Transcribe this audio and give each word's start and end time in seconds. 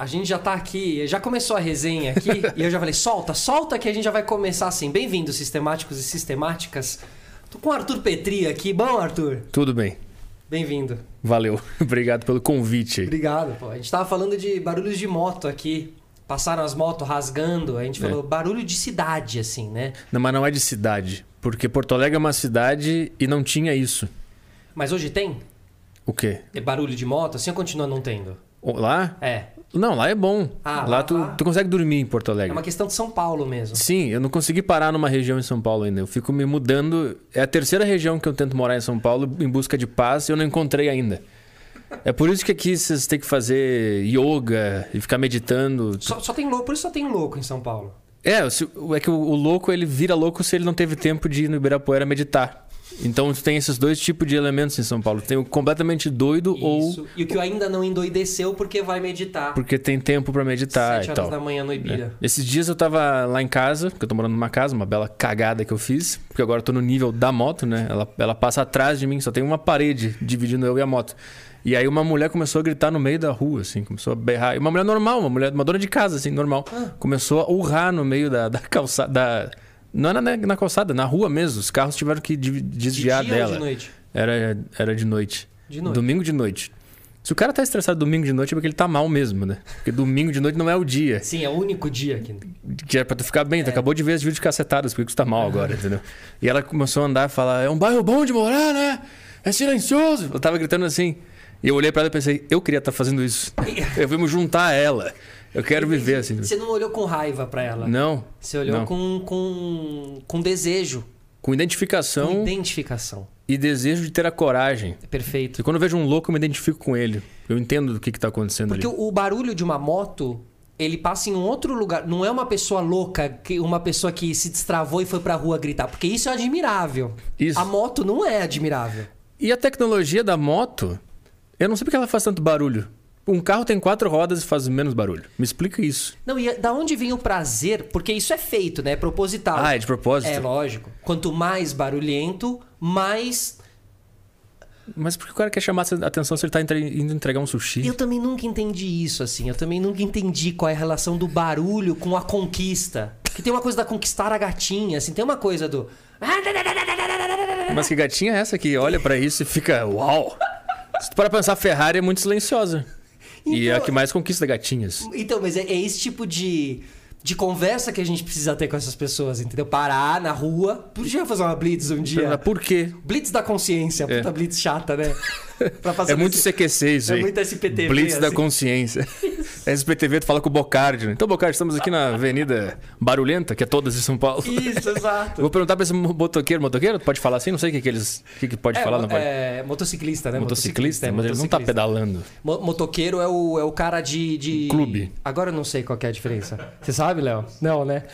A 0.00 0.06
gente 0.06 0.26
já 0.26 0.38
tá 0.38 0.54
aqui, 0.54 1.06
já 1.06 1.20
começou 1.20 1.58
a 1.58 1.60
resenha 1.60 2.12
aqui, 2.12 2.30
e 2.56 2.62
eu 2.62 2.70
já 2.70 2.78
falei, 2.78 2.94
solta, 2.94 3.34
solta 3.34 3.78
que 3.78 3.86
a 3.86 3.92
gente 3.92 4.02
já 4.02 4.10
vai 4.10 4.22
começar 4.22 4.66
assim. 4.66 4.90
Bem-vindos, 4.90 5.36
sistemáticos 5.36 5.98
e 5.98 6.02
sistemáticas. 6.02 7.00
Tô 7.50 7.58
com 7.58 7.68
o 7.68 7.72
Arthur 7.72 8.00
Petri 8.00 8.46
aqui. 8.46 8.72
Bom, 8.72 8.96
Arthur? 8.96 9.42
Tudo 9.52 9.74
bem. 9.74 9.98
Bem-vindo. 10.48 10.98
Valeu. 11.22 11.60
Obrigado 11.78 12.24
pelo 12.24 12.40
convite. 12.40 13.02
Obrigado, 13.02 13.58
pô. 13.58 13.68
A 13.68 13.76
gente 13.76 13.90
tava 13.90 14.06
falando 14.08 14.38
de 14.38 14.58
barulhos 14.58 14.98
de 14.98 15.06
moto 15.06 15.46
aqui. 15.46 15.92
Passaram 16.26 16.64
as 16.64 16.74
motos 16.74 17.06
rasgando, 17.06 17.76
a 17.76 17.84
gente 17.84 18.02
É. 18.02 18.08
falou 18.08 18.22
barulho 18.22 18.64
de 18.64 18.76
cidade, 18.76 19.38
assim, 19.38 19.68
né? 19.68 19.92
Não, 20.10 20.18
mas 20.18 20.32
não 20.32 20.46
é 20.46 20.50
de 20.50 20.60
cidade. 20.60 21.26
Porque 21.42 21.68
Porto 21.68 21.94
Alegre 21.94 22.16
é 22.16 22.18
uma 22.18 22.32
cidade 22.32 23.12
e 23.20 23.26
não 23.26 23.42
tinha 23.42 23.74
isso. 23.74 24.08
Mas 24.74 24.92
hoje 24.92 25.10
tem? 25.10 25.36
O 26.06 26.14
quê? 26.14 26.40
É 26.54 26.60
barulho 26.62 26.96
de 26.96 27.04
moto, 27.04 27.34
assim 27.34 27.50
ou 27.50 27.56
continua 27.56 27.86
não 27.86 28.00
tendo? 28.00 28.38
Lá? 28.62 29.18
É. 29.20 29.44
Não, 29.72 29.94
lá 29.94 30.08
é 30.08 30.14
bom. 30.14 30.48
Ah, 30.64 30.80
lá 30.82 30.86
lá- 30.86 31.02
tu, 31.02 31.16
lá- 31.16 31.28
tu 31.28 31.44
consegue 31.44 31.68
dormir 31.68 32.00
em 32.00 32.06
Porto 32.06 32.30
É 32.30 32.34
Alegre. 32.34 32.52
uma 32.52 32.62
questão 32.62 32.86
de 32.88 32.92
São 32.92 33.10
Paulo 33.10 33.46
mesmo. 33.46 33.76
Sim, 33.76 34.08
eu 34.08 34.18
não 34.20 34.28
consegui 34.28 34.62
parar 34.62 34.90
numa 34.92 35.08
região 35.08 35.38
em 35.38 35.42
São 35.42 35.60
Paulo 35.60 35.84
ainda. 35.84 36.00
Eu 36.00 36.06
fico 36.06 36.32
me 36.32 36.44
mudando. 36.44 37.16
É 37.32 37.40
a 37.42 37.46
terceira 37.46 37.84
região 37.84 38.18
que 38.18 38.28
eu 38.28 38.32
tento 38.32 38.56
morar 38.56 38.76
em 38.76 38.80
São 38.80 38.98
Paulo 38.98 39.30
em 39.38 39.48
busca 39.48 39.78
de 39.78 39.86
paz 39.86 40.28
e 40.28 40.32
eu 40.32 40.36
não 40.36 40.44
encontrei 40.44 40.88
ainda. 40.88 41.22
É 42.04 42.12
por 42.12 42.28
isso 42.30 42.44
que 42.44 42.52
aqui 42.52 42.76
vocês 42.76 43.06
têm 43.06 43.18
que 43.18 43.26
fazer 43.26 44.04
yoga 44.04 44.88
e 44.94 45.00
ficar 45.00 45.18
meditando. 45.18 45.96
Só, 46.00 46.18
só 46.20 46.32
tem 46.32 46.48
louco, 46.48 46.64
por 46.64 46.72
isso 46.72 46.82
só 46.82 46.90
tem 46.90 47.08
louco 47.10 47.38
em 47.38 47.42
São 47.42 47.60
Paulo. 47.60 47.92
É, 48.22 48.38
é 48.96 49.00
que 49.00 49.10
o, 49.10 49.14
o 49.14 49.34
louco 49.34 49.72
ele 49.72 49.86
vira 49.86 50.14
louco 50.14 50.44
se 50.44 50.54
ele 50.56 50.64
não 50.64 50.74
teve 50.74 50.94
tempo 50.94 51.28
de 51.28 51.44
ir 51.44 51.48
no 51.48 51.56
Ibirapuera 51.56 52.04
meditar. 52.04 52.68
Então 53.02 53.32
tem 53.32 53.56
esses 53.56 53.78
dois 53.78 53.98
tipos 53.98 54.26
de 54.28 54.36
elementos 54.36 54.78
em 54.78 54.82
São 54.82 55.00
Paulo. 55.00 55.20
Tem 55.20 55.36
o 55.36 55.44
completamente 55.44 56.10
doido 56.10 56.56
ou 56.60 56.90
Isso. 56.90 57.06
E 57.16 57.22
o 57.22 57.26
que 57.26 57.38
ainda 57.38 57.68
não 57.68 57.82
endoideceu 57.82 58.52
porque 58.54 58.82
vai 58.82 59.00
meditar. 59.00 59.54
porque 59.54 59.78
tem 59.78 59.98
tempo 59.98 60.32
pra 60.32 60.44
meditar 60.44 60.96
Sete 60.96 61.08
e 61.08 61.10
horas 61.12 61.22
tal. 61.24 61.30
da 61.30 61.40
manhã 61.40 61.64
no 61.64 61.72
É. 61.72 61.76
Ibira. 61.76 62.14
Esses 62.20 62.44
dias 62.44 62.68
eu 62.68 62.74
tava 62.74 63.24
lá 63.26 63.40
em 63.40 63.48
casa, 63.48 63.90
porque 63.90 64.04
eu 64.04 64.08
tô 64.08 64.14
morando 64.14 64.32
numa 64.32 64.50
casa, 64.50 64.74
uma 64.74 64.86
bela 64.86 65.08
cagada 65.08 65.64
que 65.64 65.72
eu 65.72 65.78
fiz, 65.78 66.20
porque 66.28 66.42
agora 66.42 66.58
eu 66.58 66.62
tô 66.64 66.72
no 66.72 66.80
nível 66.80 67.10
da 67.12 67.32
moto, 67.32 67.64
né? 67.66 67.86
Ela, 67.88 68.08
ela 68.18 68.34
passa 68.34 68.62
atrás 68.62 68.98
de 69.00 69.06
mim, 69.06 69.20
só 69.20 69.30
tem 69.30 69.42
uma 69.42 69.58
parede 69.58 70.14
dividindo 70.20 70.66
eu 70.66 70.76
e 70.78 70.82
a 70.82 70.86
moto. 70.86 71.14
E 71.64 71.76
aí 71.76 71.86
uma 71.86 72.02
mulher 72.02 72.30
começou 72.30 72.58
a 72.60 72.62
gritar 72.62 72.90
no 72.90 72.98
meio 72.98 73.18
da 73.18 73.30
rua, 73.30 73.60
assim, 73.60 73.84
começou 73.84 74.14
a 74.14 74.16
berrar. 74.16 74.54
E 74.56 74.58
uma 74.58 74.70
mulher 74.70 74.84
normal, 74.84 75.20
uma 75.20 75.28
mulher, 75.28 75.52
uma 75.52 75.64
dona 75.64 75.78
de 75.78 75.88
casa, 75.88 76.16
assim, 76.16 76.30
normal. 76.30 76.64
Ah. 76.72 76.90
Começou 76.98 77.40
a 77.42 77.50
urrar 77.50 77.92
no 77.92 78.04
meio 78.04 78.30
da, 78.30 78.48
da 78.48 78.58
calçada. 78.58 79.12
Da... 79.12 79.50
Não 79.92 80.10
era 80.10 80.20
na, 80.22 80.36
na 80.36 80.56
calçada, 80.56 80.94
na 80.94 81.04
rua 81.04 81.28
mesmo. 81.28 81.60
Os 81.60 81.70
carros 81.70 81.96
tiveram 81.96 82.20
que 82.20 82.36
De 82.36 82.50
de- 82.50 82.60
desviar 82.62 83.24
ou 83.24 83.30
dela. 83.30 83.52
de 83.54 83.58
noite? 83.58 83.90
Era, 84.14 84.58
era 84.78 84.94
de 84.94 85.04
noite. 85.04 85.48
De 85.68 85.80
noite. 85.80 85.94
Domingo 85.94 86.22
de 86.24 86.32
noite. 86.32 86.72
Se 87.22 87.32
o 87.32 87.36
cara 87.36 87.52
tá 87.52 87.62
estressado 87.62 87.98
domingo 87.98 88.24
de 88.24 88.32
noite 88.32 88.52
é 88.52 88.56
porque 88.56 88.66
ele 88.66 88.74
tá 88.74 88.88
mal 88.88 89.06
mesmo, 89.08 89.44
né? 89.44 89.58
Porque 89.76 89.92
domingo 89.92 90.32
de 90.32 90.40
noite 90.40 90.56
não 90.56 90.70
é 90.70 90.74
o 90.74 90.82
dia. 90.84 91.20
Sim, 91.22 91.44
é 91.44 91.48
o 91.48 91.52
único 91.52 91.90
dia 91.90 92.16
aqui. 92.16 92.34
Que 92.86 92.98
é 92.98 93.04
pra 93.04 93.14
tu 93.14 93.22
ficar 93.22 93.44
bem, 93.44 93.62
tu 93.62 93.68
acabou 93.68 93.92
de 93.92 94.02
ver 94.02 94.14
as 94.14 94.22
vídeos 94.22 94.40
cacetadas, 94.40 94.94
por 94.94 95.04
que 95.04 95.12
tu 95.12 95.16
tá 95.16 95.24
mal 95.24 95.46
agora, 95.46 95.74
entendeu? 95.74 96.00
E 96.40 96.48
ela 96.48 96.62
começou 96.62 97.02
a 97.02 97.06
andar 97.06 97.28
e 97.28 97.32
falar: 97.32 97.62
é 97.62 97.68
um 97.68 97.76
bairro 97.78 98.02
bom 98.02 98.24
de 98.24 98.32
morar, 98.32 98.72
né? 98.72 99.00
É 99.44 99.52
silencioso. 99.52 100.30
Eu 100.32 100.40
tava 100.40 100.56
gritando 100.56 100.84
assim. 100.86 101.16
E 101.62 101.68
eu 101.68 101.74
olhei 101.74 101.92
pra 101.92 102.00
ela 102.00 102.08
e 102.08 102.10
pensei: 102.10 102.46
eu 102.50 102.60
queria 102.60 102.78
estar 102.78 102.90
fazendo 102.90 103.22
isso. 103.22 103.52
Eu 103.98 104.08
vim 104.08 104.16
me 104.16 104.26
juntar 104.26 104.68
a 104.68 104.72
ela. 104.72 105.12
Eu 105.54 105.62
quero 105.62 105.86
viver 105.88 106.16
assim. 106.16 106.36
Você 106.36 106.56
não 106.56 106.70
olhou 106.70 106.90
com 106.90 107.04
raiva 107.04 107.46
pra 107.46 107.62
ela. 107.62 107.88
Não. 107.88 108.24
Você 108.38 108.56
olhou 108.58 108.78
não. 108.78 108.84
com, 108.86 109.20
com, 109.26 110.18
com 110.26 110.40
desejo, 110.40 111.04
Com 111.42 111.52
identificação 111.52 112.26
com 112.28 112.42
identificação. 112.42 113.26
e 113.48 113.58
desejo 113.58 114.02
de 114.02 114.10
ter 114.10 114.24
a 114.26 114.30
coragem. 114.30 114.96
Perfeito. 115.10 115.60
E 115.60 115.64
quando 115.64 115.76
eu 115.76 115.80
vejo 115.80 115.96
um 115.96 116.04
louco, 116.04 116.30
eu 116.30 116.32
me 116.32 116.38
identifico 116.38 116.78
com 116.78 116.96
ele. 116.96 117.22
Eu 117.48 117.58
entendo 117.58 117.94
do 117.94 118.00
que, 118.00 118.12
que 118.12 118.20
tá 118.20 118.28
acontecendo 118.28 118.68
Porque 118.68 118.86
ali. 118.86 118.94
o, 118.96 119.08
o 119.08 119.10
barulho 119.10 119.54
de 119.54 119.64
uma 119.64 119.76
moto, 119.78 120.40
ele 120.78 120.96
passa 120.96 121.30
em 121.30 121.34
um 121.34 121.40
outro 121.42 121.74
lugar. 121.74 122.06
Não 122.06 122.24
é 122.24 122.30
uma 122.30 122.46
pessoa 122.46 122.80
louca, 122.80 123.28
que, 123.28 123.58
uma 123.58 123.80
pessoa 123.80 124.12
que 124.12 124.32
se 124.34 124.50
destravou 124.50 125.02
e 125.02 125.06
foi 125.06 125.18
pra 125.18 125.34
rua 125.34 125.58
gritar. 125.58 125.88
Porque 125.88 126.06
isso 126.06 126.28
é 126.28 126.32
admirável. 126.32 127.14
Isso. 127.38 127.58
A 127.58 127.64
moto 127.64 128.04
não 128.04 128.24
é 128.24 128.42
admirável. 128.42 129.06
E 129.38 129.50
a 129.50 129.56
tecnologia 129.56 130.22
da 130.22 130.36
moto, 130.36 130.96
eu 131.58 131.68
não 131.68 131.74
sei 131.74 131.84
porque 131.84 131.96
ela 131.96 132.06
faz 132.06 132.22
tanto 132.22 132.40
barulho. 132.40 132.86
Um 133.26 133.40
carro 133.40 133.64
tem 133.64 133.78
quatro 133.78 134.08
rodas 134.10 134.42
e 134.42 134.46
faz 134.46 134.66
menos 134.66 134.92
barulho. 134.94 135.24
Me 135.38 135.44
explica 135.44 135.80
isso. 135.84 136.16
Não, 136.26 136.38
e 136.38 136.52
da 136.54 136.72
onde 136.72 136.96
vem 136.96 137.12
o 137.12 137.18
prazer? 137.18 137.84
Porque 137.92 138.12
isso 138.12 138.32
é 138.32 138.38
feito, 138.38 138.82
né? 138.82 138.92
É 138.92 138.96
proposital. 138.96 139.58
Ah, 139.60 139.74
é 139.74 139.78
de 139.78 139.86
propósito? 139.86 140.32
É, 140.32 140.38
lógico. 140.40 140.90
Quanto 141.02 141.32
mais 141.32 141.72
barulhento, 141.72 142.60
mais. 142.80 143.58
Mas 144.96 145.16
por 145.16 145.26
que 145.26 145.32
o 145.32 145.34
cara 145.36 145.50
quer 145.50 145.60
chamar 145.60 145.86
a 146.02 146.06
atenção 146.06 146.36
se 146.36 146.44
ele 146.44 146.50
tá 146.50 146.60
entre- 146.60 146.80
indo 147.00 147.12
entregar 147.14 147.38
um 147.38 147.46
sushi? 147.46 147.86
Eu 147.86 147.94
também 147.94 148.18
nunca 148.18 148.44
entendi 148.46 148.86
isso, 149.04 149.22
assim. 149.22 149.48
Eu 149.48 149.54
também 149.54 149.78
nunca 149.78 150.02
entendi 150.02 150.52
qual 150.52 150.68
é 150.68 150.72
a 150.74 150.76
relação 150.76 151.16
do 151.16 151.28
barulho 151.28 151.94
com 151.94 152.16
a 152.16 152.22
conquista. 152.22 153.14
Que 153.32 153.42
tem 153.42 153.52
uma 153.52 153.62
coisa 153.62 153.76
da 153.76 153.84
conquistar 153.84 154.32
a 154.32 154.38
gatinha, 154.38 154.98
assim. 154.98 155.12
Tem 155.12 155.24
uma 155.24 155.36
coisa 155.36 155.68
do. 155.68 155.88
Mas 157.74 157.86
que 157.86 157.94
gatinha 157.94 158.32
é 158.34 158.38
essa 158.38 158.58
que 158.58 158.76
olha 158.76 158.98
pra 158.98 159.16
isso 159.16 159.42
e 159.42 159.46
fica 159.46 159.86
uau? 159.86 160.36
Se 161.00 161.10
tu 161.10 161.16
para 161.16 161.30
pensar, 161.30 161.52
a 161.52 161.56
Ferrari 161.56 161.98
é 161.98 162.02
muito 162.02 162.20
silenciosa. 162.20 162.84
E 163.46 163.68
é 163.68 163.72
a 163.72 163.74
Então- 163.76 163.86
que 163.86 163.92
mais 163.92 164.12
conquista 164.12 164.44
gatinhas. 164.46 165.08
Então, 165.14 165.40
mas 165.40 165.56
é, 165.56 165.60
é 165.62 165.80
esse 165.80 165.98
tipo 166.00 166.26
de, 166.26 166.80
de 167.22 167.34
conversa 167.34 167.92
que 167.92 168.00
a 168.00 168.04
gente 168.04 168.22
precisa 168.24 168.54
ter 168.56 168.68
com 168.68 168.76
essas 168.76 168.94
pessoas, 168.94 169.40
entendeu? 169.40 169.66
Parar 169.66 170.20
na 170.20 170.32
rua. 170.32 170.76
Podia 170.94 171.24
fazer 171.26 171.42
uma 171.42 171.54
blitz 171.56 171.90
um 171.90 172.02
dia. 172.02 172.36
Por 172.38 172.58
quê? 172.60 172.92
Blitz 173.04 173.30
da 173.30 173.42
consciência, 173.42 174.04
É. 174.08 174.18
puta 174.18 174.30
blitz 174.32 174.60
chata, 174.60 174.96
né? 174.96 175.14
É 176.08 176.14
muito 176.14 176.34
esse- 176.34 176.52
CQC 176.52 176.96
isso 176.96 177.12
É 177.12 177.16
aí. 177.16 177.20
muito 177.22 177.38
SPTV, 177.38 177.88
Blitz 177.88 178.18
da 178.18 178.28
assim. 178.28 178.36
consciência. 178.36 179.06
SPTV, 179.66 180.20
tu 180.20 180.26
fala 180.26 180.40
com 180.40 180.48
o 180.48 180.52
Bocardi. 180.52 181.06
né? 181.06 181.12
Então, 181.12 181.28
Bocardi, 181.28 181.52
estamos 181.54 181.76
aqui 181.76 181.90
na 181.90 182.14
Avenida 182.14 182.78
Barulhenta, 183.00 183.54
que 183.54 183.62
é 183.62 183.66
todas 183.66 183.94
de 183.94 184.02
São 184.02 184.16
Paulo. 184.16 184.42
Isso, 184.46 184.88
exato. 184.90 185.40
Vou 185.42 185.50
perguntar 185.50 185.76
pra 185.76 185.82
esse 185.82 185.92
motoqueiro. 185.92 186.62
Motoqueiro, 186.62 186.98
pode 186.98 187.20
falar 187.20 187.36
assim? 187.36 187.50
Não 187.50 187.58
sei 187.58 187.70
o 187.70 187.72
que, 187.72 187.80
que 187.82 187.88
eles. 187.88 188.24
O 188.36 188.40
que, 188.40 188.48
que 188.48 188.56
pode 188.56 188.78
É, 188.78 188.82
falar, 188.82 189.00
não 189.02 189.08
pode. 189.08 189.22
é, 189.22 189.62
motociclista, 189.66 190.30
né? 190.30 190.38
Motociclista, 190.40 191.06
é, 191.06 191.10
mas 191.10 191.24
ele 191.26 191.34
não 191.34 191.46
tá 191.46 191.58
motociclista. 191.58 191.66
pedalando. 191.72 192.22
Mo- 192.42 192.60
Motoqueiro 192.60 193.20
é 193.20 193.28
o, 193.28 193.58
é 193.58 193.64
o 193.64 193.72
cara 193.72 194.00
de, 194.00 194.38
de. 194.38 194.68
Clube. 194.70 195.12
Agora 195.24 195.50
eu 195.50 195.54
não 195.54 195.64
sei 195.64 195.82
qual 195.82 195.98
é 196.02 196.06
a 196.06 196.12
diferença. 196.12 196.58
Você 196.80 196.92
sabe, 196.92 197.20
Léo? 197.20 197.44
Não, 197.60 197.84
né? 197.84 198.04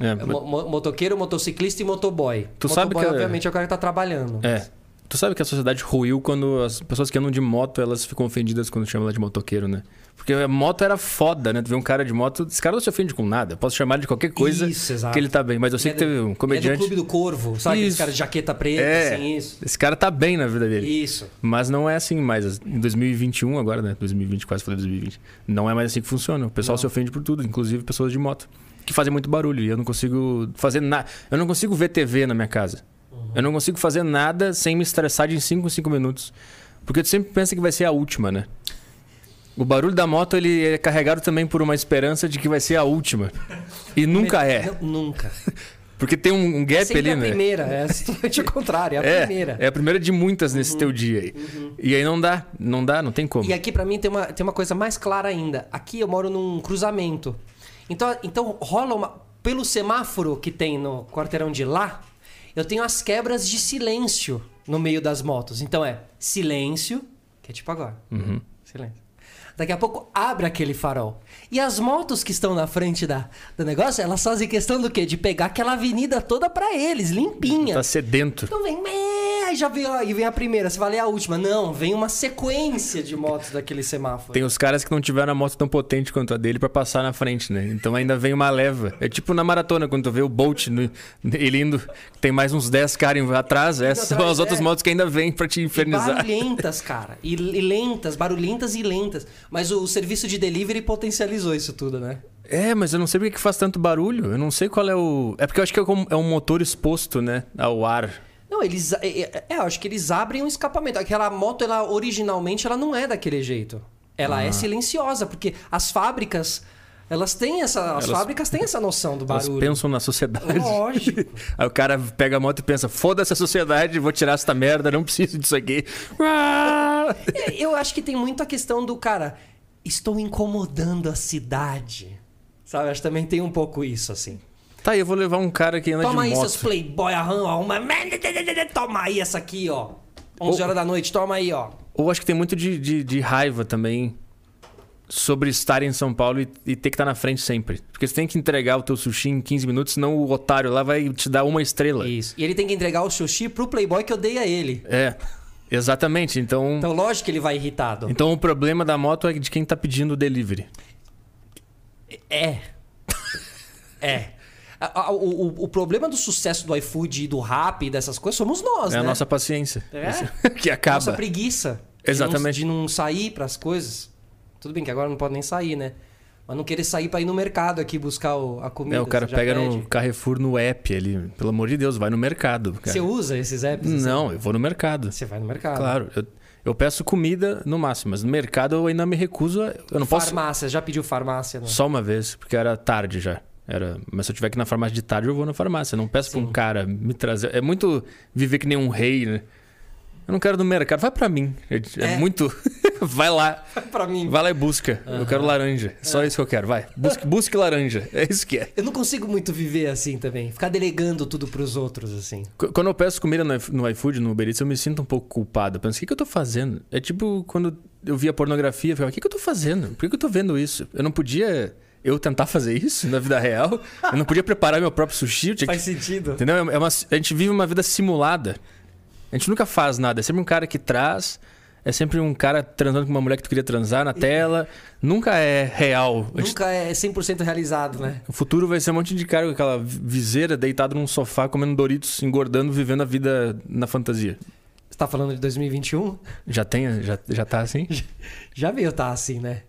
É, 0.00 0.14
mo- 0.14 0.68
motoqueiro, 0.68 1.16
motociclista 1.16 1.82
e 1.82 1.84
motoboy. 1.84 2.46
Tu 2.58 2.68
motoboy, 2.68 2.74
sabe 2.74 2.94
que- 2.94 3.06
obviamente, 3.06 3.46
é 3.46 3.50
o 3.50 3.52
cara 3.52 3.64
que 3.66 3.70
tá 3.70 3.76
trabalhando. 3.78 4.40
É. 4.42 4.66
Tu 5.08 5.16
sabe 5.16 5.34
que 5.34 5.42
a 5.42 5.44
sociedade 5.44 5.82
ruiu 5.82 6.20
quando 6.20 6.62
as 6.62 6.80
pessoas 6.80 7.10
que 7.10 7.16
andam 7.18 7.30
de 7.30 7.40
moto, 7.40 7.80
elas 7.80 8.04
ficam 8.04 8.26
ofendidas 8.26 8.68
quando 8.68 8.86
chamam 8.86 9.06
ela 9.06 9.12
de 9.12 9.20
motoqueiro, 9.20 9.68
né? 9.68 9.82
Porque 10.16 10.32
a 10.32 10.48
moto 10.48 10.82
era 10.82 10.96
foda, 10.96 11.52
né? 11.52 11.62
Tu 11.62 11.68
vê 11.68 11.74
um 11.76 11.82
cara 11.82 12.04
de 12.04 12.12
moto, 12.12 12.46
esse 12.50 12.60
cara 12.60 12.72
não 12.74 12.80
se 12.80 12.88
ofende 12.88 13.14
com 13.14 13.24
nada. 13.24 13.52
Eu 13.52 13.56
Posso 13.56 13.76
chamar 13.76 13.94
ele 13.96 14.00
de 14.02 14.06
qualquer 14.08 14.32
coisa 14.32 14.66
Isso, 14.66 14.92
exato. 14.92 15.12
que 15.12 15.18
ele 15.20 15.28
tá 15.28 15.42
bem. 15.42 15.58
Mas 15.58 15.72
eu 15.72 15.78
sei 15.78 15.92
que 15.92 16.02
é 16.02 16.06
do- 16.06 16.10
teve 16.10 16.20
um 16.20 16.24
Ele 16.24 16.32
É 16.32 16.34
comediante. 16.34 16.76
do 16.78 16.78
Clube 16.80 16.96
do 16.96 17.04
Corvo, 17.04 17.60
sabe? 17.60 17.86
Isso. 17.86 17.98
caras 17.98 18.14
de 18.14 18.18
jaqueta 18.18 18.52
preta, 18.54 18.82
É. 18.82 19.14
assim, 19.14 19.36
isso. 19.36 19.58
Esse 19.62 19.78
cara 19.78 19.94
tá 19.94 20.10
bem 20.10 20.36
na 20.36 20.46
vida 20.48 20.68
dele. 20.68 20.88
Isso. 20.88 21.28
Mas 21.40 21.68
não 21.70 21.88
é 21.88 21.94
assim 21.94 22.16
mais. 22.16 22.60
Em 22.66 22.80
2021, 22.80 23.58
agora, 23.58 23.82
né? 23.82 23.96
2020, 24.00 24.46
quase 24.46 24.64
falei 24.64 24.76
2020. 24.78 25.20
Não 25.46 25.70
é 25.70 25.74
mais 25.74 25.92
assim 25.92 26.00
que 26.00 26.08
funciona. 26.08 26.46
O 26.46 26.50
pessoal 26.50 26.74
Não. 26.74 26.80
se 26.80 26.86
ofende 26.86 27.10
por 27.12 27.22
tudo, 27.22 27.44
inclusive 27.44 27.84
pessoas 27.84 28.10
de 28.10 28.18
moto. 28.18 28.48
Que 28.84 28.92
fazem 28.92 29.12
muito 29.12 29.28
barulho. 29.30 29.62
E 29.62 29.68
eu 29.68 29.76
não 29.76 29.84
consigo 29.84 30.48
fazer 30.54 30.80
nada. 30.80 31.06
Eu 31.30 31.36
não 31.38 31.46
consigo 31.46 31.74
ver 31.74 31.90
TV 31.90 32.26
na 32.26 32.34
minha 32.34 32.48
casa. 32.48 32.82
Eu 33.36 33.42
não 33.42 33.52
consigo 33.52 33.78
fazer 33.78 34.02
nada 34.02 34.52
sem 34.52 34.74
me 34.74 34.82
estressar 34.82 35.28
de 35.28 35.40
5 35.40 35.66
em 35.66 35.70
5 35.70 35.90
minutos. 35.90 36.32
Porque 36.84 37.02
tu 37.02 37.08
sempre 37.08 37.30
pensa 37.32 37.54
que 37.54 37.60
vai 37.60 37.70
ser 37.70 37.84
a 37.84 37.90
última, 37.90 38.32
né? 38.32 38.46
O 39.56 39.64
barulho 39.64 39.94
da 39.94 40.06
moto 40.06 40.36
ele 40.36 40.64
é 40.66 40.78
carregado 40.78 41.20
também 41.20 41.46
por 41.46 41.62
uma 41.62 41.74
esperança 41.74 42.28
de 42.28 42.38
que 42.38 42.48
vai 42.48 42.60
ser 42.60 42.76
a 42.76 42.84
última. 42.84 43.30
E 43.96 44.06
nunca 44.06 44.44
é. 44.44 44.70
Não, 44.80 44.88
nunca. 44.88 45.30
Porque 45.98 46.14
tem 46.14 46.30
um, 46.30 46.58
um 46.58 46.64
gap 46.66 46.84
Sempre 46.84 46.98
ali, 46.98 47.10
a 47.12 47.16
né? 47.16 47.28
primeira, 47.28 47.62
é 47.62 47.86
totalmente 47.86 48.40
o 48.42 48.44
contrário, 48.52 48.96
é 48.96 48.98
a 48.98 49.02
É, 49.02 49.26
primeira. 49.26 49.52
Uhum. 49.54 49.58
é 49.60 49.66
a 49.66 49.72
primeira 49.72 49.98
de 49.98 50.12
muitas 50.12 50.52
nesse 50.52 50.76
teu 50.76 50.92
dia 50.92 51.20
aí. 51.20 51.34
E 51.78 51.94
aí 51.94 52.04
não 52.04 52.20
dá, 52.20 52.44
não 52.60 52.84
dá, 52.84 53.02
não 53.02 53.10
tem 53.12 53.26
como. 53.26 53.48
E 53.48 53.52
aqui 53.54 53.72
pra 53.72 53.82
mim 53.84 53.98
tem 53.98 54.10
uma, 54.10 54.26
tem 54.26 54.44
uma 54.44 54.52
coisa 54.52 54.74
mais 54.74 54.98
clara 54.98 55.28
ainda. 55.28 55.66
Aqui 55.72 56.00
eu 56.00 56.06
moro 56.08 56.28
num 56.28 56.60
cruzamento. 56.60 57.34
Então, 57.88 58.14
então 58.22 58.56
rola 58.60 58.94
uma. 58.94 59.26
Pelo 59.42 59.64
semáforo 59.64 60.36
que 60.36 60.50
tem 60.50 60.76
no 60.76 61.04
quarteirão 61.06 61.50
de 61.50 61.64
lá, 61.64 62.02
eu 62.56 62.64
tenho 62.64 62.82
as 62.82 63.02
quebras 63.02 63.48
de 63.48 63.58
silêncio 63.58 64.42
no 64.66 64.78
meio 64.78 65.00
das 65.00 65.20
motos. 65.20 65.60
Então 65.60 65.84
é 65.84 66.00
silêncio, 66.18 67.04
que 67.42 67.52
é 67.52 67.54
tipo 67.54 67.70
agora. 67.70 67.96
Uhum. 68.10 68.40
Silêncio. 68.64 69.06
Daqui 69.56 69.72
a 69.72 69.76
pouco 69.76 70.10
abre 70.12 70.44
aquele 70.44 70.74
farol. 70.74 71.20
E 71.50 71.60
as 71.60 71.78
motos 71.78 72.22
que 72.24 72.32
estão 72.32 72.54
na 72.54 72.66
frente 72.66 73.06
da, 73.06 73.28
do 73.56 73.64
negócio, 73.64 74.02
elas 74.02 74.22
fazem 74.22 74.46
questão 74.48 74.80
do 74.80 74.90
quê? 74.90 75.06
De 75.06 75.16
pegar 75.16 75.46
aquela 75.46 75.72
avenida 75.72 76.20
toda 76.20 76.50
pra 76.50 76.74
eles, 76.74 77.10
limpinha. 77.10 77.74
Tá 77.74 77.82
sedento. 77.82 78.44
Então 78.44 78.62
vem. 78.62 78.82
Aí 79.46 79.56
já 79.56 79.68
veio, 79.68 79.92
aí 79.92 80.12
vem 80.12 80.24
a 80.24 80.32
primeira, 80.32 80.68
você 80.70 80.78
vai 80.78 80.90
ler 80.92 80.98
a 80.98 81.06
última. 81.06 81.36
Não, 81.38 81.72
vem 81.72 81.94
uma 81.94 82.08
sequência 82.08 83.02
de 83.02 83.16
motos 83.16 83.50
daquele 83.50 83.82
semáforo. 83.82 84.32
Tem 84.32 84.42
os 84.42 84.56
caras 84.58 84.84
que 84.84 84.90
não 84.90 85.00
tiveram 85.00 85.32
a 85.32 85.34
moto 85.34 85.56
tão 85.56 85.66
potente 85.68 86.12
quanto 86.12 86.34
a 86.34 86.36
dele 86.36 86.58
pra 86.58 86.68
passar 86.68 87.02
na 87.02 87.12
frente, 87.12 87.52
né? 87.52 87.66
Então 87.68 87.94
ainda 87.94 88.16
vem 88.16 88.32
uma 88.32 88.50
leva. 88.50 88.94
É 89.00 89.08
tipo 89.08 89.32
na 89.34 89.42
maratona, 89.44 89.88
quando 89.88 90.04
tu 90.04 90.10
vê 90.12 90.22
o 90.22 90.28
Bolt 90.28 90.68
no, 90.68 90.90
ele 91.32 91.60
indo, 91.60 91.80
tem 92.20 92.30
mais 92.32 92.52
uns 92.52 92.68
10 92.70 92.96
caras 92.96 93.30
atrás. 93.32 93.80
Essas 93.80 94.08
são 94.08 94.28
as 94.28 94.38
outras 94.38 94.58
é. 94.60 94.62
motos 94.62 94.82
que 94.82 94.90
ainda 94.90 95.06
vêm 95.06 95.32
pra 95.32 95.48
te 95.48 95.60
E 95.60 95.64
infernizar. 95.64 96.16
barulhentas, 96.16 96.80
cara. 96.80 97.18
E, 97.22 97.34
e 97.34 97.60
lentas, 97.60 98.16
barulhentas 98.16 98.74
e 98.74 98.82
lentas. 98.82 99.26
Mas 99.50 99.70
o 99.70 99.86
serviço 99.86 100.26
de 100.28 100.38
delivery 100.38 100.82
potencializou 100.82 101.54
isso 101.54 101.72
tudo, 101.72 101.98
né? 102.00 102.18
É, 102.48 102.74
mas 102.74 102.92
eu 102.92 102.98
não 103.00 103.06
sei 103.08 103.18
por 103.18 103.30
que 103.30 103.40
faz 103.40 103.56
tanto 103.56 103.78
barulho. 103.78 104.26
Eu 104.32 104.38
não 104.38 104.50
sei 104.50 104.68
qual 104.68 104.88
é 104.88 104.94
o. 104.94 105.34
É 105.38 105.46
porque 105.46 105.58
eu 105.60 105.64
acho 105.64 105.72
que 105.74 105.80
é 105.80 105.84
como- 105.84 106.06
é 106.08 106.14
um 106.14 106.22
motor 106.28 106.62
exposto, 106.62 107.20
né? 107.20 107.42
Ao 107.58 107.84
ar. 107.84 108.25
Não, 108.50 108.62
eles. 108.62 108.92
É, 108.92 108.98
é, 109.06 109.44
é, 109.48 109.56
eu 109.56 109.62
acho 109.62 109.78
que 109.80 109.88
eles 109.88 110.10
abrem 110.10 110.42
um 110.42 110.46
escapamento. 110.46 110.98
Aquela 110.98 111.28
moto, 111.30 111.64
ela 111.64 111.90
originalmente, 111.90 112.66
ela 112.66 112.76
não 112.76 112.94
é 112.94 113.06
daquele 113.06 113.42
jeito. 113.42 113.82
Ela 114.16 114.38
Ah. 114.38 114.44
é 114.44 114.52
silenciosa, 114.52 115.26
porque 115.26 115.54
as 115.70 115.90
fábricas. 115.90 116.62
Elas 117.08 117.34
têm 117.34 117.62
essa. 117.62 117.96
As 117.96 118.04
Elas- 118.06 118.18
fábricas 118.18 118.48
têm 118.48 118.64
essa 118.64 118.80
noção 118.80 119.16
do 119.16 119.24
Elas 119.30 119.46
barulho. 119.46 119.60
pensam 119.60 119.88
na 119.88 120.00
sociedade. 120.00 120.58
Lógico. 120.58 121.20
Aí 121.56 121.66
o 121.66 121.70
cara 121.70 121.96
pega 121.98 122.36
a 122.36 122.40
moto 122.40 122.58
e 122.58 122.62
pensa: 122.62 122.88
foda-se 122.88 123.32
a 123.32 123.36
sociedade, 123.36 123.98
vou 124.00 124.10
tirar 124.10 124.32
essa 124.32 124.52
merda, 124.52 124.90
não 124.90 125.04
preciso 125.04 125.38
disso 125.38 125.54
aqui. 125.54 125.84
Ah! 126.20 127.14
É, 127.34 127.52
Eu 127.62 127.76
acho 127.76 127.94
que 127.94 128.02
tem 128.02 128.16
muito 128.16 128.42
a 128.42 128.46
questão 128.46 128.84
do 128.84 128.96
cara. 128.96 129.36
Estou 129.84 130.18
incomodando 130.18 131.08
a 131.08 131.14
cidade. 131.14 132.18
Sabe? 132.64 132.88
Acho 132.90 133.00
que 133.00 133.06
também 133.08 133.24
tem 133.24 133.40
um 133.40 133.52
pouco 133.52 133.84
isso, 133.84 134.10
assim. 134.10 134.40
Tá, 134.86 134.96
eu 134.96 135.04
vou 135.04 135.16
levar 135.16 135.38
um 135.38 135.50
cara 135.50 135.80
que 135.80 135.90
anda 135.90 136.04
Toma 136.04 136.22
de 136.22 136.28
aí, 136.28 136.34
moto. 136.36 136.48
seus 136.48 136.56
playboy, 136.62 137.12
arruma 137.12 137.56
uma. 137.56 137.80
Toma 138.72 139.02
aí 139.02 139.18
essa 139.20 139.36
aqui, 139.36 139.68
ó. 139.68 139.94
11 140.40 140.60
Ô. 140.60 140.64
horas 140.64 140.76
da 140.76 140.84
noite, 140.84 141.12
toma 141.12 141.34
aí, 141.34 141.52
ó. 141.52 141.70
Ou 141.92 142.08
acho 142.08 142.20
que 142.20 142.26
tem 142.26 142.36
muito 142.36 142.54
de, 142.54 142.78
de, 142.78 143.02
de 143.02 143.18
raiva 143.18 143.64
também 143.64 144.16
sobre 145.08 145.50
estar 145.50 145.82
em 145.82 145.92
São 145.92 146.14
Paulo 146.14 146.40
e, 146.40 146.48
e 146.64 146.76
ter 146.76 146.90
que 146.90 146.94
estar 146.94 147.04
na 147.04 147.16
frente 147.16 147.40
sempre. 147.40 147.80
Porque 147.90 148.06
você 148.06 148.14
tem 148.14 148.28
que 148.28 148.38
entregar 148.38 148.76
o 148.76 148.82
teu 148.84 148.96
sushi 148.96 149.28
em 149.28 149.40
15 149.40 149.66
minutos, 149.66 149.94
senão 149.94 150.14
o 150.14 150.30
otário 150.30 150.70
lá 150.70 150.84
vai 150.84 151.10
te 151.10 151.28
dar 151.28 151.42
uma 151.42 151.60
estrela. 151.60 152.08
Isso. 152.08 152.36
E 152.38 152.44
ele 152.44 152.54
tem 152.54 152.64
que 152.68 152.72
entregar 152.72 153.02
o 153.02 153.10
sushi 153.10 153.48
pro 153.48 153.66
playboy 153.66 154.04
que 154.04 154.12
odeia 154.12 154.46
ele. 154.46 154.84
É, 154.84 155.16
exatamente. 155.68 156.38
Então, 156.38 156.76
Então, 156.78 156.92
lógico 156.92 157.24
que 157.24 157.32
ele 157.32 157.40
vai 157.40 157.56
irritado. 157.56 158.08
então 158.08 158.32
o 158.32 158.38
problema 158.38 158.84
da 158.84 158.96
moto 158.96 159.26
é 159.26 159.32
de 159.32 159.50
quem 159.50 159.64
tá 159.64 159.76
pedindo 159.76 160.12
o 160.12 160.16
delivery. 160.16 160.68
É. 162.30 162.58
É. 164.00 164.35
A- 164.80 165.00
a- 165.06 165.10
O, 165.12 165.64
o- 165.64 165.68
problema 165.68 166.08
do 166.08 166.16
sucesso 166.16 166.66
do 166.66 166.76
iFood 166.76 167.24
e 167.24 167.28
do 167.28 167.40
Rap 167.40 167.82
e 167.86 167.90
dessas 167.90 168.18
coisas 168.18 168.36
somos 168.36 168.62
nós, 168.62 168.92
é 168.92 168.96
né? 168.96 169.00
a 169.00 169.02
nossa 169.02 169.24
paciência. 169.26 169.82
É. 169.92 170.48
que 170.50 170.70
acaba. 170.70 170.96
Nossa 170.96 171.12
preguiça. 171.12 171.80
de 172.04 172.10
Exatamente. 172.10 172.64
não- 172.64 172.74
De 172.74 172.80
não, 172.82 172.88
sair 172.88 173.30
pras 173.30 173.56
coisas. 173.56 174.10
Tudo 174.60 174.74
bem 174.74 174.84
que 174.84 174.90
agora 174.90 175.08
não 175.08 175.16
pode 175.16 175.32
nem 175.32 175.42
sair, 175.42 175.76
né? 175.76 175.92
Mas 176.46 176.56
não 176.56 176.62
querer 176.62 176.84
sair 176.84 177.08
pra 177.08 177.20
ir 177.20 177.24
no 177.24 177.34
mercado 177.34 177.80
aqui 177.80 177.98
buscar 177.98 178.36
o- 178.36 178.60
a 178.60 178.70
comida. 178.70 178.96
É, 178.96 179.00
o 179.00 179.06
cara 179.06 179.26
pega 179.26 179.54
pede. 179.54 179.76
no 179.78 179.82
Carrefour 179.86 180.38
no 180.38 180.56
app 180.56 180.94
ali. 180.94 181.30
Pelo 181.36 181.50
amor 181.50 181.68
de 181.68 181.76
Deus, 181.76 181.96
vai 181.96 182.08
no 182.08 182.16
mercado. 182.16 182.72
Cara. 182.74 182.92
Você 182.92 183.00
usa 183.00 183.36
esses 183.36 183.64
apps? 183.64 183.90
assim? 183.92 184.04
Não, 184.04 184.30
eu 184.32 184.38
vou 184.38 184.52
no 184.52 184.58
mercado. 184.60 185.10
Você 185.10 185.24
vai 185.24 185.40
no 185.40 185.46
mercado. 185.46 185.76
Claro, 185.78 186.08
eu, 186.14 186.24
eu 186.64 186.74
peço 186.74 187.02
comida 187.02 187.62
no 187.66 187.76
máximo, 187.78 188.12
mas 188.12 188.22
no 188.22 188.30
mercado 188.30 188.76
eu 188.76 188.86
ainda 188.86 189.04
me 189.04 189.16
recuso. 189.16 189.60
a- 189.62 189.74
Eu 189.90 189.98
não 189.98 190.06
posso. 190.06 190.26
Farmácia, 190.26 190.68
já 190.68 190.80
pediu 190.80 191.02
farmácia, 191.02 191.58
né? 191.60 191.66
Só 191.66 191.84
uma 191.86 192.00
vez, 192.00 192.36
porque 192.36 192.56
era 192.56 192.76
tarde 192.76 193.18
já. 193.18 193.40
Era, 193.68 193.98
mas 194.12 194.26
se 194.26 194.32
eu 194.32 194.36
tiver 194.36 194.48
que 194.50 194.56
ir 194.56 194.60
na 194.60 194.64
farmácia 194.66 194.94
de 194.94 195.02
tarde, 195.02 195.28
eu 195.28 195.34
vou 195.34 195.44
na 195.44 195.52
farmácia. 195.52 195.94
Eu 195.94 195.98
não 195.98 196.06
peço 196.08 196.30
pra 196.30 196.40
um 196.40 196.52
cara 196.52 196.86
me 196.86 197.12
trazer. 197.12 197.54
É 197.54 197.60
muito 197.60 198.04
viver 198.34 198.58
que 198.58 198.66
nem 198.66 198.76
um 198.78 198.88
rei, 198.88 199.26
né? 199.26 199.42
Eu 200.28 200.32
não 200.32 200.40
quero 200.40 200.56
no 200.56 200.64
mercado. 200.64 201.00
Vai 201.00 201.10
pra 201.10 201.28
mim. 201.28 201.54
É, 201.70 201.76
é 201.76 202.14
É. 202.14 202.16
muito. 202.18 202.52
vai 203.00 203.30
lá. 203.30 203.64
pra 203.92 204.06
mim. 204.08 204.28
Vai 204.28 204.42
lá 204.42 204.50
e 204.50 204.54
busca. 204.54 205.00
Eu 205.06 205.24
quero 205.26 205.44
laranja. 205.44 205.94
Só 206.02 206.24
isso 206.24 206.36
que 206.36 206.42
eu 206.42 206.46
quero. 206.46 206.66
Vai. 206.66 206.86
Busque, 206.96 207.24
busque 207.26 207.56
laranja. 207.56 208.08
É 208.12 208.26
isso 208.28 208.44
que 208.46 208.58
é. 208.58 208.68
Eu 208.76 208.82
não 208.82 208.90
consigo 208.92 209.28
muito 209.28 209.52
viver 209.52 209.86
assim 209.86 210.18
também. 210.18 210.50
Ficar 210.50 210.68
delegando 210.68 211.24
tudo 211.26 211.46
pros 211.46 211.76
outros, 211.76 212.12
assim. 212.12 212.42
Qu- 212.58 212.72
Quando 212.72 212.88
eu 212.88 212.94
peço 212.94 213.20
comida 213.20 213.44
no 213.44 213.88
iFood, 213.90 214.18
no 214.18 214.30
Uber 214.32 214.48
Eats, 214.48 214.60
eu 214.60 214.66
me 214.66 214.76
sinto 214.76 215.02
um 215.02 215.04
pouco 215.04 215.28
culpado. 215.28 215.76
Eu 215.76 215.80
penso, 215.80 215.96
o 215.96 216.00
que, 216.00 216.06
que 216.06 216.12
eu 216.12 216.16
tô 216.16 216.26
fazendo? 216.26 216.82
É 216.90 216.98
tipo 217.00 217.44
quando 217.46 217.76
eu 218.04 218.16
via 218.16 218.32
pornografia, 218.32 218.92
eu 218.92 218.96
ficava, 218.96 219.10
o 219.10 219.12
que, 219.12 219.20
que 219.20 219.26
eu 219.26 219.30
tô 219.30 219.38
fazendo? 219.38 219.88
Por 219.90 219.98
que, 220.00 220.08
que 220.08 220.14
eu 220.16 220.20
tô 220.20 220.28
vendo 220.28 220.58
isso? 220.58 220.88
Eu 220.92 221.04
não 221.04 221.12
podia 221.12 221.72
eu 222.06 222.18
tentar 222.18 222.46
fazer 222.46 222.74
isso 222.82 223.06
na 223.08 223.18
vida 223.18 223.38
real? 223.38 223.80
Eu 224.12 224.16
não 224.16 224.24
podia 224.24 224.42
preparar 224.42 224.80
meu 224.80 224.90
próprio 224.90 225.16
sushi? 225.18 225.54
Que 225.54 225.66
Faz 225.66 225.82
sentido. 225.82 226.32
Entendeu? 226.32 226.56
É 226.70 226.78
uma- 226.78 226.88
a 226.88 227.14
gente 227.14 227.34
vive 227.34 227.50
uma 227.50 227.66
vida 227.66 227.82
simulada. 227.82 228.56
A 229.32 229.36
gente 229.36 229.48
nunca 229.50 229.66
faz 229.66 229.98
nada. 229.98 230.20
É 230.20 230.22
sempre 230.22 230.40
um 230.40 230.44
cara 230.44 230.66
que 230.66 230.78
traz. 230.78 231.38
É 231.84 231.92
sempre 231.92 232.18
um 232.18 232.34
cara 232.34 232.64
transando 232.64 233.06
com 233.06 233.12
uma 233.12 233.20
mulher 233.20 233.36
que 233.36 233.44
tu 233.44 233.48
queria 233.48 233.62
transar 233.62 234.04
na 234.04 234.12
tela. 234.12 234.66
Nunca 235.00 235.36
é 235.36 235.70
real. 235.72 236.26
Gente- 236.36 236.48
Nunca 236.48 236.66
é 236.68 236.92
100% 236.92 237.42
realizado, 237.44 238.00
né? 238.00 238.22
O 238.26 238.32
futuro 238.32 238.66
vai 238.66 238.80
ser 238.80 238.90
um 238.90 238.94
monte 238.94 239.14
de 239.14 239.24
cara 239.24 239.46
com 239.46 239.52
aquela 239.52 239.78
viseira 239.80 240.56
deitado 240.56 240.96
num 240.96 241.06
sofá, 241.06 241.48
comendo 241.48 241.76
Doritos, 241.76 242.20
engordando, 242.24 242.72
vivendo 242.72 243.02
a 243.02 243.04
vida 243.04 243.56
na 243.68 243.86
fantasia. 243.86 244.36
Você 244.90 244.98
tá 244.98 245.06
falando 245.06 245.34
de 245.34 245.40
2021? 245.40 246.18
Já 246.48 246.64
tem? 246.64 247.02
Já, 247.02 247.18
já 247.28 247.44
tá 247.44 247.60
assim? 247.60 247.86
Já 248.52 248.70
veio 248.72 248.92
tá 248.92 249.10
assim, 249.10 249.38
né? 249.38 249.62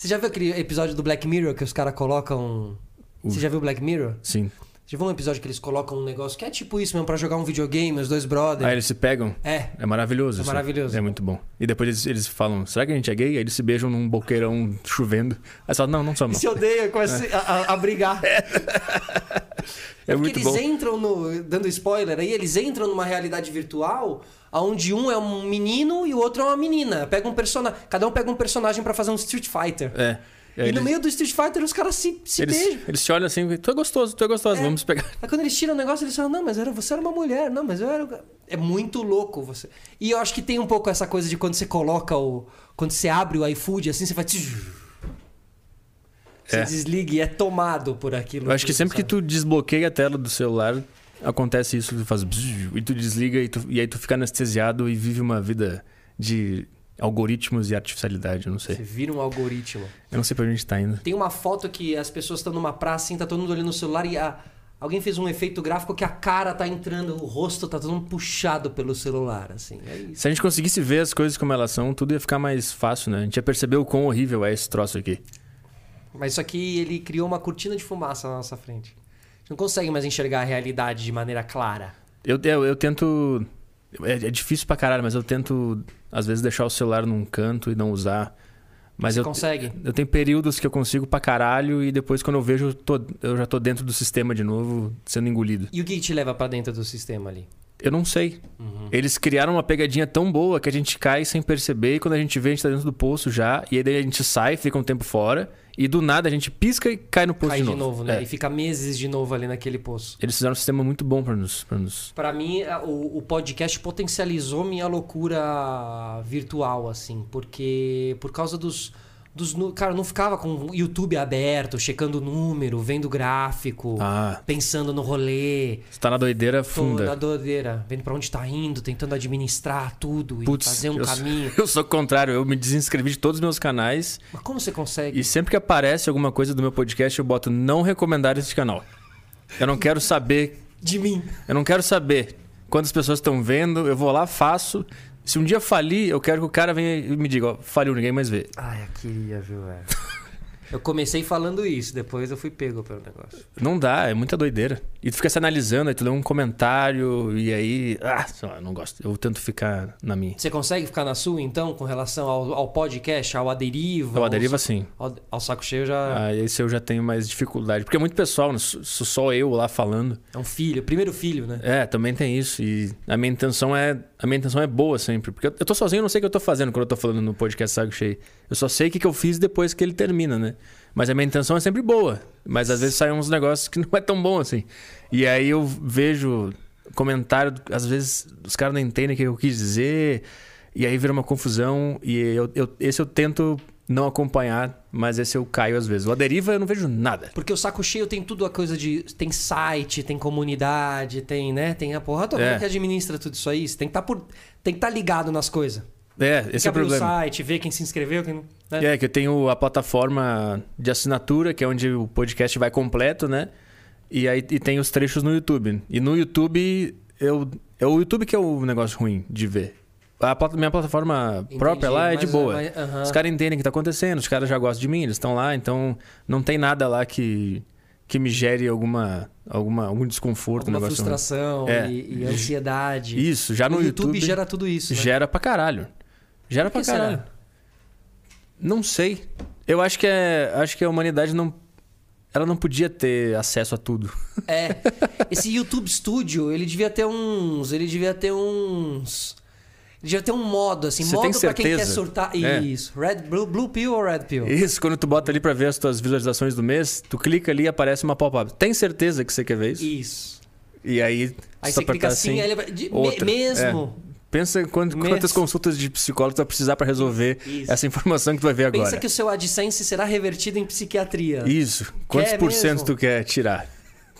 Você 0.00 0.08
já 0.08 0.16
viu 0.16 0.28
aquele 0.28 0.58
episódio 0.58 0.94
do 0.94 1.02
Black 1.02 1.28
Mirror 1.28 1.54
que 1.54 1.62
os 1.62 1.74
caras 1.74 1.92
colocam. 1.92 2.74
Você 3.22 3.38
já 3.38 3.50
viu 3.50 3.60
Black 3.60 3.84
Mirror? 3.84 4.14
Sim. 4.22 4.50
Já 4.90 4.98
viu 4.98 5.06
um 5.06 5.10
episódio 5.12 5.40
que 5.40 5.46
eles 5.46 5.60
colocam 5.60 5.98
um 5.98 6.04
negócio 6.04 6.36
que 6.36 6.44
é 6.44 6.50
tipo 6.50 6.80
isso 6.80 6.96
mesmo, 6.96 7.06
pra 7.06 7.16
jogar 7.16 7.36
um 7.36 7.44
videogame, 7.44 8.00
os 8.00 8.08
dois 8.08 8.24
brothers? 8.24 8.66
Aí 8.66 8.72
eles 8.74 8.86
se 8.86 8.94
pegam. 8.94 9.36
É. 9.44 9.68
É 9.78 9.86
maravilhoso. 9.86 10.40
É 10.40 10.42
isso. 10.42 10.50
maravilhoso. 10.50 10.98
É 10.98 11.00
muito 11.00 11.22
bom. 11.22 11.38
E 11.60 11.64
depois 11.66 11.88
eles, 11.88 12.06
eles 12.06 12.26
falam, 12.26 12.66
será 12.66 12.84
que 12.84 12.90
a 12.90 12.96
gente 12.96 13.08
é 13.08 13.14
gay? 13.14 13.28
Aí 13.28 13.36
eles 13.36 13.52
se 13.52 13.62
beijam 13.62 13.88
num 13.88 14.08
boqueirão 14.08 14.74
chovendo. 14.84 15.36
Aí 15.68 15.72
você 15.72 15.76
fala, 15.76 15.92
não, 15.92 16.02
não 16.02 16.16
somos. 16.16 16.38
Se 16.38 16.48
odeia, 16.48 16.88
começa 16.88 17.24
a, 17.32 17.38
a- 17.38 17.72
a 17.72 17.76
brigar. 17.76 18.20
É 20.08 20.16
porque 20.16 20.16
muito 20.16 20.38
eles 20.38 20.44
bom. 20.44 20.58
entram 20.58 20.96
no. 20.96 21.42
Dando 21.44 21.68
spoiler 21.68 22.18
aí, 22.18 22.32
eles 22.32 22.56
entram 22.56 22.88
numa 22.88 23.04
realidade 23.04 23.48
virtual 23.52 24.22
onde 24.52 24.92
um 24.92 25.08
é 25.08 25.16
um 25.16 25.42
menino 25.44 26.04
e 26.04 26.12
o 26.14 26.18
outro 26.18 26.42
é 26.42 26.46
uma 26.46 26.56
menina. 26.56 27.06
Pega 27.06 27.28
um 27.28 27.34
personagem. 27.34 27.78
Cada 27.88 28.08
um 28.08 28.10
pega 28.10 28.28
um 28.28 28.34
personagem 28.34 28.82
pra 28.82 28.92
fazer 28.92 29.12
um 29.12 29.14
Street 29.14 29.46
Fighter. 29.46 29.92
É. 29.94 30.18
E, 30.56 30.62
Aí 30.62 30.72
no 30.72 30.82
meio 30.82 31.00
do 31.00 31.08
Street 31.08 31.32
Fighter 31.32 31.62
os 31.62 31.72
caras 31.72 31.94
se, 31.94 32.20
se 32.24 32.42
eles, 32.42 32.56
beijam. 32.58 32.80
eles 32.88 33.00
se 33.00 33.12
olham 33.12 33.26
assim, 33.26 33.56
tu 33.56 33.70
é 33.70 33.74
gostoso, 33.74 34.14
tu 34.16 34.24
é 34.24 34.28
gostoso, 34.28 34.60
É. 34.60 34.64
vamos 34.64 34.82
pegar. 34.84 35.04
Aí 35.22 35.28
quando 35.28 35.40
eles 35.42 35.56
tiram 35.56 35.74
o 35.74 35.76
negócio, 35.76 36.04
eles 36.04 36.14
falam, 36.16 36.30
não, 36.30 36.44
mas 36.44 36.58
era, 36.58 36.70
você 36.72 36.92
era 36.92 37.00
uma 37.00 37.12
mulher, 37.12 37.50
não, 37.50 37.62
mas 37.64 37.80
eu 37.80 37.88
era. 37.90 38.04
o 38.04 38.08
ca-". 38.08 38.20
É 38.48 38.56
muito 38.56 39.02
louco 39.02 39.42
você. 39.42 39.68
E 40.00 40.10
eu 40.10 40.18
acho 40.18 40.34
que 40.34 40.42
tem 40.42 40.58
um 40.58 40.66
pouco 40.66 40.90
essa 40.90 41.06
coisa 41.06 41.28
de 41.28 41.36
quando 41.36 41.54
você 41.54 41.66
coloca 41.66 42.16
o. 42.16 42.46
Quando 42.76 42.90
você 42.90 43.08
abre 43.08 43.38
o 43.38 43.46
iFood, 43.46 43.88
assim, 43.90 44.04
você 44.06 44.12
faz. 44.14 44.32
Você 46.46 46.56
É. 46.56 46.64
desliga 46.64 47.14
e 47.14 47.20
é 47.20 47.26
tomado 47.26 47.94
por 47.94 48.14
aquilo. 48.14 48.46
Eu 48.46 48.52
acho 48.52 48.66
que 48.66 48.72
sempre 48.72 48.94
que 48.96 49.02
sabe? 49.02 49.08
tu 49.08 49.22
desbloqueia 49.22 49.86
a 49.86 49.90
tela 49.90 50.18
do 50.18 50.28
celular, 50.28 50.82
acontece 51.22 51.76
isso, 51.76 51.94
tu 51.94 52.04
faz 52.04 52.22
e 52.22 52.82
tu 52.82 52.92
desliga 52.92 53.38
e, 53.38 53.48
tu- 53.48 53.64
e 53.68 53.78
aí 53.80 53.86
tu 53.86 53.98
fica 53.98 54.14
anestesiado 54.16 54.88
e 54.88 54.94
vive 54.96 55.20
uma 55.20 55.40
vida 55.40 55.84
de 56.18 56.66
algoritmos 57.00 57.70
e 57.70 57.74
artificialidade, 57.74 58.46
eu 58.46 58.52
não 58.52 58.58
sei. 58.58 58.76
Você 58.76 58.82
vira 58.82 59.12
um 59.12 59.20
algoritmo. 59.20 59.84
Eu 60.10 60.16
não 60.16 60.24
sei 60.24 60.34
pra 60.34 60.44
onde 60.44 60.52
a 60.52 60.56
gente 60.56 60.66
tá 60.66 60.80
indo. 60.80 60.98
Tem 60.98 61.14
uma 61.14 61.30
foto 61.30 61.68
que 61.68 61.96
as 61.96 62.10
pessoas 62.10 62.40
estão 62.40 62.52
numa 62.52 62.72
praça, 62.72 63.06
assim, 63.06 63.16
tá 63.16 63.26
todo 63.26 63.40
mundo 63.40 63.50
olhando 63.52 63.66
no 63.66 63.72
celular 63.72 64.04
e 64.06 64.16
a- 64.18 64.38
alguém 64.80 65.00
fez 65.00 65.18
um 65.18 65.28
efeito 65.28 65.60
gráfico 65.62 65.94
que 65.94 66.04
a 66.04 66.08
cara 66.08 66.54
tá 66.54 66.66
entrando, 66.68 67.14
o 67.14 67.26
rosto 67.26 67.66
tá 67.68 67.78
todo 67.78 67.92
mundo 67.92 68.06
puxado 68.08 68.70
pelo 68.70 68.94
celular, 68.94 69.50
assim. 69.52 69.80
É. 69.86 70.14
Se 70.14 70.28
a 70.28 70.30
gente 70.30 70.40
conseguisse 70.42 70.80
ver 70.80 71.00
as 71.00 71.12
coisas 71.14 71.36
como 71.38 71.52
elas 71.52 71.70
são, 71.70 71.92
tudo 71.94 72.12
ia 72.12 72.20
ficar 72.20 72.38
mais 72.38 72.72
fácil, 72.72 73.10
né? 73.12 73.18
A 73.18 73.22
gente 73.22 73.36
ia 73.36 73.42
perceber 73.42 73.76
o 73.76 73.84
quão 73.84 74.06
horrível 74.06 74.44
é 74.44 74.52
esse 74.52 74.68
troço 74.68 74.98
aqui. 74.98 75.18
Mas 76.14 76.32
isso 76.32 76.40
aqui, 76.40 76.78
ele 76.80 76.98
criou 76.98 77.26
uma 77.26 77.38
cortina 77.38 77.76
de 77.76 77.84
fumaça 77.84 78.28
na 78.28 78.36
nossa 78.36 78.56
frente. 78.56 78.90
A 78.96 79.38
gente 79.40 79.50
não 79.50 79.56
consegue 79.56 79.90
mais 79.90 80.04
enxergar 80.04 80.40
a 80.40 80.44
realidade 80.44 81.04
de 81.04 81.12
maneira 81.12 81.42
clara. 81.42 81.92
Eu, 82.24 82.38
eu, 82.42 82.64
eu 82.64 82.76
tento. 82.76 83.46
É, 84.02 84.12
é 84.12 84.30
difícil 84.30 84.66
pra 84.66 84.76
caralho, 84.76 85.02
mas 85.02 85.14
eu 85.14 85.22
tento, 85.22 85.82
às 86.12 86.26
vezes, 86.26 86.42
deixar 86.42 86.64
o 86.64 86.70
celular 86.70 87.04
num 87.06 87.24
canto 87.24 87.70
e 87.70 87.74
não 87.74 87.90
usar. 87.90 88.36
Mas 88.96 89.14
Você 89.14 89.20
eu, 89.20 89.24
consegue? 89.24 89.72
eu 89.82 89.92
tenho 89.92 90.06
períodos 90.06 90.60
que 90.60 90.66
eu 90.66 90.70
consigo 90.70 91.06
pra 91.06 91.18
caralho 91.18 91.82
e 91.82 91.90
depois, 91.90 92.22
quando 92.22 92.36
eu 92.36 92.42
vejo, 92.42 92.66
eu, 92.66 92.74
tô- 92.74 93.00
eu 93.22 93.36
já 93.36 93.46
tô 93.46 93.58
dentro 93.58 93.82
do 93.84 93.92
sistema 93.92 94.34
de 94.34 94.44
novo, 94.44 94.94
sendo 95.06 95.26
engolido. 95.28 95.68
E 95.72 95.80
o 95.80 95.84
que 95.84 95.98
te 95.98 96.12
leva 96.12 96.34
pra 96.34 96.46
dentro 96.46 96.72
do 96.72 96.84
sistema 96.84 97.30
ali? 97.30 97.48
Eu 97.82 97.90
não 97.90 98.04
sei. 98.04 98.40
Uhum. 98.58 98.88
Eles 98.92 99.16
criaram 99.16 99.54
uma 99.54 99.62
pegadinha 99.62 100.06
tão 100.06 100.30
boa 100.30 100.60
que 100.60 100.68
a 100.68 100.72
gente 100.72 100.98
cai 100.98 101.24
sem 101.24 101.40
perceber 101.40 101.94
e 101.94 101.98
quando 101.98 102.12
a 102.12 102.18
gente 102.18 102.38
vê, 102.38 102.50
a 102.50 102.52
gente 102.52 102.62
tá 102.62 102.68
dentro 102.68 102.84
do 102.84 102.92
poço 102.92 103.30
já. 103.30 103.64
E 103.72 103.78
aí 103.78 103.82
daí 103.82 103.96
a 103.96 104.02
gente 104.02 104.22
sai, 104.22 104.58
fica 104.58 104.76
um 104.78 104.82
tempo 104.82 105.02
fora 105.02 105.50
e 105.82 105.88
do 105.88 106.02
nada 106.02 106.28
a 106.28 106.30
gente 106.30 106.50
pisca 106.50 106.90
e 106.90 106.96
cai 106.98 107.24
no 107.24 107.32
poço 107.32 107.48
Cai 107.48 107.60
de 107.62 107.64
de 107.64 107.70
novo. 107.70 107.84
novo, 107.84 108.04
né? 108.04 108.18
É. 108.18 108.22
E 108.22 108.26
fica 108.26 108.50
meses 108.50 108.98
de 108.98 109.08
novo 109.08 109.34
ali 109.34 109.48
naquele 109.48 109.78
poço. 109.78 110.18
Eles 110.20 110.34
fizeram 110.34 110.52
um 110.52 110.54
sistema 110.54 110.84
muito 110.84 111.02
bom 111.02 111.22
pra 111.22 111.34
nos. 111.34 111.64
Pra 111.64 111.78
nos... 111.78 112.12
Pra 112.14 112.34
mim, 112.34 112.62
o, 112.84 113.16
o 113.16 113.22
podcast 113.22 113.80
potencializou 113.80 114.62
minha 114.62 114.86
loucura 114.86 116.20
virtual, 116.22 116.86
assim, 116.86 117.24
porque 117.30 118.14
por 118.20 118.30
causa 118.30 118.58
dos, 118.58 118.92
dos 119.40 119.72
cara, 119.74 119.92
não 119.94 120.04
ficava 120.04 120.36
com 120.38 120.66
o 120.70 120.74
YouTube 120.74 121.16
aberto, 121.16 121.78
checando 121.78 122.18
o 122.18 122.20
número, 122.20 122.78
vendo 122.78 123.08
gráfico, 123.08 123.96
Ah, 124.00 124.40
pensando 124.46 124.92
no 124.92 125.02
rolê, 125.02 125.80
você 125.90 125.98
tá 125.98 126.10
na 126.10 126.16
doideira 126.16 126.62
tô 126.62 126.68
funda. 126.70 127.04
na 127.06 127.14
doideira, 127.14 127.84
vendo 127.88 128.02
pra 128.02 128.14
onde 128.14 128.30
tá 128.30 128.46
indo, 128.46 128.80
tentando 128.80 129.14
administrar 129.14 129.96
tudo 129.98 130.42
e 130.42 130.46
Putz, 130.46 130.66
fazer 130.66 130.90
um 130.90 130.98
eu, 130.98 131.04
caminho. 131.04 131.52
eu 131.58 131.66
sou 131.66 131.82
o 131.82 131.84
contrário, 131.84 132.32
eu 132.34 132.44
me 132.44 132.54
desinscrevi 132.56 133.10
de 133.10 133.18
todos 133.18 133.36
os 133.38 133.40
meus 133.40 133.58
canais 133.58 134.20
Mas 134.32 134.42
como 134.42 134.60
você 134.60 134.70
consegue? 134.70 135.18
e 135.18 135.24
sempre 135.24 135.50
que 135.50 135.56
aparece 135.56 136.08
alguma 136.08 136.30
coisa 136.30 136.54
do 136.54 136.62
meu 136.62 136.70
podcast 136.72 137.18
eu 137.18 137.24
boto 137.24 137.50
não 137.50 137.82
recomendar 137.82 138.36
esse 138.38 138.54
canal. 138.54 138.84
Eu 139.58 139.66
não 139.66 139.76
quero 139.76 140.00
saber, 140.00 140.62
De 140.80 140.98
mim. 140.98 141.22
eu 141.48 141.54
não 141.54 141.64
quero 141.64 141.82
saber 141.82 142.36
quantas 142.68 142.92
pessoas 142.92 143.18
estão 143.18 143.42
vendo, 143.42 143.88
eu 143.88 143.96
vou 143.96 144.12
lá, 144.12 144.26
faço. 144.26 144.86
Se 145.24 145.38
um 145.38 145.44
dia 145.44 145.60
falir, 145.60 146.08
eu 146.10 146.20
quero 146.20 146.40
que 146.40 146.46
o 146.46 146.50
cara 146.50 146.72
venha 146.74 146.96
e 146.96 147.16
me 147.16 147.28
diga, 147.28 147.46
ó, 147.48 147.56
faliu, 147.60 147.94
ninguém 147.94 148.12
mais 148.12 148.28
vê. 148.28 148.46
Ai, 148.56 148.82
eu 148.82 148.88
queria, 149.00 149.40
viu, 149.40 149.62
velho? 149.62 149.84
eu 150.72 150.80
comecei 150.80 151.22
falando 151.22 151.64
isso, 151.66 151.94
depois 151.94 152.30
eu 152.30 152.36
fui 152.36 152.50
pego 152.50 152.82
pelo 152.82 153.00
negócio. 153.00 153.38
Não 153.60 153.78
dá, 153.78 154.08
é 154.08 154.14
muita 154.14 154.36
doideira. 154.36 154.80
E 155.02 155.10
tu 155.10 155.16
fica 155.16 155.28
se 155.30 155.38
analisando, 155.38 155.88
aí 155.88 155.94
tu 155.94 156.02
lê 156.04 156.10
um 156.10 156.22
comentário 156.22 157.36
e 157.38 157.52
aí, 157.52 157.98
ah, 158.02 158.26
não 158.60 158.74
gosto. 158.74 159.06
Eu 159.06 159.16
tento 159.16 159.38
ficar 159.40 159.96
na 160.02 160.14
minha. 160.16 160.34
Você 160.36 160.50
consegue 160.50 160.86
ficar 160.86 161.04
na 161.04 161.14
sua, 161.14 161.40
então, 161.40 161.74
com 161.74 161.84
relação 161.84 162.28
ao, 162.28 162.52
ao 162.52 162.68
podcast, 162.68 163.36
ao 163.36 163.48
Aderiva? 163.48 164.18
Ao- 164.18 164.24
aderiva 164.24 164.58
sim. 164.58 164.84
Ao, 164.98 165.14
ao 165.30 165.40
saco 165.40 165.64
cheio 165.64 165.86
já 165.86 166.26
Ah, 166.26 166.34
esse 166.34 166.60
eu 166.62 166.68
já 166.68 166.80
tenho 166.80 167.02
mais 167.02 167.28
dificuldade. 167.28 167.84
Porque 167.84 167.96
é 167.96 168.00
muito 168.00 168.14
pessoal, 168.16 168.52
né? 168.52 168.58
sou 168.58 168.82
só 168.82 169.32
eu 169.32 169.50
lá 169.50 169.68
falando. 169.68 170.18
é 170.34 170.38
um 170.38 170.44
filho, 170.44 170.82
primeiro 170.82 171.12
filho, 171.12 171.46
né? 171.46 171.60
É, 171.62 171.86
também 171.86 172.14
tem 172.14 172.36
isso. 172.38 172.62
E 172.62 172.92
a 173.06 173.16
minha 173.16 173.32
intenção 173.32 173.76
é. 173.76 173.98
A 174.22 174.26
minha 174.26 174.36
intenção 174.36 174.60
é 174.60 174.66
boa 174.66 174.98
sempre. 174.98 175.32
Porque 175.32 175.46
eu 175.46 175.50
tô 175.52 175.74
sozinho, 175.74 176.00
eu 176.00 176.02
não 176.02 176.08
sei 176.10 176.18
o 176.18 176.22
que 176.22 176.26
eu 176.26 176.30
tô 176.30 176.38
fazendo 176.40 176.70
quando 176.70 176.82
eu 176.82 176.86
tô 176.88 176.96
falando 176.96 177.22
no 177.22 177.32
podcast 177.32 177.74
Sago 177.74 177.90
Cheio. 177.90 178.18
Eu 178.50 178.54
só 178.56 178.68
sei 178.68 178.88
o 178.88 178.90
que, 178.90 178.98
que 178.98 179.06
eu 179.06 179.12
fiz 179.14 179.38
depois 179.38 179.72
que 179.72 179.82
ele 179.82 179.94
termina, 179.94 180.38
né? 180.38 180.56
Mas 180.94 181.08
a 181.08 181.14
minha 181.14 181.24
intenção 181.26 181.56
é 181.56 181.60
sempre 181.60 181.80
boa. 181.80 182.20
Mas 182.44 182.68
às 182.70 182.80
vezes 182.80 182.96
saem 182.96 183.12
uns 183.14 183.30
negócios 183.30 183.66
que 183.68 183.78
não 183.80 183.88
é 183.94 184.00
tão 184.00 184.22
bom 184.22 184.38
assim. 184.38 184.64
E 185.10 185.26
aí 185.26 185.48
eu 185.48 185.64
vejo 185.64 186.52
comentário, 186.94 187.54
às 187.70 187.86
vezes 187.86 188.26
os 188.44 188.56
caras 188.56 188.74
não 188.74 188.80
entendem 188.80 189.14
o 189.14 189.16
que 189.16 189.22
eu 189.22 189.36
quis 189.36 189.56
dizer. 189.56 190.22
E 190.76 190.84
aí 190.86 190.98
vira 190.98 191.12
uma 191.12 191.22
confusão. 191.22 191.98
E 192.02 192.18
eu, 192.18 192.50
eu- 192.54 192.76
esse 192.78 193.00
eu 193.00 193.06
tento 193.06 193.56
não 193.90 194.06
acompanhar, 194.06 194.86
mas 194.92 195.18
esse 195.18 195.36
eu 195.36 195.44
caio 195.44 195.76
às 195.76 195.84
vezes. 195.86 196.06
O 196.06 196.12
Aderiva 196.12 196.52
eu 196.52 196.60
não 196.60 196.66
vejo 196.66 196.86
nada. 196.86 197.30
Porque 197.34 197.52
o 197.52 197.56
saco 197.56 197.82
cheio 197.82 198.06
tem 198.06 198.22
tudo 198.22 198.46
a 198.46 198.50
coisa 198.50 198.76
de. 198.76 199.02
Tem 199.02 199.32
site, 199.32 200.04
tem 200.04 200.16
comunidade, 200.16 201.22
tem, 201.22 201.52
né? 201.52 201.74
Tem 201.74 201.92
a 201.94 202.00
porra 202.00 202.28
toda 202.28 202.42
É. 202.42 202.58
que 202.58 202.64
administra 202.64 203.18
tudo 203.18 203.34
isso 203.34 203.50
aí. 203.50 203.66
Você 203.66 203.76
tem 203.76 203.88
que 203.88 203.90
estar 203.90 204.02
por. 204.02 204.24
Tem 204.62 204.72
que 204.72 204.78
estar 204.78 204.90
ligado 204.90 205.32
nas 205.32 205.48
coisas. 205.48 205.82
É, 206.18 206.42
Tem 206.42 206.50
que 206.50 206.56
esse 206.56 206.68
é 206.68 206.70
o 206.70 206.74
problema. 206.74 206.96
o 207.04 207.08
site, 207.08 207.42
ver 207.42 207.58
quem 207.58 207.70
se 207.70 207.82
inscreveu, 207.82 208.22
quem 208.22 208.34
não. 208.34 208.44
né? 208.70 208.92
É, 208.92 208.98
que 208.98 209.06
eu 209.06 209.08
tenho 209.08 209.48
a 209.48 209.56
plataforma 209.56 210.62
de 210.78 210.90
assinatura, 210.90 211.52
que 211.52 211.64
é 211.64 211.66
onde 211.66 211.90
o 211.90 212.06
podcast 212.06 212.58
vai 212.58 212.70
completo, 212.70 213.26
né? 213.26 213.48
E 214.10 214.28
aí 214.28 214.38
e 214.38 214.58
tem 214.60 214.78
os 214.78 214.90
trechos 214.90 215.22
no 215.22 215.32
YouTube. 215.32 215.82
E 215.88 215.98
no 215.98 216.16
YouTube, 216.16 216.94
eu, 217.18 217.50
é 217.78 217.86
o 217.86 217.98
YouTube 217.98 218.24
que 218.26 218.36
é 218.36 218.38
o 218.38 218.64
negócio 218.64 218.98
ruim 218.98 219.24
de 219.28 219.46
ver. 219.46 219.79
A 220.20 220.36
minha 220.56 220.70
plataforma 220.70 221.38
Entendi, 221.42 221.58
própria 221.58 221.90
lá 221.90 222.12
é 222.12 222.16
de 222.16 222.26
boa. 222.26 222.54
mas-. 222.54 223.06
Os 223.06 223.10
caras 223.10 223.30
entendem 223.32 223.56
o 223.56 223.58
que 223.58 223.62
tá 223.64 223.70
acontecendo, 223.70 224.18
os 224.18 224.28
caras 224.28 224.48
já 224.48 224.58
gostam 224.58 224.80
de 224.80 224.88
mim, 224.88 225.02
eles 225.02 225.14
estão 225.16 225.34
lá, 225.34 225.54
então 225.54 225.96
não 226.28 226.42
tem 226.42 226.58
nada 226.58 226.86
lá 226.86 227.06
que, 227.06 227.62
que 228.06 228.18
me 228.18 228.28
gere 228.28 228.68
alguma, 228.68 229.30
alguma, 229.48 229.86
algum 229.86 230.06
desconforto. 230.06 230.68
um 230.70 230.74
Alguma 230.74 230.86
frustração 230.88 231.68
É. 231.68 231.90
e, 231.90 232.18
e 232.20 232.24
ansiedade. 232.26 233.18
Isso, 233.30 233.54
já 233.54 233.68
no 233.68 233.78
o 233.78 233.82
YouTube, 233.82 234.08
YouTube, 234.08 234.20
gera 234.20 234.44
tudo 234.44 234.68
isso. 234.68 234.92
Né? 234.92 235.00
gera 235.00 235.26
pra 235.26 235.40
caralho. 235.40 235.86
Gera 236.48 236.68
Por 236.70 236.82
pra 236.84 236.92
caralho. 236.92 237.16
será? 237.18 237.26
Não 238.60 238.82
sei. 238.82 239.24
Eu 239.66 239.80
acho 239.80 239.98
que 239.98 240.06
é, 240.06 240.52
acho 240.56 240.76
que 240.76 240.84
a 240.84 240.90
humanidade 240.90 241.32
não 241.34 241.54
ela 242.32 242.46
não 242.46 242.54
podia 242.56 242.88
ter 242.88 243.34
acesso 243.36 243.74
a 243.74 243.78
tudo. 243.78 244.12
É. 244.46 244.76
Esse 245.30 245.52
YouTube 245.52 245.88
Studio, 245.88 246.52
ele 246.52 246.64
devia 246.64 246.88
ter 246.88 247.04
uns. 247.04 247.72
Ele 247.72 247.86
devia 247.86 248.14
ter 248.14 248.32
uns. 248.32 249.34
Devia 250.02 250.22
ter 250.22 250.32
um 250.32 250.42
modo, 250.42 250.86
assim, 250.86 251.04
Você 251.04 251.14
modo 251.14 251.30
tem 251.30 251.40
pra 251.40 251.52
quem 251.52 251.76
quer 251.76 251.84
surtar. 251.84 252.30
É. 252.34 252.60
Isso. 252.60 252.98
Red, 252.98 253.16
blue, 253.28 253.44
blue 253.46 253.68
Pill 253.68 253.92
ou 253.94 254.02
Red 254.02 254.20
Pill? 254.20 254.46
Isso, 254.48 254.80
quando 254.80 254.96
tu 254.96 255.06
bota 255.06 255.30
ali 255.30 255.38
pra 255.40 255.52
ver 255.52 255.66
as 255.66 255.76
tuas 255.76 256.00
visualizações 256.00 256.54
do 256.54 256.62
mês, 256.62 257.02
tu 257.06 257.18
clica 257.18 257.52
ali 257.52 257.64
e 257.64 257.68
aparece 257.68 258.02
uma 258.04 258.16
pop-up. 258.16 258.52
Tem 258.54 258.72
certeza 258.72 259.24
que 259.24 259.32
você 259.32 259.44
quer 259.44 259.56
ver 259.58 259.72
isso? 259.72 259.84
Isso. 259.84 260.40
E 260.82 261.02
aí, 261.02 261.34
Aí 261.60 261.70
você 261.70 261.84
clica 261.84 262.08
assim, 262.08 262.40
aí 262.40 262.46
ele 262.46 262.54
vai. 262.54 262.70
de- 262.70 262.88
outra. 262.90 263.24
mesmo. 263.26 263.94
pensa 264.30 264.64
quant- 264.64 264.94
Mês. 264.94 265.08
quantas 265.08 265.32
consultas 265.32 265.76
de 265.76 265.90
psicólogo 265.90 266.34
tu 266.34 266.38
vai 266.38 266.46
precisar 266.46 266.76
pra 266.76 266.86
resolver 266.86 267.36
Isso. 267.44 267.70
essa 267.70 267.84
informação 267.86 268.34
que 268.34 268.40
tu 268.40 268.44
vai 268.44 268.54
ver 268.54 268.70
Pensa 268.70 268.84
agora. 268.86 269.00
que 269.00 269.06
o 269.06 269.10
seu 269.10 269.28
AdSense 269.28 269.84
será 269.84 270.04
revertido 270.04 270.56
em 270.58 270.64
psiquiatria. 270.64 271.42
Isso. 271.46 271.92
Quantos 272.08 272.30
Quer 272.30 272.38
por 272.38 272.52
cento 272.52 272.70
mesmo? 272.80 272.86
tu 272.86 272.96
quer 272.96 273.24
tirar? 273.24 273.68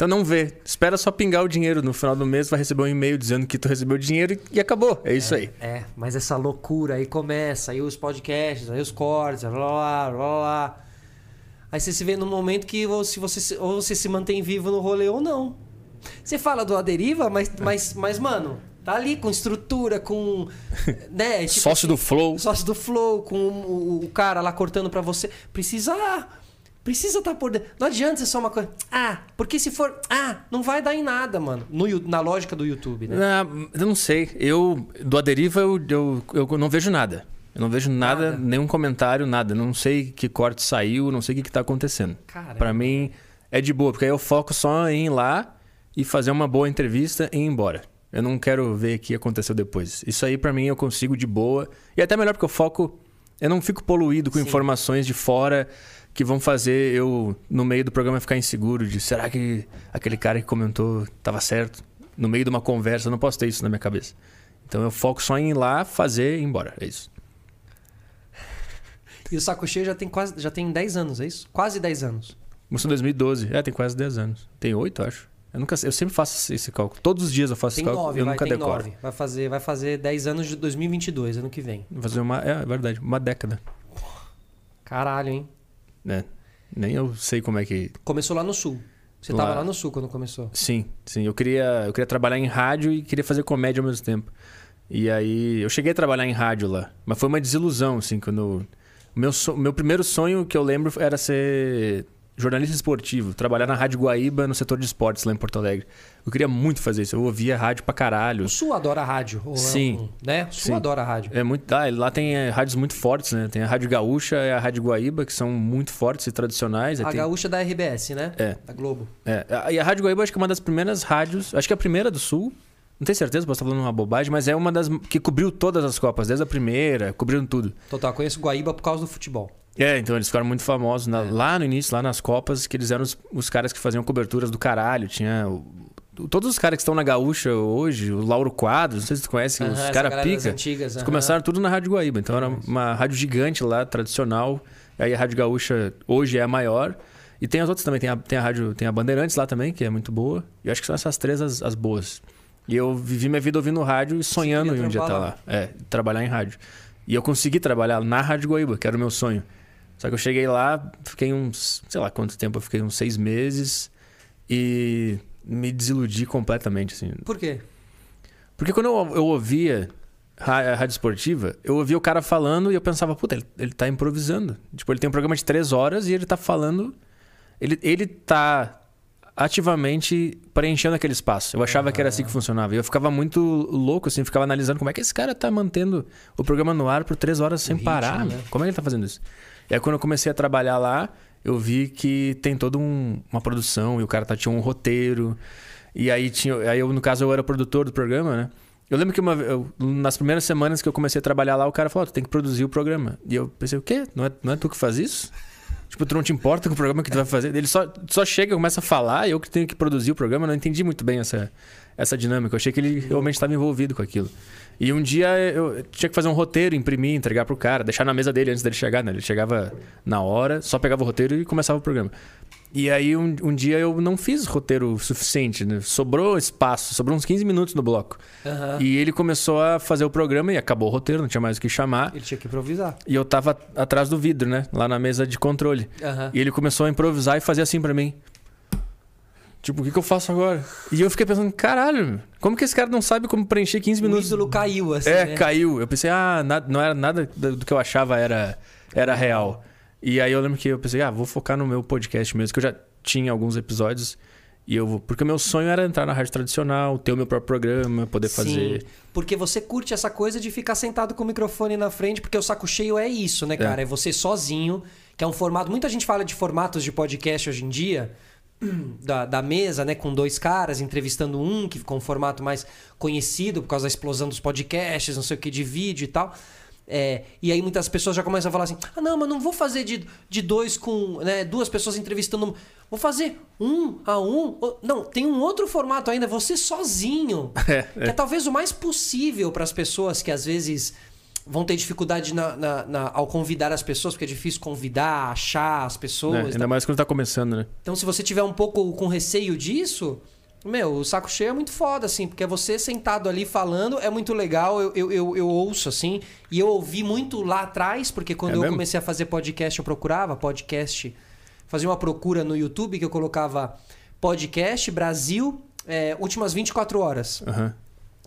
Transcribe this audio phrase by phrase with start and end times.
[0.01, 0.55] Então não vê.
[0.65, 1.83] Espera só pingar o dinheiro.
[1.83, 4.59] No final do mês vai receber um e-mail dizendo que tu recebeu o dinheiro e-
[4.59, 4.99] acabou.
[5.05, 5.51] É isso aí.
[5.61, 10.11] É, mas essa loucura aí começa, aí os podcasts, aí os cortes, blá blá blá
[10.11, 10.17] blá.
[10.17, 10.85] blá.
[11.71, 14.41] Aí você se vê num momento que ou se você, se- ou você se mantém
[14.41, 15.55] vivo no rolê ou não.
[16.25, 20.49] Você fala do Aderiva, mas, mas, mas mano, tá ali com estrutura, com.
[21.13, 22.39] Né, tipo Sócio do Flow.
[22.39, 25.29] sócio do Flow, com o, o cara lá cortando pra você.
[25.53, 25.95] Precisa.
[26.83, 27.69] Precisa estar por dentro.
[27.79, 28.71] Não adianta ser só uma coisa.
[28.91, 30.01] Ah, porque se for.
[30.09, 31.67] Ah, não vai dar em nada, mano.
[31.71, 33.17] No, na lógica do YouTube, né?
[33.23, 34.31] Ah, eu não sei.
[34.39, 37.27] Eu, do Aderiva, eu, eu, eu não vejo nada.
[37.55, 38.37] Eu não vejo nada, Nada?
[38.39, 39.55] nenhum comentário, nada.
[39.55, 42.17] Não sei que corte saiu, não sei o que, que tá acontecendo.
[42.57, 43.11] Pra mim,
[43.51, 45.57] é de boa, porque aí eu foco só em ir lá
[45.97, 47.83] e fazer uma boa entrevista e ir embora.
[48.13, 50.03] Eu não quero ver o que aconteceu depois.
[50.07, 51.69] Isso aí, pra mim, eu consigo de boa.
[51.97, 52.99] E até melhor porque eu foco.
[53.41, 54.45] Eu não fico poluído com Sim.
[54.45, 55.67] informações de fora
[56.21, 60.39] que vão fazer eu, no meio do programa, ficar inseguro de será que aquele cara
[60.39, 61.83] que comentou tava certo?
[62.15, 64.13] No meio de uma conversa, eu não posso ter isso na minha cabeça.
[64.67, 66.75] Então eu foco só em ir lá, fazer e ir embora.
[66.79, 67.11] É isso.
[69.33, 71.49] E o Saco Cheio já tem quase já tem 10 anos, é isso?
[71.55, 72.37] Quase 10 anos.
[72.69, 73.49] Começou em 2012.
[73.51, 74.47] É, tem quase 10 anos.
[74.61, 75.27] Tem 8, acho.
[75.55, 77.01] Eu, nunca, eu sempre faço esse cálculo.
[77.01, 78.85] Todos os dias eu faço Tem esse cálculo 9, eu vai, nunca tem decoro.
[78.85, 78.97] 9.
[79.01, 81.87] Vai fazer, vai fazer 10 anos de 2022, ano que vem.
[81.91, 82.43] Vou fazer uma.
[82.43, 83.59] É, é verdade, uma década.
[84.85, 85.49] Caralho, hein?
[86.05, 86.25] Né?
[86.75, 87.91] Nem eu sei como é que.
[88.05, 88.81] Começou lá no sul.
[89.21, 89.45] Você Lá.
[89.45, 90.49] tava lá no sul quando começou.
[90.53, 91.25] Sim, sim.
[91.25, 94.33] Eu queria, eu queria trabalhar em rádio e queria fazer comédia ao mesmo tempo.
[94.89, 98.67] E aí eu cheguei a trabalhar em rádio lá, mas foi uma desilusão, assim, quando.
[99.15, 103.75] O meu, so- meu primeiro sonho que eu lembro era ser jornalista esportivo, trabalhar na
[103.75, 105.87] Rádio Guaíba no setor de esportes lá em Porto Alegre.
[106.25, 107.17] Eu queria muito fazer isso.
[107.17, 108.45] Eu ouvia rádio pra caralho.
[108.45, 109.43] O sul adora rádio.
[109.53, 110.09] é Sim.
[110.25, 110.45] né?
[110.51, 110.73] O sul Sim.
[110.75, 111.31] adora rádio.
[111.35, 111.73] É muito.
[111.75, 113.49] Ah, lá tem é, rádios muito fortes, né?
[113.51, 117.01] Tem a Rádio Gaúcha e a Rádio Guaíba, que são muito fortes e tradicionais.
[117.01, 118.33] A tem- gaúcha da RBS, né?
[118.39, 118.57] É.
[118.67, 119.09] Da Globo.
[119.25, 121.73] É, a- e a Rádio Guaíba acho que é uma das primeiras rádios, acho que
[121.73, 122.53] é a primeira do Sul.
[122.99, 125.83] Não tenho certeza, posso estar falando uma bobagem, mas é uma das que cobriu todas
[125.85, 127.73] as Copas, desde a primeira, cobriram tudo.
[127.89, 129.51] Total, conheço Guaíba por causa do futebol.
[129.79, 131.31] É, então eles ficaram muito famosos na- É.
[131.31, 134.51] lá no início, lá nas Copas, que eles eram os, os caras que faziam coberturas
[134.51, 135.09] do caralho.
[135.09, 135.65] Tinha o-
[136.29, 139.31] todos os caras que estão na Gaúcha hoje, o Lauro Quadros, não sei se tu
[139.31, 140.51] conhece, Aham, os caras pica.
[140.51, 140.81] antigas.
[140.81, 141.05] Eles aham.
[141.05, 144.61] começaram tudo na Rádio Guaíba, então era uma rádio gigante lá, tradicional.
[144.99, 146.97] Aí a Rádio Gaúcha hoje é a maior.
[147.41, 147.99] E tem as outras também.
[147.99, 150.45] Tem a, tem a Rádio, tem a Bandeirantes lá também, que é muito boa.
[150.63, 152.21] E eu acho que são essas três as, as boas.
[152.69, 155.37] E eu vivi minha vida ouvindo rádio e sonhando em um dia estar lá.
[155.47, 156.59] É, trabalhar em rádio.
[157.07, 159.43] E eu consegui trabalhar na Rádio Guaíba, que era o meu sonho.
[159.97, 163.17] Só que eu cheguei lá, fiquei uns, sei lá quanto tempo, eu fiquei uns seis
[163.17, 163.91] meses
[164.49, 167.13] e me desiludi completamente, assim.
[167.25, 167.61] Por quê?
[168.57, 169.89] Porque quando eu, eu ouvia
[170.39, 173.87] a rádio esportiva, eu ouvia o cara falando e eu pensava, puta, ele, ele tá
[173.89, 174.57] improvisando.
[174.75, 176.95] Tipo, ele tem um programa de três horas e ele tá falando.
[177.61, 178.81] Ele, ele tá
[179.37, 181.57] ativamente preenchendo aquele espaço.
[181.57, 182.75] Eu achava que era assim que funcionava.
[182.75, 186.07] E eu ficava muito louco, assim, ficava analisando como é que esse cara tá mantendo
[186.37, 188.25] o programa no ar por três horas o sem ritmo, parar.
[188.25, 188.39] Né?
[188.51, 189.21] Como é que ele tá fazendo isso?
[189.71, 191.09] E aí, quando eu comecei a trabalhar lá,
[191.45, 195.37] eu vi que tem toda um, uma produção e o cara tá, tinha um roteiro.
[195.95, 198.51] E aí, tinha, aí eu, no caso, eu era produtor do programa, né?
[198.91, 201.73] Eu lembro que uma, eu, nas primeiras semanas que eu comecei a trabalhar lá, o
[201.73, 203.19] cara falou: tu tem que produzir o programa.
[203.29, 204.05] E eu pensei: o quê?
[204.15, 205.31] Não é, não é tu que faz isso?
[205.89, 207.55] Tipo, tu não te importa com o programa que tu vai fazer?
[207.55, 210.45] Ele só, só chega, começa a falar eu que tenho que produzir o programa.
[210.45, 211.51] Eu não entendi muito bem essa,
[211.97, 212.55] essa dinâmica.
[212.55, 214.29] Eu achei que ele realmente estava envolvido com aquilo.
[214.81, 218.15] E um dia eu tinha que fazer um roteiro, imprimir, entregar pro cara, deixar na
[218.15, 219.13] mesa dele antes dele chegar, né?
[219.13, 219.71] Ele chegava
[220.07, 222.11] na hora, só pegava o roteiro e começava o programa.
[222.73, 225.81] E aí um, um dia eu não fiz roteiro suficiente, né?
[225.81, 228.17] Sobrou espaço, sobrou uns 15 minutos no bloco.
[228.45, 228.81] Uhum.
[228.81, 231.61] E ele começou a fazer o programa e acabou o roteiro, não tinha mais o
[231.61, 232.13] que chamar.
[232.15, 232.97] Ele tinha que improvisar.
[233.07, 234.67] E eu tava atrás do vidro, né?
[234.73, 235.91] Lá na mesa de controle.
[236.01, 236.31] Uhum.
[236.33, 238.15] E ele começou a improvisar e fazer assim para mim.
[239.63, 240.65] Tipo, o que, que, eu faço agora?
[240.91, 244.25] E eu fiquei pensando, caralho, como que esse cara não sabe como preencher 15 minutos?
[244.31, 245.11] O ídolo caiu, assim.
[245.11, 245.35] É, né?
[245.35, 245.81] caiu.
[245.81, 248.59] Eu pensei, ah, nada, não era nada do que eu achava era,
[248.95, 249.63] era real.
[250.03, 252.59] E aí eu lembro que eu pensei, ah, vou focar no meu podcast mesmo, que
[252.59, 254.17] eu já tinha alguns episódios.
[254.67, 255.01] E eu vou.
[255.01, 258.29] Porque o meu sonho era entrar na rádio tradicional, ter o meu próprio programa, poder
[258.29, 258.87] Sim, fazer.
[259.13, 262.43] Porque você curte essa coisa de ficar sentado com o microfone na frente, porque o
[262.43, 263.83] saco cheio é isso, né, cara?
[263.83, 264.83] É, é você sozinho,
[265.17, 265.71] que é um formato.
[265.71, 268.13] Muita gente fala de formatos de podcast hoje em dia.
[269.01, 272.67] Da, da mesa, né, com dois caras, entrevistando um, que ficou um formato mais
[272.99, 276.35] conhecido por causa da explosão dos podcasts, não sei o que, de vídeo e tal.
[276.93, 279.53] É, e aí muitas pessoas já começam a falar assim: ah, não, mas não vou
[279.53, 282.53] fazer de, de dois com né, duas pessoas entrevistando.
[282.91, 284.59] Vou fazer um a um.
[284.83, 287.53] Não, tem um outro formato ainda, você sozinho.
[287.69, 288.05] É, é.
[288.05, 290.93] Que é talvez o mais possível para as pessoas que às vezes
[291.51, 295.85] vão ter dificuldade na, na, na, ao convidar as pessoas, porque é difícil convidar, achar
[295.85, 296.37] as pessoas.
[296.37, 296.67] É, ainda tá?
[296.69, 297.67] mais quando está começando, né?
[297.83, 300.21] Então, se você tiver um pouco com receio disso,
[300.65, 304.33] meu, o saco cheio é muito foda, assim, porque você sentado ali falando é muito
[304.33, 304.81] legal.
[304.81, 306.21] Eu, eu, eu, eu ouço, assim,
[306.53, 308.75] e eu ouvi muito lá atrás, porque quando é eu mesmo?
[308.75, 311.13] comecei a fazer podcast, eu procurava podcast,
[311.67, 313.77] fazia uma procura no YouTube que eu colocava
[314.21, 317.41] podcast Brasil é, últimas 24 horas.
[317.41, 317.73] Uhum.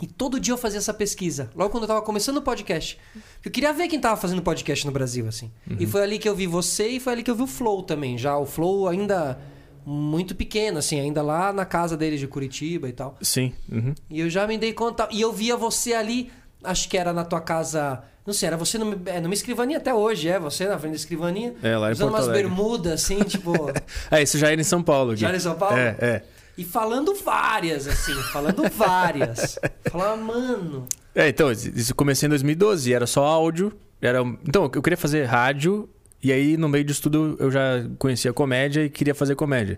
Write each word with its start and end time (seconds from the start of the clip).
E 0.02 0.08
todo 0.08 0.40
dia 0.40 0.54
eu 0.54 0.58
fazia 0.58 0.80
essa 0.80 0.94
pesquisa, 0.94 1.50
logo 1.56 1.70
quando 1.70 1.84
eu 1.84 1.88
tava 1.88 2.02
começando 2.02 2.38
o 2.38 2.42
podcast. 2.42 3.00
Eu 3.46 3.52
queria 3.52 3.72
ver 3.72 3.88
quem 3.88 4.00
tava 4.00 4.20
fazendo 4.20 4.42
podcast 4.42 4.86
no 4.86 4.92
Brasil, 4.92 5.28
assim. 5.28 5.52
Uhum. 5.70 5.78
E 5.80 5.86
foi 5.86 6.02
ali 6.02 6.20
que 6.20 6.28
eu 6.28 6.36
vi 6.36 6.48
você 6.48 6.88
e 6.88 7.00
foi 7.00 7.14
ali 7.14 7.24
que 7.24 7.32
eu 7.32 7.36
vi 7.36 7.44
o 7.44 7.48
Flow 7.48 7.84
também. 7.84 8.18
Já 8.18 8.38
o 8.38 8.46
Flow 8.46 8.88
ainda 8.88 9.40
muito 9.86 10.36
pequeno, 10.36 10.80
assim, 10.80 11.00
ainda 11.00 11.22
lá 11.22 11.54
na 11.54 11.66
casa 11.66 11.96
deles 11.96 12.20
de 12.20 12.28
Curitiba 12.28 12.90
e 12.90 12.94
tal. 12.94 13.18
Sim. 13.22 13.54
Uhum. 13.72 13.94
E 14.10 14.20
eu 14.20 14.30
já 14.30 14.48
me 14.48 14.58
dei 14.58 14.74
conta. 14.74 15.08
E 15.12 15.22
eu 15.22 15.32
via 15.32 15.56
você 15.56 15.94
ali, 15.94 16.32
acho 16.64 16.90
que 16.90 16.98
era 16.98 17.14
na 17.14 17.24
tua 17.24 17.42
casa. 17.42 18.04
Não 18.26 18.34
sei, 18.34 18.48
era 18.48 18.58
você 18.58 18.78
numa, 18.78 18.98
é, 19.06 19.20
numa 19.20 19.34
escrivaninha 19.34 19.78
até 19.78 19.94
hoje, 19.94 20.30
é? 20.30 20.40
Você 20.40 20.66
na 20.66 20.80
frente 20.80 20.94
da 20.94 20.98
escrivaninha. 20.98 21.54
É, 21.62 21.78
lá 21.78 21.90
em 21.90 21.92
Usando 21.92 22.12
Porto 22.12 22.24
umas 22.24 22.34
bermudas, 22.34 22.94
assim, 22.94 23.20
tipo. 23.24 23.54
é, 24.10 24.24
isso 24.24 24.38
já 24.38 24.50
era 24.52 24.60
em 24.60 24.64
São 24.64 24.82
Paulo. 24.82 25.12
Aqui. 25.12 25.22
Já 25.22 25.28
era 25.28 25.38
em 25.38 25.42
São 25.42 25.56
Paulo? 25.56 25.78
É, 25.78 25.98
é. 26.00 26.24
E 26.58 26.64
falando 26.64 27.16
várias, 27.16 27.88
assim, 27.88 28.14
falando 28.32 28.70
várias. 28.70 29.58
Falava, 29.92 30.18
mano. 30.18 30.86
É, 31.16 31.30
então, 31.30 31.52
isso 31.52 31.96
comecei 31.96 32.28
em 32.28 32.30
2012, 32.30 32.94
era 32.94 33.08
só 33.08 33.26
áudio. 33.26 33.74
Era... 34.02 34.22
Então, 34.48 34.70
eu 34.74 34.82
queria 34.82 34.98
fazer 34.98 35.24
rádio 35.26 35.90
e 36.24 36.32
aí, 36.32 36.56
no 36.56 36.70
meio 36.70 36.86
disso 36.86 37.02
tudo, 37.02 37.36
eu 37.38 37.52
já 37.52 37.86
conhecia 38.00 38.32
comédia 38.32 38.86
e 38.86 38.90
queria 38.90 39.14
fazer 39.14 39.36
comédia. 39.36 39.78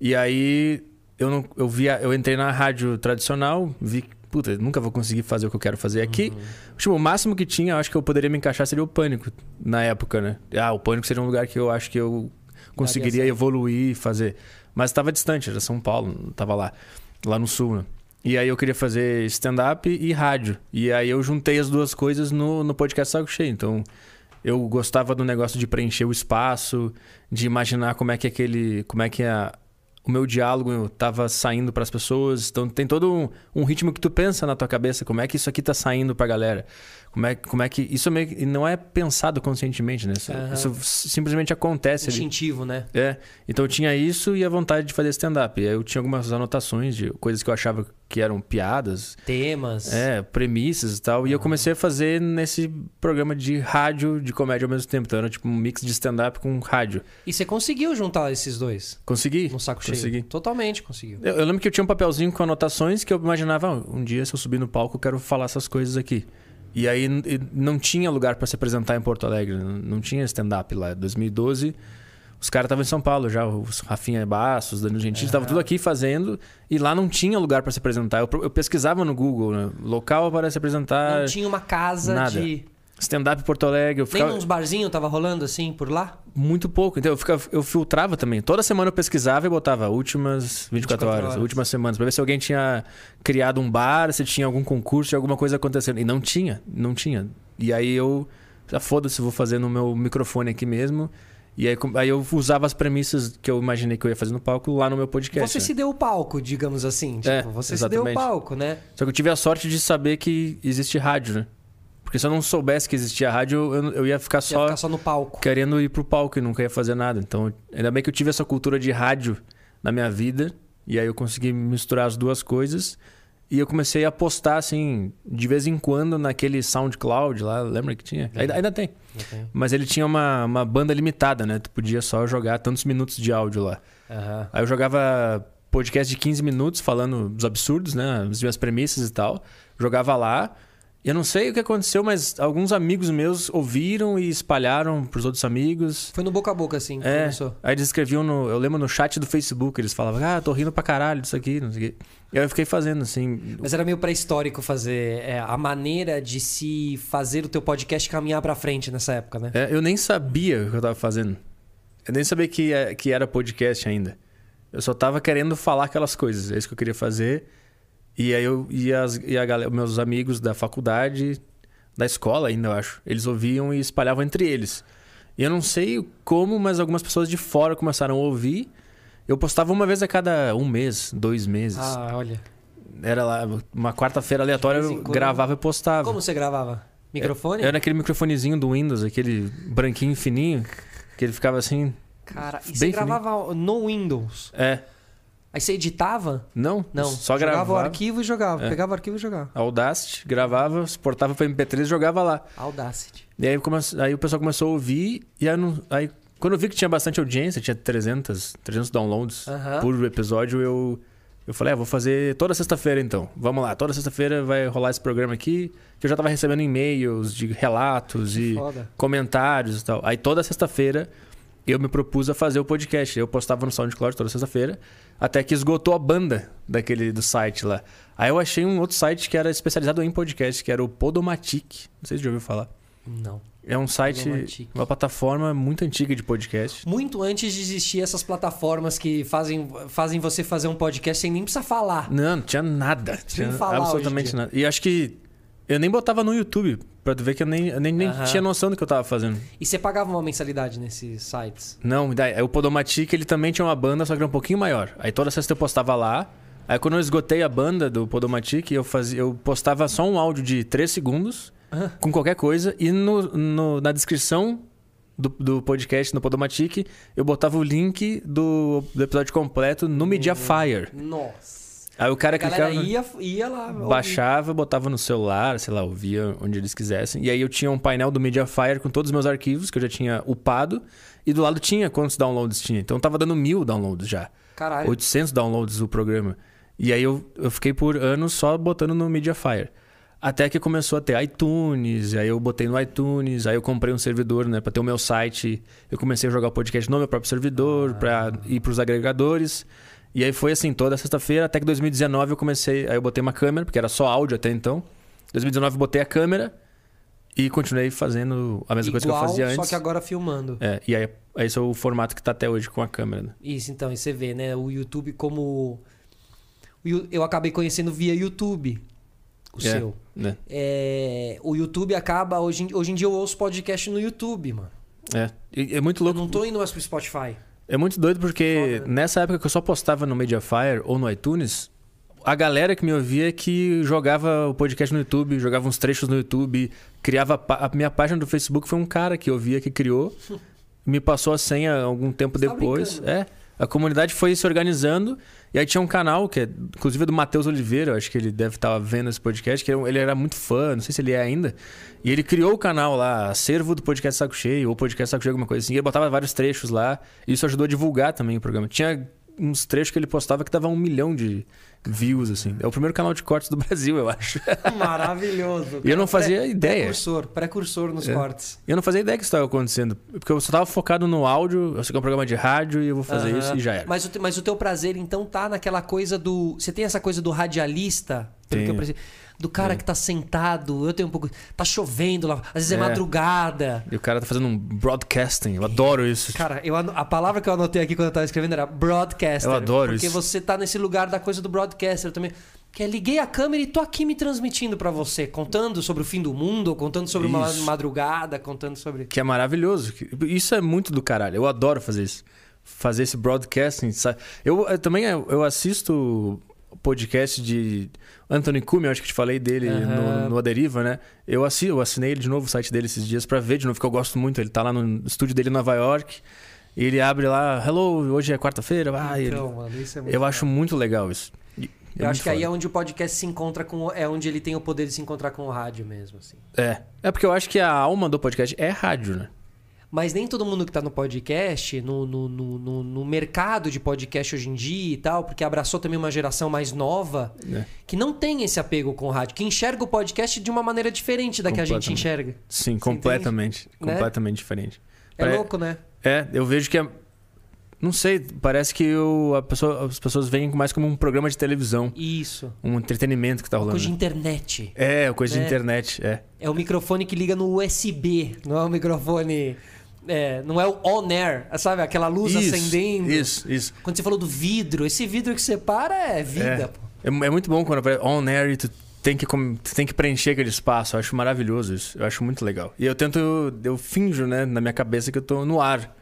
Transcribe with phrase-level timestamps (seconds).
[0.00, 0.82] E aí,
[1.18, 5.46] eu, não, eu, via, eu entrei na rádio tradicional, vi puta, nunca vou conseguir fazer
[5.46, 6.32] o que eu quero fazer aqui.
[6.34, 6.76] Uhum.
[6.78, 9.30] Tipo, o máximo que tinha, eu acho que eu poderia me encaixar seria o Pânico,
[9.62, 10.38] na época, né?
[10.58, 12.32] Ah, o Pânico seria um lugar que eu acho que eu
[12.74, 14.34] conseguiria evoluir e fazer.
[14.74, 16.72] Mas estava distante, era São Paulo, estava lá,
[17.24, 17.84] lá no sul, né?
[18.24, 20.56] E aí eu queria fazer stand-up e rádio.
[20.72, 23.50] E aí eu juntei as duas coisas no, no podcast Saco Cheio.
[23.50, 23.82] Então,
[24.44, 26.92] eu gostava do negócio de preencher o espaço,
[27.30, 29.52] de imaginar como é que aquele, como é que a,
[30.04, 32.50] o meu diálogo estava saindo para as pessoas.
[32.50, 35.36] Então tem todo um, um, ritmo que tu pensa na tua cabeça, como é que
[35.36, 36.66] isso aqui está saindo para a galera.
[37.12, 37.82] Como é, como é que.
[37.82, 40.14] Isso meio, não é pensado conscientemente, né?
[40.16, 40.52] Isso, uhum.
[40.52, 42.08] isso simplesmente acontece.
[42.08, 42.68] Instintivo, ali.
[42.68, 42.86] né?
[42.94, 43.16] É.
[43.46, 45.60] Então eu tinha isso e a vontade de fazer stand-up.
[45.60, 49.16] Eu tinha algumas anotações de coisas que eu achava que eram piadas.
[49.24, 49.90] Temas.
[49.90, 51.22] É, premissas e tal.
[51.22, 51.28] Uhum.
[51.28, 52.70] E eu comecei a fazer nesse
[53.00, 55.06] programa de rádio de comédia ao mesmo tempo.
[55.06, 57.02] Então era tipo um mix de stand-up com rádio.
[57.26, 59.00] E você conseguiu juntar esses dois?
[59.06, 59.48] Consegui.
[59.48, 59.96] No saco cheio?
[59.96, 60.22] Consegui.
[60.24, 61.20] Totalmente conseguiu.
[61.22, 64.04] Eu, eu lembro que eu tinha um papelzinho com anotações que eu imaginava, ah, um
[64.04, 66.26] dia se eu subir no palco eu quero falar essas coisas aqui.
[66.74, 67.08] E aí
[67.50, 70.92] não tinha lugar para se apresentar em Porto Alegre, não tinha stand-up lá.
[70.92, 71.74] 2012,
[72.42, 75.78] os caras estavam em São Paulo já, os Rafinha Bastos, Danilo Gentili, estavam tudo aqui
[75.78, 78.18] fazendo e lá não tinha lugar para se apresentar.
[78.18, 79.70] Eu, eu, pesquisava no Google, né?
[79.80, 81.20] local para se apresentar.
[81.20, 82.32] Não tinha uma casa nada.
[82.32, 82.64] de.
[82.98, 84.02] stand-up Porto Alegre.
[84.02, 86.18] Eu Nem ficava uns barzinhos tava rolando assim por lá?
[86.34, 86.98] muito pouco.
[86.98, 88.42] Então eu, ficava, eu filtrava também.
[88.42, 91.36] Toda semana eu pesquisava e botava últimas 24, 24 horas, horas.
[91.36, 92.82] últimas semanas, pra ver se alguém tinha
[93.22, 96.00] criado um bar, se tinha algum concurso, tinha alguma coisa acontecendo.
[96.00, 97.28] E não tinha, não tinha.
[97.56, 98.26] E aí eu.
[98.72, 101.08] Ah, foda-se, vou fazer no meu microfone aqui mesmo.
[101.56, 104.40] E aí, aí eu usava as premissas que eu imaginei que eu ia fazer no
[104.40, 105.50] palco lá no meu podcast.
[105.50, 105.64] Você né?
[105.64, 107.20] se deu o palco, digamos assim.
[107.20, 108.14] Tipo, É, você se deu o exatamente.
[108.14, 108.78] palco, né?
[108.94, 111.46] Só que eu tive a sorte de saber que existe rádio, né?
[112.02, 114.76] Porque se eu não soubesse que existia rádio, eu, eu ia ficar só ia ficar
[114.76, 115.40] só no palco.
[115.40, 117.20] querendo ir pro palco e nunca ia fazer nada.
[117.20, 119.36] Então, ainda bem que eu tive essa cultura de rádio
[119.82, 120.52] na minha vida.
[120.86, 122.98] E aí eu consegui misturar as duas coisas.
[123.52, 127.60] E eu comecei a postar, assim, de vez em quando naquele SoundCloud lá.
[127.60, 128.30] Lembra que tinha?
[128.34, 128.88] Ainda, ainda tem.
[129.28, 129.46] Tem.
[129.52, 131.58] Mas ele tinha uma, uma banda limitada, né?
[131.58, 133.78] Tu podia só jogar tantos minutos de áudio lá.
[134.08, 134.48] Aham.
[134.50, 138.26] Aí eu jogava podcast de 15 minutos falando dos absurdos, né?
[138.30, 139.44] As minhas premissas e tal.
[139.78, 140.56] Jogava lá.
[141.04, 145.44] Eu não sei o que aconteceu, mas alguns amigos meus ouviram e espalharam pros outros
[145.44, 146.10] amigos.
[146.14, 147.56] Foi no boca a boca, assim, que É, começou.
[147.60, 148.48] aí eles escreviam no.
[148.48, 151.60] Eu lembro no chat do Facebook, eles falavam, ah, tô rindo pra caralho disso aqui,
[151.60, 151.94] não sei o quê.
[152.32, 153.56] E aí eu fiquei fazendo, assim.
[153.58, 158.40] Mas era meio pré-histórico fazer é, a maneira de se fazer o teu podcast caminhar
[158.40, 159.50] pra frente nessa época, né?
[159.54, 161.36] é, eu nem sabia o que eu tava fazendo.
[162.06, 164.16] Eu nem sabia que, é- que era podcast ainda.
[164.72, 166.52] Eu só tava querendo falar aquelas coisas.
[166.52, 167.44] É isso que eu queria fazer.
[168.16, 171.40] E aí eu e, as, e a galera, meus amigos da faculdade,
[171.96, 173.00] da escola ainda, eu acho.
[173.06, 174.84] Eles ouviam e espalhavam entre eles.
[175.36, 178.70] E eu não sei como, mas algumas pessoas de fora começaram a ouvir.
[179.26, 181.78] Eu postava uma vez a cada um mês, dois meses.
[181.78, 182.40] Ah, olha.
[183.02, 185.12] Era lá, uma quarta-feira aleatória, eu quando.
[185.12, 186.04] gravava e postava.
[186.04, 186.84] Como você gravava?
[187.12, 187.62] Microfone?
[187.62, 190.64] Era aquele microfonezinho do Windows, aquele branquinho fininho,
[191.16, 191.94] que ele ficava assim.
[192.24, 194.52] Cara, e você gravava no Windows?
[194.54, 194.80] É.
[195.52, 196.46] Aí você editava?
[196.54, 197.04] Não, Não.
[197.04, 197.72] só jogava gravava.
[197.72, 198.64] o arquivo e jogava.
[198.64, 198.68] É.
[198.70, 199.50] Pegava o arquivo e jogava.
[199.54, 202.40] Audacity, gravava, exportava para MP3 e jogava lá.
[202.56, 203.28] Audacity.
[203.38, 206.58] E aí, come- aí o pessoal começou a ouvir, e aí, não- aí quando eu
[206.58, 209.80] vi que tinha bastante audiência, tinha 300, 300 downloads Aham.
[209.80, 210.98] por episódio, eu,
[211.46, 213.28] eu falei, ah, vou fazer toda sexta-feira então.
[213.36, 217.34] Vamos lá, toda sexta-feira vai rolar esse programa aqui, que eu já tava recebendo e-mails
[217.34, 218.88] de relatos e Foda.
[218.96, 220.00] comentários e tal.
[220.02, 221.08] Aí toda sexta-feira
[221.66, 223.18] eu me propus a fazer o podcast.
[223.18, 224.78] Eu postava no SoundCloud toda sexta-feira,
[225.18, 227.82] até que esgotou a banda daquele do site lá.
[228.16, 231.86] Aí eu achei um outro site que era especializado em podcast, que era o Podomatic.
[232.02, 232.68] Não sei se já ouviu falar.
[233.06, 233.40] Não.
[233.64, 234.68] É um site, Podomatic.
[234.74, 236.86] uma plataforma muito antiga de podcast.
[236.88, 241.44] Muito antes de existir essas plataformas que fazem, fazem você fazer um podcast sem nem
[241.44, 242.10] precisar falar.
[242.10, 243.16] Não, não tinha nada.
[243.24, 244.50] Tinha falar absolutamente nada.
[244.52, 245.16] E acho que
[245.72, 248.24] eu nem botava no YouTube, pra tu ver que eu nem, eu nem, nem Aham.
[248.24, 249.38] tinha noção do que eu tava fazendo.
[249.60, 251.78] E você pagava uma mensalidade nesses sites?
[251.82, 254.58] Não, daí, aí o Podomatic ele também tinha uma banda, só que era um pouquinho
[254.58, 254.92] maior.
[254.98, 256.30] Aí toda sexta eu postava lá.
[256.68, 260.42] Aí quando eu esgotei a banda do Podomatic, eu, fazia, eu postava só um áudio
[260.44, 261.52] de 3 segundos,
[262.00, 264.60] com qualquer coisa, e no, no- na descrição
[265.18, 270.88] do, do podcast no Podomatic, eu botava o link do, do episódio completo no Mediafire.
[270.94, 271.61] Nossa.
[272.02, 273.68] Aí o cara clicava, ia, ia lá.
[273.68, 273.86] ouvir.
[273.86, 277.24] baixava, botava no celular, sei lá, ouvia onde eles quisessem.
[277.24, 279.82] E aí eu tinha um painel do Mediafire com todos os meus arquivos, que eu
[279.82, 280.82] já tinha upado,
[281.24, 282.80] e do lado tinha quantos downloads tinha.
[282.80, 284.28] Então tava dando mil downloads já.
[284.56, 284.90] Caralho.
[284.90, 286.36] 800 downloads o programa.
[286.76, 289.68] E aí eu, eu fiquei por anos só botando no Mediafire.
[290.20, 293.98] Até que começou a ter iTunes, aí eu botei no iTunes, aí eu comprei um
[293.98, 295.62] servidor, né, para ter o meu site.
[295.90, 299.66] Eu comecei a jogar o podcast no meu próprio servidor, pra ir pros agregadores.
[300.14, 303.32] E aí foi assim, toda sexta-feira, até que 2019 eu comecei, aí eu botei uma
[303.32, 304.82] câmera, porque era só áudio até então.
[305.32, 306.54] 2019 eu botei a câmera
[307.36, 309.56] e continuei fazendo a mesma coisa que eu Igual, fazia antes.
[309.56, 310.58] Só que agora filmando.
[310.60, 313.22] É, e aí esse é o formato que tá até hoje com a câmera.
[313.22, 313.34] né?
[313.40, 314.54] Isso, então, e você vê, né?
[314.54, 315.80] O YouTube como.
[317.10, 318.82] Eu acabei conhecendo via YouTube.
[319.54, 319.94] O É, seu.
[320.14, 320.36] Né?
[320.48, 322.38] É, O YouTube acaba.
[322.40, 324.70] Hoje, em- hoje em dia eu ouço podcast no YouTube, mano.
[325.14, 325.30] É.
[325.56, 326.18] E é muito Eu louco.
[326.20, 327.36] não tô indo mais pro Spotify.
[327.68, 328.94] É muito doido porque Foda, né?
[329.02, 331.70] nessa época que eu só postava no Mediafire ou no iTunes,
[332.24, 336.08] a galera que me ouvia é que jogava o podcast no YouTube, jogava uns trechos
[336.08, 336.70] no YouTube,
[337.02, 340.14] criava a minha página do Facebook foi um cara que ouvia que criou,
[340.84, 342.98] me passou a senha algum tempo tá depois.
[342.98, 343.10] brincando.
[343.10, 343.26] É.
[343.58, 345.16] A comunidade foi se organizando
[345.54, 348.16] e aí tinha um canal que é inclusive é do Matheus Oliveira, eu acho que
[348.16, 351.12] ele deve estar vendo esse podcast, que ele era muito fã, não sei se ele
[351.12, 351.54] é ainda.
[352.02, 355.32] E ele criou o canal lá, Acervo do Podcast Saco Cheio, ou Podcast Saco Cheio,
[355.32, 355.74] alguma coisa assim.
[355.74, 356.98] E ele botava vários trechos lá.
[357.26, 358.66] E isso ajudou a divulgar também o programa.
[358.66, 361.46] Tinha uns trechos que ele postava que dava um milhão de
[361.84, 362.54] views, assim.
[362.60, 364.40] É o primeiro canal de cortes do Brasil, eu acho.
[364.76, 365.80] Maravilhoso.
[365.84, 366.76] E eu não fazia Pré- ideia.
[366.84, 368.14] Precursor, precursor nos É.
[368.14, 368.58] cortes.
[368.66, 369.96] Eu não fazia ideia que isso estava acontecendo.
[369.96, 372.82] Porque eu só estava focado no áudio, eu sei que é um programa de rádio
[372.82, 373.84] e eu vou fazer isso e já era.
[373.88, 376.54] Mas o, mas o teu prazer, então, tá naquela coisa do.
[376.58, 378.94] Você tem essa coisa do radialista pelo que eu Tenho.
[379.38, 381.28] Do cara que tá sentado, eu tenho um pouco.
[381.56, 382.78] Tá chovendo lá, às vezes é, É.
[382.78, 383.84] madrugada.
[383.90, 385.54] E o cara tá fazendo um broadcasting.
[385.56, 386.32] Eu adoro isso.
[386.34, 389.50] Cara, eu, a palavra que eu anotei aqui quando eu tava escrevendo era broadcaster.
[389.50, 390.14] Eu adoro porque isso.
[390.14, 392.30] você tá nesse lugar da coisa do broadcaster também.
[392.70, 396.06] Que é liguei a câmera e tô aqui me transmitindo pra você, contando sobre o
[396.06, 397.64] fim do mundo, ou contando sobre uma Isso.
[397.64, 399.04] madrugada, contando sobre.
[399.04, 399.92] Que é maravilhoso.
[400.22, 401.36] Isso é muito do caralho.
[401.36, 402.24] Eu adoro fazer isso.
[402.64, 403.92] Fazer esse broadcasting.
[403.92, 404.18] sabe?
[404.44, 406.40] Eu, eu também eu assisto
[406.82, 407.90] podcast de
[408.30, 410.22] Anthony Kumi, eu acho que te falei dele Aham.
[410.24, 410.98] no, no Aderiva, né?
[411.26, 413.66] Eu, assi, eu assinei ele de novo, o site dele esses dias pra ver de
[413.66, 414.40] novo, porque eu gosto muito.
[414.40, 416.20] Ele tá lá no estúdio dele em Nova York.
[416.76, 418.90] E ele abre lá, hello, hoje é quarta-feira.
[418.96, 420.28] Ah, e ele- então, mano, isso é muito eu legal.
[420.28, 421.30] acho muito legal isso.
[421.58, 422.54] E- Eu é acho que aí é foda.
[422.56, 423.92] onde o podcast se encontra com.
[423.92, 426.38] É onde ele tem o poder de se encontrar com o rádio mesmo, assim.
[426.56, 426.80] É.
[427.02, 429.28] É porque eu acho que a alma do podcast é rádio, né?
[429.94, 434.34] Mas nem todo mundo que tá no podcast, no, no, no, no- mercado de podcast
[434.34, 437.66] hoje em dia e tal, porque abraçou também uma geração mais nova, É.
[437.86, 440.90] que não tem esse apego com o rádio, que enxerga o podcast de uma maneira
[440.90, 442.34] diferente da que a gente enxerga.
[442.48, 443.68] Sim, Você completamente.
[443.78, 443.92] Né?
[443.92, 444.80] Completamente diferente.
[445.18, 445.76] É Pare- louco, né?
[446.02, 446.88] É, eu vejo que é.
[447.78, 448.94] Não sei, parece que
[449.36, 452.50] a pessoa- as pessoas veem mais como um programa de televisão, Isso.
[452.62, 453.72] um entretenimento que tá rolando.
[453.72, 454.70] Coisa de internet.
[454.76, 455.40] É, coisa Né?
[455.40, 456.22] de internet, é.
[456.38, 459.56] É o microfone que liga no USB, não é o microfone.
[460.06, 461.82] É, não é o on-air, sabe?
[461.82, 463.10] Aquela luz Isso, acendendo.
[463.10, 463.74] Isso, isso.
[463.82, 466.70] Quando você falou do vidro, esse vidro que separa é vida,
[467.04, 467.08] É.
[467.08, 468.70] É, é muito bom quando aparece on air e tu
[469.02, 469.26] tem que,
[469.74, 470.94] tem que preencher aquele espaço.
[470.94, 471.98] Eu acho maravilhoso isso.
[471.98, 472.72] Eu acho muito legal.
[472.78, 473.18] E eu tento,
[473.64, 475.96] eu finjo, né, na minha cabeça que eu tô no ar.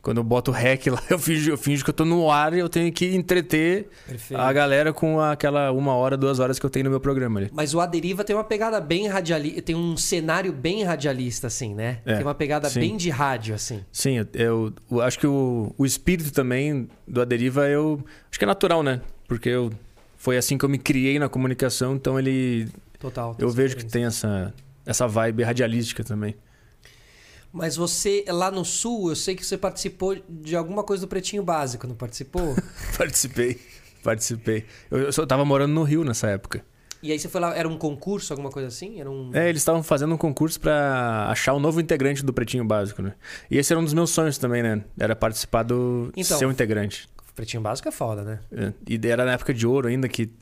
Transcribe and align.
Quando 0.00 0.18
eu 0.18 0.24
boto 0.24 0.50
o 0.50 0.54
rec 0.54 0.86
lá, 0.86 1.02
eu 1.10 1.18
finjo, 1.18 1.50
eu 1.50 1.58
finjo 1.58 1.82
que 1.84 1.90
eu 1.90 1.94
tô 1.94 2.04
no 2.04 2.30
ar 2.30 2.54
e 2.54 2.60
eu 2.60 2.68
tenho 2.68 2.90
que 2.92 3.14
entreter 3.16 3.88
Perfeito. 4.06 4.40
a 4.40 4.52
galera 4.52 4.92
com 4.92 5.20
aquela 5.20 5.72
uma 5.72 5.94
hora, 5.94 6.16
duas 6.16 6.38
horas 6.38 6.58
que 6.58 6.64
eu 6.64 6.70
tenho 6.70 6.84
no 6.84 6.90
meu 6.90 7.00
programa 7.00 7.40
ali. 7.40 7.50
Mas 7.52 7.74
o 7.74 7.80
Aderiva 7.80 8.22
tem 8.22 8.34
uma 8.34 8.44
pegada 8.44 8.80
bem 8.80 9.08
radialista, 9.08 9.60
tem 9.60 9.74
um 9.74 9.96
cenário 9.96 10.52
bem 10.52 10.84
radialista, 10.84 11.48
assim, 11.48 11.74
né? 11.74 11.98
É, 12.06 12.14
tem 12.14 12.24
uma 12.24 12.34
pegada 12.34 12.70
sim. 12.70 12.80
bem 12.80 12.96
de 12.96 13.10
rádio, 13.10 13.54
assim. 13.54 13.84
Sim, 13.92 14.24
eu, 14.34 14.72
eu- 14.90 15.00
acho 15.02 15.18
que 15.18 15.26
o, 15.26 15.74
o 15.76 15.84
espírito 15.84 16.32
também 16.32 16.88
do 17.06 17.20
Aderiva, 17.20 17.68
eu 17.68 18.02
acho 18.30 18.38
que 18.38 18.44
é 18.44 18.48
natural, 18.48 18.82
né? 18.82 19.00
Porque 19.26 19.48
eu, 19.48 19.70
foi 20.16 20.36
assim 20.38 20.56
que 20.56 20.64
eu 20.64 20.68
me 20.68 20.78
criei 20.78 21.18
na 21.18 21.28
comunicação, 21.28 21.96
então 21.96 22.18
ele 22.18 22.68
Total. 22.98 23.36
eu 23.38 23.50
vejo 23.50 23.76
que 23.76 23.84
tem 23.84 24.04
essa, 24.04 24.54
essa 24.86 25.06
vibe 25.08 25.42
radialística 25.42 26.02
também. 26.04 26.34
Mas 27.58 27.74
você, 27.76 28.24
lá 28.28 28.50
no 28.52 28.64
Sul, 28.64 29.10
eu 29.10 29.16
sei 29.16 29.34
que 29.34 29.44
você 29.44 29.58
participou 29.58 30.16
de 30.28 30.54
alguma 30.54 30.84
coisa 30.84 31.04
do 31.04 31.08
Pretinho 31.08 31.42
Básico, 31.42 31.86
não 31.88 31.96
participou? 31.96 32.54
Participei, 32.96 33.60
participei. 34.02 34.64
Eu, 34.90 34.98
eu 35.00 35.12
só 35.12 35.26
tava 35.26 35.44
morando 35.44 35.72
no 35.74 35.82
Rio 35.82 36.04
nessa 36.04 36.28
época. 36.28 36.64
e 37.02 37.10
aí 37.10 37.18
você 37.18 37.28
foi 37.28 37.40
lá, 37.40 37.56
era 37.56 37.68
um 37.68 37.76
concurso, 37.76 38.32
alguma 38.32 38.48
coisa 38.50 38.68
assim? 38.68 39.00
Era 39.00 39.10
um... 39.10 39.30
É, 39.34 39.48
eles 39.48 39.60
estavam 39.60 39.82
fazendo 39.82 40.14
um 40.14 40.16
concurso 40.16 40.60
pra 40.60 41.26
achar 41.28 41.52
o 41.52 41.58
novo 41.58 41.80
integrante 41.80 42.24
do 42.24 42.32
Pretinho 42.32 42.64
Básico, 42.64 43.02
né? 43.02 43.14
E 43.50 43.58
esse 43.58 43.72
era 43.72 43.80
um 43.80 43.84
dos 43.84 43.92
meus 43.94 44.10
sonhos 44.10 44.38
também, 44.38 44.62
né? 44.62 44.84
Era 44.98 45.16
participar 45.16 45.64
do 45.64 46.12
Então. 46.16 46.38
ser 46.38 46.46
um 46.46 46.50
integrante. 46.52 47.08
Pretinho 47.34 47.62
Básico 47.62 47.88
é 47.88 47.92
foda, 47.92 48.22
né? 48.22 48.40
É, 48.52 48.72
E 48.88 49.00
era 49.06 49.24
na 49.24 49.32
época 49.32 49.52
de 49.52 49.66
ouro 49.66 49.88
ainda 49.88 50.08
que. 50.08 50.32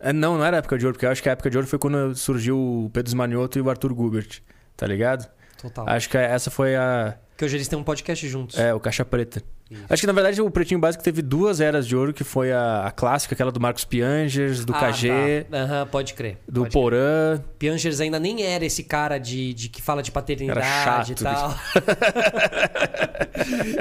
É, 0.00 0.12
não, 0.12 0.36
não 0.38 0.44
era 0.44 0.58
época 0.58 0.76
de 0.78 0.84
ouro, 0.84 0.94
porque 0.94 1.06
eu 1.06 1.10
acho 1.10 1.22
que 1.22 1.28
a 1.28 1.32
época 1.32 1.48
de 1.48 1.56
ouro 1.56 1.66
foi 1.68 1.78
quando 1.78 2.14
surgiu 2.14 2.58
o 2.58 2.90
Pedro 2.90 3.08
Esmanioto 3.08 3.58
e 3.58 3.62
o 3.62 3.70
Arthur 3.70 3.94
Gubert, 3.94 4.42
tá 4.76 4.86
ligado? 4.86 5.26
Total. 5.64 5.88
Acho 5.88 6.10
que 6.10 6.18
essa 6.18 6.50
foi 6.50 6.76
a. 6.76 7.16
Que 7.36 7.44
hoje 7.44 7.56
eles 7.56 7.66
têm 7.66 7.78
um 7.78 7.82
podcast 7.82 8.28
juntos. 8.28 8.58
É, 8.58 8.74
o 8.74 8.78
Caixa 8.78 9.04
Preta. 9.04 9.42
Isso. 9.70 9.82
Acho 9.88 10.00
que 10.02 10.06
na 10.06 10.12
verdade 10.12 10.42
o 10.42 10.50
Pretinho 10.50 10.78
Básico 10.78 11.02
teve 11.02 11.22
duas 11.22 11.58
eras 11.60 11.86
de 11.86 11.96
ouro, 11.96 12.12
que 12.12 12.22
foi 12.22 12.52
a, 12.52 12.84
a 12.86 12.90
clássica, 12.90 13.34
aquela 13.34 13.50
do 13.50 13.58
Marcos 13.58 13.84
Piangers, 13.84 14.64
do 14.64 14.74
Ah, 14.74 14.92
KG, 14.92 15.46
tá. 15.50 15.56
Aham, 15.56 15.86
pode 15.86 16.12
crer. 16.14 16.36
do 16.46 16.60
pode 16.60 16.70
crer. 16.70 16.82
Porã. 16.82 17.42
Piangers 17.58 18.00
ainda 18.00 18.20
nem 18.20 18.42
era 18.44 18.64
esse 18.64 18.84
cara 18.84 19.16
de, 19.18 19.54
de 19.54 19.68
que 19.70 19.80
fala 19.80 20.02
de 20.02 20.12
paternidade 20.12 21.12
e 21.12 21.14
tal. 21.14 21.54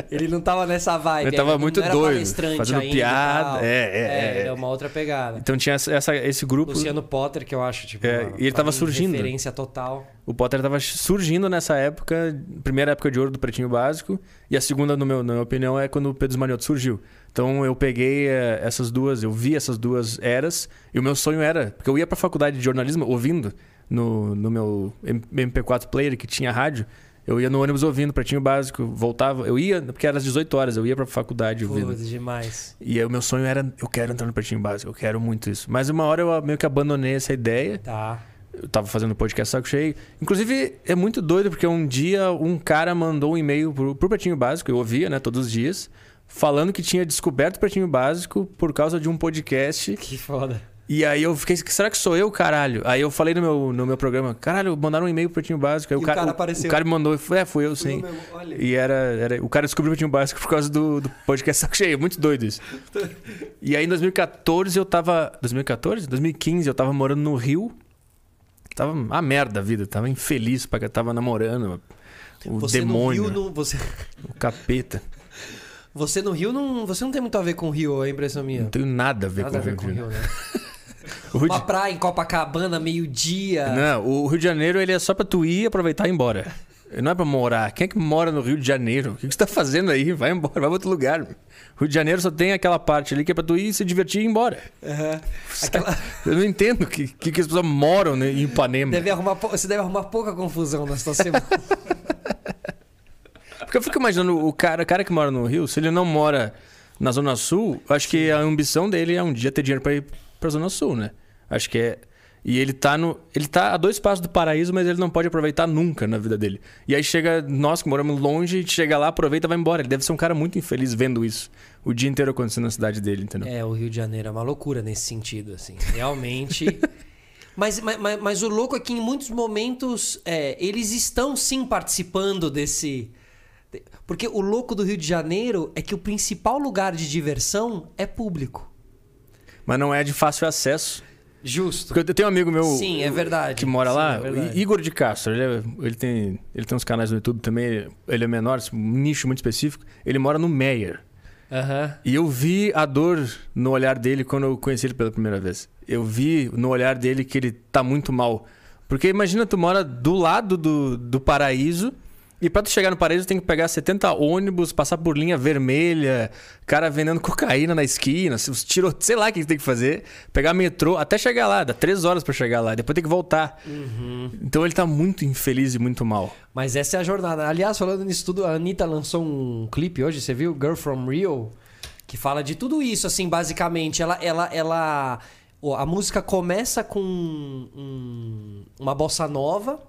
ele 0.10 0.28
não 0.28 0.42
tava 0.42 0.66
nessa 0.66 0.98
vibe. 0.98 1.28
Ele 1.28 1.38
tava 1.38 1.52
não 1.54 1.60
muito 1.60 1.82
era 1.82 1.92
doido, 1.92 2.26
fazendo 2.58 2.80
ainda 2.80 2.92
piada, 2.94 3.50
tal. 3.52 3.60
é, 3.64 3.68
é, 3.68 4.42
é. 4.44 4.48
É 4.48 4.54
uma 4.54 4.68
outra 4.68 4.90
pegada. 4.90 5.38
Então 5.40 5.58
tinha 5.58 5.76
essa, 5.76 5.94
essa- 5.94 6.16
esse 6.16 6.46
grupo. 6.46 6.72
Luciano 6.72 7.04
Potter, 7.04 7.46
que 7.46 7.54
eu 7.54 7.62
acho, 7.62 7.88
tipo, 7.88 8.06
É, 8.06 8.22
uma- 8.24 8.38
e 8.38 8.44
ele 8.44 8.52
tava 8.52 8.72
surgindo. 8.72 9.12
referência 9.12 9.52
total. 9.52 10.06
O 10.26 10.34
Potter 10.34 10.62
tava 10.62 10.80
surgindo 10.80 11.50
nessa 11.50 11.76
época, 11.76 12.40
primeira 12.64 12.92
época 12.94 13.12
de 13.12 13.20
ouro 13.20 13.30
do 13.32 13.38
Pretinho 13.40 13.68
Básico, 13.68 14.20
e 14.54 14.58
a 14.58 14.62
segunda, 14.62 14.96
no 14.96 15.04
meu, 15.04 15.24
na 15.24 15.34
minha 15.34 15.42
opinião, 15.42 15.80
é 15.80 15.88
quando 15.88 16.12
o 16.12 16.14
Pedro 16.14 16.34
Esmanioto 16.34 16.64
surgiu. 16.64 17.00
Então 17.32 17.66
eu 17.66 17.76
peguei 17.76 18.28
eh, 18.28 18.60
essas 18.62 18.92
duas, 18.92 19.24
eu 19.24 19.32
vi 19.32 19.56
essas 19.56 19.80
duas 19.80 20.20
eras, 20.22 20.70
e 20.94 21.00
o 21.00 21.02
meu 21.02 21.16
sonho 21.16 21.42
era, 21.42 21.72
porque 21.72 21.90
eu 21.90 21.98
ia 21.98 22.06
pra 22.06 22.16
faculdade 22.16 22.58
de 22.58 22.64
jornalismo 22.64 23.04
ouvindo 23.04 23.52
no, 23.90 24.36
no 24.36 24.52
meu 24.52 24.94
MP4 25.04 25.88
player 25.88 26.16
que 26.16 26.28
tinha 26.28 26.52
rádio, 26.52 26.86
eu 27.26 27.42
ia 27.42 27.50
no 27.50 27.64
ônibus 27.64 27.82
ouvindo 27.82 28.14
Pretinho 28.14 28.42
Básico, 28.42 28.86
voltava, 28.86 29.48
eu 29.48 29.58
ia, 29.58 29.82
porque 29.82 30.06
era 30.06 30.18
às 30.18 30.24
18 30.24 30.54
horas, 30.56 30.78
eu 30.78 30.86
ia 30.86 30.96
pra 30.96 31.08
faculdade 31.08 31.66
ouvindo. 31.66 31.88
Putz, 31.88 32.08
demais. 32.08 32.76
E 32.80 33.00
aí 33.00 33.06
o 33.06 33.10
meu 33.10 33.24
sonho 33.24 33.46
era, 33.46 33.74
eu 33.82 33.88
quero 33.88 34.12
entrar 34.12 34.28
no 34.28 34.34
Pretinho 34.34 34.62
Básico, 34.62 34.92
eu 34.92 34.94
quero 34.94 35.20
muito 35.20 35.50
isso. 35.50 35.72
Mas 35.72 35.90
uma 35.90 36.04
hora 36.04 36.22
eu 36.22 36.42
meio 36.44 36.60
que 36.60 36.66
abandonei 36.68 37.16
essa 37.16 37.34
ideia, 37.34 37.80
Tá. 37.80 38.22
Eu 38.54 38.68
tava 38.68 38.88
fazendo 38.88 39.16
podcast 39.16 39.52
Saco 39.52 39.68
Cheio. 39.68 39.96
Inclusive, 40.22 40.76
é 40.86 40.96
muito 40.96 41.22
doido, 41.22 41.50
porque 41.50 41.66
um 41.66 41.86
dia 41.88 42.32
um 42.32 42.58
cara 42.58 42.94
mandou 42.94 43.34
um 43.34 43.38
e-mail 43.38 43.74
pro, 43.74 43.96
pro 43.96 44.10
Pretinho 44.10 44.36
Básico, 44.36 44.70
eu 44.70 44.78
ouvia, 44.78 45.10
né, 45.10 45.20
todos 45.20 45.46
os 45.46 45.52
dias, 45.52 45.90
falando 46.28 46.72
que 46.72 46.82
tinha 46.82 47.06
descoberto 47.06 47.58
o 47.58 47.60
Pretinho 47.60 47.88
Básico 47.88 48.46
por 48.58 48.74
causa 48.74 49.00
de 49.00 49.10
um 49.10 49.18
podcast. 49.18 49.98
Que 49.98 50.18
foda. 50.18 50.62
E 50.88 51.06
aí 51.06 51.24
eu 51.24 51.34
fiquei, 51.36 51.56
será 51.56 51.90
que 51.90 51.98
sou 51.98 52.16
eu, 52.18 52.30
caralho? 52.30 52.82
Aí 52.84 53.00
eu 53.00 53.10
falei 53.10 53.34
no 53.34 53.42
meu, 53.42 53.74
no 53.74 53.86
meu 53.86 53.96
programa, 53.96 54.36
caralho, 54.36 54.76
mandaram 54.76 55.06
um 55.06 55.10
e-mail 55.10 55.30
pro 55.30 55.36
Pretinho 55.36 55.58
Básico. 55.58 55.94
Aí 55.94 56.00
E 56.00 56.04
o 56.04 56.06
cara 56.06 56.22
apareceu. 56.30 56.68
O 56.68 56.72
cara 56.72 56.84
me 56.84 56.90
mandou, 56.90 57.14
é, 57.14 57.18
fui 57.18 57.40
eu, 57.40 57.46
Fui 57.46 57.66
eu 57.66 57.76
sim. 57.76 58.04
E 58.60 58.76
era, 58.76 58.94
era. 58.94 59.44
O 59.44 59.48
cara 59.48 59.66
descobriu 59.66 59.92
o 59.92 59.94
Pretinho 59.94 60.10
Básico 60.12 60.42
por 60.42 60.50
causa 60.50 60.70
do, 60.70 61.00
do 61.00 61.10
podcast 61.26 61.62
Saco 61.62 61.76
Cheio. 61.78 61.98
Muito 61.98 62.20
doido 62.20 62.46
isso. 62.46 62.62
E 63.66 63.78
aí 63.78 63.86
em 63.86 63.88
2014 63.88 64.78
eu 64.78 64.84
tava. 64.84 65.32
2014? 65.42 66.06
2015 66.06 66.68
eu 66.68 66.74
tava 66.74 66.92
morando 66.92 67.22
no 67.22 67.34
Rio. 67.36 67.72
Tava 68.76 68.92
uma 68.92 69.22
merda 69.22 69.60
a 69.60 69.64
vida. 69.64 69.86
Tava 69.86 70.10
infeliz, 70.10 70.68
eu 70.82 70.90
tava 70.90 71.14
namorando. 71.14 71.82
O 72.46 72.60
Você 72.60 72.80
demônio, 72.80 73.24
no 73.24 73.30
Rio 73.30 73.42
não. 73.46 73.54
Você, 73.54 73.78
o 74.28 74.34
capeta. 74.34 75.02
você 75.94 76.22
no 76.22 76.32
Rio 76.32 76.52
não. 76.52 76.86
Você 76.86 77.04
não 77.04 77.12
tem 77.12 77.22
muito 77.22 77.38
a 77.38 77.42
ver 77.42 77.54
com 77.54 77.68
o 77.68 77.72
Rio, 77.72 78.04
é 78.04 78.08
a 78.08 78.10
impressão 78.10 78.44
minha. 78.44 78.64
Não 78.64 78.70
tenho 78.70 78.86
nada 78.86 79.28
a 79.28 79.30
ver 79.30 79.44
Nada 79.44 79.60
a 79.60 79.62
com 79.62 79.68
o 79.68 79.88
ver 79.88 79.94
Rio. 79.94 80.04
com 80.04 80.10
o 80.10 80.10
Rio, 80.10 80.20
né? 80.20 80.30
Rio 81.34 81.46
Uma 81.46 81.62
praia 81.62 81.92
em 81.94 81.98
Copacabana, 81.98 82.80
meio-dia. 82.80 83.68
Não, 83.74 84.06
o 84.06 84.28
Rio 84.28 84.38
de 84.38 84.44
Janeiro 84.44 84.80
ele 84.80 84.92
é 84.92 85.00
só 85.00 85.14
pra 85.14 85.26
tu 85.26 85.44
ir, 85.46 85.66
aproveitar 85.66 86.06
e 86.08 86.10
ir 86.10 86.14
embora. 86.14 86.52
Não 87.02 87.12
é 87.12 87.16
pra 87.16 87.26
morar. 87.26 87.72
Quem 87.72 87.86
é 87.86 87.88
que 87.88 87.98
mora 87.98 88.32
no 88.32 88.42
Rio 88.42 88.58
de 88.58 88.66
Janeiro? 88.68 89.12
O 89.14 89.16
que 89.16 89.26
você 89.28 89.38
tá 89.38 89.48
fazendo 89.48 89.90
aí? 89.92 90.12
Vai 90.12 90.32
embora, 90.32 90.54
vai 90.54 90.62
pra 90.64 90.70
outro 90.70 90.90
lugar. 90.90 91.26
Rio 91.80 91.88
de 91.88 91.94
Janeiro 91.94 92.22
só 92.22 92.30
tem 92.30 92.54
aquela 92.54 92.78
parte 92.78 93.14
ali 93.14 93.24
que 93.26 93.32
é 93.32 93.36
pra 93.36 93.44
tu 93.44 93.58
ir, 93.58 93.74
se 93.74 93.84
divertir 93.86 94.22
e 94.22 94.26
ir 94.26 94.28
embora. 94.28 94.58
Aham. 94.86 95.22
Aquela- 95.64 95.98
Eu 96.26 96.34
não 96.36 96.44
entendo 96.44 96.86
que, 96.86 97.08
que, 97.08 97.32
que 97.32 97.42
as 97.42 97.48
pessoas 97.48 97.66
moram 97.66 98.16
né, 98.16 98.32
em 98.32 98.44
Ipanema. 98.44 98.92
Deve 98.92 99.10
arrumar, 99.10 99.34
você 99.36 99.68
deve 99.68 99.82
arrumar 99.82 100.04
pouca 100.04 100.34
confusão 100.34 100.86
na 100.86 100.98
sua 100.98 101.14
semana. 101.14 101.44
Porque 103.60 103.78
eu 103.78 103.82
fico 103.82 103.98
imaginando 103.98 104.46
o 104.46 104.54
cara, 104.54 104.84
o 104.84 104.86
cara 104.86 105.04
que 105.04 105.12
mora 105.12 105.32
no 105.32 105.46
Rio, 105.46 105.68
se 105.68 105.80
ele 105.80 105.90
não 105.90 106.06
mora 106.06 106.54
na 107.00 107.12
Zona 107.12 107.36
Sul, 107.36 107.82
acho 107.90 108.08
que 108.08 108.30
a 108.30 108.38
ambição 108.38 108.90
dele 108.90 109.16
é 109.16 109.24
um 109.24 109.34
dia 109.34 109.52
ter 109.52 109.64
dinheiro 109.64 109.82
pra 109.82 109.94
ir 109.96 110.06
pra 110.40 110.50
Zona 110.50 110.70
Sul, 110.70 110.96
né? 110.96 111.12
Acho 111.50 111.70
que 111.70 111.78
é. 111.80 111.98
E 112.46 112.60
ele 112.60 112.74
tá 112.74 112.98
no. 112.98 113.18
Ele 113.34 113.48
tá 113.48 113.74
a 113.74 113.78
dois 113.78 114.00
passos 114.00 114.20
do 114.20 114.30
paraíso, 114.30 114.74
mas 114.74 114.86
ele 114.86 115.00
não 115.00 115.10
pode 115.10 115.28
aproveitar 115.28 115.66
nunca 115.66 116.06
na 116.06 116.18
vida 116.18 116.38
dele. 116.38 116.60
E 116.86 116.94
aí 116.94 117.04
chega 117.04 117.42
nós 117.42 117.82
que 117.82 117.88
moramos 117.88 118.20
longe, 118.20 118.58
a 118.58 118.62
gente 118.62 118.74
chega 118.74 118.98
lá, 118.98 119.08
aproveita 119.08 119.48
e 119.48 119.50
vai 119.50 119.58
embora. 119.58 119.82
Ele 119.82 119.88
deve 119.88 120.04
ser 120.04 120.12
um 120.12 120.18
cara 120.18 120.36
muito 120.36 120.58
infeliz 120.58 120.94
vendo 120.94 121.24
isso. 121.24 121.50
O 121.86 121.94
dia 121.94 122.10
inteiro 122.10 122.32
acontecendo 122.32 122.66
na 122.66 122.72
cidade 122.72 123.00
dele, 123.00 123.24
entendeu? 123.24 123.52
É, 123.52 123.64
o 123.64 123.72
Rio 123.72 123.90
de 123.90 123.96
Janeiro 123.96 124.28
é 124.28 124.32
uma 124.32 124.44
loucura 124.44 124.82
nesse 124.82 125.04
sentido, 125.04 125.54
assim. 125.54 125.76
Realmente. 125.94 126.80
Mas, 127.56 127.80
mas, 127.80 128.00
mas, 128.00 128.20
mas 128.20 128.42
o 128.42 128.48
louco 128.48 128.76
é 128.76 128.80
que 128.80 128.94
em 128.94 129.00
muitos 129.00 129.30
momentos 129.30 130.20
é, 130.26 130.58
eles 130.60 130.92
estão 130.92 131.36
sim 131.36 131.64
participando 131.64 132.50
desse. 132.50 133.12
Porque 134.08 134.28
o 134.28 134.42
louco 134.42 134.74
do 134.74 134.82
Rio 134.82 134.98
de 134.98 135.06
Janeiro 135.06 135.72
é 135.76 135.82
que 135.84 135.94
o 135.94 135.98
principal 136.00 136.58
lugar 136.58 136.96
de 136.96 137.08
diversão 137.08 137.90
é 137.96 138.08
público. 138.08 138.72
Mas 139.68 139.78
não 139.78 139.94
é 139.94 140.04
de 140.04 140.14
fácil 140.14 140.48
acesso. 140.48 141.04
Justo. 141.44 141.94
Porque 141.94 142.10
eu 142.12 142.14
tenho 142.16 142.28
um 142.28 142.32
amigo 142.32 142.52
meu. 142.52 142.64
Sim, 142.64 143.02
é 143.04 143.12
verdade. 143.12 143.56
Que 143.56 143.66
mora 143.66 143.90
Sim, 143.90 143.96
lá, 143.96 144.20
é. 144.24 144.58
Igor 144.58 144.80
de 144.82 144.90
Castro. 144.92 145.34
Ele, 145.34 145.44
é- 145.44 145.86
ele 145.86 145.96
tem, 145.96 146.40
ele 146.56 146.66
tem 146.66 146.76
uns 146.76 146.84
canais 146.84 147.12
no 147.12 147.18
YouTube 147.18 147.40
também. 147.42 147.88
Ele 148.08 148.24
é 148.24 148.28
menor, 148.28 148.60
um 148.72 148.78
nicho 148.98 149.28
muito 149.28 149.40
específico. 149.40 149.84
Ele 150.06 150.18
mora 150.18 150.40
no 150.40 150.48
Meyer. 150.48 151.02
Aham. 151.52 151.94
E 152.04 152.16
eu 152.16 152.28
vi 152.28 152.72
a 152.74 152.86
dor 152.86 153.30
no 153.54 153.72
olhar 153.72 154.00
dele 154.00 154.24
quando 154.24 154.46
eu 154.46 154.58
conheci 154.58 154.88
ele 154.88 154.94
pela 154.94 155.12
primeira 155.12 155.40
vez. 155.40 155.70
Eu 155.88 156.04
vi 156.04 156.50
no 156.54 156.70
olhar 156.70 156.96
dele 156.96 157.24
que 157.24 157.38
ele 157.38 157.52
tá 157.52 157.84
muito 157.84 158.12
mal. 158.14 158.46
Porque 158.88 159.08
imagina, 159.10 159.46
tu 159.46 159.58
mora 159.58 159.84
do 159.84 160.14
lado 160.16 160.58
do, 160.58 160.98
do 160.98 161.20
paraíso. 161.20 161.94
E 162.44 162.50
pra 162.50 162.62
tu 162.62 162.70
chegar 162.70 162.90
no 162.92 162.98
paraíso, 162.98 163.26
tem 163.26 163.40
que 163.40 163.46
pegar 163.46 163.70
70 163.70 164.12
ônibus, 164.14 164.74
passar 164.74 164.98
por 164.98 165.18
linha 165.18 165.38
vermelha, 165.38 166.30
cara 166.66 166.90
vendendo 166.90 167.20
cocaína 167.22 167.74
na 167.74 167.84
esquina, 167.86 168.36
os 168.36 168.64
tiros, 168.66 168.94
sei 169.00 169.16
lá 169.16 169.30
o 169.30 169.32
que 169.32 169.46
tem 169.46 169.56
que 169.58 169.64
fazer. 169.64 170.04
Pegar 170.34 170.54
metrô 170.54 170.98
até 170.98 171.18
chegar 171.18 171.48
lá, 171.48 171.64
dá 171.64 171.74
três 171.74 172.04
horas 172.04 172.22
pra 172.22 172.34
chegar 172.34 172.60
lá, 172.60 172.76
depois 172.76 172.94
tem 172.94 173.02
que 173.04 173.10
voltar. 173.10 173.62
Então 174.42 174.66
ele 174.66 174.74
tá 174.74 174.86
muito 174.86 175.24
infeliz 175.24 175.74
e 175.74 175.80
muito 175.80 176.04
mal. 176.04 176.36
Mas 176.54 176.76
essa 176.76 176.98
é 176.98 177.00
a 177.00 177.04
jornada. 177.04 177.48
Aliás, 177.48 177.78
falando 177.78 178.04
nisso 178.04 178.26
tudo, 178.26 178.46
a 178.46 178.56
Anitta 178.56 178.86
lançou 178.86 179.24
um 179.24 179.68
clipe 179.72 180.04
hoje, 180.04 180.20
você 180.20 180.34
viu? 180.34 180.54
Girl 180.60 180.76
from 180.76 181.06
Rio, 181.08 181.50
que 182.06 182.18
fala 182.18 182.44
de 182.44 182.56
tudo 182.56 182.82
isso, 182.82 183.08
assim, 183.08 183.30
basicamente. 183.30 184.02
Ela. 184.02 184.20
ela, 184.22 184.50
ela 184.52 185.20
a 185.78 185.86
música 185.86 186.22
começa 186.22 186.84
com 186.84 187.00
um- 187.00 188.66
uma 188.80 188.94
bossa 188.94 189.28
nova. 189.30 189.80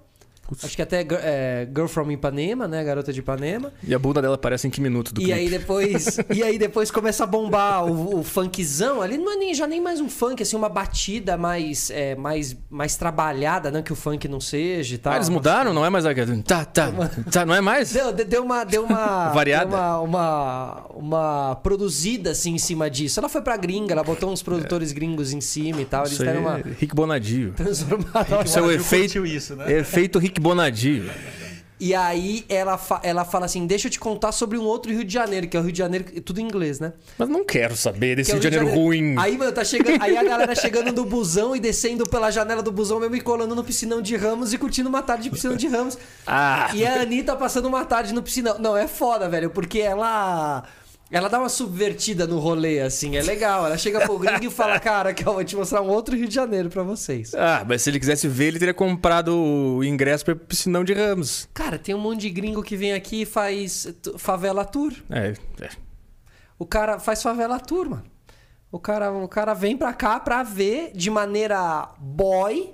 Acho 0.63 0.75
que 0.75 0.81
até 0.81 1.05
é, 1.21 1.67
Girl 1.73 1.87
from 1.87 2.11
Ipanema, 2.11 2.67
né? 2.67 2.83
Garota 2.83 3.11
de 3.11 3.19
Ipanema. 3.19 3.73
E 3.83 3.93
a 3.95 3.99
bunda 3.99 4.21
dela 4.21 4.35
aparece 4.35 4.67
em 4.67 4.69
que 4.69 4.79
minuto 4.79 5.13
do 5.13 5.21
E 5.21 5.25
clipe? 5.25 5.39
aí 5.39 5.49
depois, 5.49 6.17
e 6.33 6.43
aí 6.43 6.57
depois 6.57 6.91
começa 6.91 7.23
a 7.23 7.27
bombar 7.27 7.85
o, 7.85 8.19
o 8.19 8.23
funkzão. 8.23 9.01
Ali 9.01 9.17
não 9.17 9.33
é 9.33 9.35
nem, 9.37 9.53
já 9.53 9.65
nem 9.65 9.81
mais 9.81 9.99
um 9.99 10.09
funk, 10.09 10.43
assim, 10.43 10.55
uma 10.55 10.69
batida 10.69 11.37
mais, 11.37 11.89
é, 11.89 12.15
mais, 12.15 12.55
mais 12.69 12.95
trabalhada, 12.95 13.71
não 13.71 13.81
que 13.81 13.91
o 13.91 13.95
funk 13.95 14.27
não 14.27 14.39
seja 14.39 14.95
e 14.95 14.97
tal. 14.97 15.13
Ah, 15.13 15.15
eles 15.17 15.29
mudaram? 15.29 15.73
Não 15.73 15.85
é 15.85 15.89
mais 15.89 16.05
aquele... 16.05 16.41
Tá, 16.43 16.63
tá, 16.65 16.91
tá, 17.31 17.45
não 17.45 17.55
é 17.55 17.61
mais? 17.61 17.91
Deu, 17.91 18.11
de- 18.13 18.23
deu 18.25 18.43
uma. 18.43 18.63
Deu 18.63 18.83
uma 18.83 19.29
Variada? 19.33 19.65
deu 19.69 19.77
uma, 19.77 19.99
uma, 20.01 20.85
uma 20.95 21.55
produzida 21.55 22.31
assim 22.31 22.53
em 22.53 22.57
cima 22.57 22.89
disso. 22.89 23.19
Ela 23.19 23.29
foi 23.29 23.41
pra 23.41 23.57
gringa, 23.57 23.93
ela 23.93 24.03
botou 24.03 24.31
uns 24.31 24.41
produtores 24.43 24.91
gringos 24.91 25.33
em 25.33 25.41
cima 25.41 25.81
e 25.81 25.85
tal. 25.85 26.05
Eles 26.05 26.17
deram 26.17 26.41
uma. 26.41 26.59
é 26.59 26.63
Rick 26.79 26.93
Bonadio. 26.95 27.53
Transformaram. 27.55 28.41
Isso 28.43 28.57
é 28.59 28.61
o 28.61 28.65
Brasil 28.65 28.71
efeito, 28.71 29.25
isso, 29.25 29.55
né? 29.55 29.71
efeito 29.71 30.19
Rick 30.19 30.34
Bonadio. 30.39 31.09
E 31.77 31.93
aí 31.93 32.45
ela, 32.47 32.77
fa- 32.77 33.01
ela 33.03 33.25
fala 33.25 33.45
assim: 33.45 33.67
deixa 33.67 33.87
eu 33.87 33.91
te 33.91 33.99
contar 33.99 34.31
sobre 34.31 34.57
um 34.57 34.63
outro 34.63 34.89
Rio 34.93 35.03
de 35.03 35.11
Janeiro, 35.13 35.45
que 35.45 35.57
é 35.57 35.59
o 35.59 35.63
Rio 35.63 35.73
de 35.73 35.77
Janeiro, 35.77 36.05
tudo 36.21 36.39
em 36.39 36.43
inglês, 36.45 36.79
né? 36.79 36.93
Mas 37.17 37.27
não 37.27 37.43
quero 37.43 37.75
saber 37.75 38.15
desse 38.15 38.31
Que 38.31 38.37
é 38.37 38.39
Rio 38.39 38.49
de 38.49 38.55
Janeiro 38.55 38.73
ruim. 38.79 39.15
Aí, 39.19 39.37
mano, 39.37 39.51
tá 39.51 39.63
chegando. 39.65 40.01
Aí 40.01 40.15
a 40.15 40.23
galera 40.23 40.55
chegando 40.55 40.93
do 40.93 41.03
busão 41.03 41.53
e 41.53 41.59
descendo 41.59 42.05
pela 42.09 42.31
janela 42.31 42.63
do 42.63 42.71
busão 42.71 42.97
mesmo 43.01 43.17
e 43.17 43.21
colando 43.21 43.53
no 43.53 43.63
piscinão 43.63 44.01
de 44.01 44.15
Ramos 44.15 44.53
e 44.53 44.57
curtindo 44.57 44.87
uma 44.87 45.03
tarde 45.03 45.25
de 45.25 45.31
piscinão 45.31 45.57
de 45.57 45.67
Ramos. 45.67 45.97
Ah, 46.25 46.69
E 46.73 46.85
a 46.85 47.01
Anitta 47.01 47.35
passando 47.35 47.67
uma 47.67 47.83
tarde 47.83 48.13
no 48.13 48.23
piscinão. 48.23 48.57
Não, 48.57 48.77
é 48.77 48.87
foda, 48.87 49.27
velho, 49.27 49.49
porque 49.49 49.79
ela. 49.79 50.63
Ela 51.11 51.29
dá 51.29 51.39
uma 51.39 51.49
subvertida 51.49 52.25
no 52.25 52.39
rolê, 52.39 52.79
assim, 52.79 53.15
é 53.15 53.21
legal. 53.21 53.65
Ela 53.65 53.77
chega 53.77 54.01
pro 54.01 54.17
gringo 54.17 54.45
e 54.45 54.49
fala, 54.49 54.79
cara, 54.79 55.13
que 55.13 55.25
eu 55.25 55.33
vou 55.33 55.43
te 55.43 55.55
mostrar 55.55 55.81
um 55.81 55.87
outro 55.87 56.15
Rio 56.15 56.27
de 56.27 56.33
Janeiro 56.33 56.69
pra 56.69 56.81
vocês. 56.83 57.33
ah, 57.35 57.63
mas 57.67 57.83
se 57.83 57.89
ele 57.89 57.99
quisesse 57.99 58.27
ver, 58.27 58.45
ele 58.47 58.59
teria 58.59 58.73
comprado 58.73 59.35
o 59.37 59.83
ingresso 59.83 60.25
para 60.25 60.35
piscinão 60.35 60.83
de 60.83 60.93
Ramos. 60.93 61.47
Cara, 61.53 61.77
tem 61.77 61.93
um 61.93 61.99
monte 61.99 62.21
de 62.21 62.29
gringo 62.31 62.63
que 62.63 62.75
vem 62.75 62.93
aqui 62.93 63.21
e 63.21 63.25
faz 63.25 63.87
favela 64.17 64.65
tour. 64.65 64.93
É, 65.09 65.33
é. 65.61 65.69
O 66.57 66.65
cara 66.65 66.97
faz 66.99 67.21
favela 67.21 67.59
tour, 67.59 67.89
mano. 67.89 68.03
O 68.71 68.79
cara, 68.79 69.11
o 69.11 69.27
cara 69.27 69.53
vem 69.53 69.77
pra 69.77 69.93
cá 69.93 70.19
pra 70.19 70.43
ver 70.43 70.91
de 70.93 71.09
maneira 71.09 71.89
boy 71.99 72.73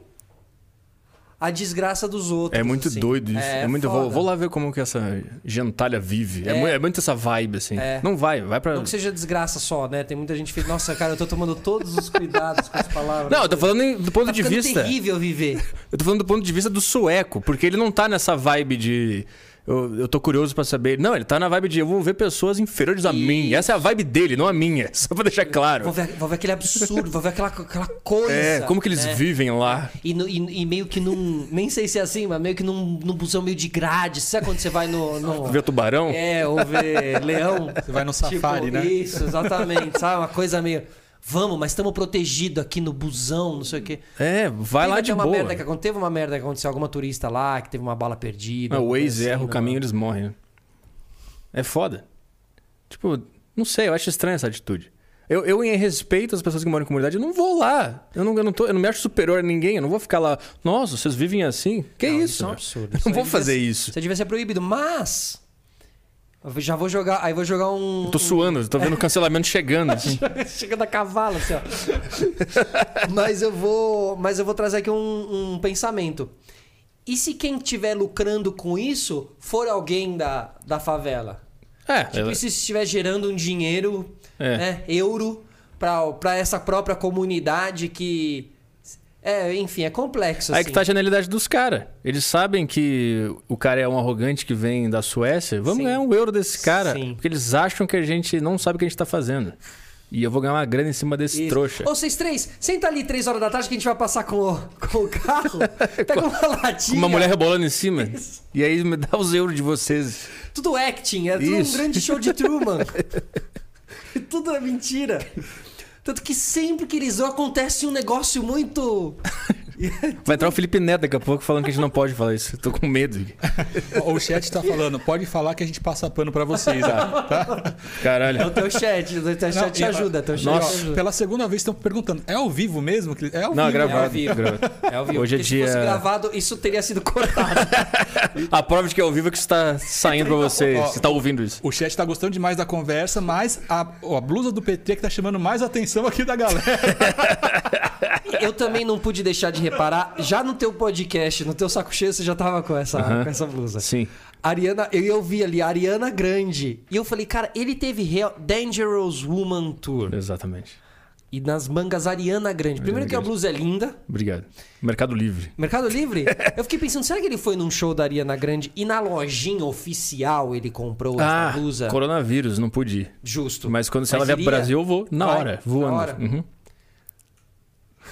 a 1.41 1.49
desgraça 1.49 2.07
dos 2.07 2.29
outros. 2.29 2.59
É 2.59 2.63
muito 2.63 2.87
assim. 2.87 2.99
doido 2.99 3.31
isso. 3.31 3.39
É, 3.41 3.67
muito. 3.67 3.87
foda. 3.89 3.99
Vou, 4.03 4.11
vou 4.11 4.23
lá 4.23 4.35
ver 4.35 4.47
como 4.49 4.71
que 4.71 4.79
essa 4.79 5.21
gentalha 5.43 5.99
vive. 5.99 6.47
É, 6.47 6.51
É. 6.51 6.59
mu- 6.59 6.67
é 6.67 6.77
muito 6.77 6.99
essa 6.99 7.15
vibe, 7.15 7.57
assim. 7.57 7.77
É. 7.79 7.99
Não 8.03 8.15
vai, 8.15 8.41
vai 8.41 8.61
pra. 8.61 8.75
Não 8.75 8.83
que 8.83 8.89
seja 8.89 9.11
desgraça 9.11 9.57
só, 9.59 9.87
né? 9.87 10.03
Tem 10.03 10.15
muita 10.15 10.35
gente 10.35 10.53
que 10.53 10.61
nossa, 10.67 10.93
cara, 10.95 11.13
eu 11.13 11.17
tô 11.17 11.25
tomando 11.25 11.55
todos 11.55 11.97
os 11.97 12.07
cuidados 12.09 12.69
com 12.69 12.77
as 12.77 12.87
palavras. 12.87 13.31
Não, 13.31 13.41
eu 13.43 13.49
tô 13.49 13.57
falando 13.57 13.97
do 13.97 14.11
ponto 14.11 14.27
tá 14.27 14.31
de 14.31 14.43
vista. 14.43 14.83
terrível 14.83 15.17
viver. 15.17 15.59
Eu 15.91 15.97
tô 15.97 16.05
falando 16.05 16.19
do 16.19 16.25
ponto 16.25 16.43
de 16.45 16.53
vista 16.53 16.69
do 16.69 16.79
sueco, 16.79 17.41
porque 17.41 17.65
ele 17.65 17.75
não 17.77 17.91
tá 17.91 18.07
nessa 18.07 18.35
vibe 18.37 18.77
de. 18.77 19.25
Eu, 19.67 19.95
eu 19.99 20.07
tô 20.07 20.19
curioso 20.19 20.55
pra 20.55 20.63
saber. 20.63 20.97
Não, 20.97 21.15
ele 21.15 21.23
tá 21.23 21.39
na 21.39 21.47
vibe 21.47 21.69
de 21.69 21.79
eu 21.79 21.85
vou 21.85 22.01
ver 22.01 22.15
pessoas 22.15 22.57
inferiores 22.57 23.05
a 23.05 23.13
mim. 23.13 23.53
Essa 23.53 23.73
é 23.73 23.75
a 23.75 23.77
vibe 23.77 24.03
dele, 24.03 24.35
não 24.35 24.47
a 24.47 24.53
minha. 24.53 24.89
Só 24.93 25.13
pra 25.13 25.23
deixar 25.23 25.45
claro. 25.45 25.83
Vou 25.83 25.93
ver, 25.93 26.07
vou 26.17 26.27
ver 26.27 26.35
aquele 26.35 26.53
absurdo, 26.53 27.11
vou 27.11 27.21
ver 27.21 27.29
aquela, 27.29 27.47
aquela 27.49 27.87
coisa. 28.03 28.33
É, 28.33 28.59
como 28.61 28.81
que 28.81 28.87
eles 28.87 29.05
né? 29.05 29.13
vivem 29.13 29.51
lá. 29.51 29.89
E, 30.03 30.13
no- 30.15 30.27
e- 30.27 30.61
e 30.61 30.65
meio 30.65 30.87
que 30.87 30.99
num. 30.99 31.47
Nem 31.51 31.69
sei 31.69 31.87
se 31.87 31.99
é 31.99 32.01
assim, 32.01 32.25
mas 32.25 32.41
meio 32.41 32.55
que 32.55 32.63
num, 32.63 32.99
num 33.03 33.13
busão 33.13 33.41
meio 33.43 33.55
de 33.55 33.67
grade. 33.67 34.19
Sabe 34.19 34.45
quando 34.45 34.57
você 34.57 34.69
vai 34.69 34.87
no. 34.87 35.19
no- 35.19 35.45
Ver 35.45 35.61
tubarão? 35.61 36.09
É, 36.09 36.45
ou 36.47 36.57
ver 36.65 37.23
leão. 37.23 37.69
Você 37.85 37.91
vai 37.91 38.03
no 38.03 38.13
safari, 38.13 38.65
Tipo, 38.65 38.77
né? 38.77 38.85
Isso, 38.85 39.23
exatamente. 39.23 39.99
Sabe? 39.99 40.21
Uma 40.21 40.27
coisa 40.27 40.59
meio. 40.61 40.81
Vamos, 41.23 41.57
mas 41.59 41.71
estamos 41.71 41.91
protegidos 41.91 42.63
aqui 42.63 42.81
no 42.81 42.91
busão, 42.91 43.55
não 43.57 43.63
sei 43.63 43.79
o 43.79 43.83
quê. 43.83 43.99
É, 44.19 44.49
vai 44.49 44.87
lá 44.87 44.95
Teve 44.95 45.05
de 45.05 45.11
até 45.11 45.19
uma 45.21 45.23
boa. 45.25 45.37
Merda 45.43 45.55
que, 45.63 45.77
teve 45.77 45.97
uma 45.97 46.09
merda 46.09 46.35
que 46.37 46.41
aconteceu, 46.43 46.67
alguma 46.69 46.87
turista 46.87 47.29
lá, 47.29 47.61
que 47.61 47.69
teve 47.69 47.81
uma 47.83 47.95
bala 47.95 48.15
perdida. 48.15 48.75
Não, 48.75 48.85
o 48.85 48.89
Waze 48.89 49.01
coisa 49.03 49.23
erra 49.25 49.35
assim, 49.35 49.43
o 49.43 49.47
né? 49.47 49.53
caminho, 49.53 49.77
eles 49.77 49.91
morrem. 49.91 50.23
né? 50.23 50.33
É 51.53 51.63
foda. 51.63 52.05
Tipo, 52.89 53.21
não 53.55 53.63
sei, 53.65 53.87
eu 53.87 53.93
acho 53.93 54.09
estranha 54.09 54.35
essa 54.35 54.47
atitude. 54.47 54.91
Eu, 55.29 55.45
eu, 55.45 55.63
em 55.63 55.75
respeito 55.77 56.35
às 56.35 56.41
pessoas 56.41 56.63
que 56.63 56.69
moram 56.69 56.83
em 56.83 56.87
comunidade, 56.87 57.15
eu 57.15 57.21
não 57.21 57.31
vou 57.31 57.57
lá. 57.59 58.05
Eu 58.13 58.25
não, 58.25 58.35
eu 58.37 58.43
não, 58.43 58.51
tô, 58.51 58.65
eu 58.67 58.73
não 58.73 58.81
me 58.81 58.87
acho 58.87 58.99
superior 58.99 59.39
a 59.39 59.41
ninguém. 59.41 59.77
Eu 59.77 59.81
não 59.81 59.89
vou 59.89 59.99
ficar 59.99 60.19
lá. 60.19 60.37
Nossa, 60.61 60.97
vocês 60.97 61.15
vivem 61.15 61.43
assim? 61.43 61.85
Que 61.97 62.09
Não, 62.09 62.19
isso? 62.21 62.43
é 62.43 62.47
um 62.47 62.51
absurdo. 62.51 62.89
Eu 62.93 62.97
Isso 62.97 63.07
não 63.07 63.13
vou 63.13 63.23
aí 63.23 63.29
fazer 63.29 63.53
devia- 63.53 63.69
isso. 63.71 63.89
Isso 63.91 64.01
devia 64.01 64.15
ser 64.15 64.25
proibido, 64.25 64.61
mas. 64.61 65.40
Eu 66.43 66.59
já 66.59 66.75
vou 66.75 66.89
jogar. 66.89 67.19
Aí 67.23 67.33
vou 67.33 67.45
jogar 67.45 67.71
um. 67.71 68.05
Eu 68.05 68.11
tô 68.11 68.17
suando, 68.19 68.59
eu 68.59 68.67
tô 68.67 68.79
vendo 68.79 68.93
o 68.93 68.97
cancelamento 68.97 69.45
chegando. 69.47 69.91
assim. 69.91 70.17
Chegando 70.49 70.81
a 70.81 70.87
cavalo, 70.87 71.37
assim, 71.37 71.53
ó. 71.53 71.59
mas 73.13 73.41
eu 73.41 73.51
vou. 73.51 74.15
Mas 74.17 74.39
eu 74.39 74.45
vou 74.45 74.53
trazer 74.53 74.77
aqui 74.77 74.89
um, 74.89 75.53
um 75.53 75.59
pensamento. 75.59 76.29
E 77.05 77.15
se 77.17 77.33
quem 77.35 77.57
estiver 77.57 77.95
lucrando 77.95 78.51
com 78.51 78.77
isso 78.77 79.31
for 79.39 79.67
alguém 79.67 80.17
da, 80.17 80.53
da 80.65 80.79
favela? 80.79 81.41
É, 81.87 82.03
Tipo, 82.05 82.17
ela- 82.17 82.31
e 82.31 82.35
se 82.35 82.47
estiver 82.47 82.85
gerando 82.85 83.29
um 83.29 83.35
dinheiro, 83.35 84.15
É. 84.39 84.57
né, 84.57 84.83
euro, 84.87 85.43
pra 85.77 86.35
essa 86.35 86.59
própria 86.59 86.95
comunidade 86.95 87.87
que. 87.87 88.50
É, 89.23 89.53
enfim, 89.55 89.83
é 89.83 89.89
complexo. 89.89 90.51
Aí 90.51 90.61
assim. 90.61 90.69
que 90.69 90.73
tá 90.73 90.81
a 90.81 90.83
genialidade 90.83 91.29
dos 91.29 91.47
caras. 91.47 91.83
Eles 92.03 92.25
sabem 92.25 92.65
que 92.65 93.33
o 93.47 93.55
cara 93.55 93.79
é 93.79 93.87
um 93.87 93.97
arrogante 93.97 94.45
que 94.45 94.53
vem 94.53 94.89
da 94.89 95.01
Suécia. 95.01 95.61
Vamos 95.61 95.77
Sim. 95.77 95.83
ganhar 95.83 95.99
um 95.99 96.11
euro 96.11 96.31
desse 96.31 96.59
cara. 96.59 96.93
Sim. 96.93 97.13
Porque 97.13 97.27
eles 97.27 97.53
acham 97.53 97.85
que 97.85 97.95
a 97.95 98.01
gente 98.01 98.41
não 98.41 98.57
sabe 98.57 98.77
o 98.77 98.79
que 98.79 98.85
a 98.85 98.87
gente 98.87 98.97
tá 98.97 99.05
fazendo. 99.05 99.53
E 100.11 100.23
eu 100.23 100.29
vou 100.29 100.41
ganhar 100.41 100.55
uma 100.55 100.65
grana 100.65 100.89
em 100.89 100.93
cima 100.93 101.15
desse 101.15 101.43
Isso. 101.43 101.49
trouxa. 101.49 101.83
Ô, 101.87 101.95
vocês 101.95 102.17
três, 102.17 102.49
senta 102.59 102.87
ali 102.87 103.05
três 103.05 103.27
horas 103.27 103.39
da 103.39 103.49
tarde 103.49 103.69
que 103.69 103.75
a 103.75 103.77
gente 103.77 103.85
vai 103.85 103.95
passar 103.95 104.25
com 104.25 104.35
o, 104.35 104.57
com 104.89 104.97
o 105.05 105.07
carro. 105.07 105.59
Pega 105.95 106.27
uma 106.27 106.47
latinha. 106.47 106.95
Com 106.95 106.97
uma 106.97 107.07
mulher 107.07 107.29
rebolando 107.29 107.65
em 107.65 107.69
cima. 107.69 108.09
E 108.53 108.61
aí 108.61 108.83
me 108.83 108.97
dá 108.97 109.17
os 109.17 109.33
euros 109.33 109.55
de 109.55 109.61
vocês. 109.61 110.27
Tudo 110.53 110.75
acting, 110.75 111.29
é 111.29 111.37
tudo 111.37 111.59
Isso. 111.59 111.75
um 111.75 111.77
grande 111.77 112.01
show 112.01 112.19
de 112.19 112.33
Truman. 112.33 112.79
tudo 114.29 114.53
é 114.53 114.59
mentira. 114.59 115.25
Tanto 116.03 116.23
que 116.23 116.33
sempre 116.33 116.87
que 116.87 116.95
eles 116.97 117.17
vão 117.17 117.27
acontece 117.27 117.85
um 117.85 117.91
negócio 117.91 118.41
muito. 118.41 119.15
Vai 120.25 120.35
entrar 120.35 120.47
o 120.47 120.51
Felipe 120.51 120.79
Neto 120.79 121.01
daqui 121.01 121.15
a 121.15 121.19
pouco 121.19 121.43
falando 121.43 121.63
que 121.63 121.69
a 121.69 121.73
gente 121.73 121.81
não 121.81 121.89
pode 121.89 122.13
falar 122.13 122.33
isso. 122.35 122.55
Eu 122.55 122.59
tô 122.59 122.71
com 122.71 122.87
medo. 122.87 123.19
O 124.05 124.19
chat 124.19 124.49
tá 124.51 124.61
falando, 124.61 124.99
pode 124.99 125.25
falar 125.25 125.53
que 125.55 125.63
a 125.63 125.65
gente 125.65 125.79
passa 125.79 126.09
pano 126.09 126.31
pra 126.31 126.43
vocês. 126.45 126.83
ó, 126.83 127.21
tá? 127.23 127.73
É 127.81 127.99
o 127.99 128.03
Caralho. 128.03 128.49
teu 128.51 128.69
chat, 128.71 129.17
o 129.17 129.35
teu 129.35 129.51
chat 129.51 129.71
te 129.71 129.81
e- 129.81 129.85
ajuda. 129.85 130.21
Teu 130.21 130.37
chat 130.37 130.59
te 130.59 130.75
ajuda. 130.75 130.95
pela 130.95 131.11
segunda 131.11 131.47
vez 131.47 131.61
estão 131.61 131.73
perguntando, 131.73 132.21
é 132.27 132.33
ao 132.33 132.49
vivo 132.49 132.81
mesmo? 132.81 133.15
É 133.31 133.43
ao 133.43 133.55
Não, 133.55 133.67
é 133.67 133.71
vivo. 133.71 133.77
É 133.77 133.81
ao 133.83 133.87
gravado. 133.89 134.09
vivo. 134.11 134.35
gravado. 134.35 134.71
É 134.91 134.95
ao 134.95 135.05
vivo. 135.05 135.19
Hoje 135.21 135.35
é 135.35 135.37
dia- 135.39 135.67
Se 135.67 135.73
fosse 135.73 135.83
gravado, 135.85 136.29
isso 136.33 136.57
teria 136.57 136.81
sido 136.81 137.01
cortado. 137.01 137.59
A 138.51 138.63
prova 138.63 138.87
de 138.87 138.95
que 138.95 139.01
é 139.01 139.03
ao 139.03 139.11
vivo 139.11 139.27
é 139.27 139.31
que 139.31 139.37
está 139.37 139.77
saindo 139.79 140.27
pra 140.27 140.35
você. 140.35 140.75
Ó, 140.75 140.87
Você 140.87 140.99
tá 140.99 141.09
ouvindo 141.09 141.43
isso. 141.43 141.59
O 141.63 141.71
chat 141.71 141.95
tá 141.95 142.03
gostando 142.05 142.31
demais 142.33 142.57
da 142.57 142.65
conversa, 142.65 143.21
mas 143.21 143.61
a, 143.69 143.87
ó, 144.01 144.17
a 144.17 144.21
blusa 144.21 144.51
do 144.51 144.61
PT 144.61 144.95
que 144.95 145.01
tá 145.01 145.09
chamando 145.09 145.39
mais 145.39 145.61
atenção 145.61 146.05
aqui 146.07 146.23
da 146.23 146.35
galera. 146.35 146.61
Eu 148.41 148.53
também 148.53 148.83
não 148.85 148.97
pude 148.97 149.23
deixar 149.23 149.51
de 149.51 149.61
reparar, 149.61 150.15
já 150.19 150.43
no 150.43 150.53
teu 150.53 150.73
podcast, 150.73 151.45
no 151.45 151.53
teu 151.53 151.69
saco 151.69 151.93
cheio, 151.93 152.11
você 152.13 152.23
já 152.23 152.35
tava 152.35 152.63
com 152.63 152.75
essa, 152.75 153.01
com 153.23 153.29
essa 153.29 153.45
blusa. 153.45 153.79
Sim. 153.79 154.07
Ariana, 154.41 154.87
eu, 154.91 155.03
eu 155.03 155.21
vi 155.21 155.43
ali, 155.43 155.61
Ariana 155.61 156.09
Grande. 156.09 156.79
E 156.89 156.95
eu 156.95 157.03
falei, 157.05 157.25
cara, 157.25 157.51
ele 157.55 157.75
teve 157.75 158.01
real 158.03 158.35
Dangerous 158.39 159.23
Woman 159.23 159.73
Tour. 159.73 160.13
Exatamente. 160.13 160.73
e 161.31 161.39
nas 161.39 161.67
mangas 161.67 162.07
Ariana 162.07 162.51
Grande. 162.51 162.81
Primeiro 162.81 163.07
que 163.07 163.15
a 163.15 163.21
blusa 163.21 163.47
é 163.49 163.51
linda. 163.51 163.95
Obrigado. 164.09 164.43
Mercado 164.81 165.13
Livre. 165.15 165.51
Mercado 165.57 165.87
Livre? 165.87 166.25
Eu 166.57 166.63
fiquei 166.63 166.79
pensando, 166.79 167.03
será 167.03 167.21
que 167.21 167.25
ele 167.27 167.37
foi 167.37 167.55
num 167.55 167.69
show 167.69 167.93
da 167.93 168.03
Ariana 168.03 168.35
Grande 168.35 168.71
e 168.75 168.83
na 168.83 168.99
lojinha 168.99 169.63
oficial 169.63 170.55
ele 170.55 170.69
comprou 170.71 171.17
Ah, 171.19 171.49
essa 171.51 171.59
blusa? 171.59 171.87
coronavírus, 171.87 172.57
não 172.57 172.69
pude 172.69 173.01
ir. 173.01 173.11
Justo. 173.23 173.69
Mas 173.69 173.89
quando 173.89 174.05
se 174.07 174.13
Mas 174.13 174.27
ela 174.27 174.35
vier 174.35 174.37
pro? 174.37 174.45
Brasil, 174.55 174.79
eu 174.79 174.83
vou 174.83 175.07
na 175.11 175.27
Vai? 175.27 175.37
hora, 175.39 175.59
voando. 175.63 175.91
Na 175.91 175.97
hora? 175.97 176.17
Uhum. 176.19 176.43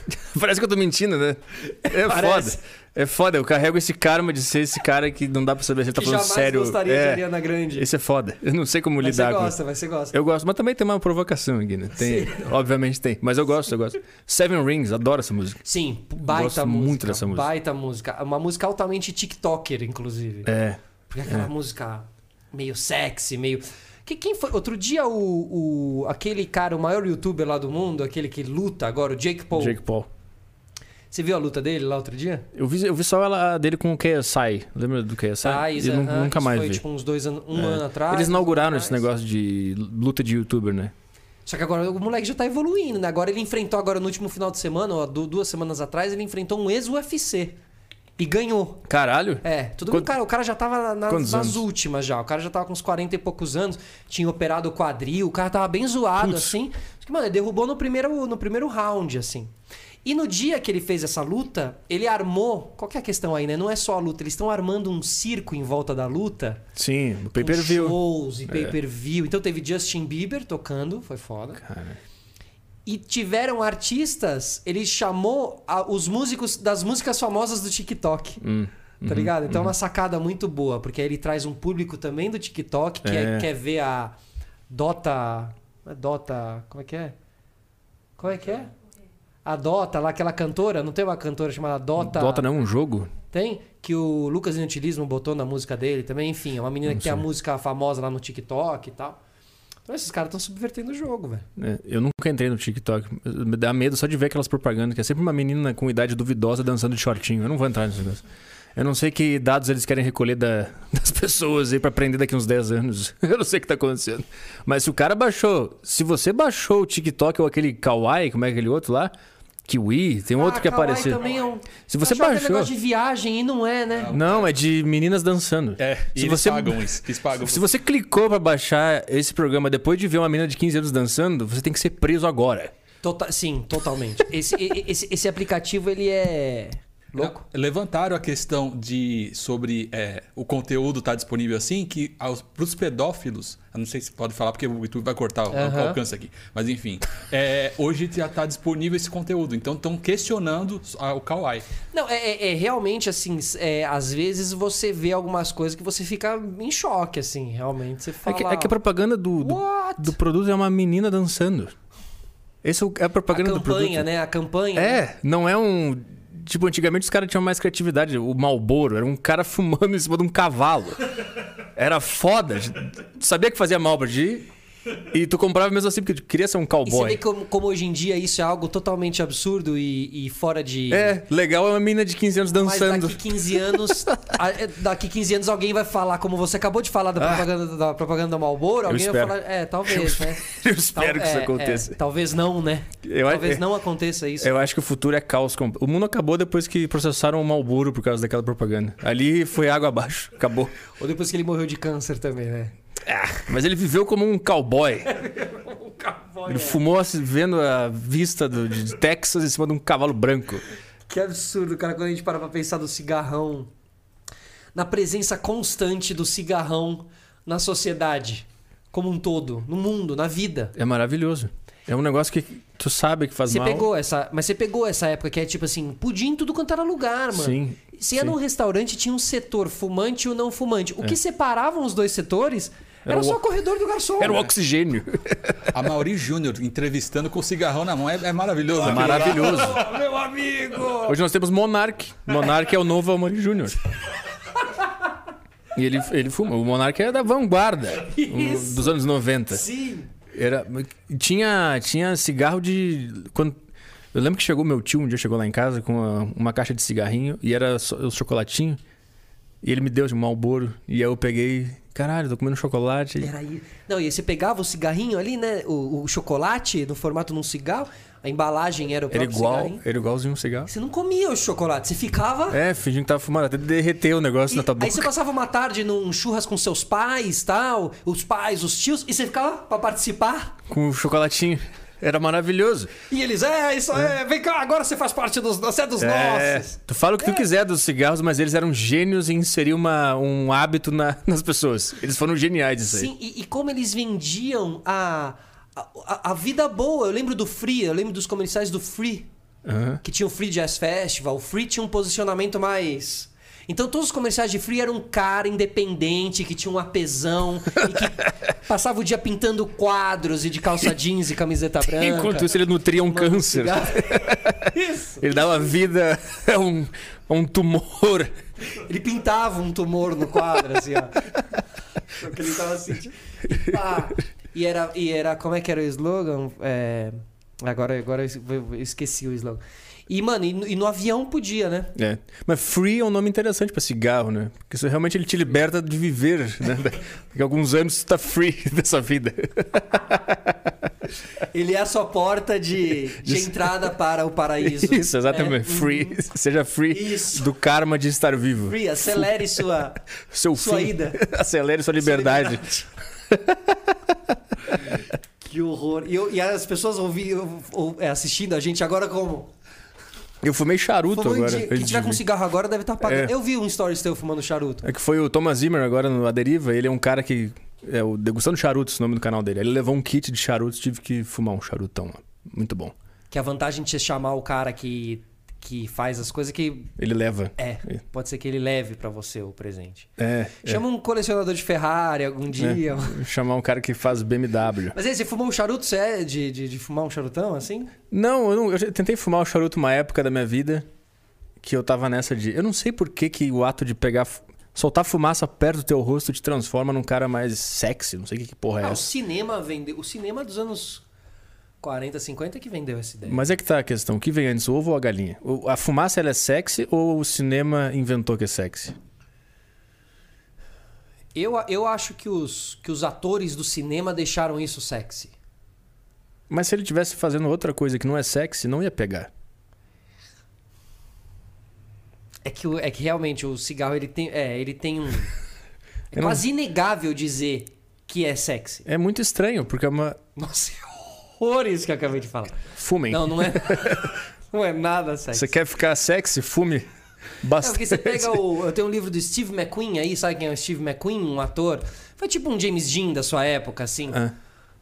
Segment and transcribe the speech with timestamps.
[0.40, 1.36] Parece que eu tô mentindo, né?
[1.84, 2.58] É Parece.
[2.58, 2.64] foda.
[2.96, 3.38] É foda.
[3.38, 5.94] Eu carrego esse karma de ser esse cara que não dá pra saber se ele
[5.94, 6.60] tá que falando jamais sério.
[6.62, 7.80] gostaria de é, Ariana Grande.
[7.80, 8.36] Esse é foda.
[8.42, 10.18] Eu não sei como Mas você lidar com gosta, mas você gosta.
[10.18, 11.90] Eu gosto, mas também tem uma provocação aqui, né?
[11.98, 13.18] Tem, obviamente tem.
[13.22, 14.00] Mas eu gosto, eu gosto.
[14.26, 15.60] Seven Rings, adoro essa música.
[15.64, 16.88] Sim, baita Gosto música.
[16.88, 17.44] muito dessa música.
[17.44, 18.24] Baita música.
[18.24, 20.44] Uma música altamente TikToker, inclusive.
[20.48, 20.76] É.
[21.08, 22.04] Porque aquela música
[22.52, 23.60] meio sexy, meio.
[24.10, 24.50] Que, quem foi?
[24.52, 26.06] Outro dia, o, o.
[26.08, 29.62] Aquele cara, o maior youtuber lá do mundo, aquele que luta agora, o Jake Paul.
[29.62, 30.04] Jake Paul.
[31.08, 32.44] Você viu a luta dele lá outro dia?
[32.56, 34.66] Eu vi, eu vi só ela dele com o KSI.
[34.76, 35.48] Lembra do KSI?
[35.48, 36.74] Ah, isso, nu- aham, nunca mais foi, vi.
[36.74, 37.66] tipo uns dois anos, um É.
[37.66, 38.14] ano atrás.
[38.16, 40.92] Eles inauguraram esse negócio de luta de youtuber, né?
[41.46, 43.08] Só que agora o moleque já tá evoluindo, né?
[43.08, 46.24] Agora ele enfrentou, agora no último final de semana, ó, du- duas semanas atrás, ele
[46.24, 47.54] enfrentou um ex-UFC.
[48.20, 48.82] E ganhou.
[48.90, 49.40] Caralho.
[49.46, 51.56] É, tudo Quant- bem, cara, o cara já tava na- nas anos?
[51.56, 52.20] últimas já.
[52.20, 55.32] O cara já tava com uns 40 e poucos anos, tinha operado o quadril, o
[55.32, 56.44] cara tava bem zoado, Putz.
[56.46, 56.70] assim.
[57.06, 59.48] Que, mano, ele derrubou no primeiro, no primeiro round, assim.
[60.06, 62.74] E no dia que ele fez essa luta, ele armou.
[62.78, 63.56] Qual que é a questão aí, né?
[63.58, 66.62] Não é só a luta, eles estão armando um circo em volta da luta.
[66.74, 67.88] Sim, o com pay-per-view.
[67.88, 69.26] shows e pay-per-view.
[69.26, 71.54] Então teve Justin Bieber tocando, foi foda.
[71.54, 71.98] Cara.
[72.92, 78.40] E tiveram artistas, ele chamou a- os músicos das músicas famosas do TikTok.
[78.44, 78.68] Hum,
[79.08, 79.46] Tá ligado?
[79.46, 83.02] Então é uma sacada muito boa, porque aí ele traz um público também do TikTok
[83.02, 83.40] que é- É.
[83.40, 84.12] quer ver a
[84.70, 85.54] Dota.
[85.86, 86.66] não é Dota.
[86.70, 87.14] Como é que é?
[88.18, 88.66] Como é que é?
[89.46, 92.20] A Dota, lá, aquela cantora, não tem uma cantora chamada Dota?
[92.20, 93.08] Dota não é um jogo?
[93.32, 93.62] Tem?
[93.82, 96.30] Que o Lucas Inutilismo botou na música dele também.
[96.30, 97.24] Enfim, é uma menina que tem a sei.
[97.24, 99.24] música famosa lá no TikTok e tal.
[99.94, 101.42] Esses caras estão subvertendo o jogo, velho.
[101.62, 103.08] É, eu nunca entrei no TikTok.
[103.26, 106.16] Me dá medo só de ver aquelas propagandas, que é sempre uma menina com idade
[106.16, 107.44] duvidosa dançando de shortinho.
[107.44, 108.24] Eu não vou entrar nesse negócio.
[108.76, 112.36] Eu não sei que dados eles querem recolher da- das pessoas aí pra aprender daqui
[112.36, 113.16] uns 10 anos.
[113.22, 114.24] Eu não sei o que tá acontecendo.
[114.66, 115.80] Mas se o cara baixou.
[115.84, 119.12] Se você baixou o TikTok ou aquele Kawaii, como é aquele outro lá?
[119.70, 121.18] Kiwi, tem um outro Ah, que Kawaii apareceu.
[121.18, 121.60] também é um...
[121.88, 122.50] Se você baixou.
[122.50, 124.10] negócio de viagem e não é, né?
[124.14, 125.76] Não, é de meninas dançando.
[125.80, 127.02] É, e Se eles você- pagam isso.
[127.06, 127.46] Eles pagam.
[127.48, 130.92] Se você clicou pra baixar esse programa depois de ver uma menina de 15 anos
[130.92, 132.74] dançando, você tem que ser preso agora.
[133.02, 134.18] Tota- sim, totalmente.
[134.32, 134.56] Esse,
[134.88, 136.70] esse, esse aplicativo, ele é
[137.14, 137.46] louco.
[137.54, 143.58] Levantaram a questão de sobre é, o conteúdo estar disponível assim, que para os pedófilos,
[143.74, 146.68] eu não sei se pode falar porque o YouTube vai cortar o, alcance aqui, mas
[146.70, 147.00] enfim,
[147.32, 151.62] é, hoje já está disponível esse conteúdo, então estão questionando a- o Kawaii.
[151.94, 156.04] Não, é, é- é realmente assim, é, às vezes você vê algumas coisas que você
[156.04, 158.04] fica em choque, assim, realmente.
[158.04, 158.36] Você É fala.
[158.38, 159.58] que, é que a propaganda do, do,
[159.98, 161.68] do produto é uma menina dançando.
[162.64, 163.84] Esse é o- é a a propaganda do produto.
[163.84, 164.20] campanha, né?
[164.20, 164.76] A campanha.
[164.82, 164.88] né?
[165.00, 165.98] É, não é um.
[166.50, 168.18] Tipo, antigamente os caras tinham mais criatividade.
[168.18, 170.88] O Malboro era um cara fumando em cima de um cavalo.
[171.76, 172.60] Era foda.
[173.20, 174.52] Sabia que fazia mal pra ti.
[175.14, 177.10] E tu comprava mesmo assim, porque tu queria ser um E você cowboy.
[177.10, 180.94] vê como, como hoje em dia isso é algo totalmente absurdo e, e fora de.
[180.94, 183.08] É, legal é uma menina de 15 anos Mas dançando.
[183.08, 184.06] daqui 15 anos.
[184.40, 187.78] a- é, daqui 15 anos alguém vai falar, como você acabou de falar da propaganda
[187.78, 189.28] da, propaganda da Marlboro, alguém vai espero.
[189.28, 189.40] falar.
[189.52, 190.38] É, talvez, né?
[190.66, 191.92] Eu espero Tal- que isso é, aconteça.
[191.92, 192.84] é, talvez não, né?
[193.04, 194.48] Eu- talvez é- não aconteça isso.
[194.48, 195.56] Eu acho que o futuro é caos.
[195.82, 198.96] O mundo acabou depois que processaram o Malboro por causa daquela propaganda.
[199.04, 200.32] Ali foi água abaixo.
[200.36, 200.70] Acabou.
[201.02, 202.68] Ou depois que ele morreu de câncer também, né?
[203.50, 205.02] Mas ele viveu como um cowboy.
[206.50, 210.60] Ele fumou assim, vendo a vista do- de Texas em cima de um cavalo branco.
[211.08, 213.68] Que absurdo, cara, quando a gente para pra pensar do cigarrão.
[214.74, 217.08] Na presença constante do cigarrão
[217.46, 218.46] na sociedade.
[218.92, 219.64] Como um todo.
[219.68, 220.72] No mundo, na vida.
[220.76, 221.50] É maravilhoso.
[221.88, 222.44] É um negócio que
[222.78, 223.68] tu sabe que faz Você mal.
[223.68, 224.30] pegou essa.
[224.32, 227.32] Mas você pegou essa época que é tipo assim, pudim em tudo quanto era lugar,
[227.32, 227.44] mano.
[227.44, 228.28] Sim, Você ia sim.
[228.28, 230.94] num restaurante tinha um setor fumante e o não fumante.
[230.96, 232.72] O que separavam os dois setores
[233.06, 234.22] era, Era o só o corredor do garçom.
[234.22, 235.04] Era o oxigênio.
[235.74, 238.90] A Mauri Júnior entrevistando com o cigarrão na mão é, é maravilhoso.
[238.90, 239.62] É maravilhoso.
[239.98, 240.82] Meu amigo!
[241.10, 242.12] Hoje nós temos Monark.
[242.28, 243.70] Monark é o novo Amori Júnior.
[245.78, 246.56] E ele, ele fuma.
[246.56, 248.08] O Monark é da vanguarda.
[248.18, 248.76] um- Isso.
[248.76, 249.56] Dos anos 90.
[249.56, 250.04] Sim.
[250.38, 250.66] Era,
[251.18, 253.12] tinha, tinha cigarro de.
[253.34, 253.56] Quando,
[254.14, 256.54] eu lembro que chegou meu tio, um dia chegou lá em casa com uma, uma
[256.54, 258.78] caixa de cigarrinho e era só- o chocolatinho.
[259.62, 260.74] E ele me deu de um Malboro.
[260.88, 261.68] E aí eu peguei.
[261.94, 263.22] Caralho, tô comendo chocolate.
[263.24, 263.62] Era aí.
[263.88, 265.64] Não, e aí você pegava o cigarrinho ali, né?
[265.66, 267.90] O, o chocolate no formato de um cigarro.
[268.22, 269.82] A embalagem era o Era próprio igual, cigarrinho.
[269.86, 270.68] era igualzinho um cigarro.
[270.68, 272.56] Você não comia o chocolate, você ficava.
[272.58, 274.86] É, fingindo que tava fumando, até derreter o negócio E na tua boca.
[274.86, 279.06] aí você passava uma tarde num churras com seus pais, tal, os pais, os tios,
[279.08, 280.58] e você ficava pra participar.
[280.68, 281.58] Com o chocolatinho.
[282.02, 282.88] Era maravilhoso.
[283.12, 286.02] E eles, é, isso é, vem cá, agora você faz parte dos, você é dos
[286.02, 286.80] É, nossos.
[286.88, 290.16] tu fala o que tu quiser dos cigarros, mas eles eram gênios em inserir uma,
[290.16, 291.94] um hábito na- nas pessoas.
[292.02, 293.02] Eles foram geniais disso aí.
[293.02, 295.34] Sim, e, e como eles vendiam a,
[295.76, 297.08] a, a vida boa.
[297.08, 299.26] Eu lembro do Free, eu lembro dos comerciais do Free.
[299.68, 300.00] Aham.
[300.02, 303.29] que tinha o Free Jazz Festival, o Free tinha um posicionamento mais.
[303.70, 307.94] Então todos os comerciais de Free eram um cara independente, que tinha um apesão, e
[307.94, 308.10] que
[308.68, 312.04] passava o dia pintando quadros e de calça jeans e camiseta branca.
[312.04, 313.66] Enquanto isso, ele nutria um câncer.
[314.76, 315.20] Isso.
[315.22, 316.18] Ele dava vida
[316.48, 316.86] a um,
[317.28, 318.30] a um tumor.
[318.90, 321.04] Ele pintava um tumor no quadro, assim, ó.
[322.08, 323.16] Só que ele tava assim, tipo,
[323.72, 324.10] pá.
[324.56, 326.52] E era, e era, como é que era o slogan?
[326.62, 327.12] É,
[327.64, 329.60] agora, agora eu esqueci o slogan.
[330.10, 331.86] E, mano, e no, e no avião podia, né?
[332.00, 332.18] É.
[332.48, 334.50] Mas free é um nome interessante pra cigarro, né?
[334.58, 336.76] Porque isso realmente ele te liberta de viver, né?
[336.82, 339.32] Daqui a alguns anos tu tá free dessa vida.
[341.54, 344.88] Ele é a sua porta de, de entrada para o paraíso.
[344.94, 345.70] Isso, exatamente.
[345.70, 346.18] É, Free.
[346.36, 347.44] Seja free Isso.
[347.44, 348.70] do karma de estar vivo.
[348.70, 349.94] Free, acelere sua.
[350.32, 350.88] Seu Sua fim.
[350.88, 351.14] ida.
[351.34, 352.60] Acelere sua liberdade.
[355.40, 356.04] que horror.
[356.08, 359.50] E, eu- e as pessoas ouviam, ou- é, assistindo a gente agora como?
[360.42, 361.60] Eu fumei charuto Fumando agora.
[361.60, 363.30] de- Quem tiver com cigarro agora deve estar pagando.
[363.30, 363.34] É.
[363.34, 364.88] Eu vi um stories teu fumando charuto.
[364.88, 366.74] É que foi o Thomas Zimmer agora no A Deriva.
[366.74, 367.52] Ele é um cara que.
[367.92, 369.62] É o Degustando Charutos, o nome do canal dele.
[369.62, 372.20] Ele levou um kit de charutos, tive que fumar um charutão lá.
[372.54, 372.92] Muito bom.
[373.30, 375.22] Que a vantagem de você chamar o cara que,
[375.60, 376.86] que faz as coisas que.
[376.98, 377.52] Ele leva.
[377.58, 377.78] É,
[378.12, 380.10] pode ser que ele leve pra você o presente.
[380.18, 380.48] É.
[380.64, 380.72] é.
[380.72, 382.96] Chama um colecionador de Ferrari algum dia.
[383.26, 384.92] Chamar um cara que faz BMW.
[384.96, 385.86] Mas aí, você fumou um charuto?
[385.86, 387.88] Você é de, de, de fumar um charutão assim?
[388.12, 390.86] Não eu, não, eu tentei fumar o charuto uma época da minha vida
[391.62, 392.56] que eu tava nessa de.
[392.56, 394.28] Eu não sei por que, que o ato de pegar.
[394.74, 398.18] Soltar fumaça perto do teu rosto te transforma num cara mais sexy.
[398.18, 399.02] Não sei que, que porra é Ah, o essa.
[399.02, 400.00] cinema vendeu.
[400.00, 401.04] O cinema dos anos
[401.82, 403.32] 40, 50 que vendeu essa ideia.
[403.34, 404.18] Mas é que tá a questão.
[404.18, 405.38] O que vem antes, o ovo ou a galinha?
[405.68, 408.94] A fumaça ela é sexy ou o cinema inventou que é sexy?
[411.34, 415.30] Eu, eu acho que os, que os atores do cinema deixaram isso sexy.
[416.50, 419.32] Mas se ele tivesse fazendo outra coisa que não é sexy, não ia pegar.
[422.44, 425.08] É que, é que realmente o cigarro ele tem, é, ele tem um.
[426.12, 427.66] É Eu não- quase inegável dizer
[428.08, 428.82] que é sexy.
[428.84, 430.18] É muito estranho, porque é uma.
[430.36, 430.89] Nossa, é
[431.40, 432.48] horror isso que eu acabei de falar.
[432.76, 433.12] Fumem.
[433.12, 433.54] Não, não é.
[434.52, 435.40] não é nada sexy.
[435.40, 436.42] Você quer ficar sexy?
[436.42, 436.84] Fume É,
[437.44, 437.74] bastante.
[437.74, 438.66] porque você pega o.
[438.66, 441.22] Eu tenho um livro do Steve McQueen aí, sabe quem é o Steve McQueen?
[441.22, 441.82] Um ator.
[442.16, 444.12] Foi tipo um James Dean da sua época, assim.
[444.14, 444.34] Ah.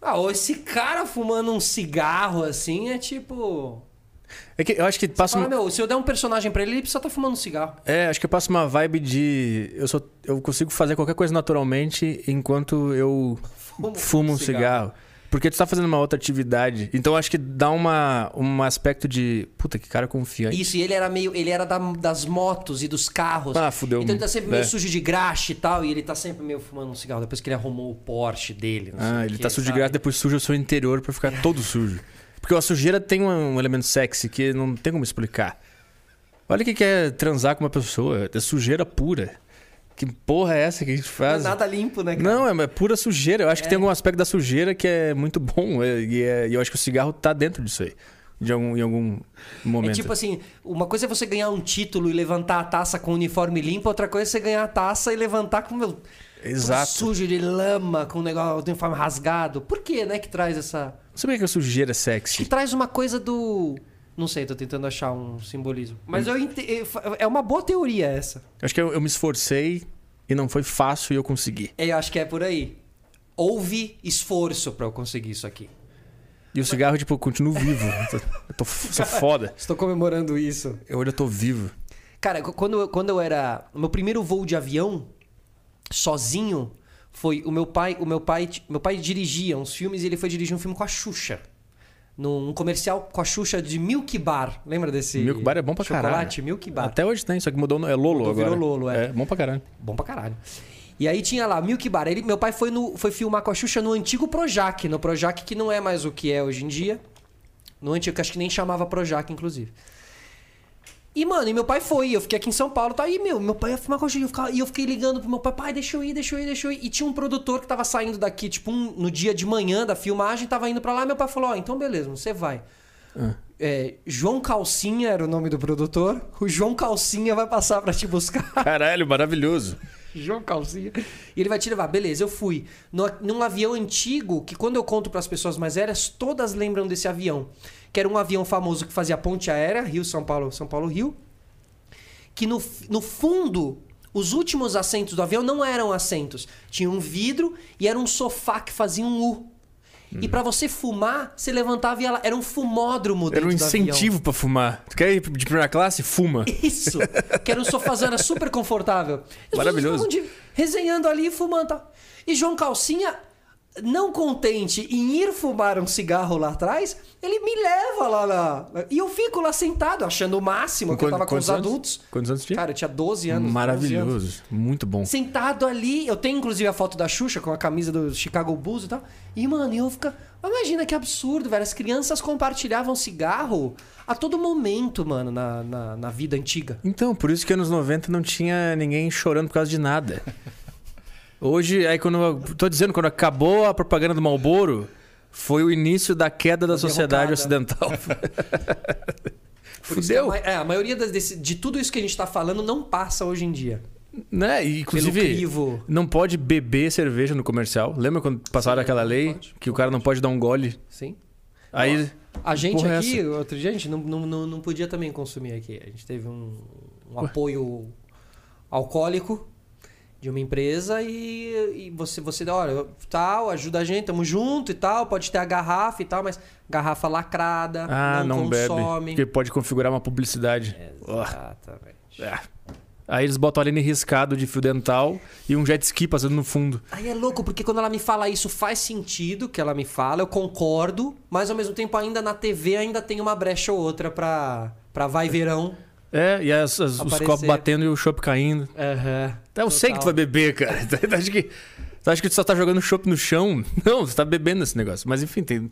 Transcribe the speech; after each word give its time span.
Ah, 0.02 0.16
esse 0.32 0.56
cara 0.56 1.06
fumando 1.06 1.52
um 1.52 1.60
cigarro 1.60 2.44
assim 2.44 2.90
é 2.90 2.98
tipo. 2.98 3.82
É 4.58 4.64
que 4.64 4.74
eu 4.74 4.86
acho 4.86 5.00
que 5.00 5.08
passa 5.08 5.34
Fala, 5.38 5.46
uma... 5.48 5.50
meu, 5.50 5.70
se 5.72 5.82
eu 5.82 5.88
der 5.88 5.96
um 5.96 6.04
personagem 6.04 6.52
pra 6.52 6.62
ele, 6.62 6.72
ele 6.72 6.82
precisa 6.82 7.00
estar 7.00 7.10
fumando 7.10 7.34
um 7.34 7.38
cigarro. 7.38 7.76
É, 7.86 8.08
acho 8.08 8.20
que 8.20 8.28
passa 8.28 8.50
uma 8.50 8.68
vibe 8.68 9.00
de. 9.00 9.72
Eu, 9.76 9.88
sou... 9.88 10.02
eu 10.24 10.42
consigo 10.42 10.70
fazer 10.72 10.96
qualquer 10.96 11.16
coisa 11.16 11.34
naturalmente 11.34 12.24
enquanto 12.28 12.94
eu 12.94 13.40
Fumo 13.42 13.96
fumo 13.96 14.34
um 14.34 14.38
cigarro. 14.38 14.92
Porque 15.38 15.52
tu 15.52 15.58
tá 15.58 15.68
fazendo 15.68 15.86
uma 15.86 16.00
outra 16.00 16.18
atividade. 16.18 16.90
Então 16.92 17.16
acho 17.16 17.30
que 17.30 17.38
dá 17.38 17.70
uma, 17.70 18.32
um 18.36 18.64
aspecto 18.64 19.08
de. 19.08 19.48
Puta, 19.56 19.78
que 19.78 19.88
cara 19.88 20.08
confiante. 20.08 20.60
Isso, 20.60 20.76
e 20.78 20.82
ele 20.82 20.96
era 20.96 21.08
meio. 21.08 21.32
Ele 21.36 21.52
era 21.52 21.64
da- 21.64 21.78
das 21.78 22.26
motos 22.26 22.82
e 22.82 22.88
dos 22.88 23.08
carros. 23.08 23.56
Ah, 23.56 23.70
fudeu. 23.70 24.02
Então 24.02 24.16
ele 24.16 24.20
tá 24.20 24.28
sempre 24.28 24.50
meio 24.50 24.62
É. 24.62 24.64
sujo 24.64 24.90
de 24.90 25.00
graxa 25.00 25.52
e 25.52 25.56
tal, 25.56 25.86
e 25.86 25.92
ele 25.92 26.02
tá 26.02 26.16
sempre 26.16 26.44
meio 26.44 26.60
fumando 26.60 26.90
um 26.90 26.96
cigarro, 26.96 27.22
depois 27.22 27.40
que 27.40 27.48
ele 27.50 27.54
arrumou 27.54 27.92
o 27.92 27.96
Porsche 27.96 28.52
dele. 28.52 28.92
Ah, 28.98 29.26
ele 29.26 29.38
quê, 29.38 29.44
tá 29.44 29.50
sujo 29.52 29.62
de 29.62 29.68
sabe? 29.68 29.78
graça, 29.80 29.94
depois 29.94 30.16
suja 30.16 30.38
o 30.38 30.40
seu 30.40 30.56
interior 30.56 31.02
pra 31.02 31.14
ficar 31.14 31.40
todo 31.44 31.62
sujo. 31.62 32.00
Porque 32.42 32.56
a 32.56 32.62
sujeira 32.62 33.00
tem 33.00 33.22
um, 33.22 33.60
elemento 33.60 33.86
sexy 33.86 34.28
que 34.30 34.54
não 34.54 34.76
tem 34.76 34.92
como 34.92 35.04
explicar. 35.04 35.62
Olha 36.50 36.64
o 36.64 36.66
que 36.66 36.74
que 36.74 36.84
é 36.84 37.12
transar 37.12 37.56
com 37.56 37.64
uma 37.64 37.70
pessoa. 37.70 38.28
É 38.34 38.40
sujeira 38.40 38.84
pura. 38.88 39.36
Que 39.98 40.06
porra 40.06 40.54
é 40.56 40.60
essa 40.62 40.86
que 40.86 40.92
a 40.92 40.96
gente 40.96 41.06
Não 41.20 41.26
é 41.26 41.30
faz? 41.32 41.44
nada 41.44 41.66
limpo, 41.66 42.04
né, 42.04 42.16
cara? 42.16 42.24
Não, 42.36 42.48
é, 42.62 42.64
é 42.64 42.68
pura 42.68 42.96
sujeira. 42.96 43.44
Eu 43.46 43.50
acho 43.50 43.64
que 43.64 43.68
tem 43.68 43.76
algum 43.78 43.90
aspecto 43.90 44.16
da 44.18 44.26
sujeira 44.26 44.76
que 44.76 44.88
é 44.88 45.14
muito 45.16 45.40
bom. 45.40 45.84
é, 45.84 46.02
E, 46.02 46.22
é- 46.22 46.48
eu 46.52 46.62
acho 46.62 46.70
que 46.70 46.76
o 46.76 46.80
cigarro 46.80 47.12
tá 47.12 47.34
dentro 47.34 47.64
disso 47.64 47.82
aí. 47.82 47.94
De 48.40 48.54
algum, 48.54 48.78
em 48.78 48.82
algum 48.82 49.18
momento. 49.66 49.90
É 49.92 49.96
tipo 49.96 50.14
assim, 50.14 50.40
uma 50.64 50.86
coisa 50.86 51.06
é 51.06 51.10
você 51.10 51.26
ganhar 51.26 51.50
um 51.50 51.60
título 51.60 52.08
e 52.08 52.14
levantar 52.14 52.60
a 52.60 52.64
taça 52.64 53.00
com 53.00 53.10
o 53.10 53.16
uniforme 53.16 53.60
limpo, 53.60 53.90
outra 53.90 54.08
coisa 54.08 54.30
é 54.30 54.32
você 54.32 54.40
ganhar 54.40 54.64
a 54.64 54.68
taça 54.68 55.12
e 55.12 55.16
levantar 55.16 55.64
com 55.64 55.74
meu 55.74 55.98
Exato. 56.44 56.92
sujo 56.92 57.26
de 57.28 57.40
lama, 57.40 58.06
com 58.06 58.20
o 58.20 58.22
negócio 58.22 58.62
do 58.64 58.70
uniforme 58.70 58.96
rasgado. 58.96 59.60
Por 59.62 59.80
que, 59.80 60.06
né, 60.06 60.20
que 60.20 60.30
traz 60.30 60.56
essa 60.56 60.94
sei 61.16 61.32
por 61.32 61.38
que 61.40 61.44
a 61.46 61.48
sujeira 61.48 61.90
é 61.90 61.94
que 61.94 62.00
sexy. 62.00 62.46
traz 62.46 62.72
uma 62.74 62.88
coisa 62.88 63.20
do 63.20 63.76
não 64.18 64.28
sei, 64.28 64.46
tô 64.46 64.56
tentando 64.56 64.86
achar 64.88 65.12
um 65.14 65.40
simbolismo. 65.40 65.98
Mas 66.06 66.26
eu 66.28 66.38
ente... 66.38 66.66
é 67.20 67.26
uma 67.28 67.42
boa 67.44 67.62
teoria 67.62 68.08
essa. 68.08 68.40
Eu 68.62 68.66
acho 68.66 68.74
que 68.74 68.82
eu, 68.82 68.92
eu 68.92 69.00
me 69.00 69.08
esforcei 69.08 69.84
e 70.28 70.34
não 70.36 70.50
foi 70.50 70.64
fácil 70.64 71.14
e 71.14 71.16
eu 71.16 71.24
consegui. 71.24 71.72
É, 71.78 71.86
Eu 71.88 71.98
acho 71.98 72.12
que 72.12 72.18
é 72.20 72.26
por 72.26 72.44
aí. 72.44 72.78
Houve 73.36 73.98
esforço 74.04 74.72
pra 74.72 74.86
eu 74.88 74.92
conseguir 74.92 75.30
isso 75.30 75.46
aqui. 75.46 75.70
E 76.56 76.60
o 76.60 76.66
cigarro, 76.66 76.98
tipo, 76.98 77.14
eu 77.14 77.20
continuo 77.20 77.54
vivo. 77.54 77.86
Eu 77.88 78.56
tô, 78.56 78.64
eu 78.64 78.66
sou 78.66 79.06
foda. 79.06 79.54
Estou 79.58 79.76
comemorando 79.76 80.36
isso. 80.38 80.80
Eu 80.90 80.98
ainda 81.00 81.12
tô 81.14 81.28
vivo. 81.28 81.70
Cara, 82.20 82.42
qu- 82.42 82.52
quando, 82.54 82.82
eu- 82.82 82.88
quando 82.90 83.10
eu 83.10 83.22
era. 83.22 83.70
Meu 83.76 83.90
primeiro 83.92 84.24
voo 84.24 84.44
de 84.44 84.56
avião, 84.56 85.06
sozinho, 85.92 86.72
foi 87.12 87.44
o 87.46 87.52
meu 87.52 87.66
pai. 87.68 87.96
O 88.00 88.06
meu 88.08 88.20
pai, 88.20 88.50
meu 88.68 88.80
pai 88.80 88.98
dirigia 88.98 89.58
uns 89.58 89.74
filmes 89.76 90.02
e 90.02 90.08
ele 90.08 90.18
foi 90.18 90.30
dirigir 90.30 90.56
um 90.56 90.60
filme 90.60 90.76
com 90.76 90.84
a 90.84 90.88
Xuxa. 90.88 91.40
Num 92.18 92.52
comercial 92.52 93.10
com 93.12 93.22
a 93.22 93.24
Xuxa 93.24 93.62
de 93.62 93.78
Milk 93.78 94.18
Bar. 94.18 94.60
Lembra 94.66 94.92
desse? 94.92 95.20
Milk 95.20 95.44
Bar 95.44 95.58
é 95.58 95.62
bom 95.62 95.76
pra 95.76 95.86
chocolate, 95.86 96.08
caralho. 96.38 96.44
Milk 96.44 96.72
Bar. 96.72 96.86
Até 96.86 97.06
hoje 97.06 97.24
tem, 97.24 97.40
só 97.40 97.52
que 97.52 97.58
mudou. 97.58 97.78
É 97.88 97.94
Lolo 97.94 98.20
Mudou, 98.20 98.32
agora. 98.32 98.50
virou 98.50 98.70
Lolo, 98.70 98.90
é. 98.90 99.06
É, 99.06 99.08
bom 99.10 99.26
pra 99.26 99.38
caralho. 99.38 99.62
Bom 99.80 99.96
pra 99.96 100.04
caralho. 100.04 100.36
E 101.00 101.08
aí 101.08 101.22
tinha 101.22 101.46
lá, 101.46 101.62
Milk 101.62 101.88
Bar. 101.90 102.08
Ele, 102.08 102.24
meu 102.24 102.38
pai 102.40 102.52
foi, 102.52 102.72
no, 102.72 102.98
foi 102.98 103.12
filmar 103.12 103.44
com 103.44 103.52
a 103.52 103.54
Xuxa 103.54 103.84
no 103.84 103.92
antigo 103.92 104.28
Projac. 104.28 104.90
No 104.90 104.98
Projac 104.98 105.44
que 105.44 105.54
não 105.54 105.72
é 105.72 105.80
mais 105.80 106.06
o 106.06 106.12
que 106.12 106.32
é 106.32 106.42
hoje 106.42 106.66
em 106.66 106.68
dia. 106.68 107.00
No 107.80 107.94
antigo, 107.94 108.16
que 108.16 108.22
acho 108.22 108.32
que 108.32 108.40
nem 108.40 108.50
chamava 108.50 108.84
Projac, 108.88 109.32
inclusive. 109.32 109.72
E, 111.20 111.26
mano, 111.26 111.50
e 111.50 111.54
meu 111.54 111.64
pai 111.64 111.82
foi. 111.82 112.12
Eu 112.12 112.22
fiquei 112.22 112.38
aqui 112.38 112.48
em 112.48 112.52
São 112.52 112.70
Paulo, 112.70 112.94
tá 112.94 113.04
aí, 113.04 113.18
meu. 113.18 113.40
Meu 113.40 113.56
pai 113.56 113.72
ia 113.72 113.78
filmar 113.78 113.98
com 113.98 114.06
a 114.06 114.10
Xuxa. 114.10 114.24
eu 114.26 114.28
ficava- 114.28 114.52
E 114.52 114.60
eu 114.60 114.68
fiquei 114.68 114.86
ligando 114.86 115.20
pro 115.20 115.28
meu 115.28 115.40
pai, 115.40 115.52
pai, 115.54 115.74
deixa 115.74 115.98
eu 115.98 116.04
ir, 116.04 116.14
deixa 116.14 116.36
eu 116.36 116.40
ir, 116.40 116.46
deixa 116.46 116.68
eu 116.68 116.72
ir. 116.72 116.80
E 116.84 116.90
tinha 116.90 117.10
um 117.10 117.14
produtor 117.14 117.60
que 117.60 117.66
tava 117.66 117.84
saindo 117.84 118.18
daqui, 118.20 118.48
tipo, 118.48 118.70
um- 118.72 118.92
no 118.96 119.10
dia 119.10 119.34
de 119.34 119.44
manhã 119.46 119.84
da 119.84 119.96
filmagem, 119.96 120.48
tava 120.48 120.70
indo 120.70 120.80
pra 120.80 120.94
lá. 120.94 121.06
Meu 121.08 121.16
pai 121.16 121.28
falou, 121.28 121.50
ó, 121.50 121.56
então 121.56 121.76
beleza, 121.78 122.08
você 122.10 122.32
vai. 122.34 122.62
É, 123.60 123.96
João 124.06 124.40
Calcinha 124.40 125.10
era 125.10 125.24
o 125.26 125.28
nome 125.28 125.50
do 125.50 125.58
produtor. 125.58 126.22
O 126.40 126.48
João 126.48 126.76
Calcinha 126.76 127.34
vai 127.34 127.48
passar 127.48 127.82
pra 127.82 127.92
te 127.92 128.06
buscar. 128.06 128.54
Caralho, 128.64 129.08
maravilhoso. 129.08 129.76
João 130.14 130.42
Calcinha. 130.44 130.92
E 131.36 131.42
ele 131.42 131.50
vai 131.50 131.58
te 131.58 131.68
levar. 131.70 131.88
Beleza, 131.88 132.24
eu 132.24 132.28
fui. 132.28 132.66
No, 132.92 133.10
num 133.22 133.42
avião 133.42 133.74
antigo, 133.74 134.44
que 134.44 134.56
quando 134.56 134.76
eu 134.76 134.84
conto 134.84 135.10
para 135.10 135.20
as 135.20 135.28
pessoas 135.28 135.58
mais 135.58 135.74
velhas, 135.76 136.08
todas 136.10 136.54
lembram 136.54 136.88
desse 136.88 137.08
avião. 137.08 137.50
Que 137.92 138.00
era 138.00 138.10
um 138.10 138.18
avião 138.18 138.44
famoso 138.46 138.86
que 138.86 138.94
fazia 138.94 139.18
ponte 139.18 139.50
aérea, 139.50 139.82
Rio, 139.82 140.04
São 140.06 140.24
Paulo, 140.24 140.52
São 140.52 140.68
Paulo, 140.68 140.88
Rio. 140.88 141.16
Que 142.36 142.46
no, 142.46 142.62
no 142.90 143.02
fundo, 143.02 143.80
os 144.14 144.34
últimos 144.34 144.76
assentos 144.76 145.16
do 145.16 145.22
avião 145.22 145.42
não 145.42 145.64
eram 145.66 145.92
assentos. 145.92 146.48
Tinha 146.70 146.90
um 146.90 147.00
vidro 147.00 147.56
e 147.80 147.88
era 147.88 147.98
um 147.98 148.06
sofá 148.08 148.60
que 148.60 148.72
fazia 148.72 149.04
um 149.06 149.20
U. 149.22 149.52
E 150.22 150.28
para 150.28 150.42
você 150.42 150.70
fumar, 150.70 151.34
você 151.36 151.52
levantava 151.52 152.02
e 152.02 152.06
ela 152.06 152.22
era 152.24 152.34
um 152.34 152.42
fumódromo 152.42 153.30
Era 153.34 153.46
um 153.46 153.52
incentivo 153.52 154.22
pra 154.22 154.32
fumar. 154.32 154.86
Tu 154.90 154.96
quer 154.96 155.12
ir 155.14 155.20
de 155.20 155.44
primeira 155.46 155.68
classe? 155.68 156.02
Fuma. 156.02 156.46
Isso! 156.64 157.00
Que 157.44 157.52
era 157.52 157.60
um 157.60 157.66
sofazana 157.66 158.18
super 158.18 158.50
confortável. 158.50 159.24
Maravilhoso. 159.54 160.08
de- 160.08 160.24
resenhando 160.54 161.10
ali 161.10 161.28
e 161.28 161.32
fumando. 161.32 161.68
tal. 161.68 161.92
E 162.26 162.36
João 162.36 162.56
Calcinha, 162.56 163.16
não 163.84 164.12
contente 164.12 164.88
em 164.90 165.22
ir 165.22 165.32
fumar 165.34 165.80
um 165.80 165.88
cigarro 165.88 166.38
lá 166.38 166.50
atrás, 166.50 166.98
ele 167.22 167.40
me 167.40 167.56
leva 167.56 168.08
lá 168.08 168.28
na. 168.28 168.86
E 168.90 168.98
eu 168.98 169.10
fico 169.10 169.42
lá 169.42 169.52
sentado, 169.52 170.06
achando 170.06 170.38
o 170.38 170.42
máximo, 170.42 170.96
que 170.98 171.06
eu 171.06 171.10
tava 171.10 171.26
com 171.26 171.36
os 171.36 171.50
anos? 171.50 171.66
adultos. 171.66 172.02
Quantos 172.12 172.32
anos 172.32 172.46
tinha? 172.46 172.56
Cara, 172.56 172.72
eu 172.72 172.76
tinha 172.76 172.88
12 172.88 173.30
anos. 173.30 173.44
12 173.44 173.46
anos. 173.46 173.54
Maravilhoso. 173.54 174.44
Muito 174.50 174.86
bom. 174.86 175.06
Sentado 175.06 175.66
ali, 175.66 176.08
eu 176.08 176.16
tenho 176.16 176.38
inclusive 176.38 176.68
a 176.68 176.74
foto 176.74 176.98
da 176.98 177.08
Xuxa 177.08 177.40
com 177.40 177.52
a 177.52 177.58
camisa 177.58 177.92
do 177.92 178.14
Chicago 178.14 178.56
Bulls 178.56 178.86
e 178.86 178.88
tal. 178.88 179.04
E, 179.36 179.48
mano, 179.48 179.74
eu 179.74 179.90
fico. 179.90 180.12
Imagina 180.44 180.86
que 180.86 180.96
absurdo, 180.96 181.50
velho. 181.50 181.64
As 181.64 181.74
crianças 181.74 182.22
compartilhavam 182.22 182.96
cigarro 182.96 183.76
a 184.08 184.16
todo 184.16 184.38
momento, 184.38 185.06
mano, 185.06 185.32
na, 185.32 185.64
na, 185.64 185.98
na 185.98 186.10
vida 186.10 186.38
antiga. 186.38 186.80
Então, 186.84 187.14
por 187.14 187.30
isso 187.30 187.46
que 187.46 187.54
anos 187.54 187.70
90 187.70 188.12
não 188.12 188.22
tinha 188.22 188.76
ninguém 188.76 189.12
chorando 189.12 189.48
por 189.48 189.56
causa 189.56 189.70
de 189.70 189.78
nada. 189.78 190.22
Hoje, 191.40 191.86
aí 191.86 192.00
quando 192.00 192.18
eu 192.18 192.40
tô 192.56 192.68
dizendo, 192.68 192.94
quando 192.94 193.06
acabou 193.06 193.66
a 193.66 193.74
propaganda 193.74 194.14
do 194.14 194.22
Marlboro, 194.22 194.88
foi 195.30 195.64
o 195.64 195.72
início 195.72 196.16
da 196.16 196.30
queda 196.30 196.66
da 196.66 196.74
Da 196.74 196.80
sociedade 196.80 197.32
ocidental. 197.34 197.92
A, 197.94 197.98
Fudeu. 199.82 200.28
ma- 200.28 200.38
é, 200.38 200.56
a 200.56 200.64
maioria 200.66 200.96
desse- 200.96 201.38
de 201.38 201.56
tudo 201.56 201.80
isso 201.80 201.92
que 201.92 202.00
a 202.00 202.02
gente 202.02 202.16
tá 202.18 202.28
falando 202.28 202.62
não 202.64 202.84
passa 202.84 203.24
hoje 203.26 203.46
em 203.46 203.52
dia. 203.52 203.82
né? 204.32 204.66
E, 204.66 204.82
inclusive, 204.82 205.48
não 205.88 206.08
pode 206.08 206.38
beber 206.38 206.92
cerveja 206.92 207.36
no 207.36 207.44
comercial. 207.44 207.94
Lembra 207.96 208.20
quando 208.20 208.40
passaram 208.52 208.80
Sim, 208.80 208.84
aquela 208.84 209.04
lei 209.04 209.34
pode, 209.34 209.56
que 209.60 209.70
o 209.70 209.72
não 209.72 209.78
cara 209.78 209.92
não 209.92 210.02
pode 210.02 210.20
dar 210.20 210.28
um 210.30 210.40
gole? 210.40 210.78
Sim. 210.90 211.16
Aí, 211.72 212.10
A 212.44 212.56
gente 212.56 212.84
é 212.86 212.98
aqui, 212.98 213.20
essa? 213.20 213.30
outro 213.30 213.58
dia, 213.58 213.70
a 213.70 213.74
gente 213.74 213.88
não, 213.88 214.00
não, 214.00 214.26
não, 214.26 214.48
não 214.48 214.60
podia 214.60 214.88
também 214.88 215.12
consumir 215.12 215.54
aqui. 215.54 215.80
A 215.82 215.86
gente 215.86 216.06
teve 216.06 216.28
um, 216.28 216.52
um 217.14 217.20
apoio 217.20 217.88
alcoólico 218.72 219.48
de 220.20 220.30
uma 220.30 220.40
empresa 220.40 221.02
e, 221.02 221.88
e 221.88 221.90
você, 221.92 222.20
você 222.20 222.48
olha, 222.50 222.86
tal, 223.10 223.50
ajuda 223.50 223.80
a 223.80 223.84
gente, 223.84 224.06
tamo 224.06 224.26
junto 224.26 224.72
e 224.72 224.76
tal, 224.76 225.06
pode 225.06 225.32
ter 225.32 225.38
a 225.38 225.46
garrafa 225.46 226.02
e 226.02 226.06
tal, 226.06 226.24
mas 226.24 226.40
garrafa 226.70 227.08
lacrada, 227.08 227.86
ah, 227.90 228.24
não, 228.24 228.42
não, 228.42 228.50
bebe. 228.50 228.68
consome. 228.68 229.12
Porque 229.12 229.26
pode 229.26 229.52
configurar 229.52 229.92
uma 229.92 230.02
publicidade. 230.02 230.76
Oh. 231.08 231.22
Exatamente. 231.22 231.98
É. 232.22 232.40
Aí 233.08 233.24
eles 233.24 233.38
botam 233.38 233.62
ali 233.62 233.80
riscado 233.80 234.36
de 234.36 234.46
fio 234.46 234.60
dental 234.60 235.18
e 235.48 235.56
um 235.56 235.66
jet 235.66 235.82
ski 235.82 236.08
passando 236.08 236.36
no 236.36 236.44
fundo. 236.44 236.82
Aí 236.92 237.08
é 237.08 237.14
louco, 237.14 237.42
porque 237.42 237.64
quando 237.64 237.78
ela 237.78 237.90
me 237.90 238.00
fala 238.00 238.28
isso, 238.28 238.50
faz 238.50 238.80
sentido 238.80 239.48
que 239.48 239.62
ela 239.62 239.74
me 239.74 239.86
fala, 239.86 240.24
eu 240.24 240.28
concordo, 240.28 241.16
mas 241.30 241.50
ao 241.50 241.56
mesmo 241.56 241.74
tempo 241.74 241.96
ainda 241.96 242.22
na 242.22 242.34
TV 242.34 242.76
ainda 242.76 243.02
tem 243.02 243.22
uma 243.22 243.34
brecha 243.34 243.72
ou 243.72 243.80
outra 243.80 244.12
pra, 244.12 244.74
pra 244.92 245.08
vai 245.08 245.30
verão. 245.30 245.78
É, 246.12 246.40
e 246.42 246.52
as- 246.52 246.80
as- 246.80 247.00
os 247.00 247.20
copos 247.20 247.46
batendo 247.46 247.84
e 247.84 247.88
o 247.88 247.96
chopp 247.96 248.22
caindo. 248.22 248.68
Aham. 248.78 249.38
Então, 249.52 249.66
eu 249.66 249.72
sei 249.72 249.92
que 249.92 250.00
tu 250.00 250.06
vai 250.06 250.14
beber, 250.14 250.54
cara. 250.54 250.78
Tu 250.88 251.16
acha 251.16 251.32
que, 251.32 251.44
tu 252.04 252.10
acha 252.12 252.22
que 252.22 252.30
tu 252.30 252.36
só 252.36 252.44
tá 252.44 252.56
jogando 252.56 252.82
chopp 252.82 253.10
no 253.10 253.18
chão? 253.18 253.64
Não, 253.84 254.06
tu 254.06 254.16
tá 254.16 254.24
bebendo 254.24 254.64
esse 254.64 254.78
negócio. 254.78 255.08
Mas 255.10 255.22
enfim, 255.22 255.44
tem... 255.44 255.70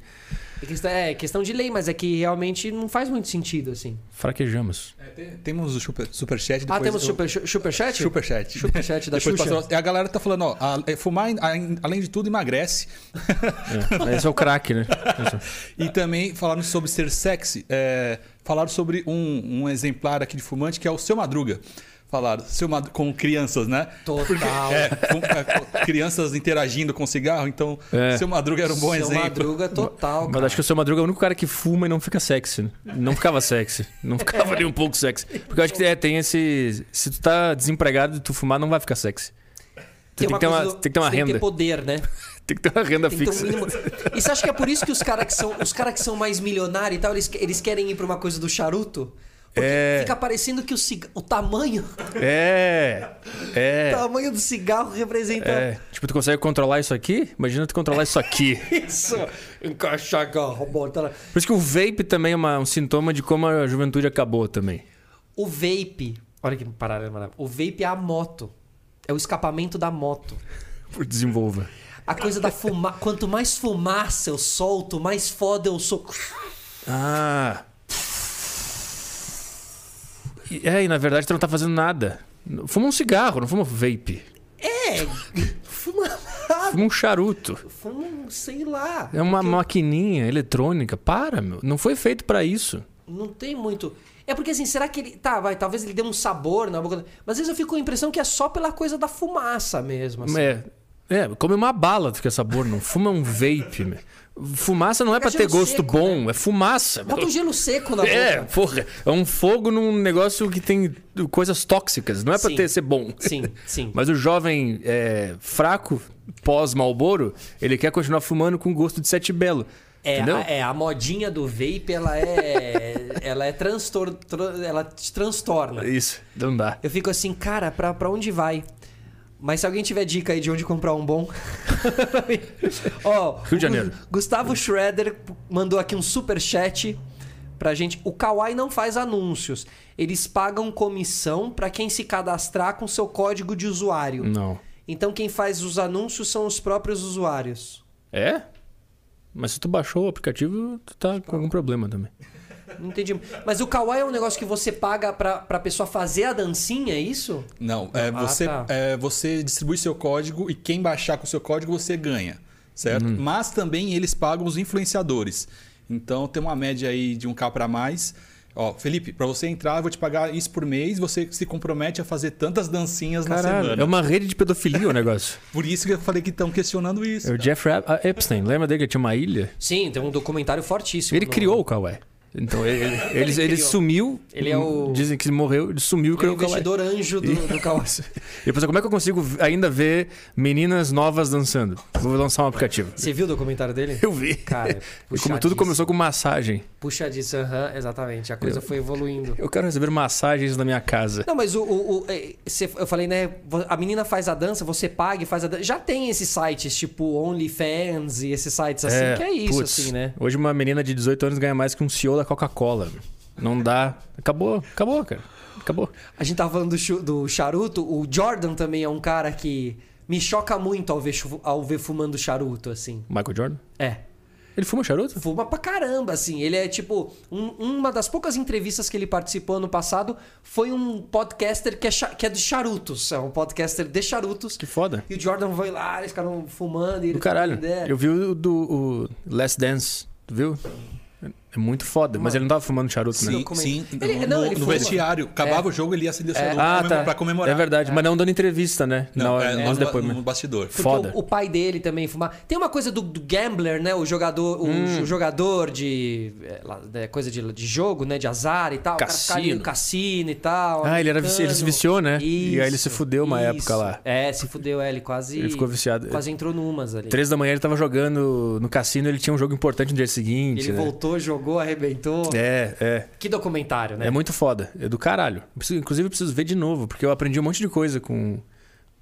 É 0.61 0.65
questão, 0.65 0.89
é 0.91 1.13
questão 1.13 1.43
de 1.43 1.51
lei, 1.53 1.69
mas 1.69 1.87
é 1.89 1.93
que 1.93 2.17
realmente 2.19 2.71
não 2.71 2.87
faz 2.87 3.09
muito 3.09 3.27
sentido, 3.27 3.71
assim. 3.71 3.99
fraquejamos. 4.11 4.95
Temos 5.43 5.75
o 5.75 5.79
super, 5.81 6.07
superchat. 6.09 6.63
ah, 6.63 6.79
depois 6.79 6.81
temos 6.83 7.01
eu- 7.03 7.07
super, 7.07 7.29
superchat? 7.47 8.01
Superchat. 8.01 8.59
Superchat 8.59 9.11
da 9.11 9.17
Depois 9.17 9.37
Xuxa. 9.37 9.53
passou- 9.53 9.71
E 9.71 9.75
a 9.75 9.81
galera 9.81 10.07
tá 10.07 10.19
falando, 10.19 10.43
ó, 10.43 10.57
a- 10.59 10.81
é, 10.87 10.95
fumar, 10.95 11.29
a- 11.41 11.53
além 11.83 11.99
de 11.99 12.09
tudo, 12.09 12.27
emagrece. 12.27 12.87
É. 14.09 14.15
Esse 14.15 14.25
é 14.25 14.29
o 14.29 14.33
craque, 14.33 14.73
né? 14.73 14.87
E 15.77 15.89
também 15.89 16.33
falaram 16.33 16.63
sobre 16.63 16.89
ser 16.89 17.09
sexy. 17.11 17.65
é, 17.69 18.17
falaram 18.45 18.69
sobre 18.69 19.03
um, 19.05 19.63
um 19.63 19.69
exemplar 19.69 20.23
aqui 20.23 20.37
de 20.37 20.41
fumante 20.43 20.79
que 20.79 20.87
é 20.87 20.91
o 20.91 20.97
Seu 20.97 21.17
Madruga. 21.17 21.59
Falaram, 22.07 22.45
seu 22.45 22.69
Madruga, 22.69 22.93
com 22.93 23.11
crianças, 23.11 23.67
né? 23.67 23.87
Total. 24.05 24.71
É, 24.71 24.89
com- 24.89 25.17
é, 25.17 25.43
com 25.59 25.85
crianças 25.85 26.35
interagindo 26.35 26.93
com 26.93 27.05
cigarro, 27.05 27.47
então 27.47 27.79
É. 27.91 28.15
Seu 28.15 28.27
Madruga 28.27 28.63
era 28.63 28.71
um 28.73 28.79
bom 28.79 28.91
Seu 28.93 29.01
exemplo. 29.05 29.23
Madruga 29.23 29.67
total, 29.67 30.25
Mas 30.25 30.33
cara. 30.33 30.45
acho 30.45 30.55
que 30.55 30.61
o 30.61 30.63
seu 30.63 30.75
Madruga 30.75 30.99
é 30.99 31.01
o 31.01 31.05
único 31.05 31.19
cara 31.19 31.33
que 31.33 31.47
fuma 31.47 31.87
e 31.87 31.89
não 31.89 31.99
fica 31.99 32.19
sexy. 32.19 32.61
Né? 32.61 32.69
Não 32.95 33.15
ficava 33.15 33.41
sexy. 33.41 33.85
Não 34.03 34.19
ficava 34.19 34.55
nem 34.55 34.65
um 34.65 34.71
pouco 34.71 34.95
sexy. 34.95 35.25
Porque 35.25 35.59
eu 35.59 35.65
acho 35.65 35.73
que 35.73 35.83
é, 35.83 35.95
tem 35.95 36.17
esse. 36.17 36.85
Se 36.91 37.09
tu 37.09 37.19
tá 37.19 37.55
desempregado 37.55 38.17
e 38.17 38.19
tu 38.19 38.33
fumar, 38.35 38.59
não 38.59 38.69
vai 38.69 38.79
ficar 38.79 38.95
sexy. 38.95 39.31
Tu 40.15 40.19
tem, 40.23 40.27
que 40.29 40.39
ter 40.39 40.47
uma, 40.47 40.61
do- 40.63 40.73
tem 40.73 40.81
que 40.83 40.89
ter 40.91 40.99
uma 40.99 41.09
você 41.09 41.17
Tem 41.17 41.25
que 41.25 41.31
renda. 41.31 41.33
ter 41.33 41.39
poder, 41.39 41.81
né? 41.83 41.97
Tem 42.47 42.55
que 42.55 42.61
ter 42.61 42.71
uma 42.77 42.83
renda 42.83 43.09
Tem 43.09 43.17
ter 43.19 43.29
um 43.29 43.31
fixa. 43.31 43.45
mínimo... 43.45 43.67
E 44.15 44.21
você 44.21 44.31
acha 44.31 44.43
que 44.43 44.49
é 44.49 44.53
por 44.53 44.69
isso 44.69 44.85
que 44.85 44.91
os 44.91 45.01
caras 45.01 45.25
que 45.25 45.33
são, 45.33 45.55
os 45.59 45.73
cara 45.73 45.91
que 45.91 45.99
são 46.01 46.15
mais 46.15 46.39
milionários 46.39 46.97
e 46.97 47.01
tal, 47.01 47.11
eles, 47.11 47.29
eles 47.35 47.59
querem 47.59 47.89
ir 47.89 47.95
pra 47.95 48.05
uma 48.05 48.17
coisa 48.17 48.39
do 48.39 48.47
charuto? 48.47 49.11
Porque 49.53 49.67
É. 49.67 49.99
fica 50.01 50.15
parecendo 50.17 50.61
que 50.63 50.73
o, 50.73 50.77
ciga... 50.77 51.09
o 51.15 51.21
tamanho, 51.21 51.83
É. 52.13 53.09
o 53.25 53.57
É. 53.57 53.91
tamanho 53.91 54.31
do 54.31 54.37
cigarro 54.37 54.91
representa 54.91 55.49
É. 55.49 55.79
Tipo, 55.91 56.05
tu 56.07 56.13
consegue 56.13 56.37
controlar 56.37 56.79
isso 56.81 56.93
aqui? 56.93 57.29
Imagina 57.39 57.65
tu 57.65 57.73
controlar 57.73 58.03
isso 58.03 58.19
aqui. 58.19 58.59
isso. 58.85 59.15
Encaixar 59.63 60.29
garro, 60.29 60.65
botar. 60.65 61.09
Por 61.31 61.37
isso 61.39 61.47
que 61.47 61.53
o 61.53 61.57
vape 61.57 62.03
também 62.03 62.33
é 62.33 62.35
uma- 62.35 62.59
um 62.59 62.65
sintoma 62.65 63.13
de 63.13 63.23
como 63.23 63.47
a 63.47 63.65
juventude 63.65 64.05
acabou 64.05 64.47
também. 64.47 64.83
O 65.35 65.47
vape, 65.47 66.15
olha 66.43 66.55
que 66.57 66.65
parada 66.65 67.09
maravilhosa. 67.09 67.33
O 67.37 67.47
vape 67.47 67.77
é 67.81 67.85
a 67.85 67.95
moto. 67.95 68.51
É 69.07 69.13
o 69.13 69.17
escapamento 69.17 69.77
da 69.77 69.89
moto. 69.89 70.35
Por 70.91 71.05
desenvolva. 71.07 71.67
A 72.05 72.13
coisa 72.13 72.39
da 72.39 72.51
fumaça. 72.51 72.99
Quanto 72.99 73.27
mais 73.27 73.57
fumaça 73.57 74.29
eu 74.29 74.37
solto, 74.37 74.99
mais 74.99 75.29
foda 75.29 75.69
eu 75.69 75.79
sou. 75.79 76.05
Ah. 76.87 77.63
É, 80.63 80.83
e 80.83 80.87
na 80.87 80.97
verdade 80.97 81.25
tu 81.25 81.33
não 81.33 81.39
tá 81.39 81.47
fazendo 81.47 81.73
nada. 81.73 82.19
Fuma 82.67 82.87
um 82.87 82.91
cigarro, 82.91 83.41
não 83.41 83.47
fuma 83.47 83.63
vape. 83.63 84.21
É! 84.59 85.05
Fuma 85.63 86.07
nada. 86.07 86.71
Fuma 86.71 86.85
um 86.85 86.89
charuto. 86.89 87.55
Fuma, 87.69 88.01
um, 88.01 88.29
sei 88.29 88.63
lá. 88.63 89.09
É 89.13 89.21
uma 89.21 89.39
Porque 89.39 89.51
maquininha 89.51 90.27
eletrônica. 90.27 90.95
Para, 90.95 91.41
meu. 91.41 91.59
Não 91.63 91.77
foi 91.77 91.95
feito 91.95 92.23
pra 92.23 92.43
isso. 92.43 92.83
Não 93.07 93.27
tem 93.27 93.55
muito. 93.55 93.95
É 94.27 94.33
porque 94.33 94.51
assim, 94.51 94.65
será 94.65 94.87
que 94.87 94.99
ele. 94.99 95.11
Tá, 95.11 95.39
vai, 95.39 95.55
talvez 95.55 95.83
ele 95.83 95.93
dê 95.93 96.01
um 96.01 96.13
sabor 96.13 96.69
na 96.71 96.81
boca. 96.81 97.05
Mas 97.25 97.33
às 97.33 97.37
vezes 97.37 97.49
eu 97.49 97.55
fico 97.55 97.69
com 97.69 97.75
a 97.75 97.79
impressão 97.79 98.11
que 98.11 98.19
é 98.19 98.23
só 98.23 98.49
pela 98.49 98.71
coisa 98.71 98.97
da 98.97 99.07
fumaça 99.07 99.81
mesmo. 99.81 100.23
assim. 100.23 100.39
É, 100.39 100.63
é, 101.09 101.27
come 101.37 101.53
uma 101.55 101.71
bala 101.73 102.11
quer 102.11 102.31
sabor, 102.31 102.65
não 102.65 102.79
fuma 102.79 103.09
um 103.11 103.23
vape. 103.23 103.85
meu. 103.85 103.99
Fumaça 104.53 105.05
não 105.05 105.15
é 105.15 105.19
pra 105.21 105.31
Fica 105.31 105.45
ter 105.45 105.49
gosto 105.49 105.77
seco, 105.77 105.83
bom, 105.83 106.29
é 106.29 106.33
fumaça. 106.33 107.05
Bota 107.05 107.25
um 107.25 107.29
gelo 107.29 107.53
seco 107.53 107.95
na 107.95 108.05
É, 108.05 108.39
boca. 108.39 108.51
porra. 108.53 108.85
É 109.05 109.09
um 109.09 109.25
fogo 109.25 109.71
num 109.71 109.95
negócio 109.97 110.49
que 110.49 110.59
tem 110.59 110.93
coisas 111.31 111.63
tóxicas. 111.63 112.21
Não 112.21 112.33
é 112.33 112.37
pra 112.37 112.49
Sim. 112.49 112.55
ter 112.57 112.67
ser 112.67 112.81
bom. 112.81 113.13
Sim, 113.17 113.45
sim. 113.65 113.91
Mas 113.93 114.09
o 114.09 114.15
jovem 114.15 114.81
é, 114.83 115.35
fraco, 115.39 116.01
pós-Malboro, 116.43 117.33
ele 117.61 117.77
quer 117.77 117.91
continuar 117.91 118.19
fumando 118.21 118.59
com 118.59 118.73
gosto 118.73 118.99
de 119.01 119.07
sete 119.07 119.31
belo. 119.33 119.65
É, 120.03 120.21
a, 120.21 120.39
é, 120.41 120.61
a 120.61 120.73
modinha 120.73 121.31
do 121.31 121.47
vape, 121.47 121.91
ela 121.93 122.17
é. 122.17 123.07
ela 123.23 123.45
é 123.45 123.51
transtor, 123.51 124.13
tran- 124.13 124.61
ela 124.63 124.83
te 124.83 125.11
transtorna. 125.11 125.83
Isso, 125.87 126.21
não 126.35 126.55
dá. 126.55 126.77
Eu 126.83 126.89
fico 126.91 127.09
assim, 127.09 127.33
cara, 127.33 127.71
pra 127.71 128.09
onde 128.09 128.29
vai? 128.31 128.63
Mas 129.39 129.59
se 129.59 129.65
alguém 129.65 129.83
tiver 129.83 130.05
dica 130.05 130.33
aí 130.33 130.39
de 130.39 130.49
onde 130.49 130.63
comprar 130.63 130.93
um 130.93 131.05
bom. 131.05 131.29
Ó, 133.03 133.41
Rio 133.43 133.57
de 133.57 133.61
Janeiro. 133.61 133.91
Gustavo 134.09 134.55
Schroeder 134.55 135.15
mandou 135.49 135.77
aqui 135.77 135.95
um 135.95 136.01
super 136.01 136.39
chat 136.39 136.97
pra 137.59 137.73
gente. 137.75 137.99
O 138.03 138.11
Kawaii 138.11 138.55
não 138.55 138.71
faz 138.71 138.97
anúncios. 138.97 139.67
Eles 139.97 140.25
pagam 140.27 140.71
comissão 140.71 141.51
pra 141.51 141.69
quem 141.69 141.89
se 141.89 142.03
cadastrar 142.03 142.77
com 142.77 142.87
seu 142.87 143.07
código 143.07 143.55
de 143.55 143.67
usuário. 143.67 144.23
Não. 144.23 144.59
Então 144.87 145.11
quem 145.11 145.29
faz 145.29 145.61
os 145.61 145.77
anúncios 145.79 146.29
são 146.29 146.45
os 146.45 146.59
próprios 146.59 147.03
usuários. 147.03 147.83
É? 148.11 148.41
Mas 149.33 149.51
se 149.51 149.59
tu 149.59 149.67
baixou 149.67 150.05
o 150.05 150.07
aplicativo, 150.07 150.79
tu 150.85 150.95
tá 150.95 151.19
com 151.19 151.35
algum 151.35 151.49
problema 151.49 151.89
também. 151.89 152.11
Não 152.79 152.89
entendi. 152.89 153.15
Mas 153.45 153.59
o 153.61 153.67
Kawaii 153.67 154.01
é 154.01 154.05
um 154.05 154.11
negócio 154.11 154.37
que 154.39 154.45
você 154.45 154.71
paga 154.71 155.11
pra, 155.13 155.37
pra 155.39 155.59
pessoa 155.59 155.85
fazer 155.87 156.25
a 156.25 156.33
dancinha, 156.33 156.93
é 156.93 156.99
isso? 156.99 157.43
Não, 157.59 157.89
é, 157.93 158.07
Ah, 158.07 158.11
você, 158.11 158.45
tá. 158.45 158.65
é, 158.69 158.97
você 158.97 159.43
distribui 159.43 159.77
seu 159.77 159.93
código 159.95 160.49
e 160.49 160.53
quem 160.55 160.81
baixar 160.81 161.17
com 161.17 161.23
o 161.25 161.27
seu 161.27 161.39
código 161.41 161.71
você 161.77 161.95
ganha, 161.97 162.37
certo? 162.73 163.05
Uhum. 163.07 163.17
Mas 163.19 163.51
também 163.51 163.93
eles 163.93 164.13
pagam 164.13 164.45
os 164.45 164.57
influenciadores. 164.57 165.47
Então 165.89 166.27
tem 166.27 166.41
uma 166.41 166.55
média 166.55 166.89
aí 166.89 167.15
de 167.15 167.27
um 167.27 167.33
K 167.33 167.49
para 167.51 167.67
mais. 167.67 168.13
Ó, 168.57 168.73
Felipe, 168.73 169.11
pra 169.11 169.25
você 169.27 169.47
entrar, 169.47 169.75
eu 169.75 169.81
vou 169.81 169.91
te 169.91 169.97
pagar 169.97 170.33
isso 170.33 170.49
por 170.49 170.65
mês, 170.65 170.97
você 170.97 171.27
se 171.29 171.45
compromete 171.45 171.99
a 171.99 172.05
fazer 172.05 172.31
tantas 172.31 172.69
dancinhas 172.69 173.25
na 173.25 173.35
Caralho, 173.35 173.63
semana. 173.65 173.81
é 173.81 173.85
uma 173.85 174.01
rede 174.01 174.27
de 174.27 174.33
pedofilia 174.33 174.87
o 174.87 174.93
negócio. 174.93 175.37
Por 175.51 175.65
isso 175.65 175.85
que 175.85 175.91
eu 175.91 175.99
falei 175.99 176.21
que 176.21 176.29
estão 176.29 176.49
questionando 176.49 177.03
isso. 177.05 177.29
É 177.29 177.33
o 177.33 177.37
Jeff 177.37 177.67
Epstein, 178.05 178.43
lembra 178.43 178.65
dele 178.65 178.79
que 178.79 178.87
tinha 178.87 178.99
uma 178.99 179.13
ilha? 179.13 179.51
Sim, 179.59 179.91
tem 179.91 180.01
um 180.01 180.09
documentário 180.09 180.63
fortíssimo. 180.63 181.17
Ele 181.17 181.25
no- 181.25 181.31
criou 181.33 181.59
o 181.59 181.65
Kawaii. 181.65 181.97
Então 182.37 182.65
ele, 182.65 182.83
ele, 182.83 182.95
ele, 183.31 183.41
ele 183.41 183.57
sumiu. 183.57 184.19
Ele 184.33 184.49
é 184.49 184.57
o- 184.57 184.91
Dizem 184.93 185.17
que 185.17 185.27
ele 185.27 185.35
morreu, 185.35 185.69
ele 185.69 185.79
sumiu 185.79 186.15
Ele 186.19 186.25
é 186.27 186.29
o 186.29 186.33
investidor 186.33 186.79
anjo 186.81 187.21
do, 187.21 187.33
do 187.33 187.59
Kawaii. 187.59 187.85
E 188.45 188.49
eu 188.49 188.53
pensei, 188.53 188.67
como 188.67 188.77
é 188.77 188.81
que 188.81 188.87
eu 188.87 188.91
consigo 188.91 189.25
ainda 189.39 189.69
ver 189.69 190.07
meninas 190.35 190.91
novas 190.91 191.29
dançando? 191.29 191.77
Vou 191.99 192.13
lançar 192.13 192.43
um 192.43 192.47
aplicativo. 192.47 192.91
Você 192.95 193.11
viu 193.13 193.25
o 193.25 193.27
documentário 193.27 193.73
dele? 193.73 193.97
Eu 194.01 194.11
vi. 194.11 194.35
Cara, 194.35 194.79
E 195.11 195.17
como 195.19 195.39
tudo 195.39 195.55
começou 195.55 195.85
com 195.85 195.93
massagem. 195.93 196.63
Puxadíssimo, 196.85 197.41
aham, 197.41 197.71
exatamente. 197.75 198.31
A 198.31 198.37
coisa 198.37 198.61
foi 198.61 198.77
evoluindo. 198.77 199.33
Eu 199.39 199.49
quero 199.49 199.65
receber 199.65 199.89
massagens 199.89 200.55
na 200.55 200.63
minha 200.63 200.79
casa. 200.79 201.23
Não, 201.27 201.33
mas 201.33 201.55
o, 201.55 201.63
o- 201.63 201.97
o- 202.01 202.05
é, 202.07 202.35
eu 202.77 202.85
falei, 202.85 203.07
né? 203.07 203.31
A 203.67 203.75
menina 203.75 204.05
faz 204.05 204.29
a 204.29 204.35
dança, 204.35 204.63
você 204.63 204.87
paga 204.87 205.23
e 205.23 205.25
faz 205.25 205.43
a 205.43 205.47
dança. 205.47 205.63
Já 205.63 205.79
tem 205.79 206.09
esses 206.11 206.29
sites, 206.29 206.75
tipo 206.77 207.03
OnlyFans 207.15 208.21
e 208.21 208.31
esses 208.31 208.53
sites 208.53 208.85
assim, 208.85 209.15
que 209.17 209.23
é 209.23 209.31
isso, 209.31 209.53
putz, 209.57 209.79
assim, 209.79 209.91
né? 209.91 210.13
Hoje 210.19 210.37
uma 210.37 210.53
menina 210.53 210.83
de 210.83 210.93
18 210.93 211.25
anos 211.25 211.39
ganha 211.39 211.55
mais 211.55 211.73
que 211.73 211.83
um 211.83 211.89
CEO 211.89 212.17
da 212.17 212.23
Coca-Cola. 212.23 212.89
Não 213.41 213.59
dá. 213.59 213.97
Acabou, 214.17 214.63
acabou, 214.73 215.03
cara. 215.03 215.21
Acabou. 215.59 215.89
A 216.17 216.23
gente 216.23 216.37
tava 216.37 216.51
falando 216.51 216.75
do, 216.77 217.01
do 217.01 217.27
charuto, 217.27 217.81
o 217.83 218.05
Jordan 218.09 218.53
também 218.53 218.83
é 218.83 218.89
um 218.89 218.99
cara 218.99 219.31
que 219.31 219.75
me 220.07 220.21
choca 220.21 220.59
muito 220.59 220.93
ao 220.93 221.01
ver, 221.01 221.15
ao 221.41 221.63
ver 221.63 221.79
fumando 221.79 222.15
charuto, 222.15 222.69
assim. 222.69 223.03
Michael 223.09 223.35
Jordan? 223.35 223.55
É. 223.79 223.97
Ele 224.57 224.65
fuma 224.65 224.83
charuto? 224.83 225.19
Fuma 225.19 225.45
pra 225.45 225.57
caramba, 225.59 226.13
assim. 226.13 226.41
Ele 226.41 226.55
é 226.55 226.67
tipo. 226.67 227.13
um- 227.31 227.49
uma 227.59 227.91
das 227.91 228.07
poucas 228.07 228.35
entrevistas 228.35 228.89
que 228.89 228.95
ele 228.95 229.05
participou 229.07 229.57
ano 229.57 229.67
passado 229.67 230.15
foi 230.41 230.71
um 230.71 231.01
podcaster 231.01 231.77
que 231.77 231.87
é, 231.87 231.91
que 231.91 232.25
é 232.25 232.29
de 232.29 232.39
charutos. 232.39 233.11
É 233.11 233.19
um 233.19 233.29
podcaster 233.31 233.85
de 233.87 234.01
charutos. 234.01 234.55
Que 234.57 234.65
foda. 234.65 235.03
E 235.09 235.15
o 235.15 235.19
Jordan 235.19 235.53
foi 235.53 235.71
lá, 235.71 235.97
eles 235.99 236.11
ficaram 236.11 236.45
fumando 236.47 237.05
e 237.05 237.13
Do 237.13 237.19
caralho. 237.19 237.59
Eu 237.87 237.97
vi 237.97 238.07
o 238.09 238.33
do 238.33 238.53
o 238.53 239.09
Last 239.29 239.59
Dance. 239.59 240.05
Tu 240.27 240.33
viu? 240.33 240.57
É 241.55 241.59
muito 241.59 241.85
foda. 241.85 242.19
Mas 242.19 242.35
ele 242.35 242.43
não 242.43 242.49
tava 242.49 242.61
fumando 242.61 242.89
charuto, 242.91 243.23
né? 243.25 243.31
Sim, 243.31 243.37
documento. 243.39 243.61
sim. 243.63 243.85
Ele- 244.01 244.15
no, 244.19 244.27
não, 244.27 244.39
no- 244.41 244.45
ele 244.47 244.55
no 244.55 244.61
fuma. 244.61 244.73
vestiário. 244.73 245.25
Acabava 245.25 245.67
o 245.69 245.71
jogo, 245.71 245.93
ele 245.93 246.03
ia 246.05 246.09
acender 246.09 246.35
o 246.35 246.37
celular 246.37 246.77
Ah, 246.79 246.79
pra 246.87 246.97
tá. 246.97 247.03
pra 247.03 247.13
comemorar. 247.13 247.53
É 247.53 247.57
verdade, 247.57 247.91
mas 247.91 248.03
não 248.03 248.15
dando 248.17 248.29
entrevista, 248.29 248.85
né? 248.85 249.07
Não, 249.15 249.25
Na 249.25 249.31
hora- 249.31 249.51
é, 249.51 249.65
nos 249.67 249.77
no, 249.77 249.85
depoimentos. 249.85 250.17
no 250.17 250.23
bastidor. 250.23 250.67
Porque 250.67 250.81
Foda. 250.81 251.11
O, 251.15 251.19
o 251.19 251.23
pai 251.23 251.47
dele 251.49 251.79
também 251.79 252.07
fumava. 252.07 252.33
Tem 252.47 252.57
uma 252.57 252.69
coisa 252.69 252.91
do, 252.91 253.01
do 253.01 253.19
gambler, 253.21 253.81
né? 253.81 253.93
O 253.95 254.05
jogador, 254.05 254.59
o, 254.61 254.67
Hum. 254.67 255.01
o 255.01 255.05
jogador 255.05 255.71
de 255.71 256.33
é, 256.93 257.03
é, 257.03 257.07
coisa 257.07 257.29
de, 257.31 257.41
de 257.53 257.65
jogo, 257.67 258.05
né? 258.05 258.17
De 258.17 258.27
azar 258.27 258.73
e 258.73 258.77
tal. 258.77 258.95
O 258.95 258.97
Cassino. 258.97 259.55
no 259.55 259.61
cassino 259.61 260.29
e 260.29 260.35
tal. 260.35 260.85
Ah, 260.85 260.99
ele, 260.99 261.09
era, 261.09 261.19
ele 261.19 261.29
se 261.29 261.63
viciou, 261.63 262.01
né? 262.01 262.17
e 262.21 262.59
aí 262.59 262.67
ele 262.67 262.77
se 262.77 262.87
Isso, 262.87 262.97
fudeu 262.97 263.23
uma 263.23 263.41
isso. 263.41 263.49
época 263.57 263.75
lá. 263.75 263.99
É, 264.03 264.31
se 264.33 264.47
fudeu, 264.47 264.81
é, 264.81 264.89
ele 264.89 265.01
quase. 265.01 265.39
Ele 265.39 265.49
ficou 265.49 265.67
viciado. 265.67 266.07
Quase 266.07 266.29
entrou 266.31 266.53
numas 266.53 266.95
ali. 266.95 267.07
Três 267.09 267.29
da 267.29 267.37
manhã 267.37 267.51
ele 267.51 267.59
tava 267.59 267.75
jogando 267.75 268.59
no 268.61 268.69
cassino, 268.69 269.07
ele 269.07 269.17
tinha 269.19 269.33
um 269.33 269.37
jogo 269.37 269.53
importante 269.53 269.89
no 269.91 269.95
dia 269.97 270.07
seguinte. 270.07 270.61
Ele 270.69 270.71
né? 270.73 270.77
voltou, 270.83 271.19
jogou, 271.45 271.59
arrebentou. 271.59 272.29
É, 272.33 272.75
é. 272.79 273.05
Que 273.19 273.29
documentário, 273.29 273.97
né? 273.97 274.07
É 274.07 274.11
muito 274.11 274.33
foda. 274.33 274.71
É 274.79 274.89
do 274.89 274.97
caralho. 274.97 275.43
Preciso- 275.57 275.79
inclusive, 275.79 276.05
eu 276.07 276.09
preciso 276.09 276.33
ver 276.33 276.43
de 276.43 276.55
novo, 276.55 276.87
porque 276.87 277.05
eu 277.05 277.11
aprendi 277.11 277.39
um 277.39 277.43
monte 277.43 277.59
de 277.59 277.67
coisa 277.69 277.99
com, 277.99 278.39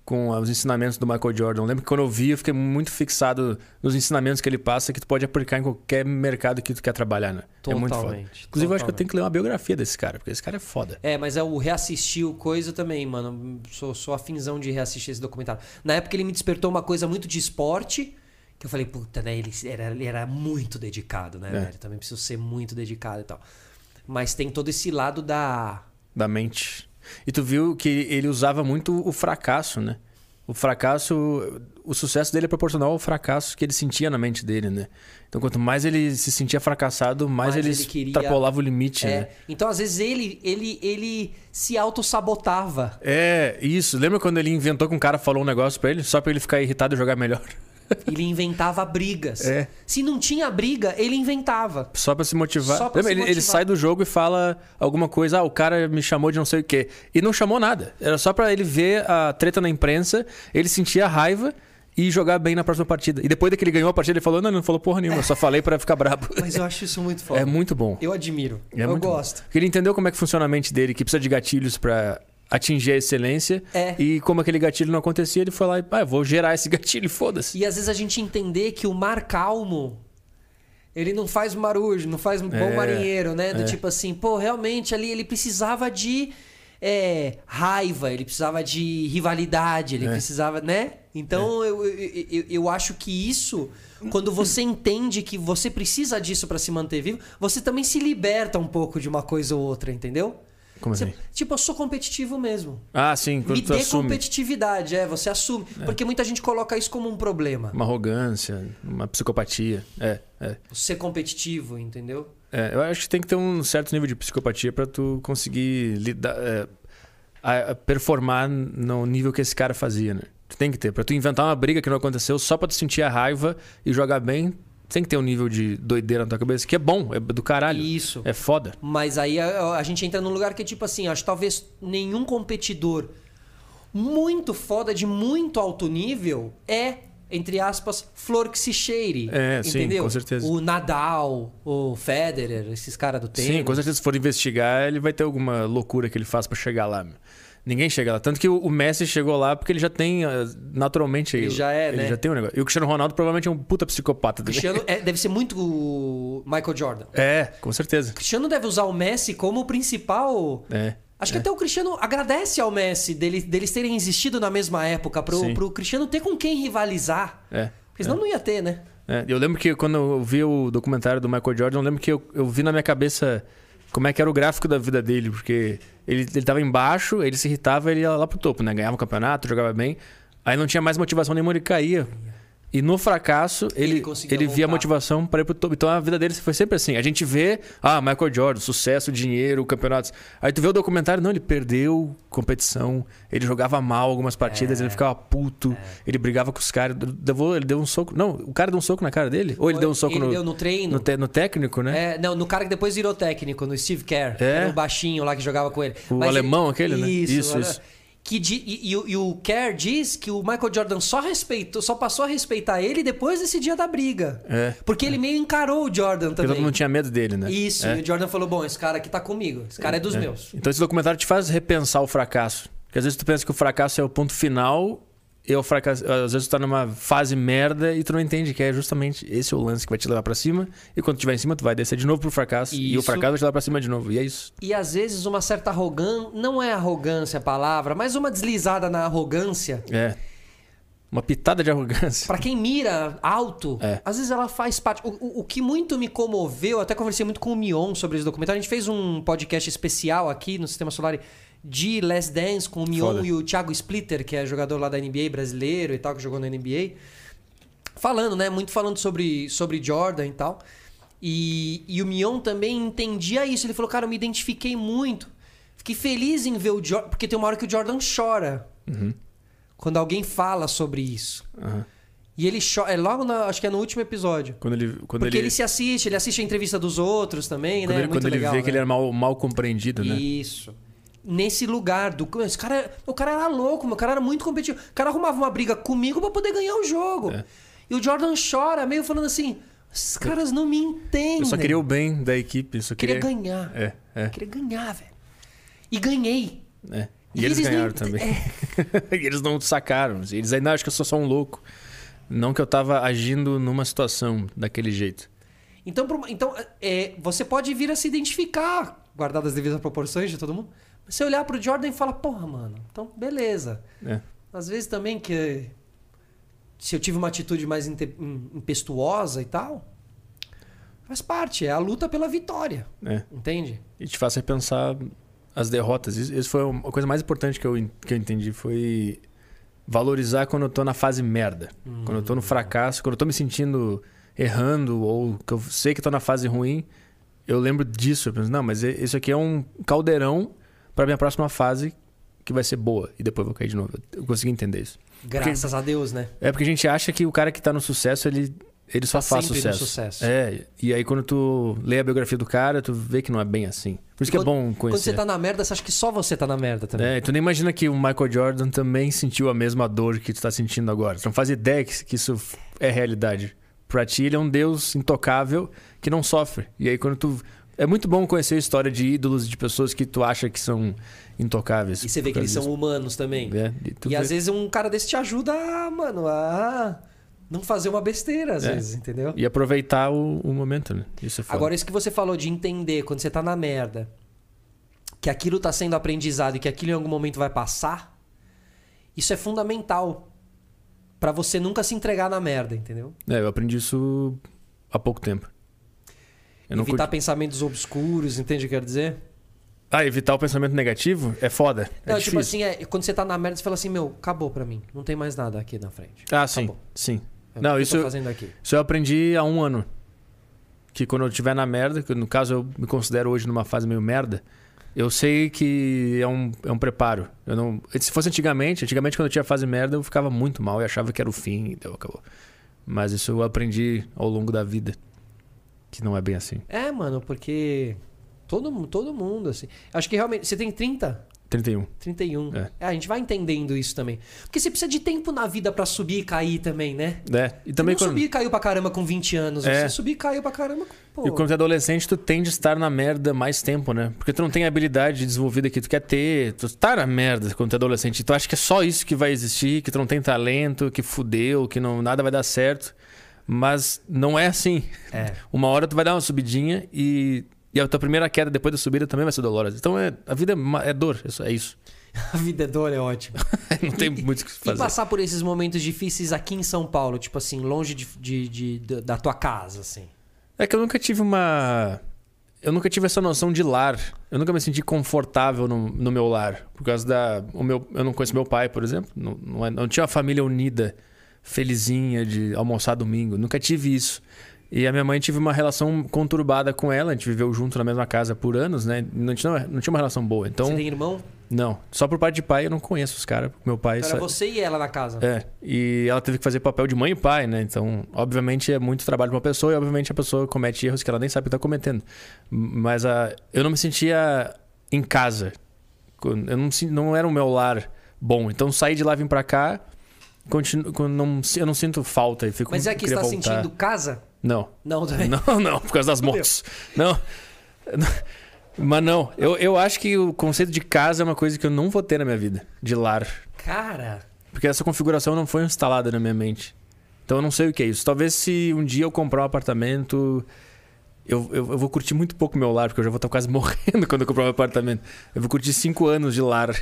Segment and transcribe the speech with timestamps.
[0.05, 1.61] com os ensinamentos do Michael Jordan.
[1.61, 4.91] Eu lembro que quando eu vi, eu fiquei muito fixado nos ensinamentos que ele passa,
[4.91, 7.43] que tu pode aplicar em qualquer mercado que tu quer trabalhar, né?
[7.65, 8.07] É muito foda.
[8.07, 8.95] Totalmente, Inclusive, eu acho que eu totalmente.
[8.97, 10.99] tenho que ler uma biografia desse cara, porque esse cara é foda.
[11.01, 13.61] É, mas é o reassistir o coisa também, mano.
[13.71, 15.61] Sou, sou afinzão de reassistir esse documentário.
[15.83, 18.15] Na época ele me despertou uma coisa muito de esporte,
[18.63, 19.37] que eu falei, puta, né?
[19.37, 21.59] Ele era, ele era muito dedicado, né, É.
[21.65, 21.77] velho?
[21.77, 23.41] Também preciso ser muito dedicado e tal.
[24.07, 25.83] Mas tem todo esse lado da.
[26.15, 26.89] Da mente.
[27.27, 29.97] E tu viu que ele usava muito o fracasso, né?
[30.47, 34.69] O fracasso, o sucesso dele é proporcional ao fracasso que ele sentia na mente dele,
[34.69, 34.87] né?
[35.27, 39.05] Então, quanto mais ele se sentia fracassado, mais, Mais ele, ele queria- extrapolava o limite,
[39.07, 39.21] É.
[39.21, 39.29] né?
[39.49, 42.97] Então, às vezes, ele, ele, ele se auto-sabotava.
[43.01, 43.97] É, isso.
[43.97, 46.39] Lembra quando ele inventou que um cara falou um negócio pra ele, só pra ele
[46.39, 47.41] ficar irritado e jogar melhor?
[48.07, 49.45] Ele inventava brigas.
[49.45, 49.67] É.
[49.85, 51.89] Se não tinha briga, ele inventava.
[51.93, 52.77] Só pra se motivar.
[52.77, 53.03] Só pra Lembra?
[53.03, 53.51] se ele, ele motivar.
[53.51, 56.61] sai do jogo e fala alguma coisa, ah, o cara me chamou de não sei
[56.61, 56.89] o quê.
[57.13, 57.93] E não chamou nada.
[57.99, 61.53] Era só pra ele ver a treta na imprensa, ele sentia raiva
[61.95, 63.21] e jogar bem na próxima partida.
[63.23, 65.23] E depois que ele ganhou a partida, ele falou: não, não falou porra nenhuma, eu
[65.23, 66.27] só falei pra ficar brabo.
[66.39, 67.39] Mas eu acho isso muito foda.
[67.39, 67.97] É muito bom.
[68.01, 68.59] Eu admiro.
[68.75, 69.09] É eu muito bom.
[69.11, 69.43] gosto.
[69.43, 72.19] Porque ele entendeu como é que funciona a mente dele, que precisa de gatilhos pra
[72.53, 73.63] atingir a excelência.
[73.73, 73.95] É.
[73.97, 77.09] E como aquele gatilho não acontecia, ele foi lá e, ah, vou gerar esse gatilho,
[77.09, 77.57] foda-se.
[77.57, 79.99] E às vezes a gente entender que o mar calmo,
[80.95, 83.55] ele não faz marujo, não faz bom É, marinheiro, né?
[83.55, 83.65] Do é.
[83.65, 86.31] tipo assim, pô, realmente ali ele precisava de
[86.79, 90.11] é, raiva, ele precisava de rivalidade, ele É.
[90.11, 90.93] precisava, né?
[91.15, 93.69] Então eu, eu, eu, eu acho que isso,
[94.11, 98.59] quando você entende que você precisa disso pra se manter vivo, você também se liberta
[98.59, 100.35] um pouco de uma coisa ou outra, entendeu?
[100.83, 101.13] Como Você- assim?
[101.31, 102.81] tipo, eu sou competitivo mesmo.
[102.93, 104.03] Ah, sim, quando Me tu dê assume.
[104.03, 105.63] competitividade, é, você assume.
[105.85, 107.71] Porque muita gente coloca isso como um problema.
[107.73, 109.81] Uma arrogância, uma psicopatia.
[109.97, 110.57] É, é.
[110.73, 112.27] Ser competitivo, entendeu?
[112.51, 115.95] É, eu acho que tem que ter um certo nível de psicopatia pra tu conseguir
[115.99, 116.67] lidar, é,
[117.41, 120.23] a- a performar no nível que esse cara fazia, né?
[120.49, 120.91] Tu tem que ter.
[120.91, 123.55] Pra tu inventar uma briga que não aconteceu só pra tu sentir a raiva
[123.85, 124.53] e jogar bem,
[124.93, 127.41] tem que ter um nível de doideira na tua cabeça, que é bom, é do
[127.41, 127.81] caralho.
[127.81, 128.21] Isso.
[128.23, 128.73] É foda.
[128.79, 131.65] Mas aí a, a gente entra num lugar que é tipo assim, acho que talvez
[131.81, 133.09] nenhum competidor
[133.91, 136.97] muito foda, de muito alto nível, é,
[137.29, 139.29] entre aspas, flor que se cheire.
[139.31, 140.03] É, sim, entendeu?
[140.03, 140.45] com certeza.
[140.45, 143.51] O Nadal, o Federer, esses caras do tênis.
[143.51, 146.55] Sim, com certeza se for investigar, ele vai ter alguma loucura que ele faz pra
[146.55, 147.03] chegar lá.
[147.65, 148.19] Ninguém chega lá.
[148.19, 151.37] Tanto que o Messi chegou lá porque ele já tem, ah, naturalmente...
[151.37, 152.07] Ele já é, ele né?
[152.07, 152.57] já tem um negócio.
[152.57, 154.59] E o Cristiano Ronaldo provavelmente é um puta psicopata também.
[154.59, 157.05] Cristiano é- deve ser muito o Michael Jordan.
[157.13, 158.11] É, com certeza.
[158.11, 160.95] O Cristiano deve usar o Messi como o principal É.
[161.19, 165.23] Acho que até o Cristiano agradece ao Messi dele- deles terem existido na mesma época,
[165.23, 165.53] pro, Sim.
[165.53, 167.43] pro Cristiano ter com quem rivalizar.
[167.49, 167.69] É.
[167.91, 168.81] Porque senão não ia ter, né?
[169.07, 172.11] É, eu lembro que quando eu vi o documentário do Michael Jordan, eu lembro que
[172.11, 173.41] eu, eu vi na minha cabeça
[173.93, 177.37] como é que era o gráfico da vida dele, porque ele, ele tava embaixo, ele
[177.37, 178.73] se irritava, ele ia lá pro topo, né?
[178.73, 179.95] Ganhava o campeonato, jogava bem.
[180.43, 182.07] Aí não tinha mais motivação nenhuma, ele caía.
[182.73, 185.75] E no fracasso, Ele ele, ele via motivação para ir pro topo.
[185.75, 186.97] Então a vida dele foi sempre assim.
[186.97, 190.11] A gente vê, ah, Michael Jordan, sucesso, dinheiro, campeonatos.
[190.41, 194.83] Aí tu vê o documentário, não, ele perdeu competição, ele jogava mal algumas partidas, É.
[194.83, 198.11] ele ficava puto, ele brigava com os caras, levou- ele deu um soco.
[198.17, 199.55] Não, o cara deu um soco na cara dele?
[199.59, 200.93] Ou ele deu um soco Ele no, deu no treino.
[200.93, 202.15] no, te- no técnico, né?
[202.15, 204.35] É, não, no cara que depois virou técnico, no Steve Kerr.
[204.41, 204.67] É?
[204.67, 205.93] O baixinho lá que jogava com ele.
[206.09, 207.07] O Mas alemão aquele, né?
[207.07, 207.81] Isso, Isso, isso.
[208.25, 211.81] Que di- e, e o- e o Kerr diz que o Michael Jordan só respeitou,
[211.81, 214.41] só passou a respeitar ele depois desse dia da briga.
[214.47, 214.73] É.
[214.85, 216.55] Porque ele meio encarou o Jordan Porque também.
[216.55, 217.51] todo mundo tinha medo dele, né?
[217.51, 217.97] Isso, É.
[217.99, 220.53] e o Jordan falou: bom, esse cara aqui tá comigo, esse cara é dos meus.
[220.53, 222.69] Então esse documentário te faz repensar o fracasso.
[222.87, 225.01] Porque às vezes tu pensa que o fracasso é o ponto final,
[225.45, 228.63] e o fracasso, às vezes tu tá numa fase merda e tu não entende que
[228.63, 231.33] é justamente esse o lance que vai te levar pra cima, e quando tu estiver
[231.33, 233.05] em cima tu vai descer de novo pro fracasso, e o Isso.
[233.05, 234.11] fracasso vai te levar pra cima de novo.
[234.11, 234.53] E é isso.
[234.61, 239.03] E às vezes uma certa arrogância, não é arrogância a palavra, mas uma deslizada na
[239.05, 239.83] arrogância.
[239.91, 240.15] É.
[241.11, 242.25] Uma pitada de arrogância.
[242.25, 244.01] Pra quem mira alto, É.
[244.03, 244.99] às vezes ela faz parte.
[245.05, 248.17] O, o- o que muito me comoveu, eu até conversei muito com o Mion sobre
[248.17, 248.57] esse documentário.
[248.57, 251.19] A gente fez um podcast especial aqui no Sistema Solar
[251.63, 253.25] de Last Dance com o Mion Foda.
[253.25, 256.39] e o Thiago Splitter, que é jogador lá da NBA brasileiro e tal, que jogou
[256.39, 256.91] na NBA.
[257.95, 258.49] Falando, né?
[258.49, 260.59] Muito falando sobre, sobre Jordan e tal.
[261.21, 263.65] E, e o Mion também entendia isso.
[263.65, 265.29] Ele falou, cara, eu me identifiquei muito.
[265.77, 267.07] Fiquei feliz em ver o Jordan.
[267.07, 268.67] Porque tem uma hora que o Jordan chora.
[269.77, 271.45] Quando alguém fala sobre isso.
[271.57, 271.85] Aham.
[272.37, 272.91] E ele chora.
[272.91, 274.55] É logo na, acho que é no último episódio.
[274.59, 277.83] Quando ele, quando Porque ele, ele, se assiste, ele assiste a entrevista dos outros também,
[277.83, 277.95] quando né?
[277.95, 278.63] ele, Muito quando ele legal, vê né?
[278.63, 280.15] que ele era mal, mal compreendido, né?
[280.15, 280.73] Isso.
[281.23, 282.27] Nesse lugar do.
[282.41, 283.93] Esse cara, o cara era louco, meu.
[283.93, 284.77] O cara era muito competitivo.
[284.89, 287.31] O cara arrumava uma briga comigo pra poder ganhar o jogo.
[287.31, 287.45] É.
[287.89, 289.57] E o Jordan chora, meio falando assim:
[289.93, 291.39] esses caras não me entendem.
[291.39, 292.81] Eu só queria o bem da equipe.
[292.81, 293.71] Só queria queria, ganhar.
[293.73, 295.11] É, é, Eu queria ganhar, velho.
[295.91, 296.63] E ganhei.
[296.91, 297.07] é.
[297.35, 298.21] E, E eles, eles ganharam também.
[299.11, 300.21] e eles não sacaram.
[300.31, 301.63] Eles ainda acham que eu sou só um louco.
[302.29, 305.29] Não que eu tava agindo numa situação daquele jeito.
[305.85, 310.53] Então, então é, você pode vir a se identificar, guardadas as devidas proporções de todo
[310.53, 310.69] mundo.
[311.07, 313.83] Você olhar pro Jordan e falar, porra, mano, então beleza.
[314.05, 314.21] É.
[314.51, 315.69] Às vezes também que
[316.79, 319.85] se eu tive uma atitude mais impetuosa e tal,
[321.03, 323.23] faz parte, é a luta pela vitória, É.
[323.31, 323.81] entende?
[323.99, 324.95] E te faz repensar
[325.55, 326.15] as derrotas.
[326.17, 327.73] Isso, foi a coisa mais importante que eu,
[328.05, 328.51] que eu entendi.
[328.51, 329.19] Foi
[329.87, 331.69] valorizar quando eu tô na fase merda.
[332.05, 334.01] Quando eu tô no fracasso, quando eu tô me sentindo
[334.37, 336.83] errando ou que eu sei que tô na fase ruim,
[337.47, 338.29] eu lembro disso.
[338.29, 340.51] Eu penso, não, mas isso aqui é um caldeirão
[340.95, 341.93] pra minha próxima fase
[342.45, 343.09] que vai ser boa.
[343.17, 343.91] E depois vou cair de novo.
[344.11, 344.99] Eu consegui entender isso.
[345.23, 346.27] Graças a Deus, né?
[346.41, 348.53] É porque a gente acha que o cara que tá no sucesso, ele,
[348.93, 349.79] ele só Tá faz sucesso.
[349.79, 350.25] sucesso.
[350.25, 353.45] É, e aí quando tu lê a biografia do cara, tu vê que não é
[353.45, 353.97] bem assim.
[354.17, 355.11] Por isso que é bom Quando conhecer.
[355.11, 357.07] você tá na merda, você acha que só você tá na merda também.
[357.07, 360.41] É, tu nem imagina que o Michael Jordan também sentiu a mesma dor que tu
[360.41, 361.17] tá sentindo agora.
[361.17, 362.37] Tu não faz ideia que, que isso
[362.79, 363.55] é realidade.
[363.87, 365.69] Pra ti, ele é um deus intocável
[366.01, 366.67] que não sofre.
[366.77, 367.39] E aí quando tu...
[367.77, 370.95] É muito bom conhecer a história de ídolos, de pessoas que tu acha que são
[371.39, 372.03] intocáveis.
[372.03, 373.49] E você vê que eles são humanos também.
[373.53, 377.01] É, e E às vezes um cara desse te ajuda, a, mano, a
[377.49, 378.73] não fazer uma besteira, às É.
[378.75, 379.33] vezes, entendeu?
[379.35, 381.05] E aproveitar o, o momento, né?
[381.21, 381.45] Isso é.
[381.49, 384.09] Agora, isso que você falou de entender quando você tá na merda,
[385.19, 388.15] que aquilo tá sendo aprendizado e que aquilo em algum momento vai passar,
[389.17, 390.29] isso é fundamental
[391.23, 393.13] Pra você nunca se entregar na merda, entendeu?
[393.29, 394.37] É, eu aprendi isso
[394.91, 395.49] há pouco tempo.
[396.69, 399.17] Eu Evitar curti- pensamentos obscuros, entende o que eu quero dizer?
[399.91, 401.83] Ah, evitar o pensamento negativo é foda.
[402.05, 402.31] É Não, difícil.
[402.31, 404.81] tipo assim, é, quando você tá na merda, você fala assim, meu, acabou pra mim.
[404.93, 406.25] Não tem mais nada aqui na frente.
[406.31, 406.79] Ah, sim, Acabou.
[406.95, 407.21] sim.
[407.55, 408.49] É Não, eu isso, tô fazendo aqui.
[408.63, 409.85] isso eu aprendi há um ano.
[410.91, 413.85] Que quando eu estiver na merda, que no caso eu me considero hoje numa fase
[413.87, 414.41] meio merda,
[414.95, 417.27] eu sei que é um, é um preparo.
[417.45, 420.81] Eu não, se fosse antigamente, antigamente quando eu tinha fase merda, eu ficava muito mal
[420.81, 422.21] e achava que era o fim, então acabou.
[422.85, 424.93] Mas isso eu aprendi ao longo da vida.
[425.93, 426.59] Que não é bem assim.
[426.67, 427.95] É, mano, porque
[428.47, 429.67] todo, todo mundo, assim.
[429.93, 430.47] Acho que realmente.
[430.47, 431.23] Você tem 30?
[431.47, 431.85] 31.
[431.99, 432.55] 31.
[432.55, 432.71] É.
[432.79, 434.17] É, a gente vai entendendo isso também.
[434.41, 437.17] Porque você precisa de tempo na vida pra subir e cair também, né?
[437.31, 437.51] É.
[437.63, 439.67] E também você não quando, subir e caiu pra caramba com 20 anos.
[439.67, 439.83] É.
[439.83, 441.27] Você subir e caiu pra caramba com.
[441.27, 444.11] E quando tu é adolescente, tu tende a estar na merda mais tempo, né?
[444.17, 446.53] Porque tu não tem a habilidade desenvolvida que tu quer ter.
[446.53, 448.21] Tu tá na merda quando tu é adolescente.
[448.21, 450.89] E tu acha que é só isso que vai existir, que tu não tem talento,
[450.89, 452.95] que fudeu, que não, nada vai dar certo.
[453.45, 454.83] Mas não é assim.
[455.11, 455.33] É.
[455.51, 458.77] Uma hora tu vai dar uma subidinha e, e a tua primeira queda depois da
[458.77, 459.75] subida também vai ser dolorosa.
[459.77, 461.77] Então é, a vida é, é dor, é isso.
[462.31, 463.37] A vida é dor, é ótimo.
[463.81, 464.77] não tem muito o que E fazer.
[464.77, 468.79] passar por esses momentos difíceis aqui em São Paulo, tipo assim, longe de, de- de-
[468.79, 470.07] de- da tua casa, assim.
[470.59, 471.99] É que eu nunca tive uma.
[472.61, 473.99] Eu nunca tive essa noção de lar.
[474.29, 476.67] Eu nunca me senti confortável no, no meu lar.
[476.75, 477.43] Por causa da.
[477.51, 479.09] O meu, eu não conheço meu pai, por exemplo.
[479.15, 480.95] Não, não, é- não tinha uma família unida
[481.43, 483.37] felizinha de almoçar domingo.
[483.37, 484.21] Nunca tive isso.
[484.71, 487.11] E a minha mãe tive uma relação conturbada com ela.
[487.11, 489.05] A gente viveu junto na mesma casa por anos, né?
[489.13, 490.47] Não tinha, não tinha uma relação boa.
[490.47, 491.21] Então, Você tem irmão?
[491.47, 491.77] não.
[491.91, 493.51] Só por parte de pai eu não conheço os caras.
[493.63, 493.99] Meu pai.
[493.99, 495.19] Então era você e ela na casa.
[495.21, 497.61] É, e ela teve que fazer papel de mãe e pai, né?
[497.61, 501.09] Então, obviamente, é muito trabalho pra uma pessoa e, obviamente, a pessoa comete erros que
[501.11, 502.01] ela nem sabe que tá cometendo.
[502.49, 504.55] Mas a, eu não me sentia
[504.91, 505.53] em casa.
[506.23, 508.49] Eu não, não era o meu lar bom.
[508.49, 509.79] Então, sair de lá e vim pra cá,
[510.49, 513.29] continuo, quando não, eu não sinto falta e fico Mas é que está voltar.
[513.29, 514.23] sentindo casa?
[514.41, 514.69] Não.
[514.83, 515.27] Não, também.
[515.29, 516.63] Não, não, por causa das motos.
[516.95, 517.19] Não.
[518.77, 521.69] Mas não, eu, eu acho que o conceito de casa é uma coisa que eu
[521.69, 523.27] não vou ter na minha vida, de lar.
[523.57, 524.21] Cara,
[524.51, 526.75] Porque essa configuração não foi instalada na minha mente.
[527.23, 528.03] Então eu não sei o que é isso.
[528.03, 530.43] Talvez se um dia eu comprar um apartamento,
[531.25, 533.47] eu, eu, eu vou curtir muito pouco meu lar, porque eu já vou estar quase
[533.49, 535.01] morrendo quando eu comprar um apartamento.
[535.33, 536.75] Eu vou curtir cinco anos de lar.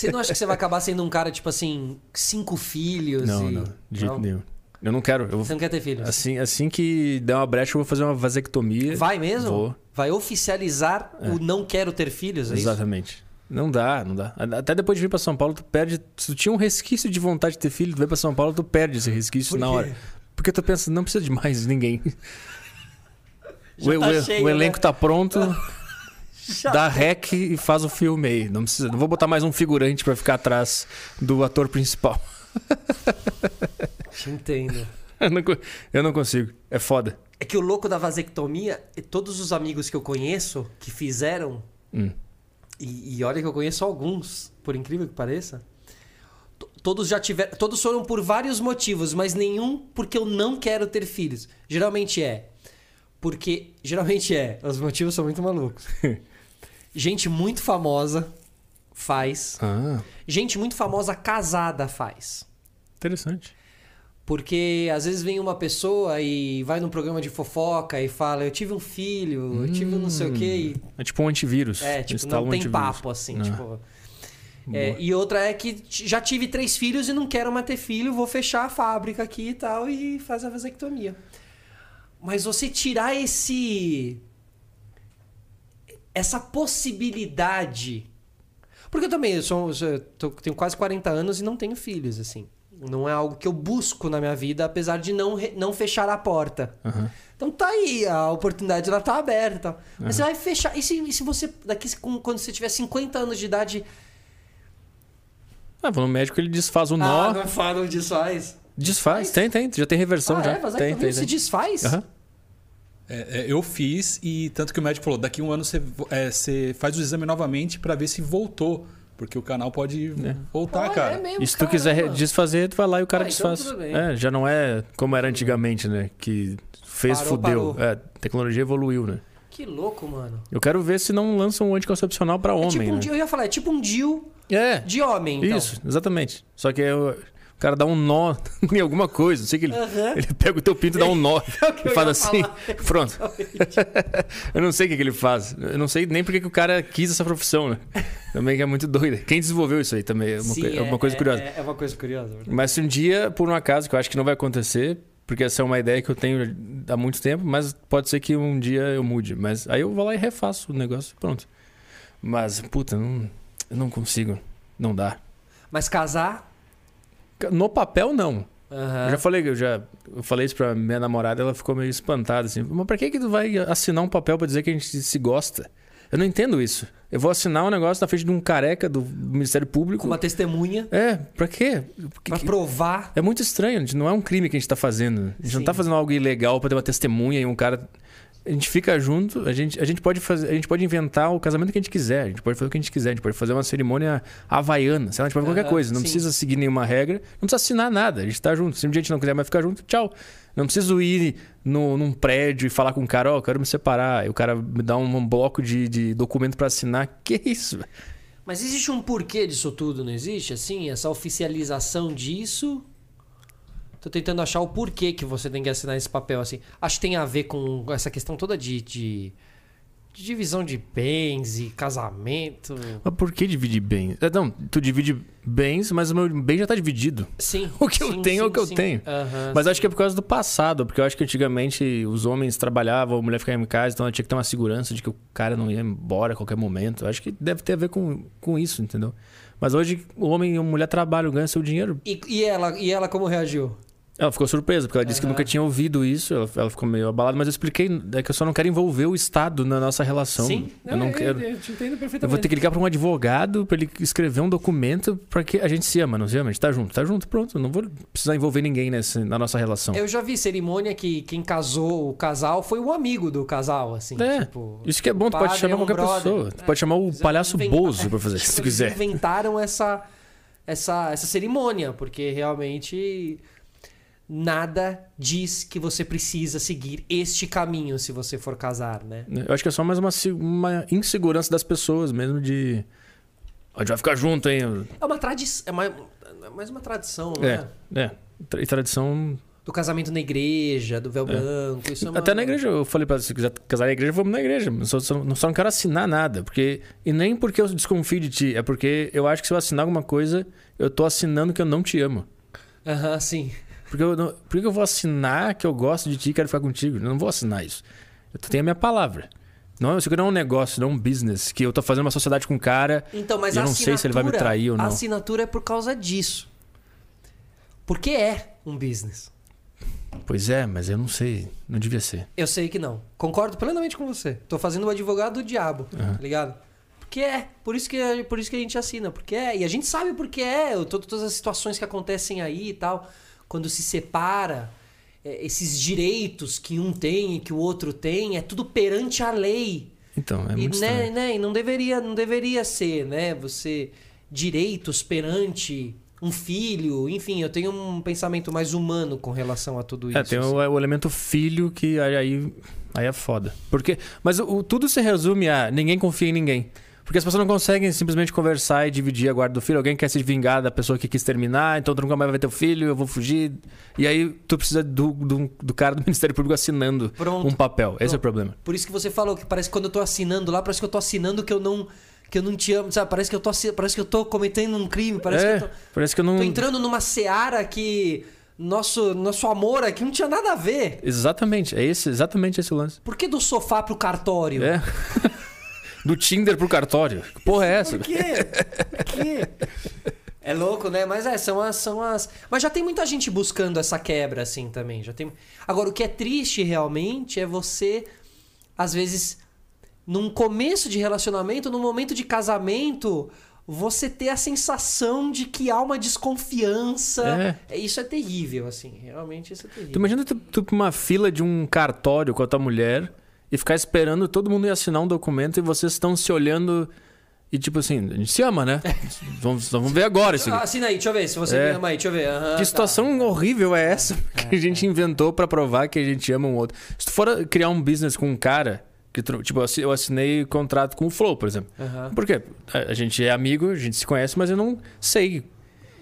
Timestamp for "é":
12.50-12.54, 36.70-36.78, 37.40-37.44, 52.22-52.50, 54.36-54.58, 70.98-71.04, 71.84-72.02, 74.72-74.96, 75.44-75.52, 93.06-93.12, 110.52-110.54, 113.08-113.40, 113.40-113.46, 116.10-116.30, 121.14-121.18, 123.80-124.14, 124.46-124.84, 127.88-127.92, 132.52-132.56, 133.46-133.48, 134.50-134.80, 136.82-136.90, 141.84-141.88, 148.62-148.66, 150.32-150.40, 150.76-150.82, 151.42-151.54, 151.56-151.62, 155.62-155.64, 180.92-181.16, 183.16-183.20, 184.08-184.12, 224.20-224.30, 228.42-228.44, 229.88-229.90, 248.14-248.22, 264.18-264.40, 265.10-265.12, 265.74-265.76, 266.62-266.64, 279.68-279.72, 285.00-285.04, 285.66-285.72, 286.44-286.50, 287.42-287.66, 288.52-288.60, 292.06-292.10, 298.56-298.62, 310.26-310.28, 310.90-310.92, 315.44-315.46, 318.10-318.56, 320.50-320.66, 327.20-327.48, 329.34-329.56, 330.42-330.72, 335.24-335.44, 338.36-338.40, 340.48-340.52, 350.18-350.22, 353.06-353.12, 368.16-368.18, 375.46-375.58, 381.76-381.84, 384.64-384.82, 387.66-387.72, 390.40-390.54, 391.26-391.36, 396.04-396.08, 397.40-397.44, 407.68-407.76, 407.98-408.04, 409.66-409.70, 421.56-421.70, 423.76-423.84, 433.24-433.30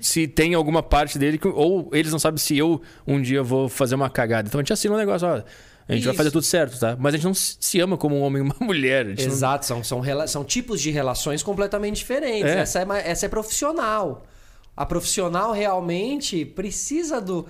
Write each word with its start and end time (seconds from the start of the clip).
se 0.01 0.27
tem 0.27 0.55
alguma 0.55 0.83
parte 0.83 1.19
dele 1.19 1.39
que, 1.39 1.47
ou 1.47 1.89
eles 1.93 2.11
não 2.11 2.19
sabem 2.19 2.39
se 2.39 2.57
eu 2.59 2.81
um 3.07 3.21
dia 3.23 3.43
vou 3.43 3.69
fazer 3.69 3.95
uma 3.95 4.09
cagada. 4.11 4.49
Então 4.49 4.59
a 4.59 4.63
gente 4.63 4.73
assina 4.73 4.95
um 4.95 4.99
negócio, 4.99 5.29
ó, 5.29 5.43
a 5.89 5.93
gente 5.93 6.05
vai 6.05 6.13
Isso. 6.13 6.17
fazer 6.17 6.31
tudo 6.31 6.45
certo, 6.45 6.79
tá? 6.79 6.97
Mas 6.99 7.15
a 7.15 7.17
gente 7.19 7.27
não 7.27 7.35
se 7.35 7.81
ama 7.81 7.97
como 7.99 8.17
um 8.17 8.23
homem 8.23 8.43
e 8.43 8.45
uma 8.45 8.57
mulher. 8.61 9.07
Gente 9.09 9.27
não- 9.27 9.33
Exato, 9.33 9.67
são, 9.67 9.85
são, 9.85 10.03
são 10.27 10.45
tipos 10.45 10.81
de 10.81 10.91
relações 10.91 11.43
completamente 11.43 11.97
diferentes. 11.97 12.51
É. 12.51 12.61
Essa, 12.61 12.81
é, 12.81 13.11
essa 13.11 13.27
é 13.27 13.29
profissional. 13.29 14.25
A 14.77 14.85
profissional 14.87 15.53
realmente 15.53 16.45
precisa 16.45 17.21
do. 17.21 17.47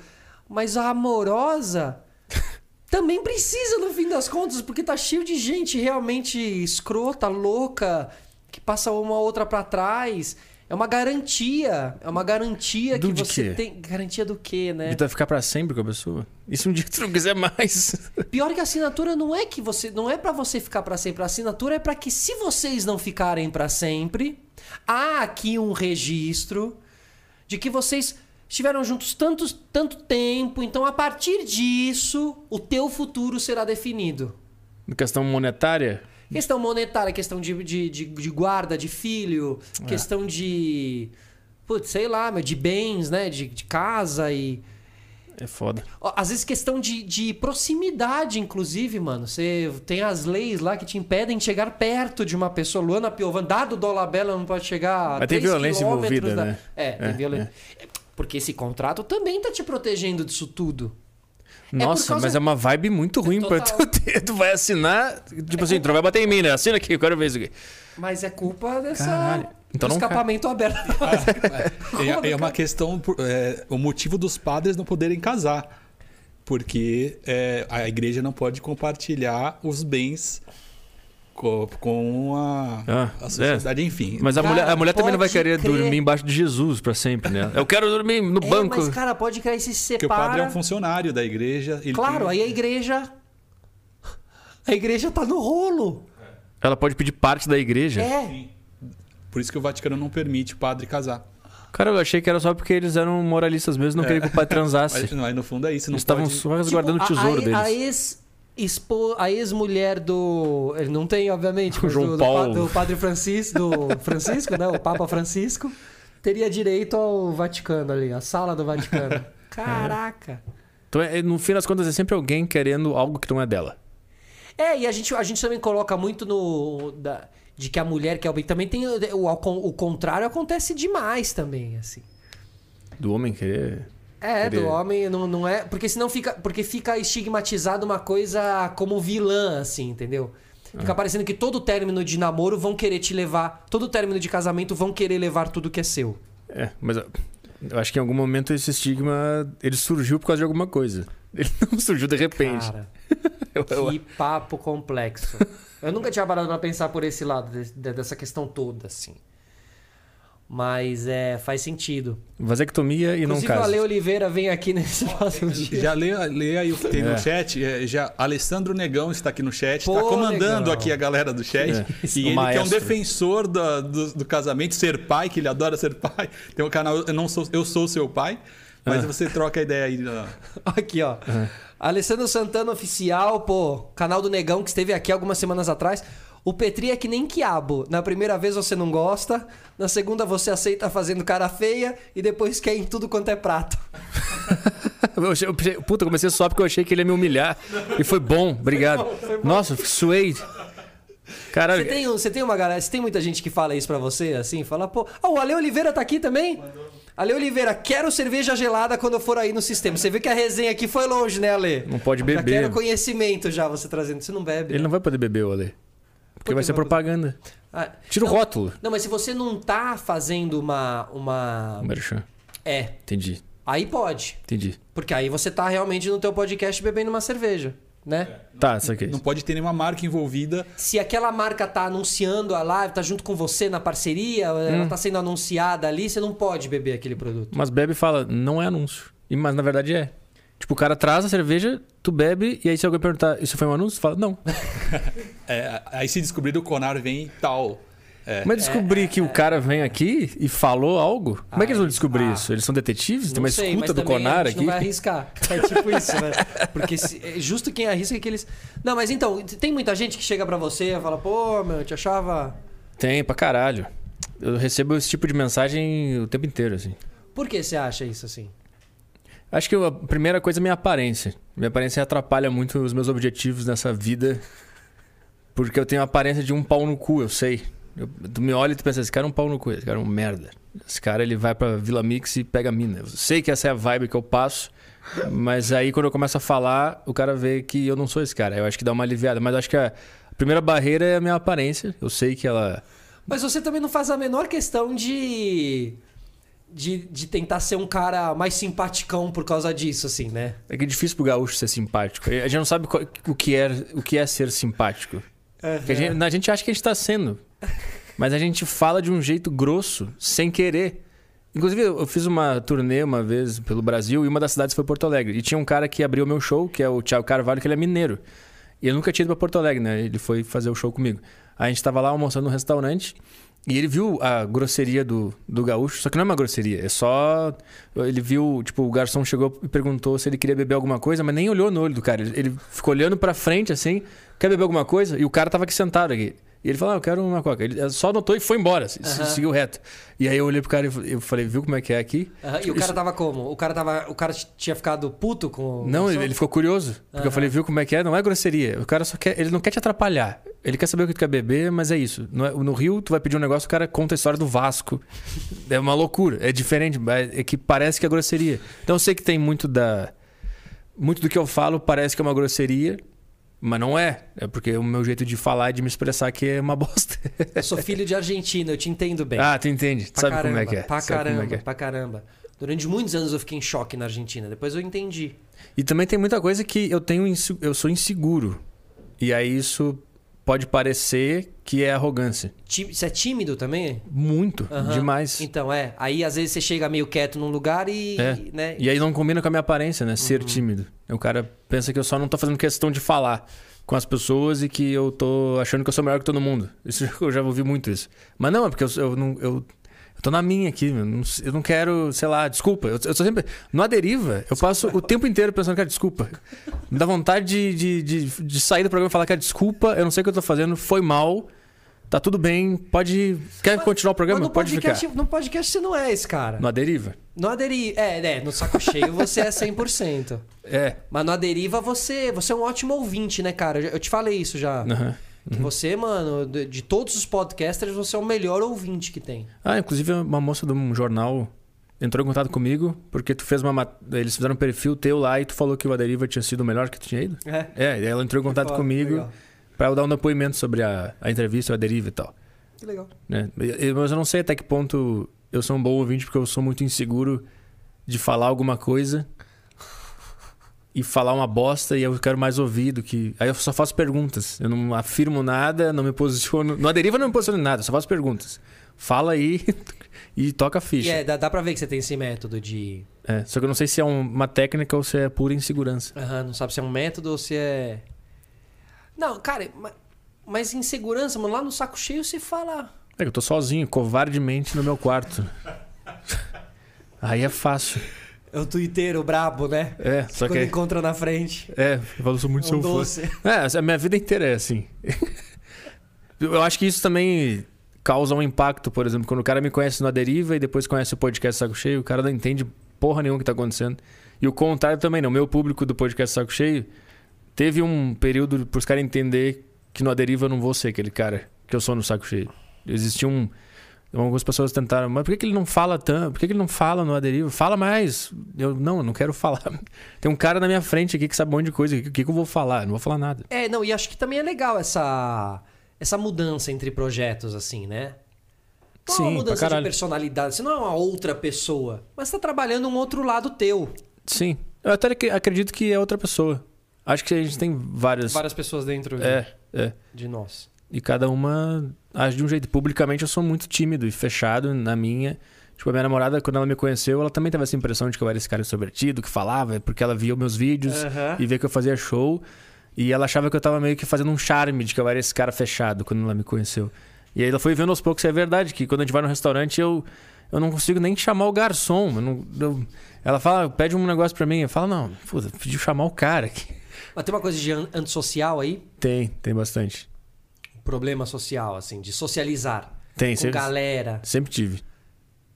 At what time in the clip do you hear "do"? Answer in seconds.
12.98-13.12, 14.24-14.36, 109.98-110.74, 111.82-112.16, 112.16-112.52, 112.54-112.68, 113.58-113.98, 118.54-118.64, 132.98-133.12, 134.62-134.68, 171.32-171.42, 173.80-174.12, 174.14-174.24, 184.22-184.30, 253.92-254.02, 325.04-325.32, 325.48-325.64, 331.94-332.02, 354.38-354.46, 361.20-361.28, 408.82-408.90, 452.92-453.02, 495.86-495.94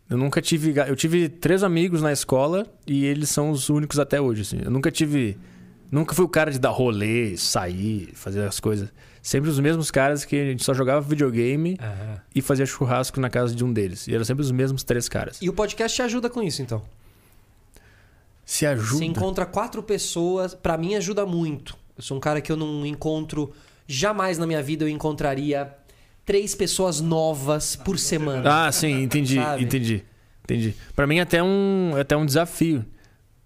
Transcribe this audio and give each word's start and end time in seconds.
Eu 0.08 0.16
nunca 0.16 0.40
tive. 0.40 0.74
Eu 0.88 0.96
tive 0.96 1.28
três 1.28 1.62
amigos 1.62 2.00
na 2.00 2.10
escola 2.12 2.66
e 2.86 3.04
eles 3.04 3.28
são 3.28 3.50
os 3.50 3.68
únicos 3.68 3.98
até 3.98 4.18
hoje. 4.20 4.40
Assim. 4.42 4.58
Eu 4.64 4.70
nunca 4.70 4.90
tive. 4.90 5.36
Nunca 5.90 6.14
fui 6.14 6.24
o 6.24 6.28
cara 6.28 6.50
de 6.50 6.58
dar 6.58 6.70
rolê, 6.70 7.36
sair, 7.36 8.10
fazer 8.14 8.42
as 8.42 8.58
coisas. 8.60 8.90
Sempre 9.22 9.50
os 9.50 9.58
mesmos 9.60 9.90
caras 9.90 10.24
que 10.24 10.36
a 10.36 10.44
gente 10.44 10.62
só 10.64 10.72
jogava 10.72 11.00
videogame 11.00 11.76
Aham. 11.80 12.20
e 12.34 12.40
fazia 12.40 12.64
churrasco 12.64 13.20
na 13.20 13.28
casa 13.28 13.54
de 13.54 13.62
um 13.64 13.72
deles. 13.72 14.06
E 14.06 14.14
eram 14.14 14.24
sempre 14.24 14.42
os 14.42 14.50
mesmos 14.50 14.82
três 14.82 15.08
caras. 15.08 15.38
E 15.42 15.48
o 15.48 15.52
podcast 15.52 15.94
te 15.96 16.02
ajuda 16.02 16.30
com 16.30 16.42
isso, 16.42 16.62
então. 16.62 16.82
Se 18.44 18.64
ajuda. 18.64 18.98
Você 18.98 19.04
encontra 19.04 19.44
quatro 19.44 19.82
pessoas, 19.82 20.54
pra 20.54 20.78
mim 20.78 20.94
ajuda 20.94 21.26
muito. 21.26 21.76
Eu 21.96 22.02
sou 22.02 22.16
um 22.16 22.20
cara 22.20 22.40
que 22.40 22.50
eu 22.50 22.56
não 22.56 22.86
encontro, 22.86 23.52
jamais 23.88 24.38
na 24.38 24.46
minha 24.46 24.62
vida 24.62 24.84
eu 24.84 24.88
encontraria 24.88 25.74
três 26.24 26.54
pessoas 26.54 27.00
novas 27.00 27.74
por 27.74 27.98
semana. 27.98 28.66
Ah, 28.66 28.70
sim, 28.70 29.02
entendi, 29.02 29.34
Sabe? 29.36 29.64
entendi. 29.64 30.04
Entendi. 30.44 30.74
Pra 30.94 31.06
mim 31.06 31.16
é 31.18 31.22
até 31.22 31.42
um, 31.42 31.94
é 31.96 32.00
até 32.02 32.16
um 32.16 32.24
desafio. 32.24 32.84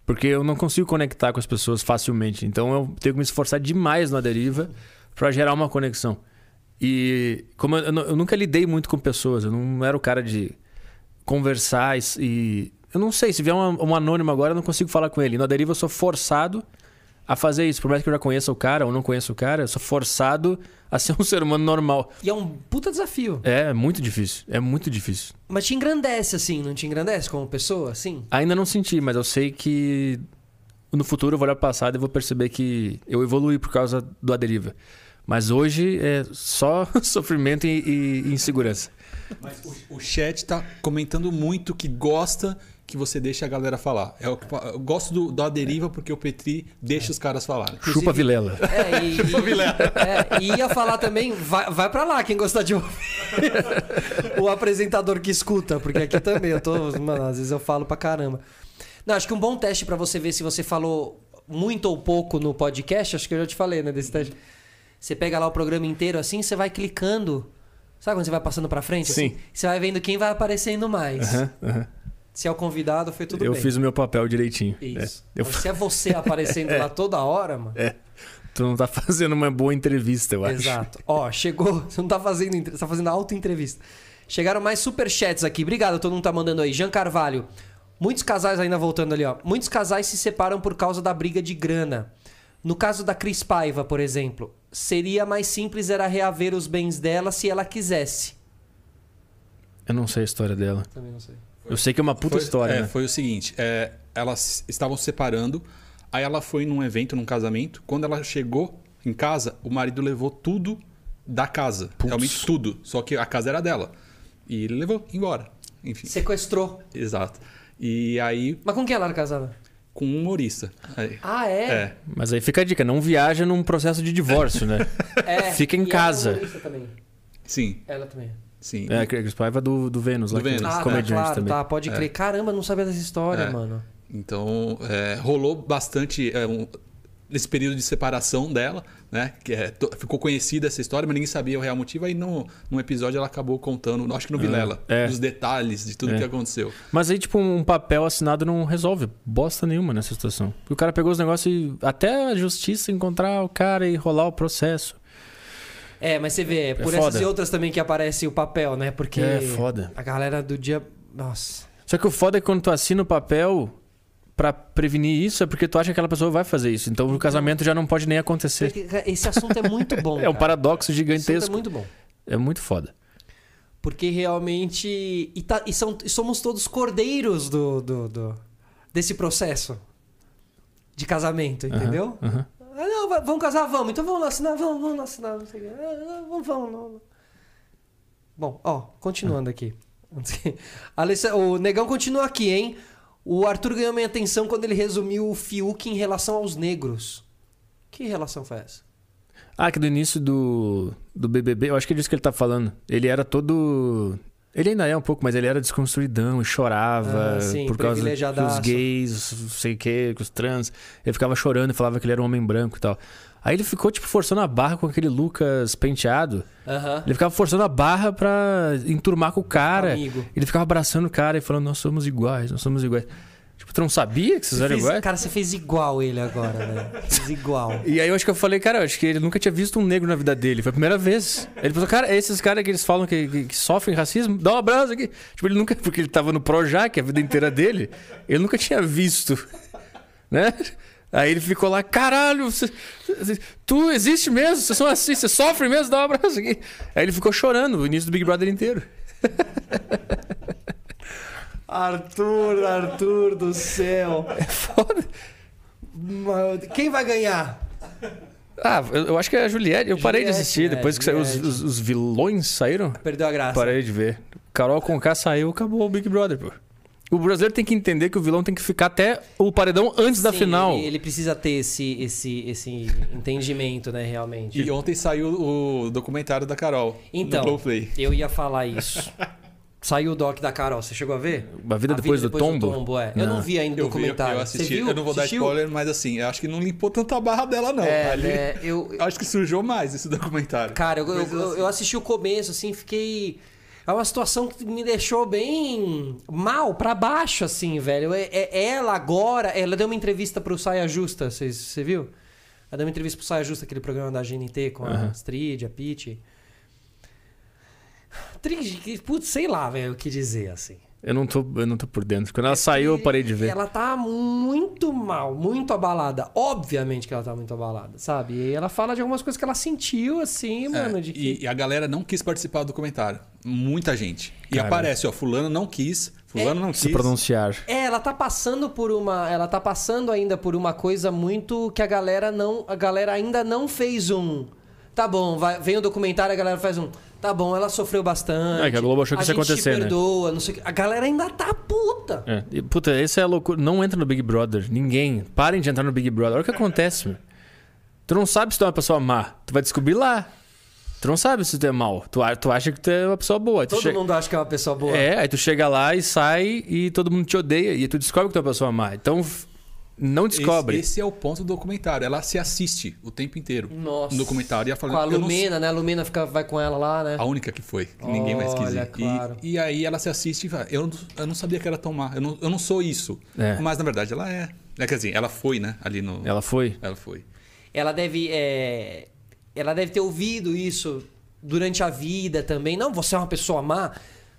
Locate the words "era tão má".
371.69-372.11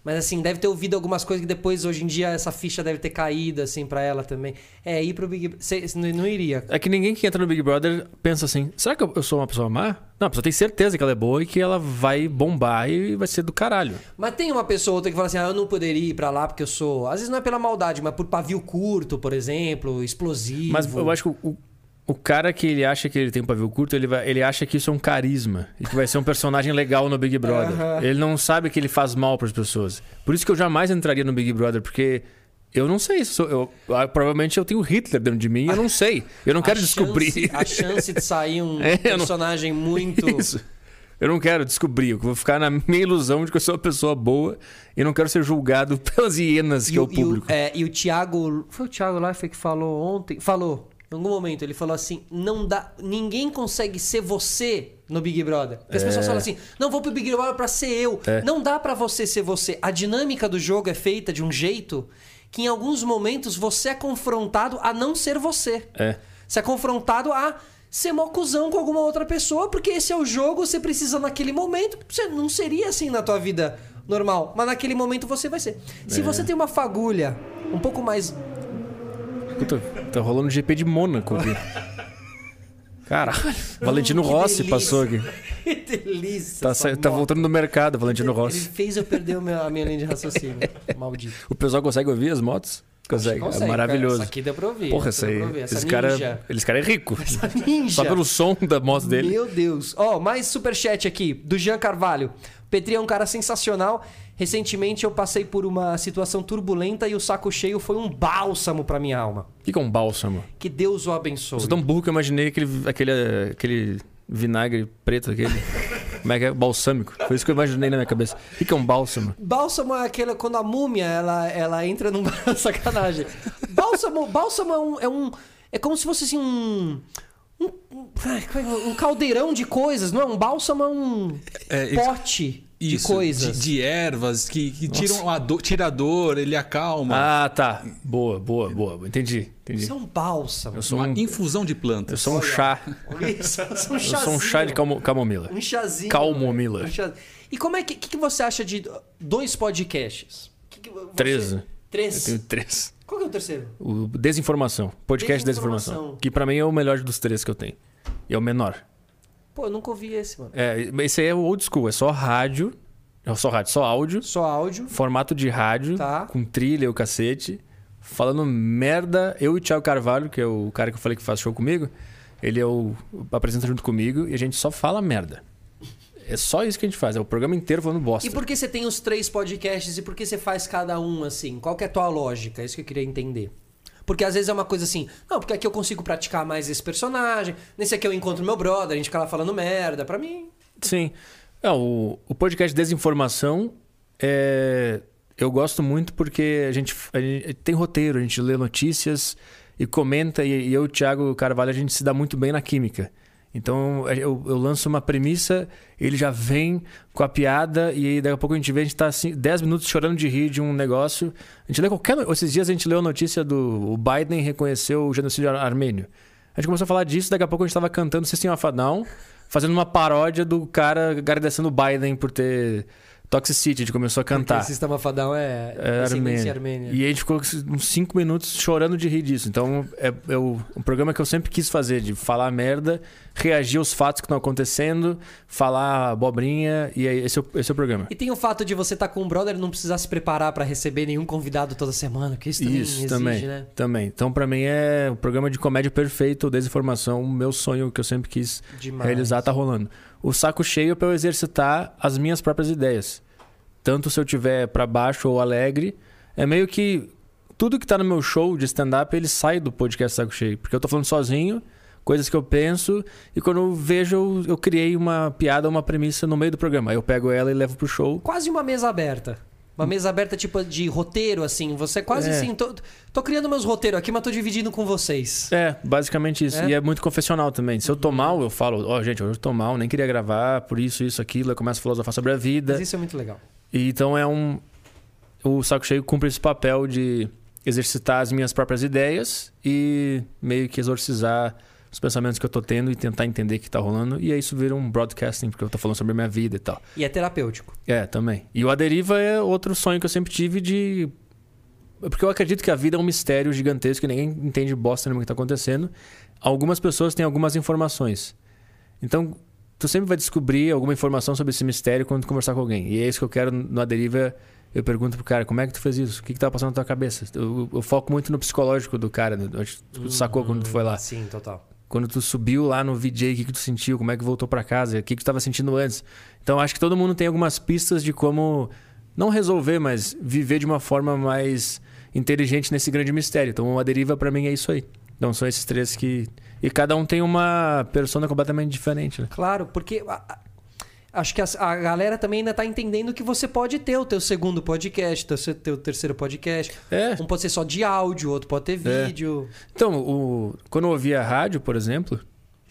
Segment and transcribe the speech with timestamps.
[0.04, 3.00] Mas assim, deve ter ouvido algumas coisas que depois, hoje em dia, essa ficha deve
[3.00, 4.54] ter caído, assim, pra ela também.
[4.84, 5.92] É, ir pro Big Brother.
[5.96, 6.66] Não, não iria.
[6.68, 9.40] É que ninguém que entra no Big Brother pensa assim: será que eu eu sou
[9.40, 9.96] uma pessoa má?
[10.20, 13.16] Não, a pessoa tem certeza que ela é boa e que ela vai bombar e
[13.16, 13.96] vai ser do caralho.
[14.18, 16.30] Mas tem uma pessoa ou outra que fala assim: ah, eu não poderia ir pra
[16.30, 17.08] lá porque eu sou.
[17.08, 20.74] Às vezes não é pela maldade, mas por pavio curto, por exemplo, explosivo.
[20.74, 21.58] Mas eu acho que o,
[22.06, 24.66] o cara que ele acha que ele tem um pavio curto, ele, vai, ele acha
[24.66, 27.80] que isso é um carisma e que vai ser um personagem legal no Big Brother.
[27.80, 28.02] Aham.
[28.04, 30.04] Ele não sabe que ele faz mal pras pessoas.
[30.26, 32.24] Por isso que eu jamais entraria no Big Brother, porque
[32.74, 33.24] eu não sei.
[33.24, 36.24] se sou- eu, ah, provavelmente eu tenho Hitler dentro de mim e eu não sei.
[36.46, 37.50] Eu não quero chance- descobrir.
[37.54, 40.28] A chance de sair um É, eu não- personagem muito.
[40.38, 40.60] Isso.
[41.22, 42.10] Eu não quero descobrir.
[42.10, 44.58] Eu vou ficar na minha ilusão de que eu sou uma pessoa boa
[44.98, 47.46] e não quero ser julgado pelas hienas que E é o, o e o- público.
[47.50, 48.66] é, e o Thiago.
[48.70, 50.38] Foi o Thiago Leifert que falou ontem?
[50.42, 50.90] Falou.
[51.14, 52.92] Em algum momento ele falou assim: não dá.
[53.00, 55.78] Ninguém consegue ser você no Big Brother.
[55.80, 58.20] Porque as pessoas falam assim: não vou pro Big Brother pra ser eu.
[58.26, 58.42] É.
[58.42, 59.78] Não dá pra você ser você.
[59.82, 62.08] A dinâmica do jogo é feita de um jeito
[62.52, 65.88] que em alguns momentos você é confrontado a não ser você.
[65.96, 66.18] É.
[66.48, 67.58] Você é confrontado a
[67.90, 71.52] ser mó cuzão com alguma outra pessoa, porque esse é o jogo, você precisa naquele
[71.52, 71.98] momento.
[72.08, 75.80] Você não seria assim na tua vida normal, mas naquele momento você vai ser.
[76.08, 76.24] Se É.
[76.24, 77.38] você tem uma fagulha
[77.72, 78.34] um pouco mais.
[79.58, 79.78] Puta,
[80.12, 81.56] tá rolando GP de Mônaco aqui.
[83.06, 83.38] Caralho.
[83.82, 84.76] Valentino Que Rossi delícia.
[84.76, 85.22] passou aqui.
[85.64, 86.68] Que delícia!
[86.68, 88.68] Tá, sa- tá voltando no mercado, Valentino Ele Rossi.
[88.68, 90.58] fez eu perder o meu- a minha linha de raciocínio.
[90.98, 91.34] Maldito.
[91.50, 92.84] O pessoal consegue ouvir as motos?
[93.10, 93.40] Consegue.
[93.40, 94.16] Consegue, é maravilhoso.
[94.16, 94.24] cara.
[94.24, 94.90] Essa aqui deu pra ouvir.
[94.90, 95.32] Porra, essa aí.
[95.32, 95.60] deu pra ouvir.
[95.62, 96.42] Essa Esse cara, ninja.
[96.50, 97.18] esse cara é rico.
[97.22, 97.96] Essa ninja.
[97.96, 99.30] Só pelo som da moto dele.
[99.30, 99.94] Meu Deus.
[99.98, 102.32] Ó, mais superchat aqui, do Jean Carvalho.
[102.70, 104.06] Petri é um cara sensacional.
[104.36, 109.00] Recentemente eu passei por uma situação turbulenta e o saco cheio foi um bálsamo pra
[109.00, 109.46] minha alma.
[109.62, 110.44] O que que é um bálsamo?
[110.58, 111.58] Que Deus o abençoe.
[111.58, 113.12] Eu sou tão burro que eu imaginei aquele, aquele,
[113.52, 115.54] aquele vinagre preto, aquele.
[116.24, 116.52] Como é que é?
[116.54, 117.14] Balsâmico.
[117.28, 118.38] Foi isso que eu imaginei na minha cabeça.
[118.54, 119.36] O que que é um bálsamo?
[119.38, 122.24] Bálsamo é aquele quando a múmia ela, ela entra num
[122.56, 123.26] sacanagem.
[123.70, 125.32] Bálsamo, bálsamo é um, é um
[125.72, 127.02] é como se fosse assim um
[127.60, 128.88] um, um- é?
[128.88, 131.40] um caldeirão de coisas, não é um bálsamo é um
[131.70, 131.94] É,
[132.80, 133.60] isso- de coisas.
[133.60, 137.16] De, de ervas que, que tiram a dor, tira a dor, ele acalma.
[137.46, 137.84] Ah, tá.
[138.04, 139.08] Boa, boa, boa.
[139.08, 139.52] Entendi.
[139.62, 139.84] Entendi.
[139.84, 140.78] Isso é um bálsamo.
[140.78, 142.22] Eu sou uma um, infusão de eu plantas.
[142.22, 142.80] sou um chá.
[143.40, 145.50] Isso, eu sou um Eu sou um chá de calmo- camomila.
[145.54, 146.10] Um chazinho.
[146.10, 146.84] Calmomila.
[146.84, 147.14] Um chá-
[147.52, 148.84] E como é que, que, que você acha de
[149.20, 150.52] dois podcasts?
[150.70, 151.56] Que que você- Treze.
[151.56, 152.24] Eu Três.
[152.24, 152.94] tenho três.
[153.06, 153.68] Qual que é o terceiro?
[153.80, 154.92] O Desinformação.
[155.06, 155.94] Podcast Desinformação.
[155.94, 156.20] Desinformação.
[156.20, 157.76] Que pra mim é o melhor dos três que eu tenho.
[158.28, 158.84] E é o menor.
[159.54, 160.52] Pô, eu nunca ouvi esse, mano.
[160.54, 161.88] É, esse aí é o old school.
[161.88, 162.74] É só rádio.
[163.26, 164.24] É só rádio, só áudio.
[164.24, 164.88] Só áudio.
[164.90, 165.98] Formato de rádio.
[165.98, 166.26] Tá.
[166.26, 167.60] Com trilha e o cacete.
[168.00, 169.38] Falando merda.
[169.40, 171.54] Eu e o Thiago Carvalho, que é o cara que eu falei que faz show
[171.54, 171.88] comigo.
[172.42, 172.94] Ele é o
[173.32, 175.42] apresenta junto comigo e a gente só fala merda.
[176.28, 177.16] É só isso que a gente faz.
[177.16, 178.28] É o programa inteiro falando bosta.
[178.28, 181.24] E por que você tem os três podcasts e por que você faz cada um
[181.24, 181.60] assim?
[181.60, 182.62] Qual que é a tua lógica?
[182.62, 183.52] É isso que eu queria entender.
[184.06, 186.84] Porque às vezes é uma coisa assim, não, porque aqui eu consigo praticar mais esse
[186.84, 190.04] personagem, nesse aqui eu encontro meu brother, a gente fica lá falando merda.
[190.04, 190.50] Pra mim,
[190.82, 191.12] Sim.
[191.62, 193.74] É, o, o podcast Desinformação
[194.20, 195.02] é,
[195.38, 199.38] eu gosto muito porque a gente, a gente tem roteiro, a gente lê notícias
[199.80, 202.52] e comenta, e, e eu e o Thiago Carvalho a gente se dá muito bem
[202.52, 203.12] na química.
[203.54, 205.68] Então eu, eu lanço uma premissa,
[206.00, 206.82] ele já vem
[207.14, 209.62] com a piada, e daqui a pouco a gente vê, a gente tá assim, 10
[209.62, 211.32] minutos chorando de rir de um negócio.
[211.68, 212.18] A gente lê qualquer.
[212.30, 216.08] Esses dias a gente leu a notícia do Biden reconheceu o genocídio ar- armênio.
[216.56, 218.66] A gente começou a falar disso, daqui a pouco a gente tava cantando System of
[218.66, 219.06] a Down,
[219.48, 222.88] fazendo uma paródia do cara agradecendo o Biden por ter
[223.34, 223.82] Toxicity.
[223.82, 224.60] A gente começou a cantar.
[224.60, 226.92] Esse sistema fadão é, É, descendência Armênia.
[226.92, 229.50] E a gente ficou uns 5 minutos chorando de rir disso.
[229.50, 233.02] Então, é, é o, um programa que eu sempre quis fazer, de falar merda,
[233.34, 237.74] reagir aos fatos que estão acontecendo, falar abobrinha, e é, esse, é o, esse é
[237.74, 238.06] o programa.
[238.12, 240.54] E tem o fato de você estar com um brother e não precisar se preparar
[240.54, 243.42] pra receber nenhum convidado toda semana, que isso também Isso, exige, também.
[243.48, 243.66] né?
[243.74, 244.08] Também.
[244.08, 248.04] Então, pra mim, é o programa de comédia perfeito, desinformação, o meu sonho que eu
[248.04, 249.08] sempre quis Demais.
[249.08, 249.90] realizar tá rolando.
[250.24, 253.22] O saco cheio para eu exercitar as minhas próprias ideias.
[253.84, 255.98] Tanto se eu tiver pra baixo ou alegre,
[256.38, 257.10] é meio que
[257.58, 260.74] tudo que tá no meu show de stand-up, ele sai do podcast saco cheio, porque
[260.74, 261.62] eu tô falando sozinho,
[262.06, 263.04] coisas que eu penso,
[263.36, 266.92] e quando eu vejo, eu, eu criei uma piada, uma premissa no meio do programa.
[266.92, 268.22] Aí eu pego ela e levo pro show.
[268.22, 269.38] Quase uma mesa aberta.
[269.76, 271.76] Uma mesa aberta, tipo, de roteiro, assim.
[271.76, 272.34] Você quase É.
[272.38, 272.54] assim.
[272.54, 272.76] Tô,
[273.12, 275.52] tô criando meus roteiros aqui, mas tô dividindo com vocês.
[275.52, 276.60] É, basicamente isso.
[276.60, 276.70] É?
[276.70, 277.80] E é muito confessional também.
[277.80, 280.62] Se eu tô mal, eu falo, ó, gente, hoje eu tô mal, nem queria gravar,
[280.62, 281.52] por isso, isso, aquilo.
[281.52, 282.74] Eu começo a filosofar sobre a vida.
[282.74, 283.40] Mas isso é muito legal.
[283.72, 284.60] E então é um.
[285.44, 287.28] O Saco Cheio cumpre esse papel de
[287.66, 291.56] exercitar as minhas próprias ideias e meio que exorcizar
[291.94, 294.20] os pensamentos que eu tô tendo e tentar entender o que tá rolando.
[294.20, 296.60] E aí isso vira um broadcasting, porque eu tô falando sobre a minha vida e
[296.60, 296.82] tal.
[296.98, 297.72] E é terapêutico.
[297.86, 298.48] É, também.
[298.52, 301.08] E o A Deriva é outro sonho que eu sempre tive de.
[302.00, 305.22] Porque eu acredito que a vida é um mistério gigantesco que ninguém entende bosta nenhuma
[305.22, 305.90] que tá acontecendo.
[306.42, 308.36] Algumas pessoas têm algumas informações.
[309.00, 309.36] Então,
[309.78, 312.88] tu sempre vai descobrir alguma informação sobre esse mistério quando tu conversar com alguém.
[312.88, 314.36] E é isso que eu quero no A Deriva.
[314.74, 316.22] Eu pergunto pro cara, como é que tu fez isso?
[316.22, 317.26] O que que tava passando na tua cabeça?
[317.36, 319.38] Eu, eu foco muito no psicológico do cara.
[319.38, 319.48] né?
[319.92, 320.98] Tu sacou quando tu foi lá?
[320.98, 321.70] Sim, total.
[321.94, 324.00] Quando tu subiu lá no VJ, o que, que tu sentiu?
[324.00, 324.98] Como é que voltou pra casa?
[324.98, 326.04] O que, que tu tava sentindo antes?
[326.42, 328.68] Então, acho que todo mundo tem algumas pistas de como
[329.16, 331.80] não resolver, mas viver de uma forma mais
[332.16, 333.52] inteligente nesse grande mistério.
[333.52, 334.84] Então, a deriva pra mim é isso aí.
[335.16, 336.26] Então, são esses três que.
[336.64, 339.28] E cada um tem uma persona completamente diferente, né?
[339.30, 340.04] Claro, porque
[341.14, 344.20] acho que a, a galera também ainda tá entendendo que você pode ter o teu
[344.20, 346.74] segundo podcast, teu, teu terceiro podcast.
[346.90, 347.12] É.
[347.22, 349.06] Um pode ser só de áudio, outro pode ter É.
[349.06, 349.48] vídeo.
[349.74, 350.56] Então, o...
[350.70, 352.20] quando eu ouvia a rádio, por exemplo,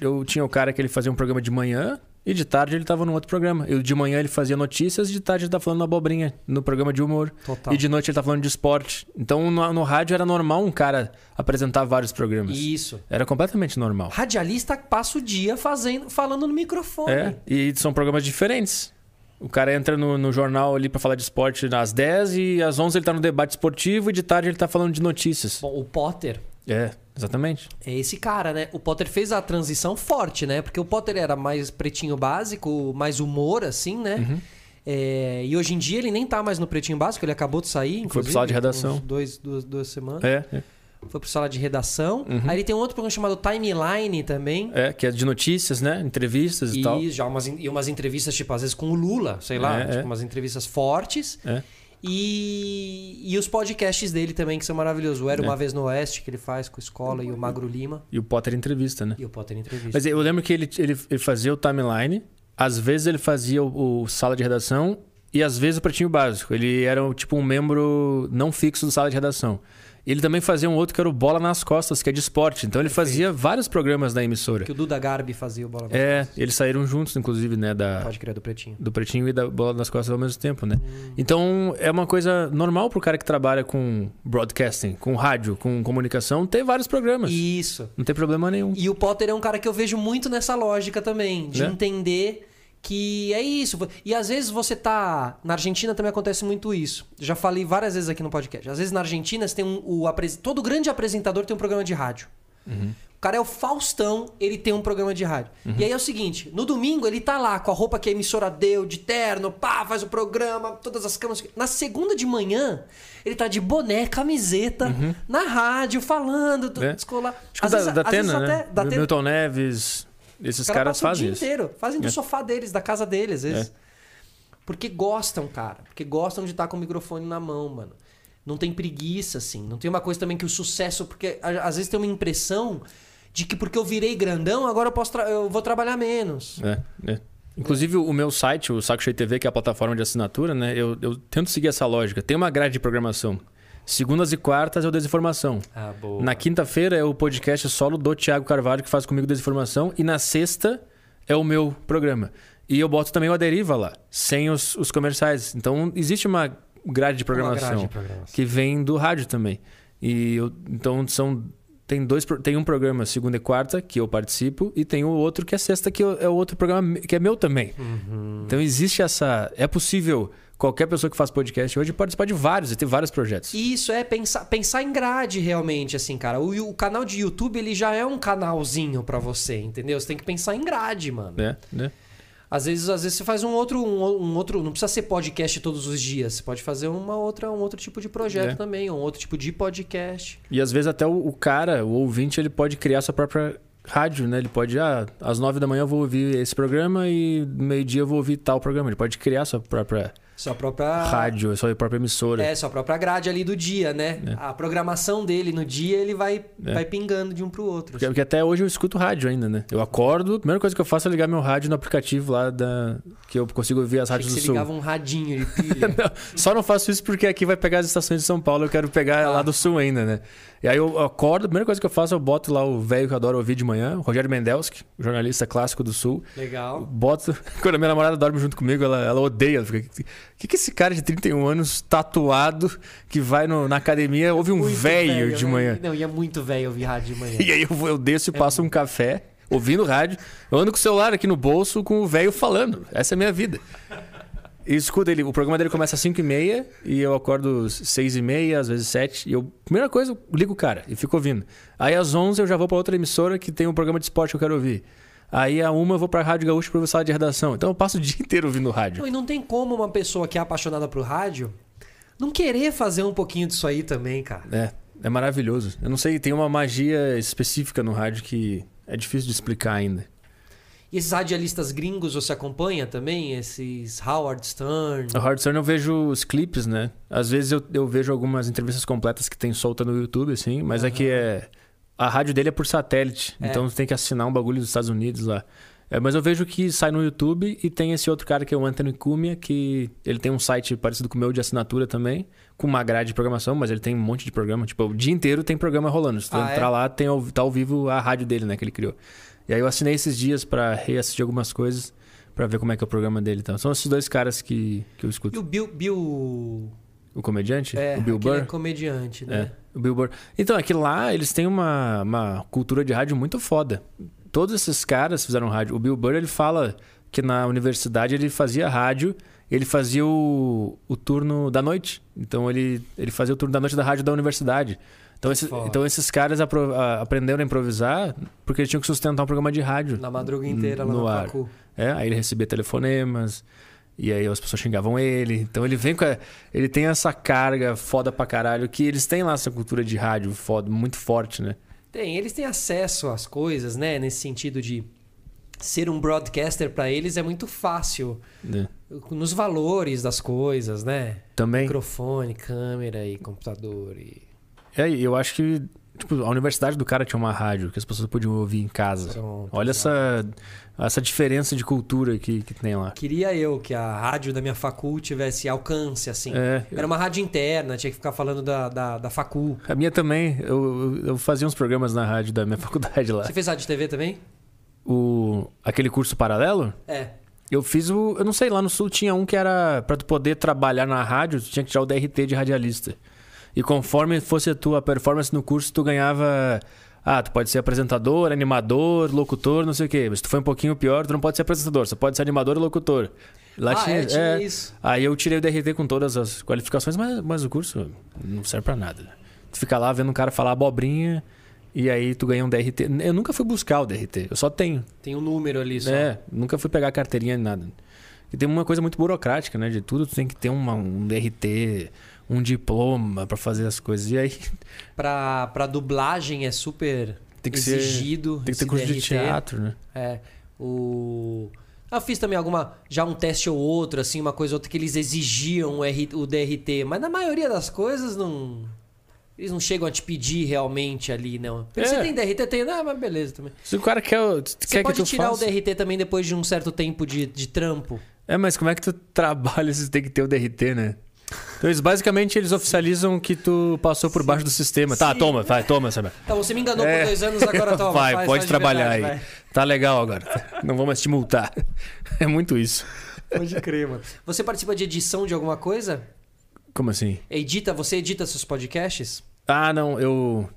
[0.00, 2.84] eu tinha o cara que ele fazia um programa de manhã e de tarde ele
[2.84, 3.64] tava num outro programa.
[3.68, 6.92] Eu, de manhã ele fazia notícias e de tarde ele tava falando abobrinha no programa
[6.92, 7.32] de humor.
[7.44, 7.74] Total.
[7.74, 9.06] E de noite ele tava falando de esporte.
[9.16, 12.56] Então, no, no rádio era normal um cara apresentar vários programas.
[12.56, 13.00] Isso.
[13.10, 14.10] Era completamente normal.
[14.12, 17.12] Radialista passa o dia fazendo, falando no microfone.
[17.12, 18.92] É, e são programas diferentes.
[19.40, 22.78] O cara entra no, no jornal ali pra falar de esporte às 10 e às
[22.78, 25.58] 11 ele tá no debate esportivo e de tarde ele tá falando de notícias.
[25.60, 27.68] Bom, o Potter É, exatamente.
[27.84, 28.68] é esse cara, né?
[28.72, 30.62] O Potter fez a transição forte, né?
[30.62, 34.16] Porque o Potter era mais pretinho básico, mais humor, assim, né?
[34.16, 34.40] Uhum.
[34.84, 37.68] É, e hoje em dia ele nem tá mais no pretinho básico, ele acabou de
[37.68, 37.98] sair.
[37.98, 39.00] pro inclusive, sala de redação.
[39.04, 40.24] Dois, duas, duas semanas.
[40.24, 40.62] É, é.
[41.08, 42.24] Foi pro sala de redação.
[42.28, 42.42] Uhum.
[42.46, 44.70] Aí ele tem um outro programa chamado Timeline também.
[44.72, 46.00] É, que é de notícias, né?
[46.00, 47.00] Entrevistas e, tal.
[47.00, 49.86] E já umas, e umas entrevistas, tipo, às vezes com o Lula, sei lá, É,
[49.86, 50.04] tipo, é.
[50.04, 51.40] umas entrevistas fortes.
[51.44, 51.62] É.
[52.02, 55.22] E, e os podcasts dele também, que são maravilhosos.
[55.22, 55.44] O Era É.
[55.44, 58.04] Uma Vez no Oeste, que ele faz com a escola, e o Magro Lima.
[58.10, 59.14] E o Potter entrevista, né?
[59.18, 59.90] E o Potter Entrevista.
[59.92, 62.22] Mas eu lembro que ele, ele, ele fazia o timeline,
[62.56, 64.98] às vezes ele fazia o, o sala de redação
[65.32, 66.52] e às vezes o pretinho básico.
[66.52, 69.60] Ele era tipo um membro não fixo do sala de redação.
[70.04, 72.66] Ele também fazia um outro que era o Bola nas Costas, que é de esporte.
[72.66, 74.64] Então ele fazia vários programas da emissora.
[74.64, 76.38] Que o Duda Garbi fazia o Bola nas É, Costas.
[76.38, 77.72] eles saíram juntos, inclusive, né?
[77.72, 78.76] Da, Pode crer, do Pretinho.
[78.80, 80.76] do pretinho e da bola nas costas ao mesmo tempo, né?
[80.82, 81.12] Hum.
[81.16, 86.46] Então é uma coisa normal pro cara que trabalha com broadcasting, com rádio, com comunicação,
[86.46, 87.30] ter vários programas.
[87.30, 87.88] Isso.
[87.96, 88.72] Não tem problema nenhum.
[88.76, 91.68] E o Potter é um cara que eu vejo muito nessa lógica também, de Né?
[91.68, 92.48] entender
[92.82, 93.78] que é isso.
[94.04, 95.38] E às vezes você tá.
[95.44, 97.06] Na Argentina também acontece muito isso.
[97.18, 98.68] Já falei várias vezes aqui no podcast.
[98.68, 99.80] Às vezes na Argentina você tem um.
[99.84, 102.26] O, apres- todo grande apresentador tem um programa de rádio.
[102.66, 105.52] O cara é o Faustão, ele tem um programa de rádio.
[105.78, 108.12] E aí é o seguinte: no domingo ele tá lá com a roupa que a
[108.12, 111.42] emissora deu, de terno, pá, faz o programa, todas as câmeras.
[111.56, 112.82] Na segunda de manhã,
[113.24, 114.92] ele tá de boné, camiseta,
[115.28, 116.94] na rádio, falando, É.
[116.94, 117.30] descolar.
[117.52, 118.54] Acho que Às da, vezes- da às vezes Atena, né?
[118.62, 120.06] até- da Milton Neves,
[120.42, 121.44] esses os caras fazem o dia isso.
[121.44, 121.70] inteiro.
[121.78, 122.10] Fazem do É.
[122.10, 123.72] sofá deles, da casa deles, às vezes.
[124.66, 125.78] Porque gostam, cara.
[125.84, 127.92] Porque gostam de estar com o microfone na mão, mano.
[128.44, 129.62] Não tem preguiça, assim.
[129.66, 131.04] Não tem uma coisa também que o sucesso.
[131.06, 132.82] Porque às vezes tem uma impressão
[133.32, 136.60] de que porque eu virei grandão, agora eu, posso eu vou trabalhar menos.
[136.62, 136.80] É,
[137.12, 137.20] é.
[137.56, 140.72] Inclusive, o meu site, o Saco Cheio TV, que é a plataforma de assinatura, né?
[140.76, 142.22] Eu, eu tento seguir essa lógica.
[142.22, 143.38] Tem uma grade de programação.
[143.84, 145.60] Segundas e quartas é o Desinformação.
[145.74, 146.22] Ah, boa.
[146.22, 149.92] Na quinta-feira é o podcast solo do Thiago Carvalho, que faz comigo Desinformação.
[149.98, 150.80] E na sexta
[151.26, 152.30] é o meu programa.
[152.68, 155.54] E eu boto também o A Deriva lá, sem os, os comerciais.
[155.54, 156.56] Então, existe uma
[156.86, 158.26] grade de programação, grade de programação.
[158.34, 159.60] que vem do rádio também.
[160.00, 161.44] E eu- então são
[161.86, 165.44] tem dois tem um programa segunda e quarta que eu participo e tem o outro
[165.44, 167.72] que é sexta que eu- é o outro programa que é meu também.
[167.78, 168.42] Uhum.
[168.46, 172.76] Então existe essa é possível qualquer pessoa que faz podcast hoje participar de vários e
[172.76, 173.52] ter vários projetos.
[173.52, 176.38] Isso é pensar, pensar em grade realmente, assim, cara.
[176.38, 179.98] O, o canal de YouTube, ele já é um canalzinho pra você, entendeu?
[180.00, 181.34] Você tem que pensar em grade, mano.
[181.36, 181.56] Né?
[181.72, 181.90] Né?
[182.54, 184.62] Às vezes, às vezes você faz um outro, um, um outro.
[184.62, 186.34] Não precisa ser podcast todos os dias.
[186.34, 188.54] Você pode fazer uma outra, um outro tipo de projeto É.
[188.54, 190.38] também, um outro tipo de podcast.
[190.50, 194.28] E às vezes até o, o cara, o ouvinte, ele pode criar sua própria rádio,
[194.28, 194.36] né?
[194.36, 198.06] Ele pode, ah, às nove da manhã eu vou ouvir esse programa e meio-dia eu
[198.06, 198.90] vou ouvir tal programa.
[198.90, 200.12] Ele pode criar sua própria
[200.42, 201.02] Sua própria.
[201.04, 202.42] rádio, sua própria emissora.
[202.42, 204.20] É, sua própria grade ali do dia, né?
[204.38, 206.74] A programação dele no dia, ele vai, É.
[206.74, 207.92] vai pingando de um pro outro.
[207.92, 209.64] Porque, porque até hoje eu escuto rádio ainda, né?
[209.70, 212.50] Eu acordo, a primeira coisa que eu faço é ligar meu rádio no aplicativo lá
[212.50, 212.98] da.
[213.28, 214.54] que eu consigo ouvir as rádios do você sul.
[214.54, 215.88] ligava um radinho de pilha.
[215.88, 218.68] Não, só não faço isso porque aqui vai pegar as estações de São Paulo, eu
[218.68, 219.30] quero pegar Ah.
[219.30, 220.20] lá do sul ainda, né?
[220.62, 223.08] E aí eu acordo, a primeira coisa que eu faço, eu boto lá o velho
[223.08, 226.22] que eu adoro ouvir de manhã, o Rogério Mendelski, jornalista clássico do sul.
[226.36, 226.86] Legal.
[226.86, 227.34] Boto.
[227.60, 229.56] Quando a minha namorada dorme junto comigo, ela, ela odeia.
[229.56, 229.88] ela fica,
[230.42, 232.68] que, que esse cara de 31 anos, tatuado,
[233.08, 235.50] que vai no- na academia, ouve um Muito velho de né?
[235.50, 235.78] manhã?
[235.80, 237.36] Não, e é muito velho ouvir rádio de manhã.
[237.40, 240.18] E aí eu, eu desço e passo um café, ouvindo rádio.
[240.50, 242.84] Eu ando com o celular aqui no bolso com o velho falando.
[242.92, 243.60] Essa é a minha vida.
[244.66, 247.72] E escuta, ele, o programa dele começa às 5 e meia e eu acordo às
[247.74, 249.28] 6 e meia, às vezes 7.
[249.28, 251.44] E eu, primeira coisa, eu ligo o cara e fico ouvindo.
[251.78, 254.30] Aí às 11 eu já vou pra outra emissora que tem um programa de esporte
[254.32, 254.82] que eu quero ouvir.
[255.32, 257.54] Aí a uma eu vou pra Rádio Gaúcho pra ver sala de redação.
[257.54, 259.00] Então eu passo o dia inteiro ouvindo rádio.
[259.00, 261.52] Não, e não tem como uma pessoa que é apaixonada pro rádio
[262.22, 264.44] não querer fazer um pouquinho disso aí também, cara.
[264.52, 264.72] É,
[265.02, 265.76] é maravilhoso.
[265.82, 270.06] Eu não sei, tem uma magia específica no rádio que é difícil de explicar ainda.
[270.92, 273.32] E esses radialistas gringos você acompanha também?
[273.32, 275.08] Esses Howard Stern?
[275.16, 276.90] O Hard Stern eu vejo os clipes, né?
[277.08, 280.84] Às vezes eu, eu vejo algumas entrevistas completas que tem solta no YouTube, assim, mas
[280.84, 281.48] aqui é.
[281.96, 283.48] A rádio dele é por satélite, É.
[283.48, 285.44] então você tem que assinar um bagulho dos Estados Unidos lá.
[285.90, 288.56] É, mas eu vejo que sai no YouTube e tem esse outro cara que é
[288.56, 292.26] o Anthony Cumia, que ele tem um site parecido com o meu de assinatura também,
[292.56, 294.64] com uma grade de programação, mas ele tem um monte de programa.
[294.64, 296.18] Tipo, o dia inteiro tem programa rolando.
[296.18, 296.52] Se tu Ah, é?
[296.54, 298.96] entrar lá, tem, tá ao vivo a rádio dele, né, que ele criou.
[299.46, 301.92] E aí eu assinei esses dias pra reassistir algumas coisas,
[302.34, 303.40] pra ver como é que é o programa dele.
[303.40, 305.36] Então, são esses dois caras que, que eu escuto.
[305.36, 305.66] E o Bill.
[305.66, 306.70] Bill
[307.14, 307.76] O comediante?
[307.76, 308.36] é, o Bill Burr?
[308.38, 309.50] é comediante, né?
[309.52, 310.10] É, o Bill Burr.
[310.38, 313.82] Então, aqui lá eles têm uma, uma cultura de rádio muito foda.
[314.30, 315.74] Todos esses caras fizeram rádio.
[315.76, 316.74] O Bill Burr, ele fala
[317.10, 319.14] que na universidade ele fazia rádio,
[319.50, 322.02] ele fazia o, o turno da noite.
[322.16, 324.78] Então, ele, ele fazia o turno da noite da rádio da universidade.
[325.18, 329.22] Então, esse- então esses caras apro- a- aprenderam a improvisar porque eles tinham que sustentar
[329.22, 329.98] um programa de rádio.
[330.00, 331.26] Na madruga inteira lá no no ar.
[331.26, 331.48] Facu.
[331.76, 333.44] É, aí ele recebia telefonemas.
[333.98, 335.34] E aí as pessoas xingavam ele.
[335.40, 336.04] Então ele vem com.
[336.04, 336.18] A,
[336.52, 338.68] ele tem essa carga foda pra caralho.
[338.68, 341.56] Que eles têm lá essa cultura de rádio foda, muito forte, né?
[341.90, 343.98] Tem, eles têm acesso às coisas, né?
[343.98, 344.82] Nesse sentido de
[345.58, 348.20] ser um broadcaster pra eles é muito fácil.
[348.42, 348.66] né?
[349.10, 351.18] Nos valores das coisas, né?
[351.36, 351.62] Também.
[351.62, 353.96] Microfone, câmera e computador.
[353.98, 354.22] E...
[354.76, 355.62] É, eu acho que.
[356.02, 359.12] Tipo, a universidade do cara tinha uma rádio que as pessoas podiam ouvir em casa.
[359.12, 360.26] Pronto, Olha essa,
[360.78, 362.90] essa diferença de cultura que, que tem lá.
[362.90, 366.32] Queria eu que a rádio da minha facul tivesse alcance, assim.
[366.34, 369.58] É, Era uma rádio interna, tinha que ficar falando da, da, da facul.
[369.68, 373.24] a minha também, eu, eu- eu fazia uns programas na rádio da minha faculdade lá.
[373.24, 374.18] Você fez rádio TV também?
[374.84, 377.10] O, aquele curso paralelo, É.
[377.50, 378.16] Eu fiz o.
[378.18, 379.82] Eu não sei, lá no sul tinha um que era.
[379.86, 382.94] Pra tu poder trabalhar na rádio, tu tinha que tirar o DRT de radialista.
[383.54, 386.60] E conforme fosse a tua performance no curso, tu ganhava.
[387.04, 390.06] Ah, tu pode ser apresentador, animador, locutor, não sei o quê.
[390.08, 392.22] Mas se tu foi um pouquinho pior, tu não pode ser apresentador, você pode ser
[392.22, 393.10] animador e locutor.
[393.58, 394.42] Lá ah, tinha, é, tinha é.
[394.42, 394.74] isso.
[394.82, 397.90] Aí eu tirei o DRT com todas as qualificações, mas, mas o curso
[398.24, 399.08] não serve pra nada.
[399.50, 401.22] Tu fica lá vendo um cara falar abobrinha
[401.74, 402.88] e aí tu ganha um DRT.
[403.00, 404.84] Eu nunca fui buscar o DRT, eu só tenho.
[405.02, 405.90] Tem um número ali só.
[405.90, 407.66] É, nunca fui pegar carteirinha nem nada.
[408.32, 409.68] E tem uma coisa muito burocrática, né?
[409.68, 411.90] De tudo tu tem que ter uma, um DRT,
[412.28, 414.10] um diploma pra fazer as coisas.
[414.10, 414.32] E aí
[414.96, 418.42] Pra, pra dublagem é super Tem que ser- exigido.
[418.44, 419.08] tem que ter curso de DRT.
[419.08, 419.74] teatro, né?
[419.94, 420.20] É.
[420.58, 421.50] O.
[421.90, 422.74] Eu fiz também alguma.
[422.88, 426.08] Já um teste ou outro, assim, uma coisa ou outra que eles exigiam o, R,
[426.14, 426.84] o DRT.
[426.86, 428.64] Mas na maioria das coisas não.
[429.36, 431.66] Eles não chegam a te pedir realmente ali, não.
[431.74, 431.84] É.
[431.84, 432.46] Você tem DRT?
[432.46, 432.62] Tem.
[432.62, 433.52] Ah, mas beleza também.
[433.64, 435.44] Se o cara quer, Você quer que pode tu tirar faça...
[435.44, 437.98] o DRT também depois de um certo tempo de, de trampo.
[438.28, 440.96] É, mas como é que tu trabalha se tem que ter o DRT, né?
[441.58, 444.96] Então, eles, basicamente, eles oficializam que tu passou por baixo do sistema.
[444.96, 445.18] Tá, Sim.
[445.18, 446.10] toma, vai, toma, sabe?
[446.26, 446.98] Tá, você me enganou É.
[447.00, 447.92] por dois anos, agora toma.
[447.92, 449.20] vai, faz- pode faz trabalhar verdade, aí.
[449.52, 450.24] Tá legal agora.
[450.64, 451.52] Não vou mais te multar.
[452.20, 452.84] É muito isso.
[453.30, 453.40] vai.
[453.40, 454.00] Pode crer, mano.
[454.26, 456.02] Você participa de edição de alguma coisa?
[456.74, 457.18] Como assim?
[457.30, 459.22] Edita, você edita seus podcasts?
[459.46, 460.48] Ah, não, eu.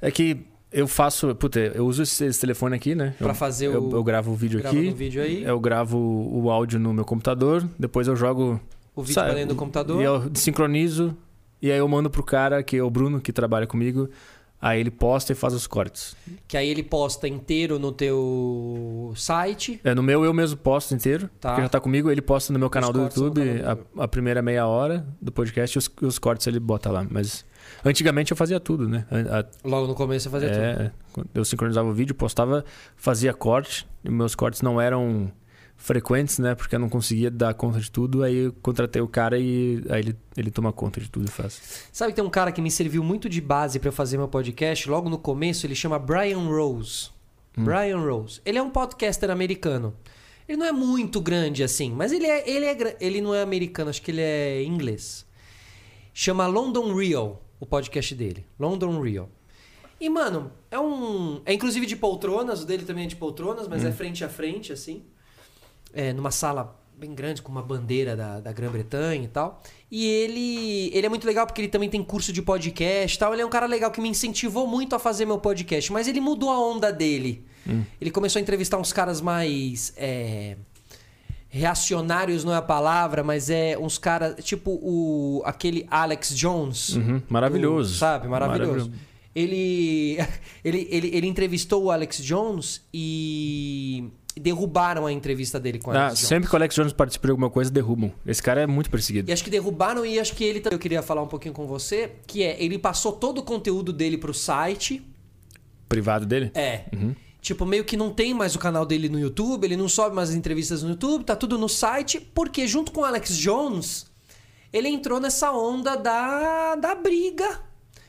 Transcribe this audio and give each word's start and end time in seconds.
É 0.00 0.10
que 0.10 0.38
eu 0.72 0.86
faço. 0.88 1.34
Puta, 1.34 1.58
eu 1.60 1.86
uso 1.86 2.02
esse, 2.02 2.24
esse 2.26 2.40
telefone 2.40 2.74
aqui, 2.76 2.94
né? 2.94 3.14
Pra 3.18 3.28
eu, 3.30 3.34
fazer 3.34 3.66
eu, 3.66 3.82
o- 3.88 3.96
eu 3.96 4.02
gravo 4.02 4.32
o 4.32 4.34
vídeo 4.34 4.60
Grava 4.60 4.76
aqui. 4.76 4.88
no 4.90 4.94
vídeo 4.96 5.22
aí, 5.22 5.44
Eu 5.44 5.58
gravo 5.60 5.98
o 5.98 6.50
áudio 6.50 6.78
no 6.78 6.92
meu 6.92 7.04
computador, 7.04 7.66
depois 7.78 8.06
eu 8.08 8.16
jogo. 8.16 8.60
O 8.94 9.02
vídeo 9.02 9.14
sabe, 9.14 9.28
pra 9.30 9.34
dentro 9.38 9.54
do 9.54 9.58
computador. 9.58 10.00
E 10.00 10.04
eu 10.04 10.30
sincronizo. 10.34 11.16
E 11.62 11.70
aí 11.72 11.78
eu 11.78 11.88
mando 11.88 12.10
pro 12.10 12.22
cara, 12.22 12.62
que 12.62 12.76
é 12.76 12.82
o 12.82 12.90
Bruno, 12.90 13.20
que 13.20 13.32
trabalha 13.32 13.66
comigo. 13.66 14.08
Aí 14.60 14.80
ele 14.80 14.90
posta 14.90 15.32
e 15.32 15.34
faz 15.34 15.52
os 15.52 15.66
cortes. 15.66 16.16
Que 16.48 16.56
aí 16.56 16.68
ele 16.68 16.82
posta 16.82 17.28
inteiro 17.28 17.78
no 17.78 17.92
teu 17.92 19.12
site. 19.16 19.78
É, 19.84 19.94
no 19.94 20.02
meu 20.02 20.24
eu 20.24 20.32
mesmo 20.32 20.56
posto 20.56 20.94
inteiro, 20.94 21.28
Tá. 21.40 21.50
porque 21.50 21.62
já 21.62 21.68
tá 21.68 21.80
comigo. 21.80 22.10
Ele 22.10 22.22
posta 22.22 22.52
no 22.52 22.58
meu 22.58 22.70
canal 22.70 22.92
do 22.92 23.00
cortes 23.00 23.16
no 23.18 23.24
YouTube 23.26 23.58
canal 23.58 23.76
do 23.76 24.00
a, 24.00 24.04
a 24.04 24.08
primeira 24.08 24.40
meia 24.40 24.66
hora 24.66 25.06
do 25.20 25.30
podcast 25.30 25.76
e 25.76 25.78
os, 25.78 25.90
os 26.02 26.18
cortes 26.18 26.46
ele 26.46 26.58
bota 26.60 26.90
lá. 26.90 27.06
Mas 27.10 27.44
antigamente 27.84 28.32
eu 28.32 28.36
fazia 28.36 28.58
tudo, 28.58 28.88
né? 28.88 29.04
A- 29.10 29.44
Logo 29.68 29.86
no 29.86 29.94
começo 29.94 30.24
você 30.24 30.30
fazia 30.30 30.50
tudo. 30.50 30.62
É, 30.62 30.92
eu 31.34 31.44
sincronizava 31.44 31.88
o 31.88 31.92
vídeo, 31.92 32.14
postava, 32.14 32.64
fazia 32.96 33.34
corte. 33.34 33.86
E 34.02 34.10
meus 34.10 34.34
cortes 34.34 34.62
não 34.62 34.80
eram 34.80 35.30
frequentes, 35.84 36.38
né? 36.38 36.54
Porque 36.54 36.74
eu 36.74 36.78
não 36.78 36.88
conseguia 36.88 37.30
dar 37.30 37.52
conta 37.52 37.78
de 37.78 37.90
tudo. 37.90 38.22
Aí 38.22 38.34
eu 38.34 38.52
contratei 38.62 39.02
o 39.02 39.06
cara 39.06 39.38
e 39.38 39.84
aí 39.90 40.00
ele, 40.00 40.16
ele 40.34 40.50
toma 40.50 40.72
conta 40.72 40.98
de 40.98 41.10
tudo 41.10 41.26
e 41.26 41.30
faz. 41.30 41.86
Sabe 41.92 42.12
que 42.12 42.16
tem 42.16 42.24
um 42.24 42.30
cara 42.30 42.50
que 42.50 42.62
me 42.62 42.70
serviu 42.70 43.04
muito 43.04 43.28
de 43.28 43.38
base 43.38 43.78
pra 43.78 43.88
eu 43.88 43.92
fazer 43.92 44.16
meu 44.16 44.26
podcast? 44.26 44.88
Logo 44.88 45.10
no 45.10 45.18
começo, 45.18 45.66
ele 45.66 45.74
chama 45.74 45.98
Brian 45.98 46.38
Rose. 46.38 47.10
Brian 47.54 47.98
Rose. 47.98 48.40
Ele 48.46 48.56
é 48.56 48.62
um 48.62 48.70
podcaster 48.70 49.30
americano. 49.30 49.94
Ele 50.48 50.56
não 50.56 50.66
é 50.66 50.72
muito 50.72 51.20
grande 51.20 51.62
assim, 51.62 51.90
mas 51.90 52.12
ele 52.12 52.26
é, 52.26 52.48
ele 52.48 52.64
é 52.64 52.96
ele 52.98 53.20
não 53.20 53.34
é 53.34 53.42
americano, 53.42 53.90
acho 53.90 54.00
que 54.00 54.10
ele 54.10 54.22
é 54.22 54.62
inglês. 54.62 55.26
Chama 56.14 56.46
London 56.46 56.94
Real, 56.94 57.42
o 57.60 57.66
podcast 57.66 58.14
dele. 58.14 58.46
London 58.58 59.00
Real. 59.00 59.28
E, 60.00 60.08
mano, 60.08 60.50
é 60.70 60.78
um. 60.78 61.40
É 61.44 61.52
inclusive 61.52 61.86
de 61.86 61.96
poltronas, 61.96 62.62
o 62.62 62.66
dele 62.66 62.84
também 62.84 63.04
é 63.04 63.06
de 63.06 63.16
poltronas, 63.16 63.68
mas 63.68 63.84
é 63.84 63.92
frente 63.92 64.24
a 64.24 64.28
frente, 64.28 64.72
assim. 64.72 65.02
É, 65.94 66.12
numa 66.12 66.30
sala 66.30 66.80
bem 66.96 67.14
grande, 67.14 67.42
com 67.42 67.50
uma 67.52 67.62
bandeira 67.62 68.16
da, 68.16 68.40
da 68.40 68.52
Grã-Bretanha 68.52 69.24
e 69.24 69.28
tal. 69.28 69.62
E 69.90 70.06
ele, 70.06 70.90
ele 70.92 71.06
é 71.06 71.08
muito 71.08 71.26
legal 71.26 71.46
porque 71.46 71.60
ele 71.60 71.68
também 71.68 71.88
tem 71.88 72.02
curso 72.02 72.32
de 72.32 72.40
podcast 72.42 73.16
e 73.16 73.18
tal. 73.18 73.32
Ele 73.32 73.42
é 73.42 73.46
um 73.46 73.50
cara 73.50 73.66
legal 73.66 73.90
que 73.90 74.00
me 74.00 74.08
incentivou 74.08 74.66
muito 74.66 74.94
a 74.94 74.98
fazer 74.98 75.24
meu 75.26 75.38
podcast. 75.38 75.92
Mas 75.92 76.06
ele 76.08 76.20
mudou 76.20 76.50
a 76.50 76.58
onda 76.58 76.92
dele. 76.92 77.44
Ele 78.00 78.10
começou 78.10 78.38
a 78.38 78.42
entrevistar 78.42 78.78
uns 78.78 78.92
caras 78.92 79.20
mais. 79.20 79.92
é, 79.96 80.56
reacionários 81.48 82.42
não 82.44 82.52
é 82.52 82.56
a 82.56 82.62
palavra, 82.62 83.22
mas 83.22 83.48
é 83.50 83.78
uns 83.78 83.96
caras. 83.98 84.36
Tipo 84.44 84.72
o 84.82 85.42
aquele 85.44 85.86
Alex 85.90 86.34
Jones. 86.36 86.90
Uhum, 86.96 87.22
maravilhoso. 87.28 87.92
Do- 87.92 87.98
sabe? 87.98 88.28
Maravilhoso. 88.28 88.70
Maravilhoso. 88.90 88.92
Ele, 89.34 90.18
ele, 90.64 90.88
ele, 90.90 91.10
ele 91.16 91.26
entrevistou 91.26 91.84
o 91.84 91.90
Alex 91.90 92.18
Jones 92.22 92.82
e 92.92 94.04
derrubaram 94.36 95.06
a 95.06 95.12
entrevista 95.12 95.60
dele 95.60 95.78
com 95.78 95.90
Ah, 95.90 95.94
Alex 96.06 96.14
Jones. 96.18 96.28
sempre 96.28 96.48
que 96.48 96.54
o 96.54 96.56
Alex 96.56 96.74
Jones 96.74 96.92
participa 96.92 97.28
de 97.28 97.30
alguma 97.32 97.50
coisa, 97.50 97.70
derrubam. 97.70 98.12
Esse 98.26 98.42
cara 98.42 98.62
é 98.62 98.66
muito 98.66 98.90
perseguido. 98.90 99.30
E 99.30 99.32
acho 99.32 99.44
que 99.44 99.50
derrubaram 99.50 100.04
e 100.04 100.18
acho 100.18 100.34
que 100.34 100.42
ele 100.44 100.60
também. 100.60 100.74
Eu 100.76 100.80
queria 100.80 101.02
falar 101.02 101.22
um 101.22 101.26
pouquinho 101.28 101.54
com 101.54 101.66
você, 101.66 102.12
que 102.26 102.42
é, 102.42 102.62
ele 102.62 102.78
passou 102.78 103.12
todo 103.12 103.38
o 103.38 103.42
conteúdo 103.42 103.92
dele 103.92 104.18
pro 104.18 104.34
site. 104.34 105.02
Privado 105.88 106.26
dele? 106.26 106.50
É. 106.54 106.84
Tipo, 107.40 107.66
meio 107.66 107.84
que 107.84 107.96
não 107.96 108.10
tem 108.10 108.32
mais 108.32 108.54
o 108.54 108.58
canal 108.58 108.86
dele 108.86 109.08
no 109.08 109.20
YouTube, 109.20 109.64
ele 109.64 109.76
não 109.76 109.88
sobe 109.88 110.16
mais 110.16 110.30
as 110.30 110.34
entrevistas 110.34 110.82
no 110.82 110.90
YouTube, 110.90 111.24
tá 111.24 111.36
tudo 111.36 111.58
no 111.58 111.68
site, 111.68 112.18
porque 112.18 112.66
junto 112.66 112.90
com 112.90 113.02
o 113.02 113.04
Alex 113.04 113.36
Jones, 113.36 114.06
ele 114.72 114.88
entrou 114.88 115.20
nessa 115.20 115.52
onda 115.52 115.94
da, 115.94 116.74
da 116.74 116.94
briga 116.94 117.60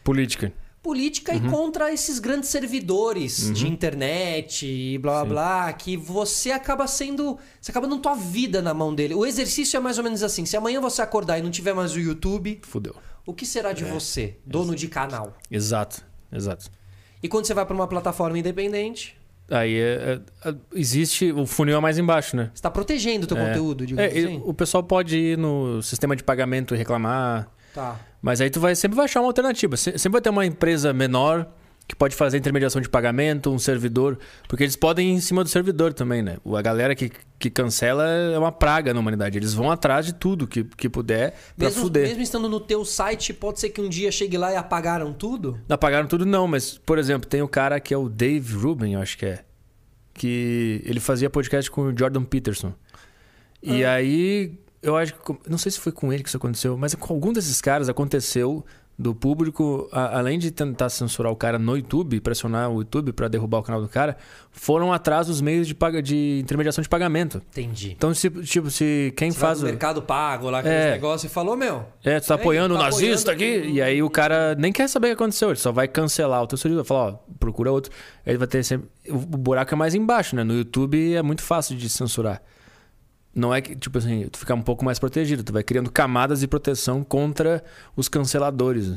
Política. 0.05 0.53
Política 0.85 1.33
Uhum. 1.33 1.47
e 1.47 1.49
contra 1.49 1.91
esses 1.91 2.19
grandes 2.19 2.47
servidores 2.49 3.51
de 3.51 3.67
internet 3.67 4.67
e 4.67 4.99
blá 4.99 5.25
blá 5.25 5.33
blá, 5.63 5.73
que 5.73 5.97
você 5.97 6.51
acaba 6.51 6.85
sendo. 6.85 7.39
Você 7.59 7.71
acaba 7.71 7.87
dando 7.87 7.99
tua 8.01 8.13
vida 8.13 8.61
na 8.61 8.71
mão 8.71 8.93
dele. 8.93 9.15
O 9.15 9.25
exercício 9.25 9.75
é 9.77 9.79
mais 9.79 9.97
ou 9.97 10.03
menos 10.03 10.21
assim: 10.21 10.45
se 10.45 10.55
amanhã 10.55 10.79
você 10.79 11.01
acordar 11.01 11.39
e 11.39 11.41
não 11.41 11.49
tiver 11.49 11.73
mais 11.73 11.93
o 11.95 11.99
YouTube, 11.99 12.59
Fudeu. 12.61 12.95
o 13.25 13.33
que 13.33 13.47
será 13.47 13.71
É. 13.71 13.73
de 13.73 13.83
você, 13.83 14.37
dono 14.45 14.75
de 14.75 14.87
canal? 14.87 15.33
Exato, 15.49 16.05
exato. 16.31 16.69
E 17.23 17.27
quando 17.27 17.45
você 17.47 17.53
vai 17.55 17.65
pra 17.65 17.73
uma 17.73 17.87
plataforma 17.87 18.37
independente, 18.37 19.17
Aí 19.49 19.75
é- 19.75 20.19
é- 20.43 20.49
é- 20.49 20.55
existe. 20.73 21.31
O 21.31 21.45
funil 21.45 21.77
é 21.77 21.79
mais 21.79 21.99
embaixo, 21.99 22.35
né? 22.35 22.49
você 22.53 22.61
tá 22.63 22.69
protegendo 22.71 23.25
o 23.25 23.27
teu 23.27 23.37
É. 23.37 23.47
conteúdo, 23.47 23.85
digamos 23.85 24.11
É, 24.11 24.17
assim. 24.19 24.41
o 24.43 24.53
pessoal 24.55 24.83
pode 24.83 25.15
ir 25.17 25.37
no 25.37 25.81
sistema 25.83 26.15
de 26.15 26.23
pagamento 26.23 26.73
e 26.73 26.77
reclamar. 26.77 27.47
Tá. 27.73 27.99
Mas 28.25 28.41
aí 28.41 28.49
tu 28.49 28.59
vai 28.59 28.73
sempre 28.75 28.95
vai 28.95 29.05
achar 29.05 29.21
uma 29.21 29.27
alternativa. 29.27 29.77
Se- 29.77 29.97
Sempre 29.99 30.13
vai 30.13 30.21
ter 30.21 30.31
uma 30.31 30.45
empresa 30.45 30.91
menor 30.91 31.47
que 31.87 31.95
pode 31.95 32.15
fazer 32.15 32.39
intermediação 32.39 32.81
de 32.81 32.89
pagamento, 32.89 33.51
um 33.51 33.59
servidor. 33.59 34.17
Porque 34.47 34.63
eles 34.63 34.75
podem 34.75 35.11
ir 35.11 35.13
em 35.13 35.19
cima 35.21 35.43
do 35.43 35.49
servidor 35.51 35.93
também, 35.93 36.23
né? 36.23 36.37
A 36.57 36.61
galera 36.63 36.95
que, 36.95 37.11
que 37.37 37.47
cancela 37.51 38.03
é 38.07 38.35
uma 38.39 38.51
praga 38.51 38.91
na 38.91 38.99
humanidade. 38.99 39.37
Eles 39.37 39.53
vão 39.53 39.69
atrás 39.69 40.07
de 40.07 40.13
tudo 40.15 40.47
que, 40.47 40.63
que 40.63 40.89
puder 40.89 41.35
pra 41.55 41.67
Mesmo, 41.67 41.83
fuder. 41.83 42.07
mesmo 42.07 42.23
estando 42.23 42.49
no 42.49 42.59
teu 42.59 42.83
site, 42.83 43.31
pode 43.31 43.59
ser 43.59 43.69
que 43.69 43.79
um 43.79 43.87
dia 43.87 44.11
chegue 44.11 44.35
lá 44.39 44.51
e 44.51 44.55
apagaram 44.55 45.13
tudo? 45.13 45.59
Não 45.69 45.75
apagaram 45.75 46.07
tudo, 46.07 46.25
não, 46.25 46.47
mas, 46.47 46.79
por 46.79 46.97
exemplo, 46.97 47.29
tem 47.29 47.43
o 47.43 47.47
cara 47.47 47.79
que 47.79 47.93
é 47.93 47.97
o 47.97 48.09
Dave 48.09 48.55
Rubin, 48.55 48.93
eu 48.93 48.99
acho 49.01 49.15
que 49.19 49.27
é. 49.27 49.43
Que 50.15 50.81
ele 50.85 50.99
fazia 50.99 51.29
podcast 51.29 51.69
com 51.69 51.81
o 51.83 51.95
Jordan 51.95 52.23
Peterson. 52.23 52.73
E 53.61 53.85
aí, 53.85 54.57
eu 54.85 54.95
acho 54.97 55.13
que. 55.13 55.35
Não 55.49 55.57
sei 55.57 55.71
se 55.71 55.79
foi 55.79 55.91
com 55.91 56.11
ele 56.13 56.23
que 56.23 56.29
isso 56.29 56.37
aconteceu, 56.37 56.77
mas 56.77 56.93
com 56.95 57.13
algum 57.13 57.33
desses 57.33 57.59
caras 57.61 57.89
aconteceu 57.89 58.65
do 58.97 59.13
público, 59.13 59.89
a- 59.91 60.19
além 60.19 60.39
de 60.39 60.49
tentar 60.51 60.87
censurar 60.87 61.29
o 61.29 61.35
cara 61.35 61.59
no 61.59 61.75
YouTube, 61.75 62.17
pressionar 62.21 62.69
o 62.71 62.77
YouTube 62.79 63.11
pra 63.11 63.27
derrubar 63.27 63.57
o 63.59 63.61
canal 63.63 63.81
do 63.81 63.89
cara, 63.89 64.15
foram 64.53 64.93
atrás 64.93 65.27
dos 65.27 65.41
meios 65.41 65.67
de, 65.67 65.75
paga, 65.75 66.01
de 66.01 66.39
intermediação 66.41 66.81
de 66.81 66.87
pagamento. 66.87 67.41
Entendi. 67.51 67.91
Então, 67.91 68.13
se, 68.13 68.29
tipo, 68.29 68.71
se 68.71 69.13
quem 69.17 69.31
Você 69.31 69.37
vai 69.39 69.49
faz. 69.49 69.61
o- 69.61 69.65
Mercado 69.65 70.01
Pago 70.01 70.49
lá, 70.49 70.59
aqueles 70.59 70.77
É. 70.77 70.91
negócios, 70.91 71.29
e 71.29 71.33
falou, 71.33 71.57
meu, 71.57 71.83
É, 72.05 72.21
tu 72.21 72.27
tá 72.27 72.35
Ei, 72.35 72.39
apoiando 72.39 72.73
o 72.73 72.77
tá 72.77 72.83
nazista 72.85 73.33
apoiando- 73.33 73.63
aqui. 73.65 73.71
E 73.73 73.81
aí 73.81 74.01
o 74.01 74.09
cara 74.09 74.55
nem 74.55 74.71
quer 74.71 74.87
saber 74.87 75.07
o 75.07 75.09
que 75.09 75.21
aconteceu. 75.23 75.49
Ele 75.49 75.59
só 75.59 75.73
vai 75.73 75.89
cancelar 75.89 76.41
o 76.43 76.47
teu 76.47 76.57
servidor. 76.57 76.85
Falar, 76.85 77.07
ó, 77.11 77.17
procura 77.37 77.73
outro. 77.73 77.91
Aí 78.25 78.31
ele 78.31 78.37
vai 78.37 78.47
ter 78.47 78.63
sempre. 78.63 78.87
O 79.09 79.15
o 79.15 79.17
buraco 79.37 79.73
é 79.73 79.77
mais 79.77 79.93
embaixo, 79.93 80.37
né? 80.37 80.43
No 80.45 80.53
YouTube 80.53 81.13
é 81.15 81.21
muito 81.21 81.43
fácil 81.43 81.75
de 81.75 81.89
censurar. 81.89 82.41
Não 83.35 83.53
é 83.53 83.59
que, 83.59 83.75
tipo 83.75 83.97
assim, 83.97 84.27
tu 84.31 84.39
fica 84.39 84.55
um 84.55 84.61
pouco 84.61 84.85
mais 84.85 84.97
protegido. 84.97 85.43
Tu 85.43 85.51
vai 85.51 85.61
criando 85.61 85.91
camadas 85.91 86.39
de 86.39 86.47
proteção 86.47 87.03
contra 87.03 87.61
os 87.95 88.07
canceladores. 88.07 88.93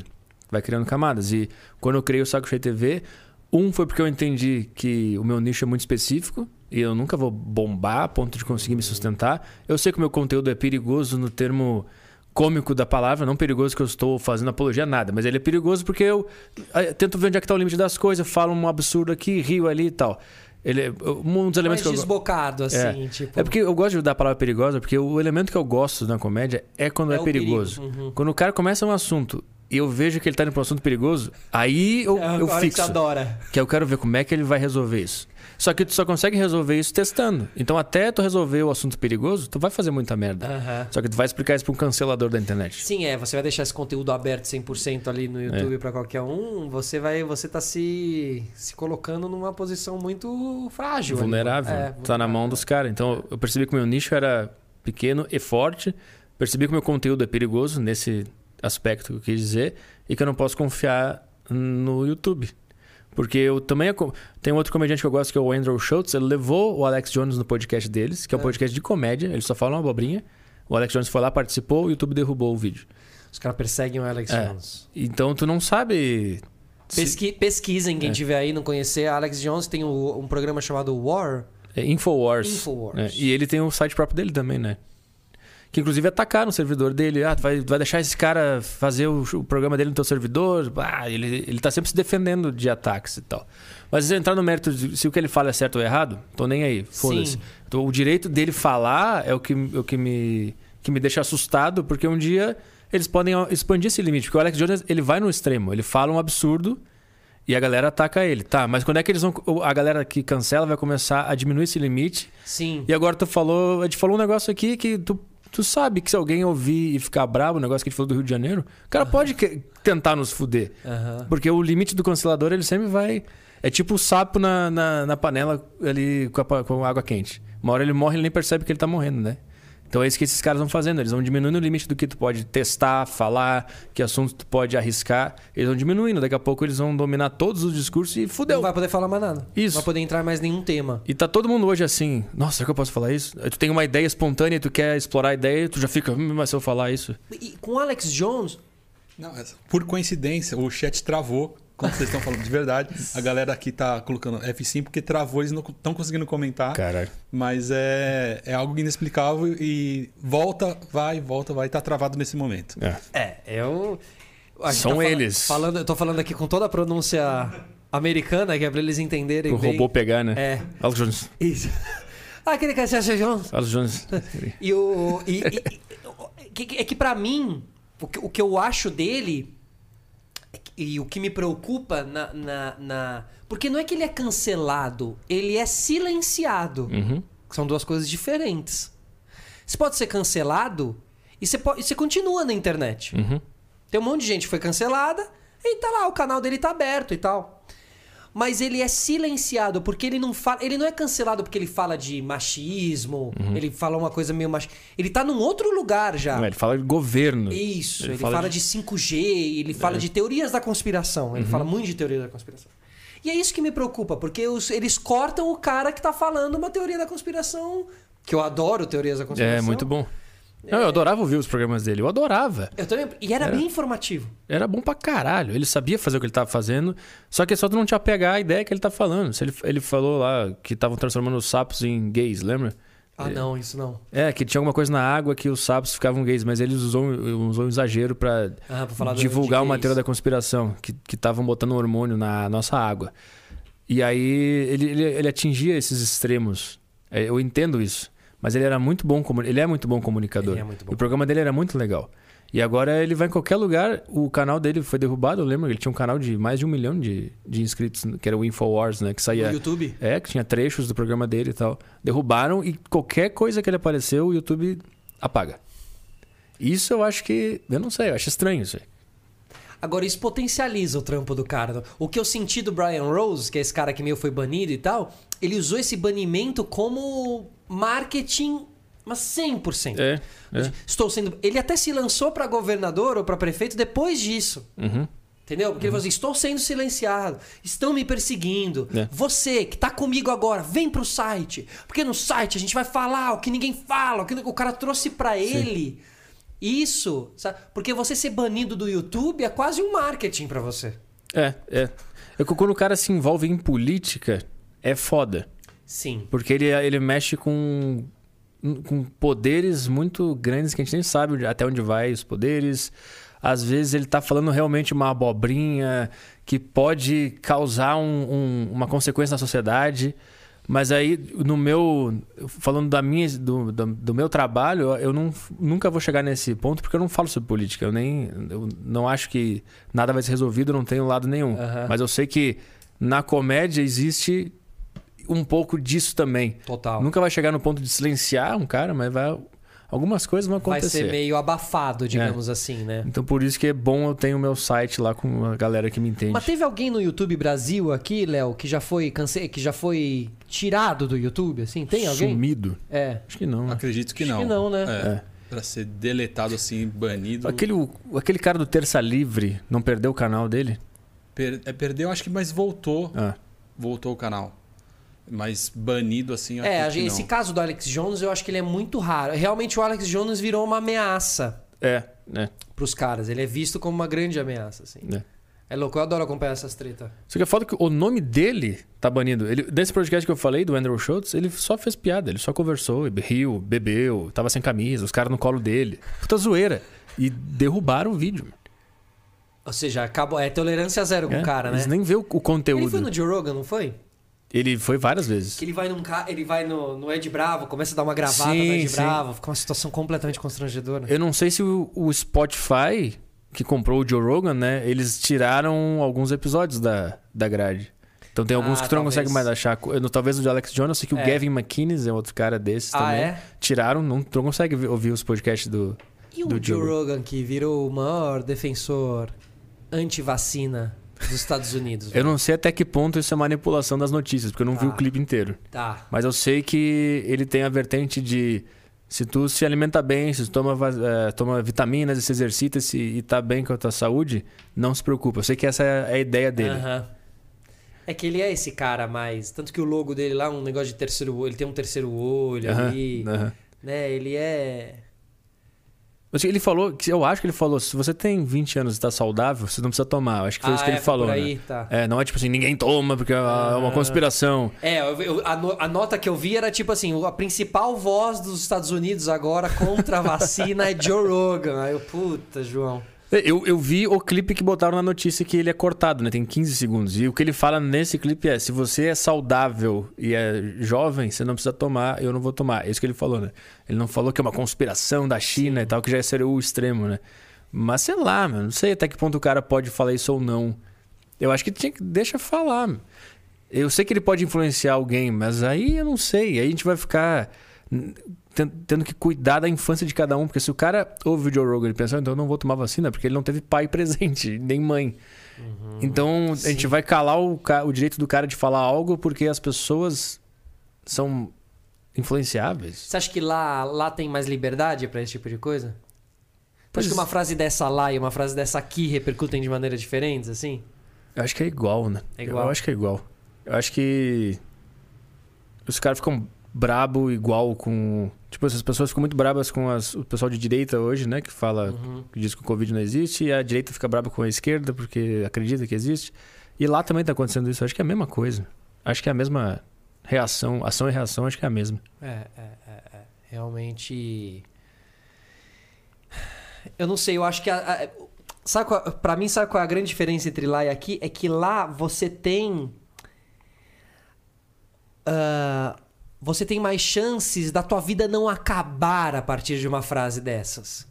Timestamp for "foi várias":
394.79-395.27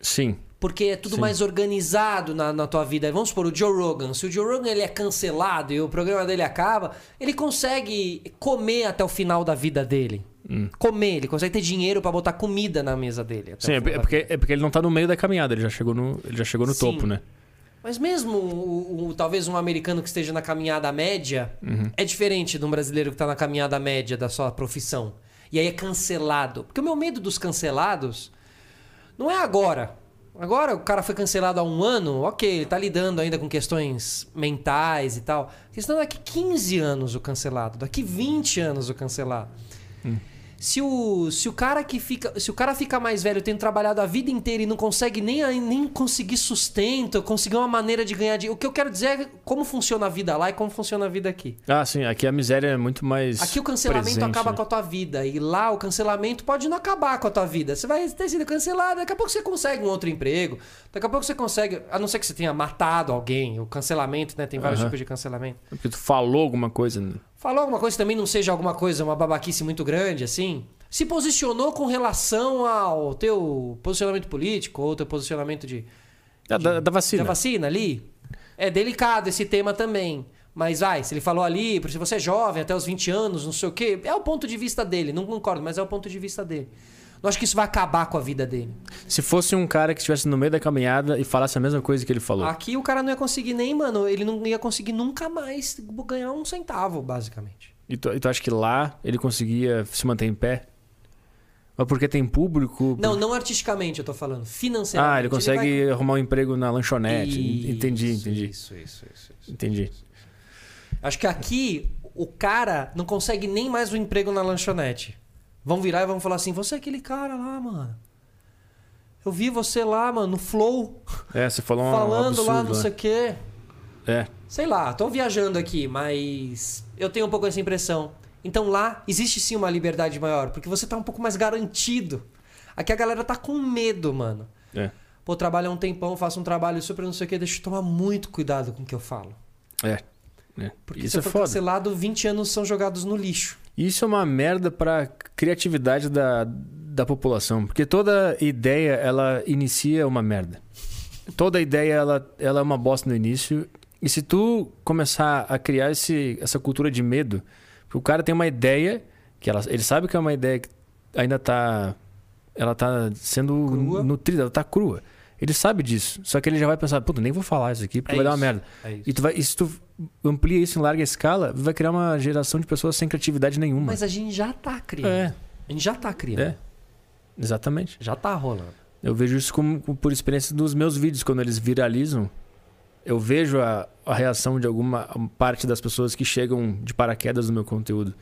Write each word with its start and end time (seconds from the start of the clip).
Sim. 0.00 0.36
Porque 0.58 0.84
é 0.84 0.96
tudo 0.96 1.16
Sim. 1.16 1.20
mais 1.20 1.40
organizado 1.40 2.34
na, 2.34 2.52
na 2.52 2.66
tua 2.66 2.84
vida. 2.84 3.10
Vamos 3.12 3.28
supor, 3.28 3.46
o 3.46 3.54
Joe 3.54 3.72
Rogan. 3.72 4.14
Se 4.14 4.26
o 4.26 4.32
Joe 4.32 4.46
Rogan 4.46 4.70
ele 4.70 4.80
é 4.80 4.88
cancelado 4.88 5.72
e 5.72 5.80
o 5.80 5.88
programa 5.88 6.24
dele 6.24 6.42
acaba, 6.42 6.92
ele 7.20 7.34
consegue 7.34 8.22
comer 8.38 8.84
até 8.84 9.04
o 9.04 9.08
final 9.08 9.44
da 9.44 9.54
vida 9.54 9.84
dele. 9.84 10.24
Comer, 10.78 11.16
ele 11.16 11.28
consegue 11.28 11.54
ter 11.54 11.62
dinheiro 11.62 12.02
pra 12.02 12.12
botar 12.12 12.34
comida 12.34 12.82
na 12.82 12.94
mesa 12.94 13.24
dele. 13.24 13.54
Sim, 13.58 13.72
é, 13.72 13.76
é 13.76 13.80
porque, 13.98 14.26
é 14.28 14.36
porque 14.36 14.52
ele 14.52 14.60
não 14.60 14.70
tá 14.70 14.82
no 14.82 14.90
meio 14.90 15.08
da 15.08 15.16
caminhada, 15.16 15.54
ele 15.54 15.62
já 15.62 15.70
chegou 15.70 15.94
no, 15.94 16.20
ele 16.22 16.36
já 16.36 16.44
chegou 16.44 16.66
no 16.66 16.74
Sim. 16.74 16.80
topo, 16.80 17.06
né? 17.06 17.20
Mas 17.84 17.98
mesmo 17.98 18.36
o, 18.38 19.08
o- 19.08 19.14
talvez 19.14 19.46
um 19.46 19.56
americano 19.58 20.00
que 20.02 20.08
esteja 20.08 20.32
na 20.32 20.40
caminhada 20.40 20.90
média 20.90 21.52
Uhum. 21.62 21.90
é 21.96 22.02
diferente 22.04 22.58
de 22.58 22.64
um 22.64 22.70
brasileiro 22.70 23.10
que 23.10 23.16
tá 23.18 23.26
na 23.26 23.36
caminhada 23.36 23.78
média 23.78 24.16
da 24.16 24.28
sua 24.30 24.50
profissão. 24.50 25.12
E 25.52 25.58
aí 25.60 25.66
é 25.66 25.72
cancelado. 25.72 26.64
Porque 26.64 26.80
o 26.80 26.84
meu 26.84 26.96
medo 26.96 27.20
dos 27.20 27.36
cancelados 27.36 28.32
não 29.18 29.30
é 29.30 29.36
agora. 29.36 29.96
Agora 30.36 30.74
o 30.74 30.80
cara 30.80 31.00
foi 31.02 31.14
cancelado 31.14 31.60
há 31.60 31.62
um 31.62 31.84
ano, 31.84 32.22
ok, 32.22 32.48
ele 32.50 32.64
tá 32.66 32.76
lidando 32.76 33.20
ainda 33.20 33.38
com 33.38 33.48
questões 33.48 34.26
mentais 34.34 35.16
e 35.16 35.20
tal. 35.20 35.52
A 35.70 35.74
questão 35.74 35.96
é 35.96 36.00
daqui 36.00 36.18
15 36.18 36.78
anos 36.80 37.14
o 37.14 37.20
cancelado, 37.20 37.78
daqui 37.78 38.02
20 38.02 38.60
anos 38.60 38.88
o 38.90 38.94
cancelado. 38.94 39.50
Se 40.64 40.80
o, 40.80 41.30
se 41.30 41.46
o 41.46 41.52
cara 41.52 41.84
que 41.84 42.00
fica. 42.00 42.40
Se 42.40 42.50
o 42.50 42.54
cara 42.54 42.74
fica 42.74 42.98
mais 42.98 43.22
velho, 43.22 43.42
tendo 43.42 43.58
trabalhado 43.58 44.00
a 44.00 44.06
vida 44.06 44.30
inteira 44.30 44.62
e 44.62 44.66
não 44.66 44.76
consegue 44.78 45.20
nem, 45.20 45.60
nem 45.60 45.86
conseguir 45.86 46.38
sustento, 46.38 47.22
conseguir 47.22 47.56
uma 47.56 47.68
maneira 47.68 48.02
de 48.02 48.14
ganhar 48.14 48.38
dinheiro. 48.38 48.54
O 48.54 48.56
que 48.56 48.66
eu 48.66 48.72
quero 48.72 48.88
dizer 48.90 49.20
é 49.20 49.28
como 49.44 49.62
funciona 49.62 50.06
a 50.06 50.08
vida 50.08 50.34
lá 50.38 50.48
e 50.48 50.54
como 50.54 50.70
funciona 50.70 51.04
a 51.04 51.08
vida 51.08 51.28
aqui. 51.28 51.58
Ah, 51.68 51.84
sim, 51.84 52.04
aqui 52.04 52.26
a 52.26 52.32
miséria 52.32 52.68
é 52.68 52.76
muito 52.78 53.04
mais. 53.04 53.42
Aqui 53.42 53.60
o 53.60 53.62
cancelamento 53.62 54.04
presente, 54.14 54.24
acaba 54.30 54.52
né? 54.52 54.56
com 54.56 54.62
a 54.62 54.64
tua 54.64 54.80
vida. 54.80 55.26
E 55.26 55.38
lá 55.38 55.70
o 55.70 55.76
cancelamento 55.76 56.44
pode 56.44 56.66
não 56.66 56.78
acabar 56.78 57.20
com 57.20 57.26
a 57.26 57.30
tua 57.30 57.44
vida. 57.44 57.76
Você 57.76 57.86
vai 57.86 58.08
ter 58.08 58.26
sido 58.30 58.46
cancelado, 58.46 58.96
daqui 59.00 59.12
a 59.12 59.16
pouco 59.16 59.30
você 59.30 59.42
consegue 59.42 59.84
um 59.84 59.88
outro 59.88 60.08
emprego. 60.08 60.58
Daqui 60.90 61.04
a 61.04 61.10
pouco 61.10 61.26
você 61.26 61.34
consegue. 61.34 61.82
A 61.90 61.98
não 61.98 62.08
ser 62.08 62.18
que 62.18 62.24
você 62.24 62.32
tenha 62.32 62.54
matado 62.54 63.12
alguém. 63.12 63.60
O 63.60 63.66
cancelamento, 63.66 64.34
né? 64.38 64.46
Tem 64.46 64.58
vários 64.58 64.80
Aham. 64.80 64.88
tipos 64.88 64.98
de 64.98 65.04
cancelamento. 65.04 65.58
Porque 65.68 65.90
tu 65.90 65.98
falou 65.98 66.40
alguma 66.40 66.70
coisa. 66.70 67.02
né? 67.02 67.12
Falou 67.44 67.60
alguma 67.60 67.78
coisa 67.78 67.94
que 67.94 68.02
também 68.02 68.16
não 68.16 68.24
seja 68.24 68.52
alguma 68.52 68.72
coisa, 68.72 69.04
uma 69.04 69.14
babaquice 69.14 69.62
muito 69.62 69.84
grande, 69.84 70.24
assim. 70.24 70.64
Se 70.88 71.04
posicionou 71.04 71.72
com 71.72 71.84
relação 71.84 72.64
ao 72.64 73.12
teu 73.12 73.78
posicionamento 73.82 74.28
político 74.28 74.80
ou 74.80 74.96
teu 74.96 75.04
posicionamento 75.04 75.66
de, 75.66 75.84
Da, 76.48 76.56
da, 76.56 76.80
da 76.80 76.90
vacina. 76.90 77.22
da 77.22 77.28
vacina 77.28 77.66
ali. 77.66 78.10
É 78.56 78.70
delicado 78.70 79.28
esse 79.28 79.44
tema 79.44 79.74
também. 79.74 80.24
Mas 80.54 80.80
vai, 80.80 81.04
se 81.04 81.12
ele 81.12 81.20
falou 81.20 81.44
ali, 81.44 81.82
se 81.86 81.98
você 81.98 82.14
é 82.14 82.18
jovem, 82.18 82.62
até 82.62 82.74
os 82.74 82.86
20 82.86 83.10
anos, 83.10 83.44
não 83.44 83.52
sei 83.52 83.68
o 83.68 83.72
quê, 83.72 84.00
é 84.04 84.14
o 84.14 84.20
ponto 84.20 84.46
de 84.46 84.56
vista 84.56 84.82
dele. 84.82 85.12
Não 85.12 85.26
concordo, 85.26 85.62
mas 85.62 85.76
é 85.76 85.82
o 85.82 85.86
ponto 85.86 86.08
de 86.08 86.18
vista 86.18 86.42
dele. 86.42 86.70
Não 87.24 87.30
acho 87.30 87.38
que 87.38 87.46
isso 87.46 87.56
vai 87.56 87.64
acabar 87.64 88.04
com 88.04 88.18
a 88.18 88.20
vida 88.20 88.46
dele. 88.46 88.70
Se 89.08 89.22
fosse 89.22 89.56
um 89.56 89.66
cara 89.66 89.94
que 89.94 90.00
estivesse 90.00 90.28
no 90.28 90.36
meio 90.36 90.52
da 90.52 90.60
caminhada 90.60 91.18
e 91.18 91.24
falasse 91.24 91.56
a 91.56 91.60
mesma 91.60 91.80
coisa 91.80 92.04
que 92.04 92.12
ele 92.12 92.20
falou. 92.20 92.44
Aqui 92.44 92.76
o 92.76 92.82
cara 92.82 93.02
não 93.02 93.08
ia 93.08 93.16
conseguir 93.16 93.54
nem, 93.54 93.74
mano, 93.74 94.06
ele 94.06 94.26
não 94.26 94.46
ia 94.46 94.58
conseguir 94.58 94.92
nunca 94.92 95.26
mais 95.26 95.80
ganhar 96.06 96.32
um 96.32 96.44
centavo, 96.44 97.00
basicamente. 97.00 97.74
E, 97.88 97.96
tu, 97.96 98.12
e 98.12 98.20
tu 98.20 98.28
acha 98.28 98.42
que 98.42 98.50
lá 98.50 99.00
ele 99.02 99.16
conseguia 99.16 99.86
se 99.86 100.06
manter 100.06 100.26
em 100.26 100.34
pé? 100.34 100.66
Mas 101.74 101.88
porque 101.88 102.06
tem 102.08 102.26
público? 102.26 102.94
Não, 103.00 103.16
não 103.16 103.32
artisticamente 103.32 104.00
eu 104.00 104.04
tô 104.04 104.12
falando, 104.12 104.44
financeiramente. 104.44 105.16
Ah, 105.16 105.20
ele 105.20 105.30
consegue 105.30 105.84
vai- 105.86 105.92
arrumar 105.92 106.12
um 106.14 106.18
emprego 106.18 106.58
na 106.58 106.70
lanchonete. 106.70 107.40
entendi, 107.70 108.10
Isso, 108.10 108.28
entendi. 108.28 108.50
Isso, 108.50 108.76
isso, 108.76 109.06
isso, 109.14 109.32
isso. 109.40 109.50
Entendi. 109.50 109.90
Acho 111.02 111.18
que 111.18 111.26
aqui 111.26 111.90
o 112.14 112.26
cara 112.26 112.92
não 112.94 113.06
consegue 113.06 113.46
nem 113.46 113.70
mais 113.70 113.94
um 113.94 113.96
emprego 113.96 114.30
na 114.30 114.42
lanchonete. 114.42 115.16
Vão 115.64 115.80
virar 115.80 116.02
e 116.02 116.06
vão 116.06 116.20
falar 116.20 116.36
assim: 116.36 116.52
você 116.52 116.74
é 116.74 116.78
aquele 116.78 117.00
cara 117.00 117.34
lá, 117.34 117.60
mano. 117.60 117.96
Eu 119.24 119.32
vi 119.32 119.48
você 119.48 119.82
lá, 119.82 120.12
mano, 120.12 120.26
no 120.26 120.36
Flow, 120.36 121.02
É, 121.32 121.48
você 121.48 121.62
falou 121.62 121.84
um 121.84 121.90
falando 121.90 122.26
absurdo, 122.28 122.48
lá, 122.48 122.62
não 122.62 122.74
né? 122.74 122.80
sei 122.80 122.90
o 122.90 122.94
quê. 122.94 123.34
É. 124.06 124.26
Sei 124.46 124.66
lá, 124.66 124.92
tô 124.92 125.08
viajando 125.08 125.58
aqui, 125.58 125.88
mas 125.88 126.84
eu 126.98 127.08
tenho 127.08 127.24
um 127.26 127.30
pouco 127.30 127.46
essa 127.46 127.58
impressão. 127.58 128.12
Então 128.44 128.68
lá 128.68 129.02
existe 129.08 129.40
sim 129.40 129.56
uma 129.56 129.70
liberdade 129.70 130.20
maior, 130.20 130.50
porque 130.50 130.68
você 130.68 130.86
tá 130.86 130.96
um 130.98 131.02
pouco 131.02 131.22
mais 131.22 131.36
garantido. 131.36 132.22
Aqui 132.76 132.92
a 132.92 132.96
galera 132.96 133.24
tá 133.24 133.34
com 133.34 133.54
medo, 133.58 134.12
mano. 134.12 134.46
É. 134.74 134.90
Pô, 135.24 135.34
trabalho 135.34 135.70
há 135.70 135.72
um 135.72 135.76
tempão, 135.78 136.14
faço 136.18 136.38
um 136.38 136.42
trabalho 136.44 136.82
super 136.82 137.02
não 137.06 137.12
sei 137.14 137.26
o 137.26 137.30
quê, 137.30 137.38
deixa 137.38 137.58
eu 137.58 137.62
tomar 137.62 137.80
muito 137.80 138.28
cuidado 138.28 138.74
com 138.74 138.82
o 138.82 138.86
que 138.86 138.94
eu 138.94 139.00
falo. 139.00 139.34
É. 139.82 140.00
é. 140.58 140.70
Porque 140.86 141.00
Isso 141.00 141.10
se 141.12 141.18
é 141.18 141.22
for 141.22 141.30
foda. 141.30 141.44
cancelado, 141.46 141.94
20 141.94 142.28
anos 142.28 142.50
são 142.50 142.64
jogados 142.64 143.04
no 143.04 143.16
lixo. 143.16 143.58
Isso 143.76 144.04
é 144.04 144.08
uma 144.08 144.24
merda 144.24 144.70
pra 144.70 145.06
criatividade 145.34 146.08
da, 146.08 146.44
da 146.44 147.04
população. 147.04 147.66
Porque 147.66 147.84
toda 147.84 148.36
ideia, 148.40 148.92
ela 148.92 149.42
inicia 149.46 150.06
uma 150.06 150.22
merda. 150.22 150.60
Toda 151.36 151.60
ideia, 151.60 151.94
ela, 151.94 152.34
ela 152.38 152.60
é 152.60 152.62
uma 152.62 152.78
bosta 152.78 153.08
no 153.08 153.16
início. 153.16 153.66
E 154.00 154.08
se 154.08 154.22
tu 154.22 154.70
começar 154.84 155.46
a 155.48 155.58
criar 155.58 155.90
esse, 155.90 156.38
essa 156.40 156.58
cultura 156.58 156.90
de 156.90 157.02
medo, 157.02 157.42
o 157.92 158.00
cara 158.00 158.22
tem 158.22 158.34
uma 158.34 158.46
ideia, 158.46 159.02
que 159.40 159.48
ela, 159.50 159.62
ele 159.66 159.82
sabe 159.82 160.06
que 160.06 160.16
é 160.16 160.20
uma 160.20 160.32
ideia 160.32 160.58
que 160.60 160.68
ainda 161.16 161.38
tá. 161.38 161.94
Ela 162.54 162.74
tá 162.74 163.10
sendo 163.14 163.66
Crua. 163.66 164.02
nutrida, 164.04 164.42
ela 164.42 164.50
tá 164.50 164.62
crua. 164.62 165.02
Ele 165.40 165.52
sabe 165.52 165.82
disso. 165.82 166.20
Só 166.22 166.40
que 166.40 166.48
ele 166.48 166.58
já 166.58 166.66
vai 166.68 166.76
pensar, 166.76 167.00
puta, 167.00 167.20
nem 167.20 167.32
vou 167.32 167.42
falar 167.42 167.72
isso 167.72 167.82
aqui, 167.82 168.00
porque 168.00 168.14
É 168.14 168.16
vai 168.16 168.24
dar 168.24 168.30
uma 168.30 168.36
isso. 168.36 168.44
merda. 168.44 168.62
É 168.84 168.92
isso. 168.92 169.02
E, 169.04 169.12
tu 169.12 169.22
vai, 169.22 169.34
e 169.34 169.42
se 169.42 169.56
tu 169.56 169.72
amplia 170.24 170.58
isso 170.58 170.78
em 170.78 170.82
larga 170.82 171.02
escala, 171.02 171.52
vai 171.54 171.72
criar 171.74 171.90
uma 171.90 172.18
geração 172.18 172.58
de 172.60 172.66
pessoas 172.66 172.96
sem 172.96 173.08
criatividade 173.08 173.58
nenhuma. 173.60 173.86
Mas 173.86 174.02
a 174.02 174.06
gente 174.08 174.32
já 174.32 174.52
tá 174.52 174.80
criando. 174.80 175.10
É, 175.12 175.34
A 175.68 175.72
gente 175.72 175.82
já 175.84 175.94
tá 175.94 176.12
criando. 176.12 176.40
é. 176.40 176.56
Exatamente. 177.38 177.96
Já 178.00 178.14
tá 178.14 178.34
rolando. 178.34 178.72
Eu 179.02 179.14
vejo 179.14 179.36
isso 179.36 179.52
como, 179.52 179.80
por 179.80 180.12
experiência 180.12 180.54
dos 180.54 180.72
meus 180.74 180.96
vídeos, 180.96 181.22
quando 181.22 181.40
eles 181.40 181.58
viralizam. 181.58 182.30
eu 183.04 183.18
vejo 183.18 183.60
a, 183.60 183.86
a 184.06 184.14
reação 184.14 184.58
de 184.58 184.66
alguma 184.66 185.08
parte 185.36 185.66
das 185.66 185.80
pessoas 185.80 186.14
que 186.14 186.24
chegam 186.24 186.78
de 186.82 186.94
paraquedas 186.94 187.48
no 187.48 187.52
meu 187.54 187.64
conteúdo 187.64 188.14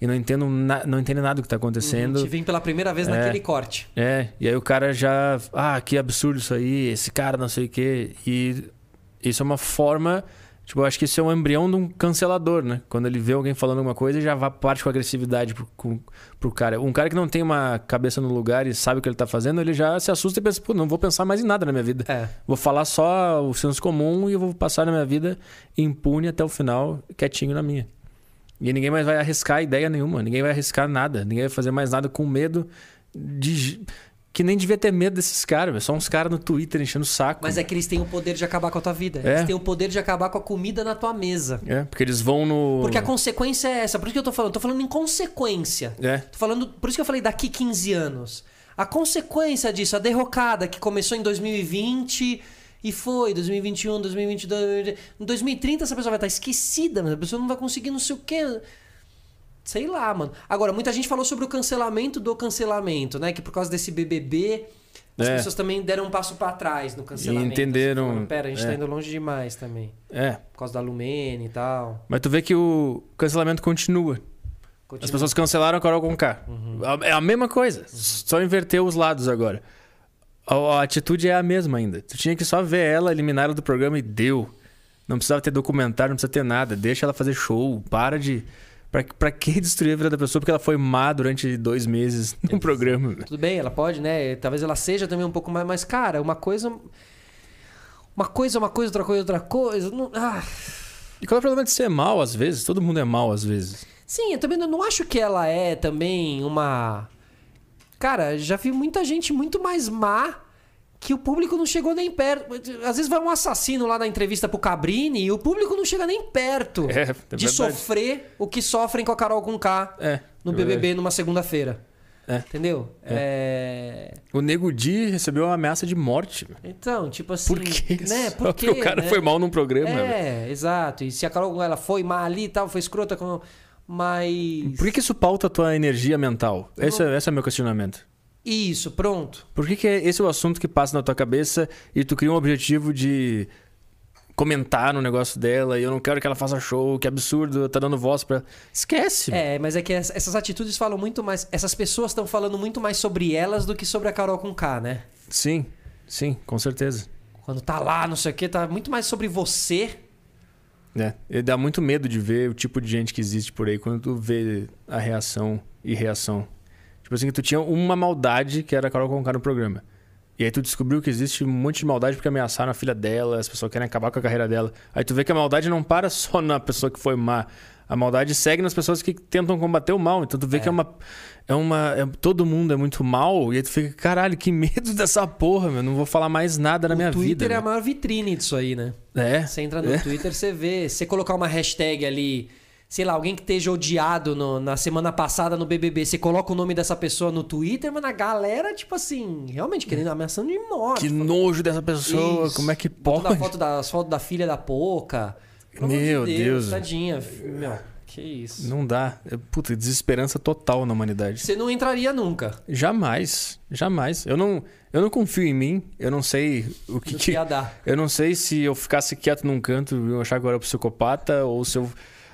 e 0.00 0.06
não 0.06 0.14
entendem, 0.14 0.48
na, 0.48 0.86
não 0.86 0.98
entendem 0.98 1.22
nada 1.22 1.34
do 1.36 1.42
que 1.42 1.46
está 1.46 1.56
acontecendo. 1.56 2.22
Te 2.22 2.28
vem 2.28 2.42
pela 2.42 2.58
primeira 2.60 2.94
vez 2.94 3.06
É. 3.06 3.10
naquele 3.10 3.40
corte. 3.40 3.90
É, 3.94 4.28
e 4.40 4.48
aí 4.48 4.56
o 4.56 4.62
cara 4.62 4.94
já. 4.94 5.38
Ah, 5.52 5.78
que 5.80 5.98
absurdo 5.98 6.38
isso 6.38 6.54
aí, 6.54 6.88
esse 6.88 7.10
cara 7.10 7.36
não 7.36 7.48
sei 7.48 7.66
o 7.66 7.68
quê. 7.68 8.12
E 8.26 8.64
isso 9.22 9.42
é 9.42 9.44
uma 9.44 9.58
forma. 9.58 10.24
Tipo, 10.64 10.82
eu 10.82 10.84
acho 10.84 10.98
que 10.98 11.04
isso 11.04 11.20
é 11.20 11.22
um 11.24 11.32
embrião 11.32 11.68
de 11.68 11.76
um 11.76 11.88
cancelador, 11.88 12.62
né? 12.62 12.80
Quando 12.88 13.06
ele 13.06 13.18
vê 13.18 13.32
alguém 13.32 13.54
falando 13.54 13.78
alguma 13.78 13.94
coisa 13.94 14.18
e 14.18 14.22
já 14.22 14.34
vai 14.36 14.50
parte 14.50 14.84
com 14.84 14.88
agressividade 14.88 15.52
pro, 15.52 15.66
com, 15.76 15.98
pro 16.38 16.52
cara. 16.52 16.80
Um 16.80 16.92
cara 16.92 17.08
que 17.08 17.16
não 17.16 17.26
tem 17.26 17.42
uma 17.42 17.78
cabeça 17.80 18.20
no 18.20 18.28
lugar 18.28 18.66
e 18.66 18.74
sabe 18.74 19.00
o 19.00 19.02
que 19.02 19.08
ele 19.08 19.16
tá 19.16 19.26
fazendo, 19.26 19.60
ele 19.60 19.72
já 19.72 19.98
se 19.98 20.12
assusta 20.12 20.38
e 20.38 20.42
pensa, 20.42 20.60
pô, 20.60 20.72
não 20.72 20.86
vou 20.86 20.98
pensar 20.98 21.24
mais 21.24 21.40
em 21.40 21.44
nada 21.44 21.66
na 21.66 21.72
minha 21.72 21.82
vida. 21.82 22.04
É. 22.06 22.28
Vou 22.46 22.56
falar 22.56 22.84
só 22.84 23.44
o 23.44 23.52
senso 23.52 23.82
comum 23.82 24.30
e 24.30 24.34
eu 24.34 24.38
vou 24.38 24.54
passar 24.54 24.86
na 24.86 24.92
minha 24.92 25.04
vida 25.04 25.38
impune 25.76 26.28
até 26.28 26.44
o 26.44 26.48
final, 26.48 27.02
quietinho 27.16 27.52
na 27.52 27.62
minha. 27.62 27.88
E 28.60 28.72
ninguém 28.72 28.90
mais 28.90 29.06
vai 29.06 29.16
arriscar 29.16 29.62
ideia 29.62 29.88
nenhuma, 29.88 30.22
ninguém 30.22 30.42
vai 30.42 30.50
arriscar 30.50 30.86
nada, 30.86 31.24
ninguém 31.24 31.44
vai 31.44 31.48
fazer 31.48 31.70
mais 31.70 31.90
nada 31.90 32.08
com 32.08 32.26
medo 32.26 32.68
de. 33.14 33.80
Que 34.32 34.44
nem 34.44 34.56
devia 34.56 34.78
ter 34.78 34.92
medo 34.92 35.16
desses 35.16 35.44
caras, 35.44 35.72
velho. 35.72 35.82
Só 35.82 35.92
uns 35.92 36.08
caras 36.08 36.30
no 36.30 36.38
Twitter 36.38 36.80
enchendo 36.80 37.02
o 37.02 37.06
saco. 37.06 37.40
Mas 37.42 37.58
é 37.58 37.64
que 37.64 37.74
eles 37.74 37.88
têm 37.88 38.00
o 38.00 38.06
poder 38.06 38.34
de 38.34 38.44
acabar 38.44 38.70
com 38.70 38.78
a 38.78 38.80
tua 38.80 38.92
vida. 38.92 39.20
É. 39.24 39.34
Eles 39.34 39.46
têm 39.46 39.54
o 39.54 39.60
poder 39.60 39.88
de 39.88 39.98
acabar 39.98 40.30
com 40.30 40.38
a 40.38 40.40
comida 40.40 40.84
na 40.84 40.94
tua 40.94 41.12
mesa. 41.12 41.60
É, 41.66 41.82
porque 41.82 42.04
eles 42.04 42.20
vão 42.20 42.46
no. 42.46 42.78
Porque 42.82 42.96
a 42.96 43.02
consequência 43.02 43.66
é 43.66 43.80
essa. 43.80 43.98
Por 43.98 44.06
isso 44.06 44.12
que 44.12 44.18
eu 44.20 44.22
tô 44.22 44.32
falando. 44.32 44.52
Tô 44.52 44.60
falando 44.60 44.80
em 44.80 44.86
consequência. 44.86 45.96
É. 46.00 46.18
Tô 46.18 46.38
falando. 46.38 46.68
Por 46.68 46.88
isso 46.88 46.96
que 46.96 47.00
eu 47.00 47.04
falei 47.04 47.20
daqui 47.20 47.48
15 47.48 47.92
anos. 47.92 48.44
A 48.76 48.86
consequência 48.86 49.72
disso, 49.72 49.96
a 49.96 49.98
derrocada 49.98 50.68
que 50.68 50.78
começou 50.78 51.18
em 51.18 51.22
2020 51.22 52.40
e 52.82 52.92
foi 52.92 53.34
2021, 53.34 54.00
2022. 54.00 54.98
Em 55.18 55.24
2030 55.24 55.84
essa 55.84 55.94
pessoa 55.94 56.10
vai 56.10 56.16
estar 56.16 56.26
esquecida, 56.26 57.02
mas 57.02 57.12
a 57.12 57.16
pessoa 57.16 57.38
não 57.38 57.48
vai 57.48 57.56
conseguir 57.56 57.90
não 57.90 57.98
sei 57.98 58.16
o 58.16 58.18
quê. 58.18 58.60
Sei 59.64 59.86
lá, 59.86 60.12
mano. 60.14 60.32
Agora, 60.48 60.72
muita 60.72 60.92
gente 60.92 61.06
falou 61.08 61.24
sobre 61.24 61.44
o 61.44 61.48
cancelamento 61.48 62.18
do 62.18 62.34
cancelamento, 62.34 63.18
né? 63.18 63.32
Que 63.32 63.42
por 63.42 63.52
causa 63.52 63.70
desse 63.70 63.90
BBB, 63.90 64.64
as 65.18 65.28
É. 65.28 65.36
pessoas 65.36 65.54
também 65.54 65.82
deram 65.82 66.06
um 66.06 66.10
passo 66.10 66.34
pra 66.36 66.50
trás 66.52 66.96
no 66.96 67.02
cancelamento. 67.04 67.52
entenderam- 67.52 68.04
Assim, 68.04 68.10
falaram, 68.12 68.26
Pera, 68.26 68.48
a 68.48 68.50
gente 68.50 68.64
tá 68.64 68.72
é. 68.72 68.74
indo 68.74 68.86
longe 68.86 69.10
demais 69.10 69.54
também. 69.54 69.92
É. 70.10 70.32
Por 70.52 70.58
causa 70.60 70.74
da 70.74 70.80
Lumene 70.80 71.46
e 71.46 71.48
tal. 71.50 72.04
Mas 72.08 72.20
tu 72.20 72.30
vê 72.30 72.40
que 72.42 72.54
o 72.54 73.02
cancelamento 73.18 73.62
continua. 73.62 74.18
Continua. 74.88 75.04
As 75.04 75.10
pessoas 75.10 75.32
cancelaram 75.34 75.78
a 75.78 75.80
Carol 75.80 76.00
Conká. 76.00 76.42
Uhum. 76.48 76.80
É 77.02 77.12
a 77.12 77.20
mesma 77.20 77.48
coisa. 77.48 77.84
Só 77.86 78.42
inverteu 78.42 78.84
os 78.84 78.94
lados 78.96 79.28
agora. 79.28 79.62
A, 80.46 80.54
a 80.56 80.82
atitude 80.82 81.28
é 81.28 81.34
a 81.34 81.42
mesma 81.44 81.78
ainda. 81.78 82.00
Tu 82.02 82.16
tinha 82.16 82.34
que 82.34 82.44
só 82.44 82.60
ver 82.62 82.86
ela, 82.86 83.12
eliminar 83.12 83.44
ela 83.44 83.54
do 83.54 83.62
programa 83.62 83.98
e 83.98 84.02
deu. 84.02 84.50
Não 85.06 85.16
precisava 85.16 85.40
ter 85.40 85.50
documentário, 85.52 86.10
não 86.10 86.16
precisa 86.16 86.32
ter 86.32 86.42
nada. 86.42 86.74
Deixa 86.74 87.06
ela 87.06 87.12
fazer 87.12 87.34
show. 87.34 87.80
Para 87.88 88.18
de. 88.18 88.42
Pra, 88.90 89.04
pra 89.04 89.30
que 89.30 89.60
destruir 89.60 89.92
a 89.92 89.96
vida 89.96 90.10
da 90.10 90.18
pessoa 90.18 90.40
porque 90.40 90.50
ela 90.50 90.58
foi 90.58 90.76
má 90.76 91.12
durante 91.12 91.56
dois 91.56 91.86
meses 91.86 92.36
no 92.42 92.58
programa? 92.58 93.14
Tudo 93.24 93.38
bem, 93.38 93.58
ela 93.58 93.70
pode, 93.70 94.00
né? 94.00 94.34
Talvez 94.36 94.62
ela 94.64 94.74
seja 94.74 95.06
também 95.06 95.24
um 95.24 95.30
pouco 95.30 95.50
mais. 95.50 95.64
Mas, 95.66 95.84
cara, 95.84 96.20
uma 96.20 96.34
coisa. 96.34 96.72
Uma 98.16 98.26
coisa, 98.26 98.58
uma 98.58 98.68
coisa, 98.68 98.88
outra 98.90 99.04
coisa, 99.04 99.20
outra 99.22 99.40
coisa. 99.40 99.90
Não... 99.90 100.10
Ah. 100.14 100.42
E 101.22 101.26
qual 101.26 101.36
é 101.36 101.38
o 101.38 101.42
problema 101.42 101.62
de 101.64 101.70
ser 101.70 101.88
mal 101.88 102.20
às 102.20 102.34
vezes? 102.34 102.64
Todo 102.64 102.82
mundo 102.82 102.98
é 102.98 103.04
mal 103.04 103.30
às 103.30 103.44
vezes. 103.44 103.86
Sim, 104.06 104.32
eu 104.32 104.38
também 104.38 104.58
não- 104.58 104.66
não 104.66 104.82
acho 104.82 105.04
que 105.04 105.20
ela 105.20 105.46
é 105.46 105.76
também 105.76 106.42
uma. 106.42 107.08
Cara, 107.98 108.36
já 108.38 108.56
vi 108.56 108.72
muita 108.72 109.04
gente 109.04 109.32
muito 109.32 109.62
mais 109.62 109.88
má 109.88 110.34
que 111.00 111.14
o 111.14 111.18
público 111.18 111.56
não 111.56 111.64
chegou 111.64 111.94
nem 111.94 112.10
perto. 112.10 112.54
Às 112.84 112.98
vezes 112.98 113.08
vai 113.08 113.18
um 113.18 113.30
assassino 113.30 113.86
lá 113.86 113.98
na 113.98 114.06
entrevista 114.06 114.46
pro 114.46 114.58
Cabrini 114.58 115.24
e 115.24 115.32
o 115.32 115.38
público 115.38 115.74
não 115.74 115.84
chega 115.84 116.06
nem 116.06 116.24
perto 116.24 116.88
É, 116.90 117.10
é 117.32 117.36
de 117.36 117.48
sofrer 117.48 118.34
o 118.38 118.46
que 118.46 118.60
sofrem 118.60 119.04
com 119.04 119.10
a 119.10 119.16
Carol 119.16 119.40
com 119.40 119.58
K 119.58 119.96
É. 119.98 120.20
no 120.44 120.52
é 120.52 120.54
BBB 120.54 120.92
numa 120.94 121.10
segunda-feira. 121.10 121.86
É. 122.28 122.36
Entendeu? 122.36 122.94
É. 123.02 124.14
O 124.32 124.40
Nego 124.40 124.70
Di 124.72 125.06
recebeu 125.06 125.46
uma 125.46 125.54
ameaça 125.54 125.84
de 125.84 125.96
morte. 125.96 126.46
Então, 126.62 127.10
tipo 127.10 127.32
assim. 127.32 127.52
Por 127.54 127.58
quê? 127.64 127.98
Né? 128.06 128.30
Porque 128.30 128.70
o 128.70 128.78
cara 128.78 129.02
né? 129.02 129.08
foi 129.08 129.20
mal 129.20 129.38
num 129.38 129.50
programa. 129.50 129.88
É, 129.88 130.48
exato. 130.48 131.02
E 131.02 131.10
se 131.10 131.26
a 131.26 131.30
Carol 131.30 131.60
ela 131.60 131.76
foi 131.76 132.04
má 132.04 132.22
ali 132.24 132.44
e 132.44 132.48
tal, 132.48 132.68
foi 132.68 132.78
escrota 132.78 133.16
com. 133.16 133.40
Mas. 133.84 134.76
Por 134.76 134.84
que, 134.86 134.92
que 134.92 135.00
isso 135.00 135.14
pauta 135.14 135.48
a 135.48 135.50
tua 135.50 135.74
energia 135.74 136.16
mental? 136.16 136.70
Esse, 136.78 137.02
é- 137.02 137.16
esse 137.16 137.28
é 137.28 137.32
o 137.32 137.34
meu 137.34 137.42
questionamento. 137.42 138.06
Isso, 138.44 138.90
pronto. 138.92 139.46
Por 139.54 139.66
que, 139.66 139.76
que 139.76 139.86
é- 139.86 140.02
esse 140.06 140.20
é 140.20 140.24
o 140.24 140.28
assunto 140.28 140.60
que 140.60 140.66
passa 140.68 140.96
na 140.96 141.02
tua 141.02 141.14
cabeça 141.14 141.68
e 141.94 142.04
tu 142.04 142.16
cria 142.16 142.32
um 142.32 142.34
objetivo 142.36 142.92
de 142.94 143.46
comentar 144.34 144.94
no 144.94 145.02
negócio 145.02 145.38
dela 145.38 145.78
e 145.78 145.82
eu 145.82 145.90
não 145.90 146.00
quero 146.00 146.18
que 146.20 146.26
ela 146.26 146.34
faça 146.36 146.58
show, 146.58 146.98
que 146.98 147.06
absurdo, 147.06 147.68
tá 147.68 147.78
dando 147.78 147.98
voz 147.98 148.24
pra. 148.24 148.42
Esquece! 148.72 149.30
É, 149.34 149.58
mas 149.58 149.76
é 149.76 149.82
que 149.82 149.92
ess- 149.92 150.10
essas 150.14 150.34
atitudes 150.34 150.76
falam 150.78 150.96
muito 150.96 151.22
mais. 151.22 151.46
Essas 151.52 151.74
pessoas 151.74 152.12
estão 152.12 152.26
falando 152.26 152.56
muito 152.56 152.80
mais 152.80 152.96
sobre 152.96 153.34
elas 153.34 153.66
do 153.66 153.74
que 153.74 153.84
sobre 153.84 154.08
a 154.08 154.12
Carol 154.12 154.38
com 154.38 154.54
K, 154.54 154.80
né? 154.80 155.02
Sim, 155.28 155.66
sim, 156.06 156.36
com 156.46 156.58
certeza. 156.58 157.06
Quando 157.42 157.60
tá 157.60 157.78
lá, 157.78 158.06
não 158.08 158.16
sei 158.16 158.32
o 158.32 158.34
quê, 158.34 158.48
tá 158.48 158.66
muito 158.66 158.90
mais 158.90 159.04
sobre 159.04 159.28
você. 159.28 159.90
É, 160.96 161.12
e 161.28 161.42
dá 161.42 161.56
muito 161.58 161.80
medo 161.82 162.08
de 162.08 162.18
ver 162.18 162.48
o 162.50 162.54
tipo 162.54 162.80
de 162.80 162.88
gente 162.88 163.12
que 163.12 163.20
existe 163.20 163.52
por 163.52 163.68
aí 163.68 163.78
quando 163.78 164.00
tu 164.00 164.16
vê 164.16 164.66
a 164.88 164.98
reação 164.98 165.60
e 165.84 165.94
reação. 165.94 166.48
Tipo 167.10 167.14
assim, 167.16 167.26
que 167.26 167.32
tu 167.32 167.42
tinha 167.42 167.60
uma 167.60 167.96
maldade 167.96 168.62
que 168.62 168.76
era 168.76 168.86
a 168.86 168.90
Carol 168.90 169.08
Conká 169.08 169.32
no 169.32 169.40
programa. 169.40 169.82
E 170.38 170.44
aí 170.44 170.50
tu 170.52 170.62
descobriu 170.62 171.02
que 171.02 171.10
existe 171.10 171.42
um 171.42 171.48
monte 171.48 171.80
de 171.80 171.86
maldade 171.86 172.16
porque 172.16 172.28
ameaçaram 172.28 172.70
a 172.70 172.74
filha 172.74 172.94
dela, 172.94 173.40
as 173.40 173.48
pessoas 173.48 173.70
querem 173.72 173.84
acabar 173.84 174.12
com 174.12 174.20
a 174.20 174.22
carreira 174.22 174.46
dela. 174.46 174.72
Aí 174.94 175.02
tu 175.02 175.12
vê 175.12 175.24
que 175.24 175.32
a 175.32 175.34
maldade 175.34 175.68
não 175.68 175.82
para 175.82 176.08
só 176.08 176.40
na 176.40 176.60
pessoa 176.60 176.88
que 176.88 177.00
foi 177.00 177.16
má. 177.16 177.46
A 177.88 177.96
maldade 177.96 178.32
segue 178.32 178.62
nas 178.62 178.72
pessoas 178.72 179.02
que 179.02 179.12
tentam 179.12 179.58
combater 179.58 179.92
o 179.92 179.98
mal. 179.98 180.22
Então 180.22 180.38
tu 180.38 180.46
vê 180.46 180.60
que 180.60 180.68
é 180.68 180.70
uma. 180.70 180.94
É 181.48 181.54
uma 181.56 181.94
é- 181.98 182.06
todo 182.20 182.46
mundo 182.46 182.72
é 182.72 182.76
muito 182.76 183.02
mal. 183.02 183.52
E 183.52 183.56
aí 183.56 183.62
tu 183.64 183.68
fica, 183.70 183.92
caralho, 183.92 184.36
que 184.36 184.52
medo 184.52 184.94
dessa 184.94 185.26
porra, 185.26 185.68
meu. 185.68 185.82
Não 185.82 185.96
vou 185.96 186.06
falar 186.06 186.28
mais 186.28 186.56
nada 186.56 186.86
na 186.86 186.94
o 186.94 186.96
minha 186.96 187.10
Twitter 187.10 187.48
vida. 187.48 187.54
é 187.54 187.56
a 187.56 187.60
meu. 187.60 187.70
maior 187.70 187.82
vitrine 187.82 188.36
disso 188.36 188.54
aí, 188.54 188.76
né? 188.76 188.94
É. 189.16 189.44
Você 189.44 189.62
entra 189.62 189.82
no 189.82 189.92
É. 189.92 189.98
Twitter, 189.98 190.32
você 190.32 190.52
vê. 190.52 190.88
Você 190.88 191.04
colocar 191.04 191.34
uma 191.34 191.48
hashtag 191.48 192.06
ali, 192.06 192.48
sei 192.90 193.04
lá, 193.04 193.12
alguém 193.12 193.36
que 193.36 193.42
esteja 193.42 193.70
odiado 193.70 194.34
no- 194.34 194.58
na 194.58 194.76
semana 194.76 195.12
passada 195.12 195.56
no 195.56 195.64
BBB, 195.64 196.04
você 196.04 196.18
coloca 196.18 196.52
o 196.52 196.56
nome 196.56 196.74
dessa 196.74 196.96
pessoa 196.96 197.30
no 197.30 197.44
Twitter, 197.44 197.92
mas 197.92 198.04
a 198.04 198.10
galera, 198.10 198.74
tipo 198.74 198.96
assim, 198.96 199.46
realmente 199.48 199.86
querendo 199.86 200.08
ameaçando 200.08 200.48
de 200.50 200.58
morte. 200.58 201.02
Que 201.06 201.08
nojo 201.08 201.62
dessa 201.62 201.80
pessoa, 201.80 202.48
Isso. 202.48 202.56
como 202.56 202.68
é 202.72 202.74
que 202.74 202.88
Botando 202.88 203.22
pode? 203.22 203.34
a 203.34 203.38
foto 203.38 203.56
da, 203.56 203.78
as 203.78 203.88
fotos 203.88 204.10
da 204.10 204.18
filha 204.18 204.44
da 204.44 204.56
Poca. 204.56 205.36
Amor 205.78 205.88
de 205.88 205.96
Meu 205.98 206.24
Deus. 206.26 206.68
Tadinha. 206.70 207.22
Meu, 207.44 207.78
que 208.06 208.20
isso. 208.20 208.68
Não 208.68 208.84
dá. 208.84 209.20
É, 209.24 209.36
Puta, 209.52 209.76
desesperança 209.76 210.36
total 210.36 210.84
na 210.84 210.92
humanidade. 210.92 211.38
Você 211.38 211.54
não 211.54 211.70
entraria 211.70 212.12
nunca. 212.12 212.60
Jamais, 212.68 213.60
jamais. 213.70 214.26
Eu 214.26 214.36
não, 214.36 214.64
eu 214.92 215.00
não 215.00 215.08
confio 215.08 215.44
em 215.44 215.54
mim. 215.54 215.82
Eu 215.96 216.10
não 216.10 216.24
sei 216.24 216.66
o 216.88 217.00
que 217.00 217.14
que 217.14 217.30
ia 217.30 217.44
dar. 217.44 217.72
eu 217.86 217.96
não 217.96 218.08
sei 218.08 218.34
se 218.34 218.60
eu 218.62 218.74
ficasse 218.74 219.14
quieto 219.14 219.44
num 219.46 219.60
canto 219.60 219.94
e 219.94 220.10
eu 220.10 220.20
achar 220.20 220.40
que 220.40 220.44
eu 220.46 220.50
era 220.50 220.58
psicopata 220.58 221.44
ou 221.44 221.64
se 221.64 221.78
eu 221.78 221.88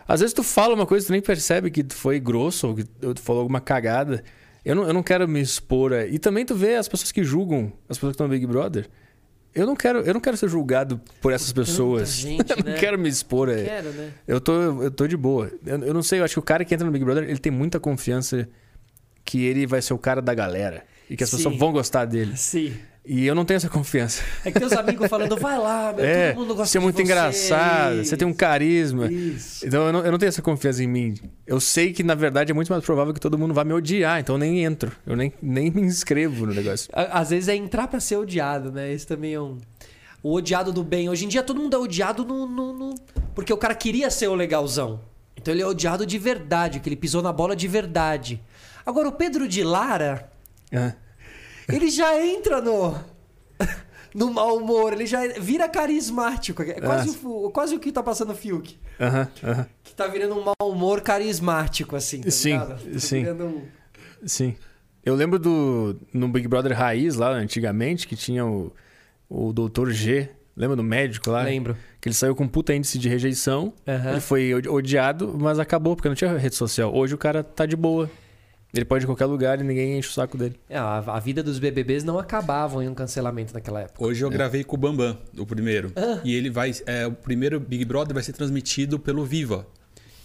às 0.07 0.21
vezes 0.21 0.33
tu 0.33 0.43
fala 0.43 0.75
uma 0.75 0.87
coisa 0.87 1.05
e 1.05 1.07
tu 1.09 1.13
nem 1.13 1.21
percebe 1.23 1.71
que 1.71 1.83
tu 1.85 1.95
foi 1.95 2.19
grosso 2.21 2.69
ou 2.69 2.75
que 2.75 2.85
tu 2.85 3.21
falou 3.21 3.41
alguma 3.43 3.61
cagada. 3.61 4.23
Eu 4.65 4.75
não, 4.75 4.87
eu 4.87 4.93
não 4.95 5.03
quero 5.03 5.27
me 5.29 5.41
expor. 5.41 5.93
a- 5.93 6.07
E 6.07 6.19
também 6.19 6.45
tu 6.45 6.55
vê 6.55 6.75
as 6.77 6.89
pessoas 6.89 7.13
que 7.13 7.23
julgam, 7.23 7.73
as 7.89 7.97
pessoas 7.97 8.11
que 8.13 8.15
estão 8.15 8.27
no 8.27 8.33
Big 8.33 8.47
Brother. 8.47 8.89
Eu 9.55 9.65
não 9.67 9.75
quero, 9.77 10.01
eu 10.01 10.13
não 10.13 10.21
quero 10.21 10.37
ser 10.37 10.49
julgado 10.49 11.01
por 11.21 11.33
essas 11.33 11.53
pessoas. 11.53 12.11
gente, 12.11 12.51
eu 12.53 12.57
não 12.59 12.73
né? 12.73 12.79
quero 12.79 12.99
me 12.99 13.09
expor. 13.09 13.49
a- 13.49 13.55
Quero, 13.55 13.91
né? 13.91 14.11
Eu 14.27 14.41
tô, 14.41 14.83
eu 14.83 14.91
tô 14.91 15.07
de 15.07 15.17
boa. 15.17 15.51
Eu, 15.65 15.79
eu 15.85 15.95
não 15.95 16.03
sei, 16.03 16.21
eu 16.21 16.25
acho 16.25 16.35
que 16.35 16.39
o 16.41 16.43
cara 16.43 16.65
que 16.65 16.75
entra 16.75 16.85
no 16.87 16.93
Big 16.93 17.05
Brother, 17.05 17.25
ele 17.25 17.39
tem 17.39 17.51
muita 17.53 17.79
confiança 17.81 18.49
que 19.25 19.45
ele 19.45 19.67
vai 19.67 19.81
ser 19.81 19.95
o 19.95 19.99
cara 19.99 20.21
da 20.21 20.35
galera. 20.35 20.85
E 21.09 21.17
que 21.17 21.23
as 21.25 21.31
Sim. 21.31 21.37
pessoas 21.37 21.57
vão 21.57 21.73
gostar 21.73 22.05
dele. 22.05 22.37
Sim. 22.37 22.75
E 23.09 23.25
eu 23.25 23.37
não 23.37 23.45
tenho 23.45 23.57
essa 23.57 23.69
confiança. 23.69 24.21
É 24.45 24.51
que 24.51 24.59
teus 24.59 24.73
amigos 24.73 25.07
falando, 25.09 25.37
vai 25.37 25.57
lá, 25.57 25.93
meu, 25.93 26.05
é, 26.05 26.33
todo 26.33 26.41
mundo 26.41 26.55
gosta 26.57 26.67
você 26.73 26.79
é 26.79 26.81
de 26.81 26.85
muito 26.85 26.97
você. 26.97 27.03
engraçado, 27.03 28.05
você 28.05 28.17
tem 28.17 28.27
um 28.27 28.33
carisma. 28.33 29.07
Isso. 29.11 29.65
Então 29.65 29.87
eu 29.87 29.93
não, 29.93 30.05
eu 30.05 30.11
não 30.11 30.19
tenho 30.19 30.29
essa 30.29 30.43
confiança 30.43 30.83
em 30.83 30.89
mim. 30.89 31.15
Eu 31.47 31.61
sei 31.61 31.93
que, 31.93 32.03
na 32.03 32.17
verdade, 32.17 32.51
é 32.51 32.55
muito 32.55 32.69
mais 32.73 32.85
provável 32.85 33.15
que 33.15 33.21
todo 33.21 33.39
mundo 33.39 33.55
vá 33.55 33.63
me 33.65 33.73
odiar, 33.73 34.19
então 34.19 34.35
eu 34.35 34.39
nem 34.41 34.65
entro. 34.65 34.91
Eu 35.07 35.15
nem, 35.15 35.33
nem 35.41 35.71
me 35.71 35.83
inscrevo 35.83 36.47
no 36.47 36.53
negócio. 36.55 36.91
Às 36.93 37.31
vezes 37.31 37.49
é 37.49 37.55
entrar 37.55 37.87
pra 37.87 38.01
ser 38.01 38.17
odiado, 38.17 38.73
né? 38.73 38.93
Esse 38.93 39.07
também 39.07 39.35
é 39.35 39.41
um. 39.41 39.57
O 40.23 40.33
odiado 40.35 40.73
do 40.73 40.83
bem. 40.83 41.09
Hoje 41.09 41.27
em 41.27 41.29
dia 41.29 41.45
todo 41.45 41.61
mundo 41.61 41.77
é 41.77 41.79
odiado 41.79 42.25
no, 42.25 42.45
no- 42.49 42.73
no- 42.77 42.95
Porque 43.37 43.53
o 43.53 43.57
cara 43.57 43.75
queria 43.77 44.11
ser 44.11 44.27
o 44.27 44.35
legalzão. 44.35 44.99
Então 45.37 45.55
ele 45.55 45.63
é 45.63 45.67
odiado 45.67 46.05
de 46.05 46.19
verdade, 46.19 46.81
que 46.81 46.89
ele 46.89 46.97
pisou 46.97 47.23
na 47.23 47.33
bola 47.33 47.55
de 47.55 47.69
verdade. 47.69 48.43
Agora 48.85 49.09
o 49.09 49.13
Pedro 49.13 49.47
de 49.47 49.63
Lara, 49.63 50.29
Ah, 50.75 50.93
ele 51.69 51.91
já 51.91 52.19
entra 52.25 52.61
no. 52.61 52.95
no 54.15 54.31
mau 54.33 54.57
humor, 54.57 54.93
ele 54.93 55.07
já 55.07 55.27
vira 55.41 55.69
carismático. 55.69 56.63
É 56.63 56.81
quase, 56.81 57.19
Ah. 57.23 57.29
o, 57.29 57.51
quase 57.51 57.75
o 57.75 57.81
que 57.81 57.93
tá 57.93 58.03
passando 58.03 58.33
o 58.33 58.35
Fiuk. 58.35 58.79
Aham, 59.01 59.29
aham. 59.45 59.67
Que 59.85 59.95
tá 59.95 60.07
virando 60.07 60.35
um 60.39 60.45
mau 60.45 60.71
humor 60.71 61.01
carismático, 61.03 61.95
assim. 61.97 62.21
Tá 62.23 62.31
Sim? 62.31 62.59
Tá 62.59 62.79
sim. 62.99 63.27
um- 63.31 63.63
Sim. 64.25 64.57
Eu 65.05 65.15
lembro 65.15 65.39
do 65.39 65.97
no 66.13 66.29
Big 66.29 66.49
Brother 66.49 66.77
Raiz 66.77 67.15
lá 67.15 67.31
antigamente 67.31 68.09
que 68.09 68.17
tinha 68.17 68.45
o, 68.45 68.73
o 69.29 69.53
Dr. 69.53 69.91
G 69.91 70.31
Lembra 70.57 70.75
do 70.75 70.83
médico 70.83 71.31
lá? 71.31 71.43
Lembro. 71.43 71.77
Que 72.01 72.09
ele 72.09 72.15
saiu 72.15 72.35
com 72.35 72.45
um 72.45 72.49
puta 72.49 72.75
índice 72.75 72.99
de 72.99 73.11
rejeição. 73.11 73.75
Ele 73.87 74.21
foi 74.21 74.55
odi- 74.55 74.69
odiado, 74.71 75.37
mas 75.39 75.59
acabou, 75.59 75.95
porque 75.95 76.09
não 76.09 76.15
tinha 76.17 76.35
rede 76.39 76.55
social. 76.55 76.95
Hoje 76.97 77.15
o 77.15 77.19
cara 77.19 77.45
tá 77.45 77.67
de 77.67 77.77
boa. 77.77 78.11
Ele 78.79 78.85
pode 78.85 79.03
ir 79.03 79.05
em 79.05 79.09
qualquer 79.09 79.27
lugar 79.27 79.61
e 79.61 79.65
ninguém 79.65 79.99
enche 79.99 80.09
o 80.09 80.13
saco 80.13 80.37
dele. 80.37 80.59
É, 80.69 80.79
a, 80.79 80.99
a 80.99 81.21
vida 81.21 81.43
dos 81.43 81.59
BBBs 81.59 82.05
não 82.05 82.19
acabavam 82.19 82.83
em 82.83 82.89
um 82.89 82.95
cancelamento 82.95 83.55
naquela 83.55 83.81
época. 83.81 84.05
Hoje 84.05 84.25
eu 84.25 84.31
gravei 84.31 84.63
com 84.65 84.77
o 84.77 84.79
Bambam, 84.79 85.19
o 85.39 85.47
primeiro. 85.47 85.93
Ah. 85.97 86.21
E 86.25 86.35
ele 86.35 86.51
vai. 86.51 86.73
É, 86.87 87.07
o 87.07 87.13
primeiro 87.13 87.59
Big 87.59 87.85
Brother 87.85 88.15
vai 88.15 88.23
ser 88.23 88.33
transmitido 88.33 88.99
pelo 88.99 89.25
Viva. 89.25 89.67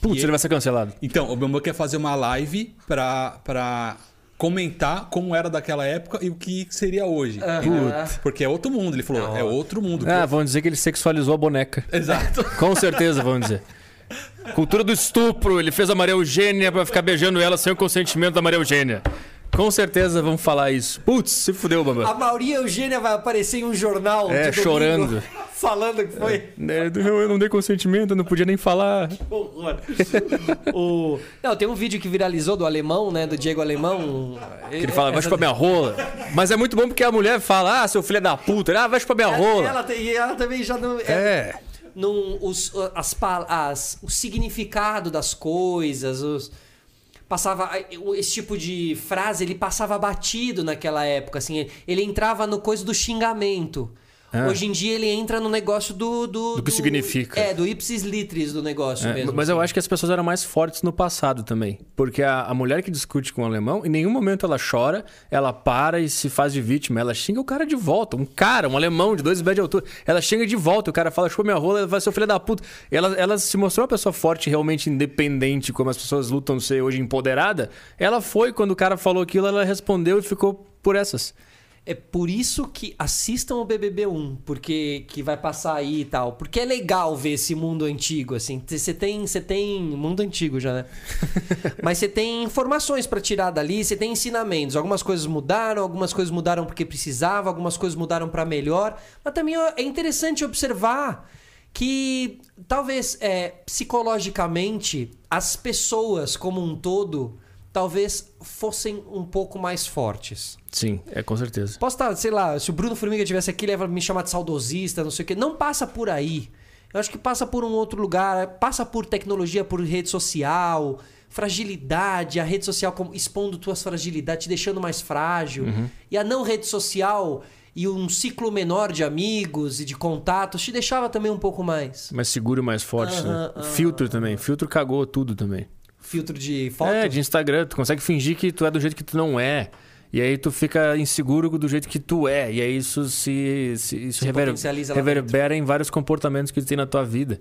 Putz, 0.02 0.18
E 0.18 0.20
ele 0.24 0.32
vai 0.32 0.40
ser 0.40 0.50
cancelado. 0.50 0.94
Então, 1.02 1.32
o 1.32 1.36
Bambam 1.36 1.62
quer 1.62 1.74
fazer 1.74 1.98
uma 1.98 2.16
live 2.16 2.76
pra, 2.88 3.40
pra 3.44 3.98
comentar 4.36 5.08
como 5.12 5.36
era 5.36 5.48
daquela 5.48 5.86
época 5.86 6.18
e 6.26 6.30
o 6.30 6.34
que 6.34 6.66
seria 6.72 7.06
hoje. 7.06 7.40
Aham. 7.44 8.06
Porque 8.24 8.44
é 8.44 8.50
outro 8.50 8.72
mundo. 8.72 8.96
Ele 8.96 9.04
falou, 9.04 9.22
Não, 9.22 9.38
é 9.38 9.44
outro 9.44 9.80
mundo. 9.82 10.04
Ah, 10.10 10.26
vão 10.26 10.44
dizer 10.44 10.64
que 10.64 10.68
ele 10.68 10.76
sexualizou 10.76 11.36
a 11.36 11.38
boneca. 11.38 11.86
Exato. 11.94 12.44
Com 12.58 12.76
certeza 12.76 13.22
vão 13.22 13.40
dizer. 13.40 13.62
Cultura 14.56 14.84
do 14.84 14.92
estupro. 14.92 15.60
Ele 15.60 15.72
fez 15.72 15.90
a 15.90 15.96
Maria 15.96 16.14
Eugênia 16.14 16.72
pra 16.72 16.86
ficar 16.86 17.02
beijando 17.02 17.40
ela 17.40 17.58
sem 17.58 17.72
o 17.72 17.76
consentimento 17.76 18.36
da 18.36 18.42
Maria 18.42 18.58
Eugênia. 18.58 19.02
Com 19.56 19.70
certeza 19.70 20.22
vão 20.22 20.38
falar 20.38 20.72
isso. 20.72 21.02
Putz, 21.02 21.32
se 21.32 21.54
fudeu, 21.54 21.82
A 21.82 21.84
Bambam. 21.84 22.18
Maria 22.18 22.56
Eugênia 22.56 23.00
vai 23.00 23.14
aparecer 23.14 23.60
em 23.60 23.66
um 23.66 23.74
jornal. 23.74 24.32
É, 24.32 24.52
chorando. 24.52 25.22
Falando 25.54 26.08
que 26.08 26.18
foi. 26.18 26.50
É, 26.68 26.92
Eu 26.96 27.30
não 27.30 27.38
dei 27.38 27.48
consentimento, 27.48 28.12
eu 28.12 28.16
não 28.16 28.24
podia 28.24 28.46
nem 28.46 28.58
falar. 28.58 29.10
Horror. 29.30 29.78
o... 30.74 31.20
Não, 31.44 31.56
tem 31.56 31.68
um 31.68 31.76
vídeo 31.76 32.00
que 32.00 32.08
viralizou 32.08 32.58
do 32.58 32.66
alemão, 32.66 33.12
né? 33.12 33.28
Do 33.28 33.38
Diego 33.38 33.62
Alemão. 33.62 34.40
Que 34.70 34.78
ele 34.78 34.92
fala, 34.92 35.12
vai 35.12 35.22
chupar 35.22 35.38
minha 35.38 35.52
rola. 35.52 35.96
Mas 36.34 36.50
é 36.50 36.56
muito 36.56 36.76
bom 36.76 36.88
porque 36.88 37.04
a 37.04 37.12
mulher 37.12 37.40
fala, 37.40 37.84
ah, 37.84 37.88
seu 37.88 38.02
filho 38.02 38.18
é 38.18 38.22
da 38.22 38.36
puta. 38.36 38.76
Ah, 38.80 38.88
vai 38.88 39.00
chupar 39.00 39.16
minha 39.16 39.28
rola. 39.28 39.68
Ela, 39.68 39.84
tem, 39.84 40.10
ela 40.12 40.34
também 40.34 40.64
já 40.64 40.78
não. 40.78 40.98
É. 41.02 41.54
num, 41.96 42.38
os, 42.42 42.72
as, 42.96 43.16
as, 43.48 43.98
o 44.02 44.10
significado 44.10 45.10
das 45.12 45.34
coisas, 45.34 46.22
os, 46.22 46.52
passava 47.28 47.72
esse 48.16 48.34
tipo 48.34 48.58
de 48.58 48.94
frase 48.96 49.46
ele 49.46 49.56
passava 49.56 49.98
batido 49.98 50.66
naquela 50.66 51.06
época 51.06 51.40
assim 51.40 51.66
ele 51.88 52.04
entrava 52.04 52.46
no 52.46 52.60
coisa 52.60 52.84
do 52.84 52.94
xingamento 52.94 53.90
Ah. 54.34 54.48
hoje 54.48 54.66
em 54.66 54.72
dia 54.72 54.94
ele 54.96 55.08
entra 55.08 55.40
no 55.40 55.50
negócio 55.50 55.94
do 55.94 56.26
do, 56.26 56.56
Do 56.56 56.64
que 56.64 56.72
significa. 56.72 57.40
é 57.40 57.54
do 57.54 57.68
ipsis 57.68 58.04
litris 58.04 58.54
do 58.54 58.62
negócio 58.64 59.08
É, 59.10 59.14
mesmo 59.14 59.34
mas 59.34 59.50
eu 59.50 59.56
assim. 59.58 59.64
acho 59.66 59.74
que 59.74 59.80
as 59.80 59.88
pessoas 59.88 60.10
eram 60.10 60.24
mais 60.24 60.44
fortes 60.44 60.82
no 60.82 60.94
passado 60.94 61.44
também. 61.44 61.80
Porque 61.96 62.24
a, 62.24 62.44
a 62.44 62.54
mulher 62.54 62.82
que 62.82 62.90
discute 62.90 63.34
com 63.34 63.42
o 63.44 63.46
alemão, 63.46 63.86
em 63.86 63.90
nenhum 63.90 64.10
momento 64.10 64.46
ela 64.46 64.58
chora, 64.58 65.04
ela 65.30 65.52
para 65.52 66.00
e 66.00 66.10
se 66.10 66.30
faz 66.30 66.54
de 66.54 66.62
vítima. 66.62 67.00
Ela 67.00 67.14
xinga 67.14 67.42
o 67.42 67.46
cara 67.46 67.66
de 67.66 67.76
volta. 67.76 68.16
Um 68.16 68.26
cara, 68.26 68.70
um 68.70 68.78
alemão 68.78 69.16
de 69.16 69.24
dois 69.24 69.40
metros 69.42 69.56
de 69.56 69.62
altura. 69.62 69.84
Ela 70.06 70.22
xinga 70.22 70.48
de 70.48 70.56
volta. 70.56 70.90
O 70.90 70.94
cara 70.94 71.12
fala, 71.12 71.28
chupa 71.30 71.44
minha 71.44 71.58
rola, 71.58 71.86
vai 71.86 72.00
ser 72.00 72.12
filho 72.12 72.26
da 72.28 72.40
puta. 72.40 72.64
Ela, 72.90 73.14
ela 73.16 73.38
se 73.38 73.58
mostrou 73.58 73.84
uma 73.84 73.90
pessoa 73.90 74.14
forte, 74.14 74.50
realmente 74.50 74.90
independente, 74.90 75.74
como 75.74 75.90
as 75.90 75.98
pessoas 75.98 76.30
lutam 76.30 76.60
ser 76.60 76.82
hoje 76.82 77.00
empoderada. 77.02 77.70
Ela 78.00 78.22
foi, 78.22 78.54
quando 78.54 78.72
o 78.72 78.76
cara 78.76 78.96
falou 78.98 79.22
aquilo, 79.24 79.48
ela 79.48 79.64
respondeu 79.64 80.20
e 80.20 80.22
ficou 80.22 80.54
por 80.82 80.96
essas. 80.96 81.34
É 81.84 81.96
por 81.96 82.30
isso 82.30 82.68
que 82.68 82.94
assistam 82.98 83.56
o 83.56 83.66
BBB1, 83.66 84.38
porque 84.46 85.04
que 85.08 85.24
vai 85.24 85.36
passar 85.36 85.74
aí 85.76 86.02
e 86.02 86.06
tal. 86.06 86.34
Porque 86.34 86.60
é 86.60 86.66
legal 86.66 87.18
ver 87.18 87.32
esse 87.32 87.56
mundo 87.56 87.86
antigo, 87.86 88.36
assim. 88.36 88.62
Você 88.66 88.94
tem, 88.94 89.26
você 89.26 89.42
tem 89.42 89.82
mundo 89.82 90.22
antigo 90.22 90.60
já, 90.60 90.74
né? 90.74 90.86
Mas 91.82 91.98
você 91.98 92.08
tem 92.08 92.44
informações 92.44 93.08
pra 93.08 93.20
tirar 93.20 93.50
dali, 93.50 93.84
você 93.84 93.96
tem 93.96 94.12
ensinamentos. 94.12 94.76
Algumas 94.76 95.02
coisas 95.02 95.26
mudaram, 95.26 95.82
algumas 95.82 96.14
coisas 96.14 96.32
mudaram 96.32 96.66
porque 96.66 96.86
precisava, 96.86 97.50
algumas 97.50 97.78
coisas 97.78 97.98
mudaram 97.98 98.30
pra 98.30 98.46
melhor. 98.46 99.02
Mas 99.24 99.34
também 99.34 99.56
é 99.56 99.82
interessante 99.82 100.46
observar 100.46 101.28
que 101.74 102.42
talvez 102.68 103.18
é, 103.22 103.56
psicologicamente 103.66 105.10
as 105.30 105.56
pessoas 105.56 106.38
como 106.38 106.62
um 106.62 106.76
todo 106.76 107.40
talvez 107.74 108.32
fossem 108.42 109.04
um 109.12 109.24
pouco 109.24 109.58
mais 109.60 109.88
fortes. 109.88 110.58
Sim, 110.72 111.00
é 111.12 111.22
com 111.24 111.36
certeza. 111.38 111.78
Posso 111.80 111.96
estar, 111.96 112.16
sei 112.16 112.32
lá, 112.32 112.58
se 112.60 112.70
o 112.70 112.74
Bruno 112.74 112.96
Formiga 112.96 113.24
tivesse 113.26 113.50
aqui, 113.50 113.66
ele 113.66 113.72
ia 113.72 113.88
me 113.88 114.02
chamar 114.02 114.24
de 114.24 114.30
saudosista, 114.30 115.04
não 115.04 115.12
sei 115.12 115.24
o 115.24 115.28
quê. 115.28 115.36
Não 115.36 115.56
passa 115.56 115.86
por 115.88 116.10
aí. 116.10 116.50
Eu 116.94 117.00
acho 117.00 117.10
que 117.10 117.18
passa 117.18 117.48
por 117.48 117.64
um 117.64 117.72
outro 117.72 118.02
lugar, 118.02 118.46
passa 118.60 118.86
por 118.86 119.06
tecnologia, 119.06 119.64
por 119.64 119.82
rede 119.82 120.10
social, 120.10 121.00
fragilidade, 121.30 122.40
a 122.40 122.44
rede 122.44 122.66
social 122.66 122.92
como- 122.92 123.14
expondo 123.14 123.58
tuas 123.58 123.82
fragilidades, 123.82 124.44
te 124.44 124.50
deixando 124.50 124.80
mais 124.80 125.02
frágil. 125.02 125.66
E 126.10 126.18
a 126.18 126.24
não 126.24 126.44
rede 126.44 126.66
social 126.68 127.44
e 127.76 127.88
um 127.88 128.10
ciclo 128.10 128.52
menor 128.52 128.92
de 128.92 129.04
amigos 129.04 129.80
e 129.80 129.86
de 129.86 129.96
contatos 129.96 130.62
te 130.62 130.72
deixava 130.74 131.08
também 131.10 131.32
um 131.32 131.38
pouco 131.40 131.64
mais. 131.64 132.12
Mais 132.12 132.28
seguro 132.28 132.62
e 132.62 132.66
mais 132.66 132.84
forte, 132.84 133.16
Aham, 133.20 133.28
né? 133.48 133.52
aham. 133.56 133.64
Filtro 133.64 134.10
também. 134.10 134.36
Filtro 134.38 134.68
cagou 134.68 135.06
tudo 135.06 135.34
também. 135.36 135.68
Filtro 136.12 136.38
de 136.38 136.70
foto. 136.76 136.92
É, 136.92 137.08
de 137.08 137.20
Instagram. 137.20 137.66
Tu 137.66 137.76
consegue 137.76 138.02
fingir 138.02 138.36
que 138.36 138.52
tu 138.52 138.66
é 138.66 138.72
do 138.72 138.80
jeito 138.80 138.96
que 138.96 139.04
tu 139.04 139.16
não 139.18 139.40
é. 139.40 139.70
E 140.14 140.20
aí 140.22 140.38
tu 140.38 140.52
fica 140.52 140.98
inseguro 140.98 141.50
do 141.58 141.68
jeito 141.70 141.88
que 141.88 141.98
tu 141.98 142.28
é. 142.28 142.52
E 142.52 142.62
aí 142.62 142.76
isso 142.76 143.06
se, 143.06 143.74
se- 143.78 143.96
isso 144.08 144.20
Se 144.20 144.26
rever- 144.26 144.54
reverbera 144.94 145.56
em 145.56 145.64
vários 145.64 145.90
comportamentos 145.90 146.52
que 146.52 146.62
tu 146.62 146.68
tem 146.68 146.76
na 146.78 146.86
tua 146.86 147.06
vida. 147.06 147.40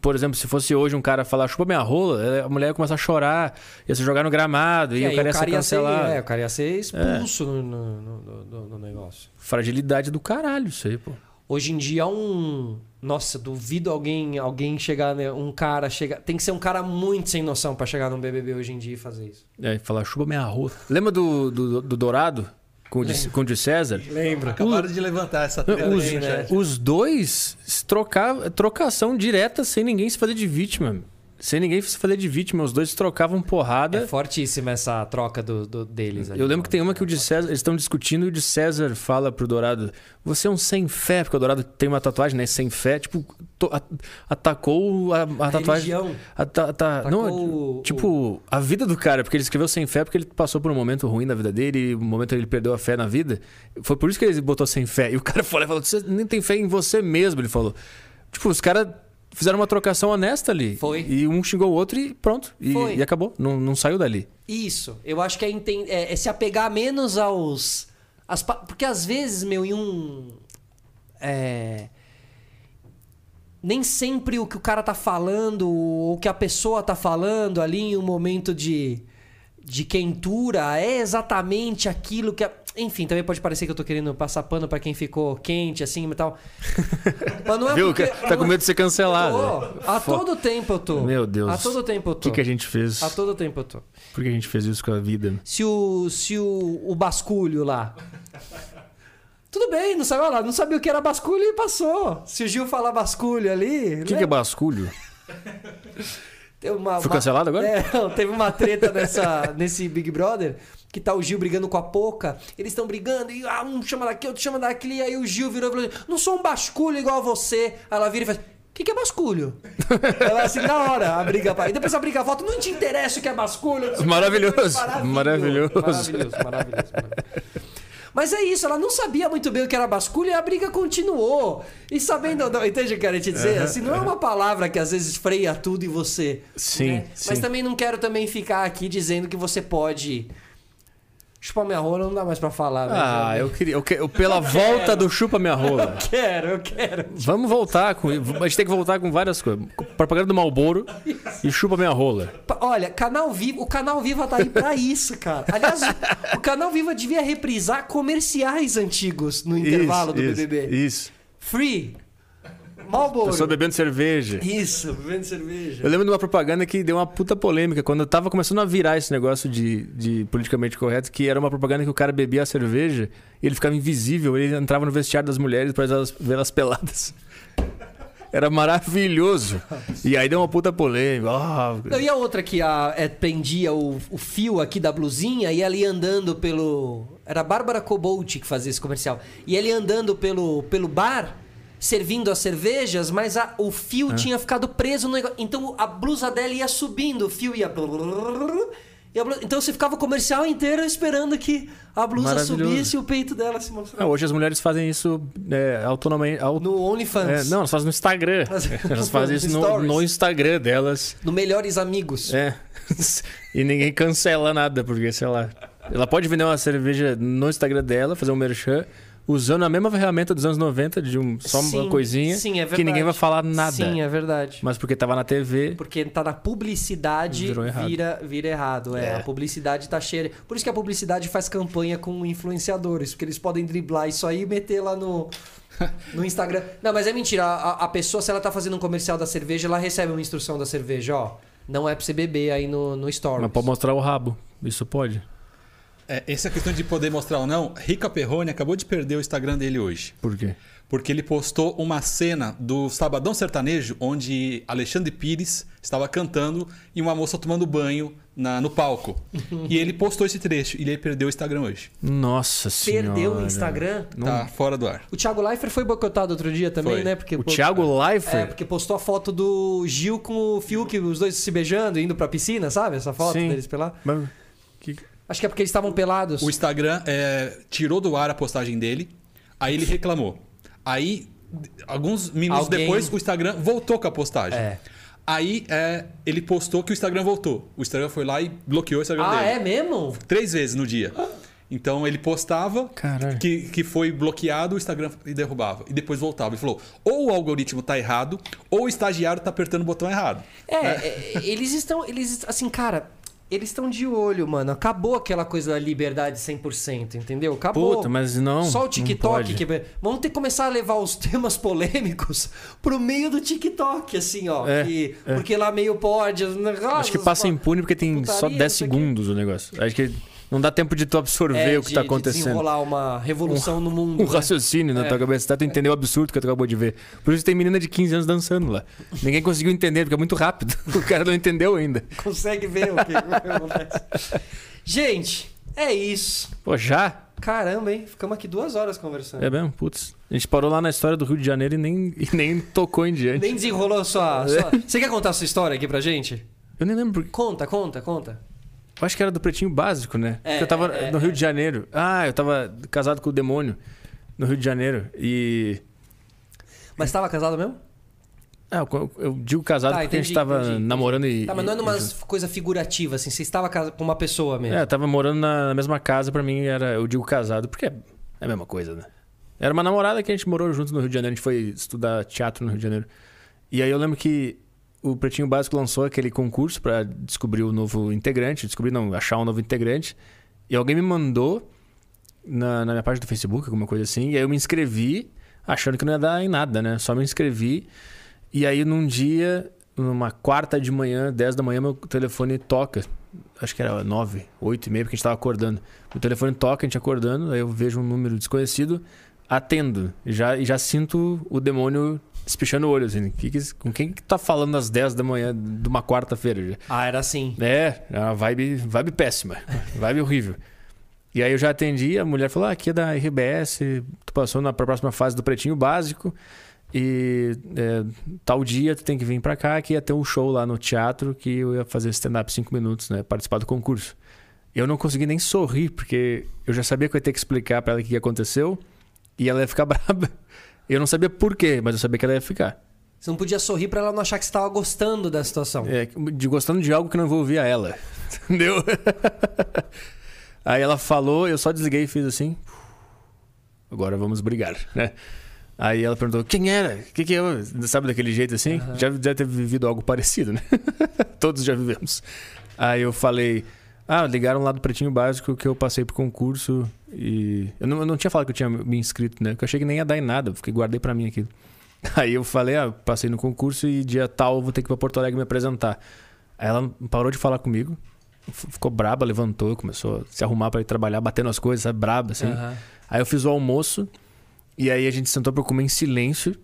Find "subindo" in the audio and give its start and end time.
196.68-197.26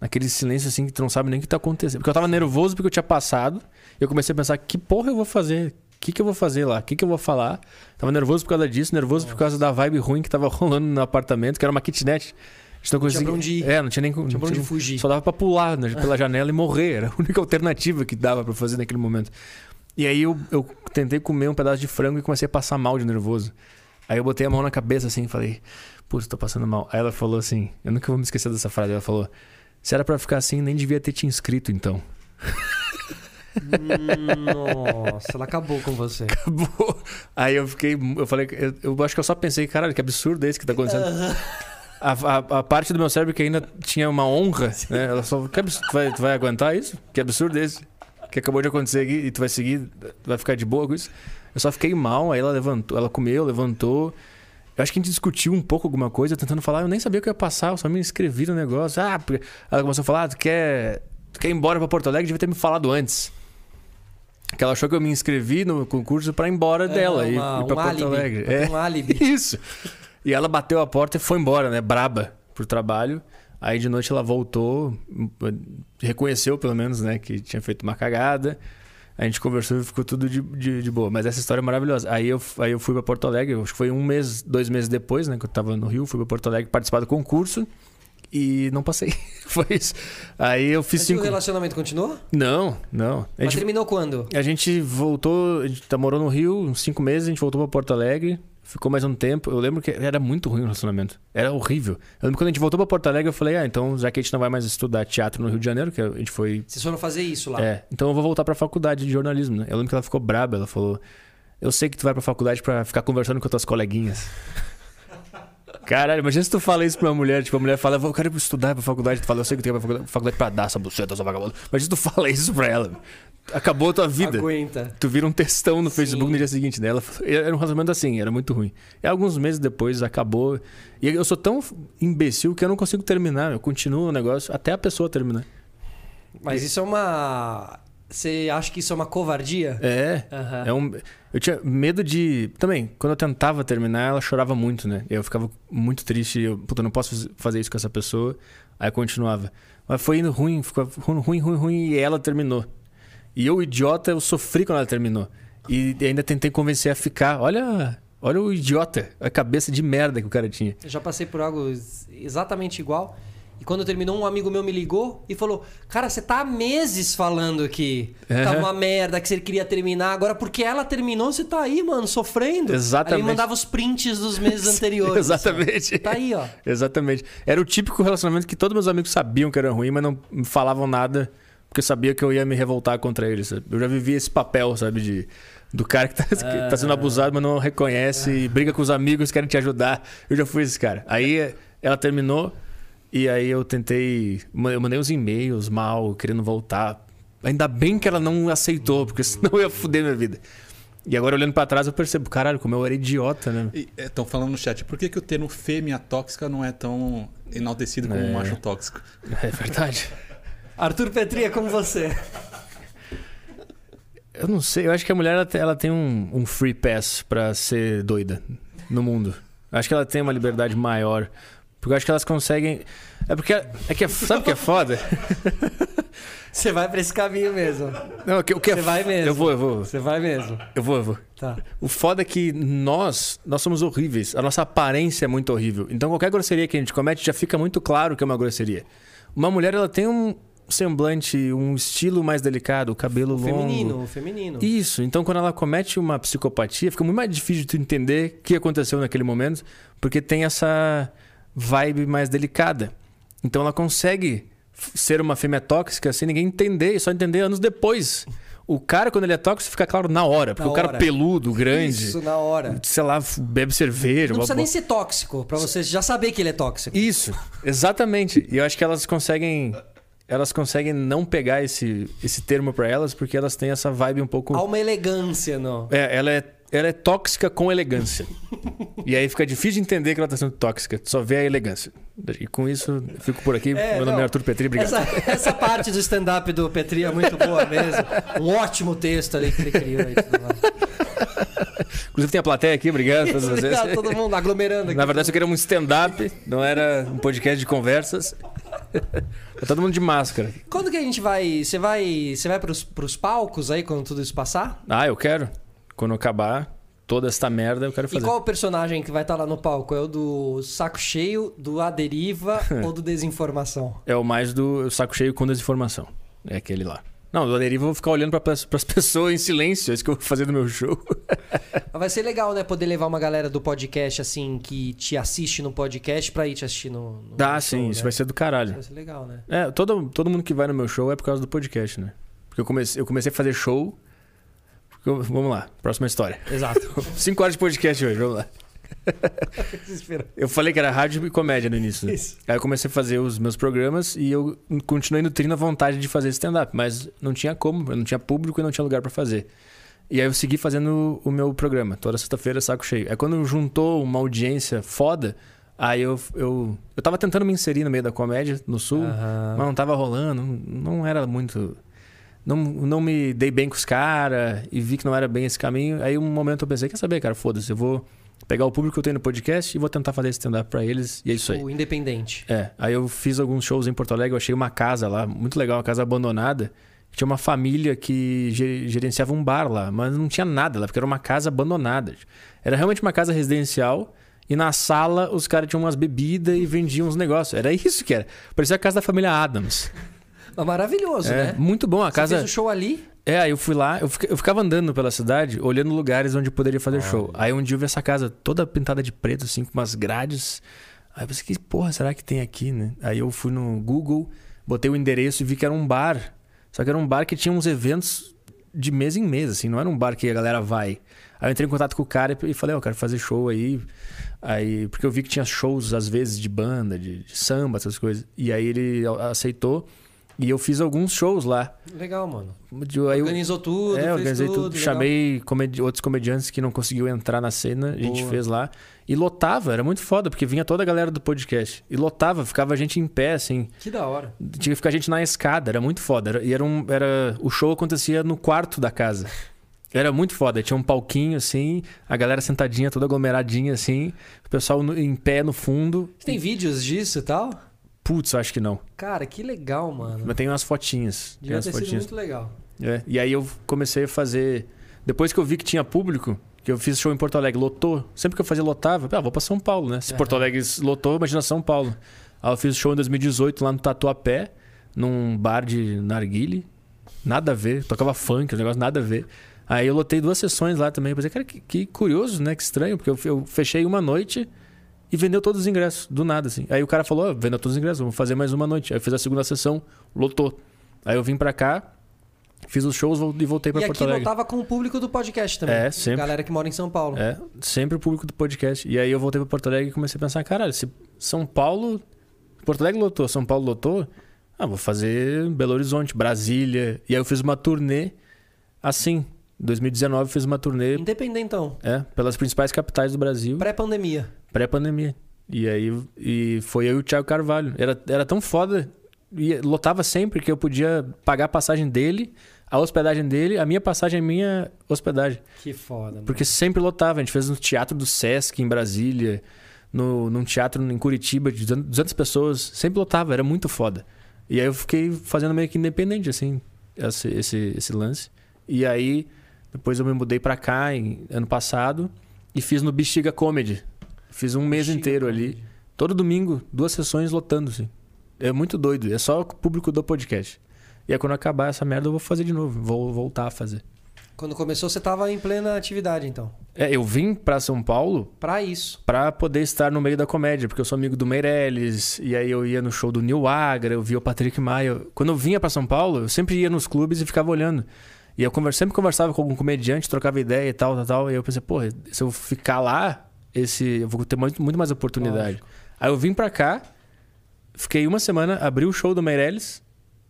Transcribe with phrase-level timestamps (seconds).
[0.00, 2.00] Naquele silêncio assim que tu não sabe nem o que tá acontecendo.
[2.00, 3.60] Porque eu tava nervoso porque eu tinha passado.
[4.00, 5.74] E eu comecei a pensar, que porra eu vou fazer?
[6.00, 6.78] O que, que eu vou fazer lá?
[6.78, 7.60] O que, que eu vou falar?
[7.98, 11.00] Tava nervoso por causa disso, nervoso por causa da vibe ruim que tava rolando no
[11.02, 12.34] apartamento, que era uma kitnet.
[12.80, 13.68] A gente não Não tinha pra onde ir.
[13.68, 14.98] É, não tinha nem Tinha pra onde fugir.
[14.98, 16.92] Só dava pra pular né, pela janela e morrer.
[16.92, 19.30] Era a única alternativa que dava pra fazer naquele momento.
[19.94, 22.98] E aí eu, eu tentei comer um pedaço de frango e comecei a passar mal
[22.98, 23.52] de nervoso.
[24.08, 25.60] Aí eu botei a mão na cabeça assim e falei,
[26.08, 26.88] putz, tô passando mal.
[26.90, 28.92] Aí ela falou assim, eu nunca vou me esquecer dessa frase.
[28.92, 29.28] Ela falou,
[29.82, 32.02] se era pra ficar assim, nem devia ter te inscrito então.
[34.36, 36.24] Nossa, ela acabou com você.
[36.24, 37.00] Acabou.
[37.34, 40.44] Aí eu fiquei, eu falei, eu, eu acho que eu só pensei, caralho, que absurdo
[40.46, 41.04] é esse que tá acontecendo.
[42.00, 45.04] A, a, a parte do meu cérebro que ainda tinha uma honra, né?
[45.06, 46.96] Ela só, que absurdo, tu, vai, tu vai aguentar isso?
[47.12, 47.80] Que absurdo é esse?
[48.30, 49.90] Que acabou de acontecer aqui e tu vai seguir,
[50.24, 51.10] vai ficar de boa com isso?
[51.54, 54.14] Eu só fiquei mal, aí ela levantou, ela comeu, levantou.
[54.76, 57.18] Eu acho que a gente discutiu um pouco alguma coisa, tentando falar, eu nem sabia
[57.18, 59.02] o que ia passar, eu só me inscrevi no negócio.
[59.02, 61.02] Ah, porque- ela começou a falar, ah, tu quer,
[61.32, 63.30] tu quer ir embora pra Porto Alegre, devia ter me falado antes.
[64.56, 67.36] Que ela achou que eu me inscrevi no concurso pra ir embora dela É, e
[67.38, 68.02] uma- ir pra um Porto álibi.
[68.04, 68.44] Alegre.
[68.54, 68.68] É.
[68.68, 69.16] Um álibi.
[69.24, 69.58] Isso.
[70.24, 71.80] E ela bateu a porta e foi embora, né?
[71.80, 73.22] Braba pro trabalho.
[73.60, 74.96] Aí de noite ela voltou,
[76.00, 78.58] reconheceu pelo menos, né, que tinha feito uma cagada.
[79.18, 81.10] A gente conversou e ficou tudo de, de, de boa.
[81.10, 82.10] Mas essa história é maravilhosa.
[82.10, 84.88] Aí eu, aí eu fui pra Porto Alegre, acho que foi um mês, dois meses
[84.88, 87.66] depois, né, que eu tava no Rio, fui pra Porto Alegre participar do concurso
[88.32, 89.12] e não passei.
[89.46, 89.94] foi isso.
[90.38, 91.20] Aí eu fiz Mas cinco.
[91.20, 92.16] o relacionamento continuou?
[92.32, 93.20] Não, não.
[93.20, 94.28] A Mas gente, terminou quando?
[94.34, 97.60] a gente voltou, a gente tá- morou no Rio uns cinco meses, a gente voltou
[97.60, 99.50] pra Porto Alegre, ficou mais um tempo.
[99.50, 101.20] Eu lembro que era muito ruim o relacionamento.
[101.34, 101.94] Era horrível.
[101.94, 104.10] Eu lembro que quando a gente voltou pra Porto Alegre, eu falei, ah, então já
[104.10, 106.30] que a gente não vai mais estudar teatro no Rio de Janeiro, que a gente
[106.30, 106.62] foi.
[106.66, 107.60] Vocês foram fazer isso lá?
[107.60, 109.66] É, então eu vou voltar pra faculdade de jornalismo, né?
[109.68, 111.00] Eu lembro que ela ficou braba, ela falou.
[111.60, 114.26] Eu sei que tu vai pra faculdade pra ficar conversando com as tuas coleguinhas.
[115.84, 118.32] Caralho, imagina se tu fala isso pra uma mulher, tipo, a mulher fala, eu quero
[118.32, 120.66] ir estudar pra faculdade, tu fala, eu sei que tu quer pra faculdade, pra dar
[120.66, 121.54] essa buceta, essa vagabunda.
[121.70, 122.92] Imagina se tu fala isso pra ela.
[123.52, 124.38] Acabou a tua vida.
[124.38, 124.94] Aguenta.
[125.00, 125.96] Tu vira um textão no Sim.
[125.96, 127.02] Facebook no dia seguinte dela.
[127.22, 128.70] Era um relacionamento assim, era muito ruim.
[129.02, 130.60] E alguns meses depois acabou.
[131.02, 131.60] E eu sou tão
[132.00, 133.50] imbecil que eu não consigo terminar.
[133.50, 135.44] Eu continuo o negócio até a pessoa terminar.
[136.40, 137.79] Mas isso é uma.
[138.10, 139.78] Você acha que isso é uma covardia?
[139.80, 140.24] É.
[140.32, 140.64] Aham.
[140.66, 140.92] É um...
[141.32, 142.50] Eu tinha medo de.
[142.58, 145.04] Também, quando eu tentava terminar, ela chorava muito, né?
[145.08, 146.40] Eu ficava muito triste.
[146.40, 148.36] Eu, puta, não posso faz- fazer isso com essa pessoa.
[148.80, 149.52] Aí eu continuava.
[149.86, 151.86] Mas foi indo ruim, ficou ruim, ruim, ruim.
[151.90, 152.64] E ela terminou.
[153.36, 155.28] E eu, idiota, eu sofri quando ela terminou.
[155.68, 157.40] E ainda tentei convencer a ficar.
[157.40, 157.96] Olha.
[158.22, 160.76] Olha o idiota, a cabeça de merda que o cara tinha.
[160.82, 163.16] Eu já passei por algo ex- exatamente igual.
[163.60, 167.14] E quando terminou, um amigo meu me ligou e falou: Cara, você tá há meses
[167.14, 168.42] falando que É.
[168.42, 170.12] tá uma merda, que você queria terminar.
[170.12, 172.74] Agora, porque ela terminou, você tá aí, mano, sofrendo.
[172.74, 173.16] Exatamente.
[173.16, 175.16] Aí me mandava os prints dos meses anteriores.
[175.18, 175.76] Exatamente.
[175.76, 175.98] assim.
[175.98, 176.44] Tá aí, ó.
[176.64, 177.22] Exatamente.
[177.46, 180.86] Era o típico relacionamento que todos meus amigos sabiam que era ruim, mas não falavam
[180.86, 181.30] nada,
[181.68, 183.52] porque sabia que eu ia me revoltar contra eles.
[183.52, 185.28] Eu já vivi esse papel, sabe, de
[185.72, 186.34] do cara que tá, que
[186.70, 190.02] tá sendo abusado, mas não reconhece, e briga com os amigos, querem te ajudar.
[190.30, 191.04] Eu já fui esse cara.
[191.06, 192.52] Aí ela terminou,
[193.12, 194.40] e aí eu tentei.
[194.54, 197.04] Eu mandei uns e-mails mal, querendo voltar.
[197.42, 200.38] Ainda bem que ela não aceitou, porque senão eu ia foder minha vida.
[201.06, 203.70] E agora olhando pra trás eu percebo, caralho, como eu era idiota, né?
[203.96, 208.06] Estão falando no chat, por que, que o termo fêmea tóxica não é tão enaltecido
[208.06, 208.30] como É.
[208.32, 209.00] macho tóxico?
[209.42, 210.10] É verdade.
[210.76, 212.14] Arthur Petri é como você.
[214.34, 216.72] Eu não sei, eu acho que a mulher ela tem, ela tem um, um free
[216.74, 218.42] pass pra ser doida
[218.88, 219.34] no mundo.
[219.72, 221.28] Eu acho que ela tem uma liberdade maior.
[221.80, 222.80] Porque eu acho que elas conseguem.
[223.28, 223.52] É porque.
[223.88, 224.98] É que é- sabe o que é foda?
[226.52, 227.92] Você vai pra esse caminho mesmo.
[228.26, 229.28] Não, o que, o que é Você vai mesmo.
[229.28, 229.84] Eu vou, eu vou.
[229.84, 230.58] Você vai mesmo.
[230.74, 231.18] Eu vou, eu vou.
[231.38, 231.56] Tá.
[231.80, 234.34] O foda é que nós, nós somos horríveis.
[234.34, 235.86] A nossa aparência é muito horrível.
[235.90, 238.84] Então qualquer grosseria que a gente comete já fica muito claro que é uma grosseria.
[239.34, 240.34] Uma mulher, ela tem um,
[240.68, 243.44] semblante, um estilo mais delicado, o cabelo O longo.
[243.46, 244.58] feminino, o feminino.
[244.60, 248.42] Isso, então quando ela comete uma psicopatia, fica muito mais difícil de tu entender o
[248.42, 249.62] que aconteceu naquele momento,
[250.00, 251.12] porque tem essa
[251.60, 252.92] vibe mais delicada.
[253.44, 254.48] Então ela consegue
[254.94, 258.26] ser uma fêmea tóxica sem ninguém entender, só entender anos depois.
[258.66, 260.98] O cara, quando ele é tóxico, fica claro na hora, porque Na o cara hora.
[260.98, 262.80] peludo, grande, Isso, na hora.
[262.84, 264.28] sei lá, bebe cerveja.
[264.32, 266.96] Não precisa nem ser tóxico pra você já saber que ele é tóxico.
[266.96, 267.32] Isso,
[267.64, 268.46] exatamente.
[268.50, 269.74] E eu acho que elas conseguem.
[270.28, 274.26] Elas conseguem não pegar esse, esse termo pra elas, porque elas têm essa vibe um
[274.28, 274.54] pouco.
[274.54, 275.88] Há uma elegância, não.
[275.90, 278.26] É, ela é, ela é tóxica com elegância.
[279.04, 281.00] e aí fica difícil de entender que ela tá sendo tóxica.
[281.04, 281.92] Só vê a elegância.
[282.38, 283.70] E com isso, eu fico por aqui.
[283.70, 284.20] É, Meu nome não.
[284.20, 284.94] é Arthur Petri, obrigado.
[284.94, 288.04] Essa, essa parte do stand-up do Petri é muito boa mesmo.
[288.40, 290.14] Um ótimo texto ali que ele criou aí.
[290.14, 290.90] Tudo.
[292.10, 293.78] Inclusive tem a plateia aqui, obrigado a todos vocês.
[293.78, 294.94] Obrigado, todo mundo aglomerando aqui.
[294.94, 298.34] Na verdade, aqui era um stand-up, não era um podcast de conversas.
[298.92, 300.52] tá todo mundo de máscara.
[300.68, 301.64] Quando que a gente vai.
[301.64, 302.34] Você vai.
[302.36, 304.82] Você vai pros, pros palcos aí quando tudo isso passar?
[304.88, 305.48] Ah, eu quero.
[306.00, 306.74] Quando acabar
[307.06, 308.24] toda esta merda, eu quero E fazer.
[308.24, 309.94] qual o personagem que vai estar lá no palco?
[309.94, 314.00] É o do saco cheio, do A Deriva ou do Desinformação?
[314.06, 316.08] É o mais do saco cheio com desinformação.
[316.46, 317.02] É aquele lá.
[317.30, 319.90] Não, do Aderiva eu vou ficar olhando para as pessoas em silêncio.
[319.90, 320.98] É isso que eu vou fazer no meu show.
[321.92, 322.64] Mas vai ser legal, né?
[322.64, 326.64] Poder levar uma galera do podcast, assim, que te assiste no podcast pra ir te
[326.64, 327.20] assistir no.
[327.20, 328.02] no Dá, sim, show, isso né?
[328.04, 328.72] vai ser do caralho.
[328.72, 329.44] Vai ser legal, né?
[329.46, 332.14] É, todo, todo mundo que vai no meu show é por causa do podcast, né?
[332.48, 333.96] Porque eu comecei, eu comecei a fazer show.
[335.04, 336.38] Vamos lá, próxima história.
[336.50, 336.80] Exato.
[337.16, 338.46] Cinco horas de podcast hoje, vamos lá.
[340.36, 342.06] Eu falei que era rádio e comédia no início.
[342.06, 342.14] Né?
[342.14, 342.36] Isso.
[342.46, 346.08] Aí eu comecei a fazer os meus programas e eu continuei nutrindo a vontade de
[346.08, 349.10] fazer stand-up, mas não tinha como, eu não tinha público e não tinha lugar pra
[349.10, 349.46] fazer.
[350.10, 353.08] E aí eu segui fazendo o meu programa, toda sexta-feira, saco cheio.
[353.08, 355.36] Aí quando juntou uma audiência foda,
[355.78, 359.54] aí eu, eu, eu tava tentando me inserir no meio da comédia, no sul, Aham.
[359.56, 361.76] mas não tava rolando, não era muito.
[362.44, 365.58] Não, não me dei bem com os caras e vi que não era bem esse
[365.58, 366.02] caminho.
[366.02, 368.04] Aí um momento eu pensei, quer saber, cara, foda-se, eu vou
[368.48, 371.22] pegar o público que eu tenho no podcast e vou tentar fazer stand-up pra eles.
[371.24, 371.62] E é isso aí.
[371.62, 372.44] O Independente.
[372.48, 375.58] É, aí eu fiz alguns shows em Porto Alegre, eu achei uma casa lá, muito
[375.58, 376.72] legal, uma casa abandonada.
[377.12, 380.98] Tinha uma família que ge- gerenciava um bar lá, mas não tinha nada lá, porque
[380.98, 382.14] era uma casa abandonada.
[382.64, 384.14] Era realmente uma casa residencial
[384.48, 387.58] e na sala os caras tinham umas bebidas e vendiam uns negócios.
[387.58, 388.26] Era isso que era.
[388.56, 389.90] Parecia a casa da família Adams.
[390.64, 391.54] Maravilhoso, É, né?
[391.58, 392.02] muito bom.
[392.02, 392.36] A Você casa.
[392.36, 393.04] fez o show ali?
[393.26, 396.48] É, aí eu fui lá, eu, fica- eu ficava andando pela cidade, olhando lugares onde
[396.48, 397.30] eu poderia fazer show.
[397.34, 400.62] Aí um dia eu vi essa casa toda pintada de preto, assim, com umas grades.
[401.14, 402.92] Aí eu pensei, que porra será que tem aqui, né?
[403.02, 404.30] Aí eu fui no Google,
[404.66, 406.34] botei o endereço e vi que era um bar.
[406.72, 408.34] Só que era um bar que tinha uns eventos
[408.74, 410.98] de mês em mês, assim, não era um bar que a galera vai.
[411.40, 413.48] Aí eu entrei em contato com o cara e falei, ó, eu quero fazer show
[413.48, 413.80] aí.
[414.40, 417.98] Aí, porque eu vi que tinha shows, às vezes, de banda, de, de samba, essas
[417.98, 418.24] coisas.
[418.36, 419.86] E aí ele aceitou.
[420.42, 421.74] E eu fiz alguns shows lá.
[421.94, 422.54] Legal, mano.
[423.12, 424.62] Aí eu- Organizou tudo, é, organizei tudo.
[424.64, 424.76] tudo.
[424.78, 428.30] Chamei comedi- outros comediantes que não conseguiu entrar na cena, a gente Boa.
[428.30, 428.70] fez lá.
[429.06, 431.84] E lotava, era muito foda, porque vinha toda a galera do podcast.
[431.90, 433.68] E lotava, ficava a gente em pé, assim.
[433.80, 434.32] Que da hora.
[434.58, 436.30] Tinha que ficar a gente na escada, era muito foda.
[436.30, 436.86] Era- e era um.
[436.88, 439.26] Era, o show acontecia no quarto da casa.
[439.92, 440.62] Era muito foda.
[440.62, 444.12] Tinha um palquinho, assim, a galera sentadinha, toda aglomeradinha, assim.
[444.46, 446.08] O pessoal em pé no fundo.
[446.16, 447.50] Você tem vídeos disso e tal?
[448.10, 448.80] Putz, acho que não.
[448.96, 450.24] Cara, que legal, mano.
[450.26, 451.36] Mas tem umas fotinhas.
[451.36, 452.02] Tem Devia umas ter sido fotinhas.
[452.02, 452.50] muito legal.
[452.82, 454.66] É, E aí eu comecei a fazer.
[455.06, 458.04] Depois que eu vi que tinha público, que eu fiz show em Porto Alegre, lotou.
[458.12, 460.00] Sempre que eu fazia lotava, ah, vou pra São Paulo, né?
[460.00, 460.12] Se.
[460.14, 461.96] Porto Alegre lotou, imagina São Paulo.
[462.42, 464.50] Aí eu fiz show em 2018 lá no Tatuapé,
[464.96, 466.66] num bar de narguile.
[467.24, 469.24] Nada a ver, tocava funk, um negócio nada a ver.
[469.68, 471.10] Aí eu lotei duas sessões lá também.
[471.10, 472.56] Eu pensei, cara, que, que curioso, né?
[472.56, 474.48] Que estranho, porque eu, eu fechei uma noite
[475.12, 476.66] e vendeu todos os ingressos, do nada, assim.
[476.70, 478.92] Aí o cara falou, ó, vendeu todos os ingressos, vamos fazer mais uma noite.
[478.92, 479.82] Aí eu fiz a segunda sessão,
[480.14, 480.58] lotou.
[481.04, 481.94] Aí eu vim pra cá,
[482.68, 484.24] fiz os shows e voltei pra E Porto aqui Alegre.
[484.24, 485.74] lotava com o público do podcast também.
[485.74, 486.18] É, sempre.
[486.18, 487.18] Galera que mora em São Paulo.
[487.18, 488.86] É, sempre o público do podcast.
[488.88, 492.00] E aí eu voltei pra Porto Alegre e comecei a pensar, caralho, se São Paulo.
[492.64, 494.06] Porto Alegre lotou, São Paulo lotou.
[494.58, 497.00] Ah, vou fazer Belo Horizonte, Brasília.
[497.08, 498.12] E aí eu fiz uma turnê
[498.82, 499.24] assim.
[499.58, 501.76] Em 2019 eu fiz uma turnê Independentão.
[501.82, 504.28] é, pelas principais capitais do Brasil, Pré-pandemia.
[504.52, 505.14] Pré-pandemia.
[505.48, 507.74] E aí e foi eu e o Thiago Carvalho.
[507.76, 508.90] Era, era tão foda.
[509.36, 512.32] E lotava sempre que eu podia pagar a passagem dele,
[512.70, 515.40] a hospedagem dele, a minha passagem, a minha hospedagem.
[515.62, 516.24] Que foda, mano.
[516.24, 517.20] Porque sempre lotava.
[517.20, 519.42] A gente fez no Teatro do Sesc, em Brasília,
[519.92, 522.60] no, num teatro em Curitiba, de 200 pessoas.
[522.60, 524.04] Sempre lotava, era muito foda.
[524.48, 526.60] E aí eu fiquei fazendo meio que independente, assim,
[526.96, 528.30] esse, esse, esse lance.
[528.66, 529.28] E aí,
[529.72, 532.10] depois eu me mudei pra cá, em, ano passado,
[532.52, 533.84] e fiz no Bexiga Comedy.
[534.30, 535.62] Fiz um mês Bexiga inteiro ali.
[535.96, 537.88] Todo domingo, duas sessões lotando, assim.
[538.38, 539.12] É muito doido.
[539.12, 540.60] É só o público do podcast.
[541.06, 542.80] E aí quando acabar essa merda eu vou fazer de novo.
[542.80, 543.82] Vou voltar a fazer.
[544.36, 546.50] Quando começou, você tava em plena atividade, então.
[546.74, 549.02] É, eu vim pra São Paulo Pra isso.
[549.04, 552.50] pra poder estar no meio da comédia, porque eu sou amigo do Meirelles, e aí
[552.50, 555.02] eu ia no show do Neil Agra, eu via o Patrick Maia.
[555.14, 557.84] Quando eu vinha pra São Paulo, eu sempre ia nos clubes e ficava olhando.
[558.38, 561.30] E eu sempre conversava com algum comediante, trocava ideia e tal, tal, tal.
[561.30, 565.60] E eu pensei, porra, se eu ficar lá, esse, eu vou ter muito, mais oportunidade.
[565.98, 566.82] Aí eu vim pra cá,
[567.74, 569.82] fiquei uma semana, abri o show do Meirelles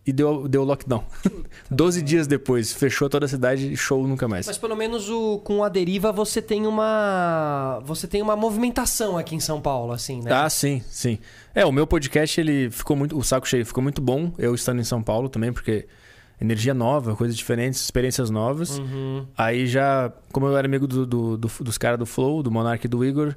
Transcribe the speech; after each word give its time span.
e 0.05 0.11
deu, 0.11 0.47
deu 0.47 0.63
lockdown. 0.63 1.03
Doze 1.69 2.01
dias 2.01 2.25
depois, 2.27 2.73
fechou 2.73 3.09
toda 3.09 3.25
a 3.25 3.29
cidade, 3.29 3.75
show 3.77 4.05
nunca 4.07 4.27
mais. 4.27 4.47
Mas 4.47 4.57
pelo 4.57 4.75
menos 4.75 5.09
o, 5.09 5.39
com 5.39 5.63
a 5.63 5.69
deriva 5.69 6.11
você 6.11 6.41
tem 6.41 6.65
uma. 6.65 7.79
Você 7.85 8.07
tem 8.07 8.21
uma 8.21 8.35
movimentação 8.35 9.17
aqui 9.17 9.35
em 9.35 9.39
São 9.39 9.61
Paulo, 9.61 9.93
assim, 9.93 10.21
né? 10.21 10.31
Ah, 10.33 10.49
sim, 10.49 10.81
sim. 10.89 11.19
É, 11.53 11.65
o 11.65 11.71
meu 11.71 11.85
podcast, 11.85 12.39
ele 12.39 12.69
ficou 12.71 12.95
muito. 12.95 13.17
O 13.17 13.23
saco 13.23 13.47
cheio 13.47 13.65
ficou 13.65 13.83
muito 13.83 14.01
bom. 14.01 14.33
Eu 14.37 14.55
estando 14.55 14.81
em 14.81 14.83
São 14.83 15.03
Paulo 15.03 15.29
também, 15.29 15.53
porque 15.53 15.87
energia 16.41 16.73
nova, 16.73 17.15
coisas 17.15 17.37
diferentes, 17.37 17.79
experiências 17.79 18.29
novas. 18.29 18.79
Uhum. 18.79 19.25
Aí 19.37 19.67
já, 19.67 20.11
como 20.33 20.47
eu 20.47 20.57
era 20.57 20.67
amigo 20.67 20.87
do, 20.87 21.05
do- 21.05 21.37
do- 21.37 21.51
dos 21.63 21.77
caras 21.77 21.99
do 21.99 22.05
Flow, 22.05 22.41
do 22.41 22.49
Monark 22.51 22.83
e 22.83 22.89
do 22.89 23.05
Igor, 23.05 23.35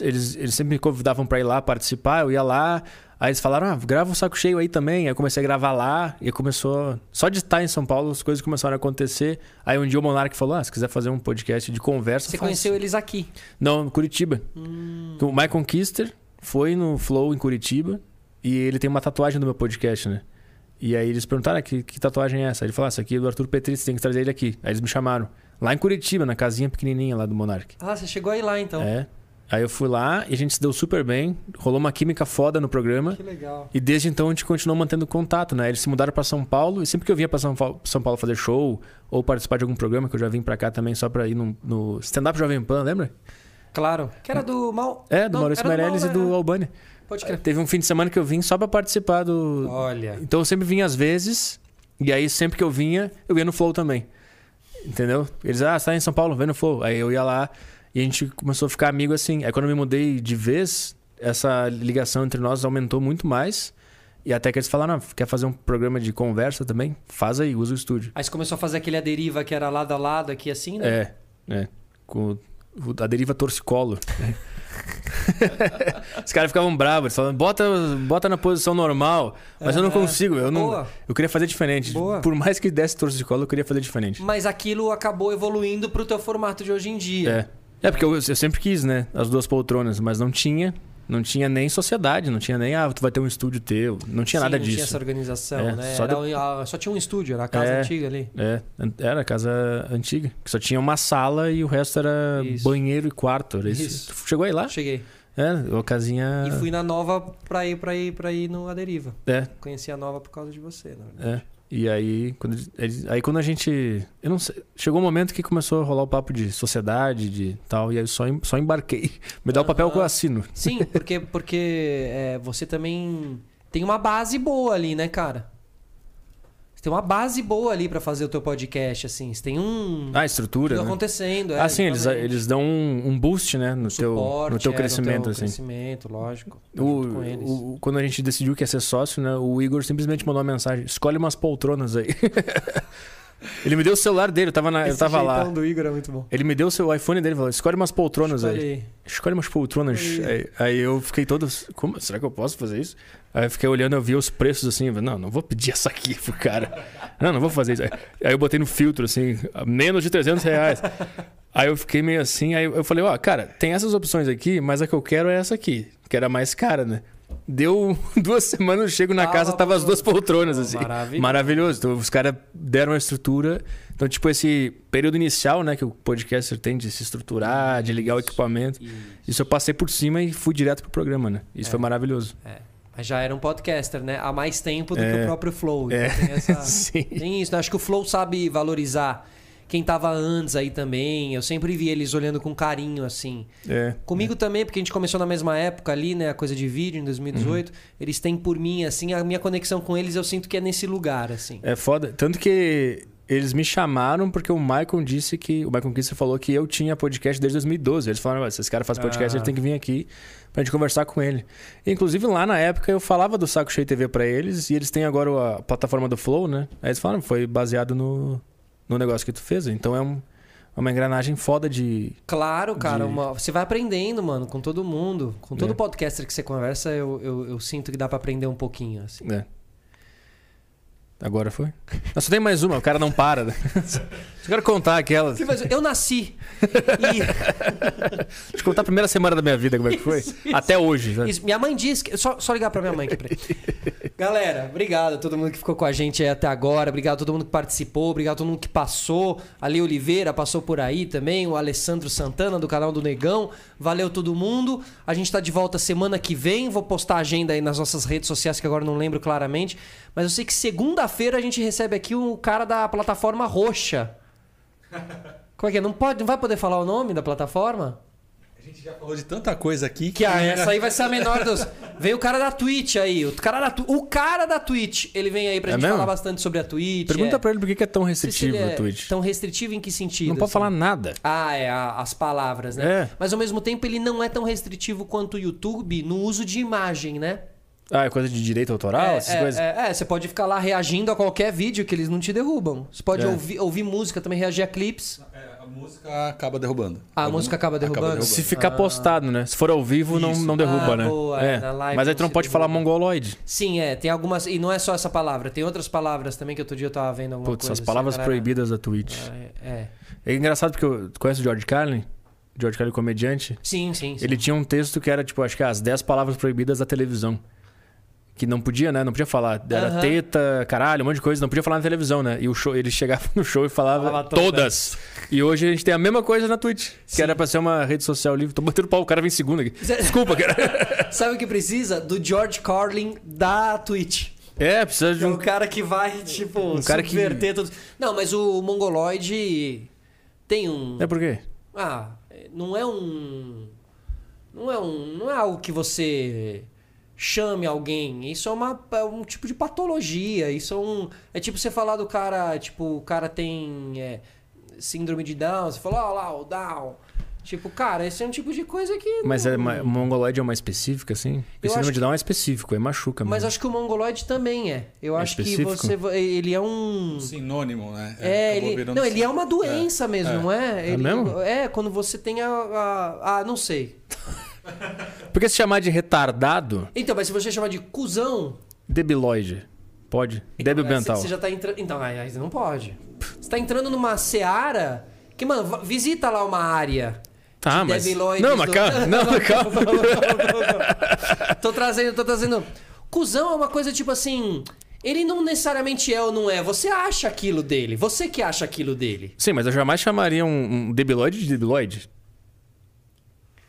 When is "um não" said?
342.84-344.70, 344.78-345.30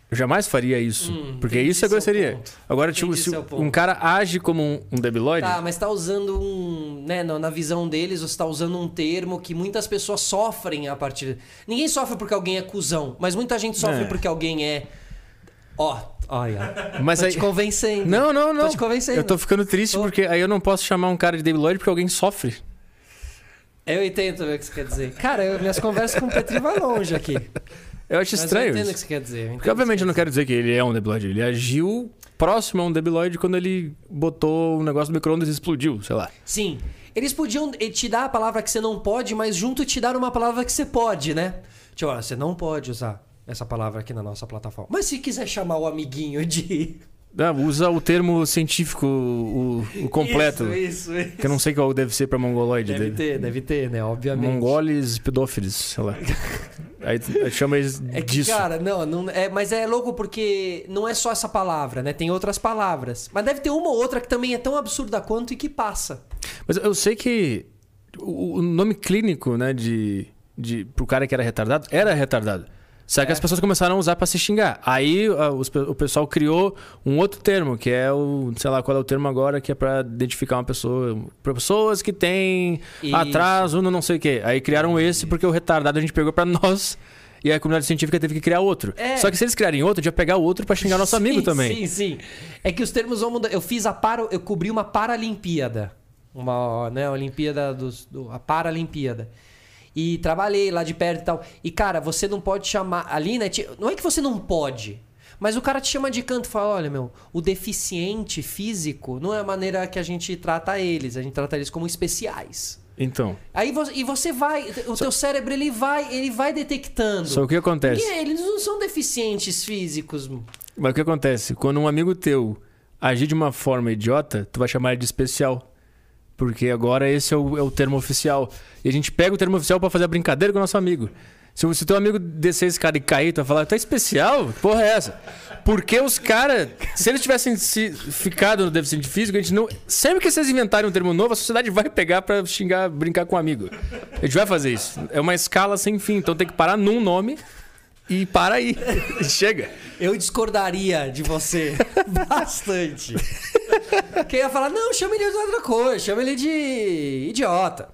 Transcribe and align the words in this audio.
Eu 0.09 0.15
jamais 0.15 0.47
faria 0.47 0.79
isso. 0.79 1.11
Hum, 1.11 1.37
porque 1.41 1.59
isso 1.59 1.83
eu 1.83 1.89
seu 1.89 1.97
gostaria. 1.97 2.39
Agora, 2.69 2.93
tipo, 2.93 3.13
se 3.15 3.29
um 3.51 3.69
cara 3.69 3.97
age 3.99 4.39
como 4.39 4.63
um, 4.63 4.79
um 4.89 4.95
debiloide. 5.01 5.45
Tá, 5.45 5.61
mas 5.61 5.75
tá 5.75 5.89
usando 5.89 6.39
um. 6.41 7.03
Né, 7.05 7.23
na 7.23 7.49
visão 7.49 7.87
deles, 7.89 8.21
você 8.21 8.37
tá 8.37 8.45
usando 8.45 8.79
um 8.79 8.87
termo 8.87 9.39
que 9.41 9.53
muitas 9.53 9.85
pessoas 9.85 10.21
sofrem 10.21 10.87
a 10.87 10.95
partir. 10.95 11.37
Ninguém 11.67 11.89
sofre 11.89 12.15
porque 12.15 12.33
alguém 12.33 12.57
é 12.57 12.61
cuzão, 12.61 13.17
mas 13.19 13.35
muita 13.35 13.59
gente 13.59 13.77
sofre 13.77 14.03
É. 14.03 14.07
porque 14.07 14.27
alguém 14.27 14.65
é. 14.65 14.83
Ó, 15.77 15.99
olha. 16.29 16.93
Mas 17.01 17.19
tô 17.19 17.25
aí- 17.25 17.31
te 17.33 17.37
convencendo. 17.37 18.05
Não, 18.05 18.31
não, 18.31 18.53
não. 18.53 18.63
Tô 18.63 18.69
te 18.69 18.77
convencendo. 18.77 19.17
Eu 19.19 19.23
tô 19.25 19.37
ficando 19.37 19.65
triste 19.65 19.93
Tô. 19.97 20.01
porque 20.03 20.21
aí 20.21 20.39
eu 20.39 20.47
não 20.47 20.59
posso 20.61 20.85
chamar 20.85 21.09
um 21.09 21.17
cara 21.17 21.35
de 21.35 21.43
debiloide 21.43 21.79
porque 21.79 21.89
alguém 21.89 22.07
sofre. 22.07 22.55
Eu 23.85 24.03
entendo 24.03 24.41
o 24.43 24.57
que 24.57 24.65
você 24.65 24.71
quer 24.73 24.85
dizer. 24.85 25.13
Cara, 25.15 25.45
eu- 25.45 25.59
minhas 25.59 25.79
conversas 25.79 26.19
com 26.19 26.27
o 26.27 26.31
Petri 26.31 26.59
vai 26.59 26.77
longe 26.77 27.15
aqui. 27.15 27.37
Eu 28.09 28.19
acho 28.19 28.35
Mas 28.35 28.43
estranho 28.43 28.67
eu 28.67 28.71
entendo 28.71 28.89
o 28.89 28.93
que 28.93 28.99
você 28.99 29.07
quer 29.07 29.21
dizer. 29.21 29.51
Porque, 29.51 29.69
obviamente, 29.69 29.97
que 29.97 30.03
eu 30.03 30.07
não 30.07 30.13
quero 30.13 30.29
dizer 30.29 30.45
que 30.45 30.53
ele 30.53 30.73
é 30.73 30.83
um 30.83 30.93
debiloide. 30.93 31.27
Ele 31.27 31.41
agiu 31.41 32.11
próximo 32.37 32.81
a 32.81 32.85
um 32.85 32.91
debiloide 32.91 33.37
quando 33.37 33.57
ele 33.57 33.93
botou 34.09 34.79
o 34.79 34.83
negócio 34.83 35.11
do 35.11 35.15
micro-ondas 35.15 35.49
e 35.49 35.51
explodiu, 35.51 36.01
sei 36.01 36.15
lá. 36.15 36.29
Sim. 36.45 36.77
Eles 37.13 37.33
podiam 37.33 37.71
eh, 37.79 37.89
te 37.89 38.07
dar 38.07 38.25
a 38.25 38.29
palavra 38.29 38.61
que 38.61 38.69
você 38.69 38.79
não 38.79 38.99
pode, 38.99 39.33
mas 39.33 39.55
junto 39.55 39.83
te 39.83 39.99
dar 39.99 40.15
uma 40.15 40.31
palavra 40.31 40.63
que 40.63 40.71
você 40.71 40.85
pode, 40.85 41.33
né? 41.33 41.61
Tipo, 41.95 42.11
olha, 42.11 42.21
você 42.21 42.35
não 42.35 42.53
pode 42.53 42.91
usar 42.91 43.25
essa 43.47 43.65
palavra 43.65 44.01
aqui 44.01 44.13
na 44.13 44.21
nossa 44.21 44.45
plataforma. 44.45 44.89
Mas 44.91 45.05
se 45.05 45.17
quiser 45.17 45.47
chamar 45.47 45.77
o 45.77 45.87
amiguinho 45.87 46.45
de. 46.45 46.97
Ah, 47.39 47.51
usa 47.51 47.89
o 47.89 48.01
termo 48.01 48.45
científico, 48.45 49.05
o, 49.05 49.85
o 50.03 50.09
completo. 50.09 50.63
Isso, 50.73 51.11
isso, 51.13 51.17
isso. 51.17 51.37
Que 51.37 51.45
eu 51.45 51.49
não 51.49 51.59
sei 51.59 51.73
qual 51.73 51.93
deve 51.93 52.13
ser 52.15 52.25
pra 52.27 52.39
mongoloide 52.39 52.91
Deve 52.93 53.11
dele. 53.11 53.15
ter, 53.15 53.39
deve 53.39 53.61
ter, 53.61 53.89
né? 53.91 54.03
Obviamente. 54.03 54.49
Mongoles 54.51 55.19
pedófilos, 55.19 55.75
sei 55.75 56.03
lá. 56.03 56.17
Aí 57.01 57.19
chama 57.51 57.77
eles 57.77 58.01
É 58.11 58.21
que, 58.21 58.25
disso. 58.37 58.49
cara, 58.51 58.79
não, 58.79 59.05
não 59.05 59.29
é, 59.29 59.47
mas 59.49 59.71
é 59.71 59.85
louco 59.85 60.13
porque 60.13 60.83
não 60.89 61.07
é 61.07 61.13
só 61.13 61.31
essa 61.31 61.47
palavra, 61.47 62.01
né? 62.01 62.11
Tem 62.11 62.31
outras 62.31 62.57
palavras. 62.57 63.29
Mas 63.31 63.45
deve 63.45 63.59
ter 63.61 63.69
uma 63.69 63.87
ou 63.89 63.95
outra 63.97 64.19
que 64.19 64.27
também 64.27 64.53
é 64.55 64.57
tão 64.57 64.75
absurda 64.75 65.21
quanto 65.21 65.53
e 65.53 65.55
que 65.55 65.69
passa. 65.69 66.23
Mas 66.67 66.77
eu 66.77 66.93
sei 66.95 67.15
que 67.15 67.65
o, 68.19 68.57
o 68.57 68.61
nome 68.63 68.95
clínico, 68.95 69.55
né, 69.57 69.73
de, 69.73 70.25
de 70.57 70.85
pro 70.85 71.05
cara 71.05 71.27
que 71.27 71.35
era 71.35 71.43
retardado, 71.43 71.87
era 71.91 72.13
retardado. 72.15 72.65
Só 73.07 73.23
que 73.25 73.31
É. 73.31 73.33
as 73.33 73.39
pessoas 73.39 73.61
começaram 73.61 73.95
a 73.95 73.97
usar 73.97 74.17
pra 74.17 74.27
se 74.27 74.37
xingar. 74.37 74.81
Aí 74.85 75.27
a- 75.27 75.49
os 75.49 75.69
o 75.69 75.95
pessoal 75.95 76.27
criou 76.27 76.75
um 77.05 77.17
outro 77.19 77.39
termo, 77.39 77.77
que 77.77 77.89
é 77.89 78.11
o, 78.11 78.51
sei 78.57 78.69
lá 78.69 78.83
qual 78.83 78.97
é 78.97 78.99
o 78.99 79.03
termo 79.03 79.27
agora, 79.29 79.61
que 79.61 79.71
é 79.71 79.75
pra 79.75 80.01
identificar 80.01 80.57
uma 80.57 80.65
pessoa, 80.65 81.17
pessoas 81.41 82.01
que 82.01 82.11
têm 82.11 82.81
Isso. 83.01 83.15
atraso 83.15 83.81
no 83.81 83.89
não 83.89 84.01
sei 84.01 84.17
o 84.17 84.19
quê. 84.19 84.41
Aí 84.43 84.59
criaram 84.59 84.99
esse 84.99 85.25
porque 85.25 85.45
o 85.45 85.51
retardado 85.51 85.97
a 85.97 86.01
gente 86.01 86.11
pegou 86.13 86.33
pra 86.33 86.45
nós. 86.45 86.97
E 87.43 87.51
a 87.51 87.59
comunidade 87.59 87.85
científica 87.85 88.19
teve 88.19 88.33
que 88.33 88.41
criar 88.41 88.61
outro. 88.61 88.93
É. 88.97 89.15
Só 89.17 89.29
que 89.29 89.37
se 89.37 89.43
eles 89.43 89.53
criarem 89.53 89.83
outro, 89.83 90.03
já 90.03 90.11
pegar 90.11 90.37
o 90.37 90.41
outro 90.41 90.65
pra 90.65 90.75
xingar 90.75 90.97
nosso 90.97 91.15
amigo 91.15 91.37
Sim, 91.37 91.43
também. 91.45 91.75
Sim, 91.75 91.87
sim. 91.87 92.17
É 92.63 92.71
que 92.71 92.81
os 92.81 92.89
termos 92.89 93.21
vão 93.21 93.29
mudar. 93.29 93.49
Eu 93.53 93.61
fiz 93.61 93.85
a 93.85 93.93
para, 93.93 94.23
eu 94.31 94.39
cobri 94.39 94.71
uma 94.71 94.83
Paralimpíada. 94.83 95.91
Uma, 96.33 96.89
né, 96.89 97.07
Olimpíada 97.09 97.75
dos, 97.75 98.05
do, 98.05 98.29
a 98.31 98.39
Paralimpíada. 98.39 99.29
E 99.99 100.19
trabalhei 100.19 100.69
lá 100.69 100.83
de 100.83 100.93
perto 100.93 101.21
e 101.21 101.25
tal. 101.25 101.43
E, 101.63 101.71
cara, 101.71 101.99
você 101.99 102.27
não 102.27 102.39
pode 102.39 102.67
chamar. 102.67 103.07
Ali, 103.09 103.39
né? 103.39 103.49
Não 103.79 103.89
é 103.89 103.95
que 103.95 104.03
você 104.03 104.21
não 104.21 104.37
pode. 104.37 105.01
Mas 105.39 105.57
o 105.57 105.61
cara 105.61 105.81
te 105.81 105.87
chama 105.87 106.11
de 106.11 106.21
canto 106.21 106.45
e 106.45 106.49
fala: 106.49 106.75
olha, 106.75 106.89
meu, 106.89 107.11
o 107.33 107.41
deficiente 107.41 108.43
físico 108.43 109.19
não 109.19 109.33
é 109.33 109.39
a 109.39 109.43
maneira 109.43 109.87
que 109.87 109.97
a 109.97 110.03
gente 110.03 110.35
trata 110.35 110.79
eles. 110.79 111.17
A 111.17 111.23
gente 111.23 111.33
trata 111.33 111.55
eles 111.55 111.71
como 111.71 111.87
especiais. 111.87 112.79
Então, 112.95 113.35
Aí 113.53 113.71
você, 113.71 113.93
e 113.93 114.03
você 114.03 114.31
vai, 114.31 114.71
o 114.87 114.95
teu 114.95 115.11
cérebro 115.11 115.51
ele 115.53 115.71
vai, 115.71 116.13
ele 116.13 116.29
vai 116.31 116.53
detectando. 116.53 117.27
só 117.27 117.43
o 117.43 117.47
que 117.47 117.55
acontece? 117.55 118.01
E 118.03 118.19
eles 118.19 118.39
não 118.39 118.59
são 118.59 118.77
deficientes 118.79 119.63
físicos. 119.63 120.29
Mas 120.75 120.91
o 120.91 120.93
que 120.93 121.01
acontece? 121.01 121.55
Quando 121.55 121.79
um 121.79 121.87
amigo 121.87 122.13
teu 122.13 122.55
agir 123.01 123.25
de 123.27 123.33
uma 123.33 123.51
forma 123.51 123.91
idiota, 123.91 124.47
tu 124.51 124.59
vai 124.59 124.67
chamar 124.67 124.93
ele 124.93 124.99
de 124.99 125.05
especial. 125.05 125.71
Porque 126.37 126.69
agora 126.69 127.09
esse 127.09 127.33
é 127.33 127.37
o, 127.37 127.57
é 127.57 127.61
o 127.61 127.71
termo 127.71 127.97
oficial. 127.97 128.49
E 128.85 128.87
a 128.87 128.91
gente 128.93 129.11
pega 129.11 129.33
o 129.33 129.37
termo 129.37 129.57
oficial 129.57 129.79
pra 129.79 129.89
fazer 129.89 130.05
a 130.05 130.07
brincadeira 130.07 130.53
com 130.53 130.59
o 130.59 130.61
nosso 130.61 130.77
amigo. 130.77 131.09
Se 131.55 131.65
o 131.65 131.73
teu 131.87 131.97
amigo 131.97 132.19
descer 132.19 132.67
esse 132.67 132.79
cara 132.79 132.95
e 132.97 133.01
cair, 133.01 133.33
tu 133.33 133.37
vai 133.37 133.45
falar, 133.45 133.65
tá 133.65 133.75
especial? 133.75 134.53
Porra 134.61 134.83
é 134.83 134.89
essa? 134.89 135.19
Porque 135.65 135.99
os 135.99 136.19
caras, 136.19 136.69
se 136.95 137.09
eles 137.09 137.19
tivessem 137.19 137.55
se- 137.57 137.91
ficado 137.91 138.65
no 138.65 138.69
deficiente 138.69 139.07
físico, 139.07 139.39
a 139.39 139.41
gente 139.41 139.55
não. 139.55 139.67
Sempre 139.87 140.19
que 140.21 140.29
vocês 140.29 140.47
inventarem 140.47 140.87
um 140.87 140.93
termo 140.93 141.15
novo, 141.15 141.33
a 141.33 141.35
sociedade 141.35 141.71
vai 141.71 141.89
pegar 141.89 142.21
pra 142.21 142.45
xingar, 142.45 142.87
brincar 142.89 143.25
com 143.25 143.35
o 143.35 143.39
amigo. 143.39 143.71
A 144.21 144.23
gente 144.23 144.35
vai 144.37 144.45
fazer 144.45 144.71
isso. 144.71 144.99
É 145.11 145.19
uma 145.19 145.33
escala 145.33 145.77
sem 145.77 145.97
fim. 145.97 146.17
Então 146.17 146.35
tem 146.35 146.45
que 146.45 146.53
parar 146.53 146.77
num 146.77 147.01
nome 147.01 147.39
e 148.09 148.25
para 148.25 148.55
aí. 148.55 148.75
Chega. 149.27 149.69
Eu 149.99 150.15
discordaria 150.15 151.09
de 151.09 151.23
você 151.23 151.75
bastante. 152.27 153.15
Quem 154.29 154.39
ia 154.39 154.49
falar, 154.49 154.69
não, 154.69 154.93
chama 154.93 155.15
ele 155.15 155.29
de 155.29 155.37
outra 155.37 155.61
coisa, 155.61 155.99
chama 155.99 156.21
ele 156.21 156.35
de 156.35 157.27
idiota. 157.29 157.89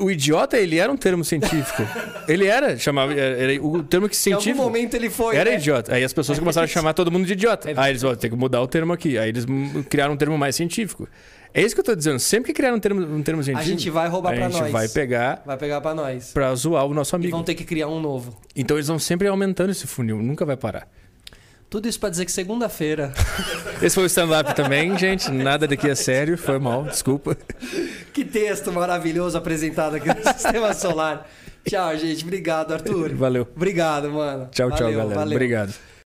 O 0.00 0.10
idiota, 0.10 0.56
ele 0.56 0.78
era 0.78 0.90
um 0.90 0.96
termo 0.96 1.22
científico. 1.22 1.82
Ele 2.26 2.46
era, 2.46 2.78
chamava. 2.78 3.12
Era, 3.12 3.52
era 3.52 3.62
o 3.62 3.82
termo 3.82 4.08
que 4.08 4.16
Em 4.16 4.32
algum 4.32 4.42
científico. 4.42 4.56
momento 4.56 4.94
ele 4.94 5.10
foi. 5.10 5.36
Era 5.36 5.50
né? 5.50 5.56
idiota. 5.56 5.94
Aí 5.94 6.02
as 6.02 6.12
pessoas 6.12 6.38
começaram 6.38 6.64
a 6.64 6.68
chamar 6.68 6.94
todo 6.94 7.12
mundo 7.12 7.26
de 7.26 7.34
idiota. 7.34 7.70
É 7.70 7.74
Aí 7.76 7.92
eles, 7.92 8.02
ó, 8.02 8.14
tem 8.16 8.30
que 8.30 8.36
mudar 8.36 8.62
o 8.62 8.66
termo 8.66 8.94
aqui. 8.94 9.18
Aí 9.18 9.28
eles 9.28 9.44
criaram 9.90 10.14
um 10.14 10.16
termo 10.16 10.38
mais 10.38 10.56
científico. 10.56 11.06
É 11.54 11.62
isso 11.62 11.74
que 11.74 11.80
eu 11.80 11.84
tô 11.84 11.94
dizendo. 11.94 12.18
Sempre 12.18 12.48
que 12.52 12.56
criaram 12.56 12.76
um 12.76 12.80
termo, 12.80 13.00
um 13.00 13.22
termo 13.22 13.42
científico. 13.42 13.70
gente 13.70 13.88
vai 13.88 14.08
roubar 14.08 14.32
a 14.32 14.34
pra 14.36 14.48
gente 14.48 14.60
nós. 14.60 14.72
vai 14.72 14.88
pegar 14.88 15.40
Vai 15.46 15.56
pegar 15.56 15.80
pra 15.80 15.94
nós. 15.94 16.32
pra 16.32 16.52
zoar 16.56 16.84
o 16.84 16.92
nosso 16.92 17.14
E 17.14 17.16
amigo. 17.16 17.30
vão 17.30 17.44
ter 17.44 17.54
que 17.54 17.64
criar 17.64 17.86
um 17.88 18.00
novo. 18.00 18.36
Então 18.56 18.76
eles 18.76 18.88
vão 18.88 18.98
sempre 18.98 19.28
aumentando 19.28 19.70
esse 19.70 19.86
funil. 19.86 20.20
Nunca 20.20 20.44
vai 20.44 20.56
parar. 20.56 20.88
Tudo 21.70 21.88
isso 21.88 21.98
pra 21.98 22.08
dizer 22.10 22.24
que 22.24 22.30
segunda-feira. 22.32 23.12
Esse 23.82 23.94
foi 23.96 24.04
o 24.04 24.06
stand-up 24.06 24.54
também, 24.54 24.96
gente. 24.96 25.28
Nada 25.32 25.66
daqui 25.66 25.88
é 25.88 25.94
sério. 25.96 26.38
Foi 26.38 26.56
mal. 26.60 26.84
Desculpa. 26.84 27.36
que 28.12 28.24
texto 28.24 28.70
maravilhoso 28.72 29.36
apresentado 29.36 29.96
aqui 29.96 30.06
no 30.06 30.22
Sistema 30.34 30.72
Solar. 30.72 31.26
Tchau, 31.66 31.96
gente. 31.96 32.22
Obrigado, 32.22 32.72
Arthur. 32.74 33.14
Valeu. 33.14 33.48
Obrigado, 33.56 34.08
mano. 34.12 34.48
Tchau, 34.52 34.68
tchau, 34.70 34.78
Valeu, 34.82 34.98
galera. 34.98 35.14
valeu. 35.18 35.32
Obrigado. 35.32 35.74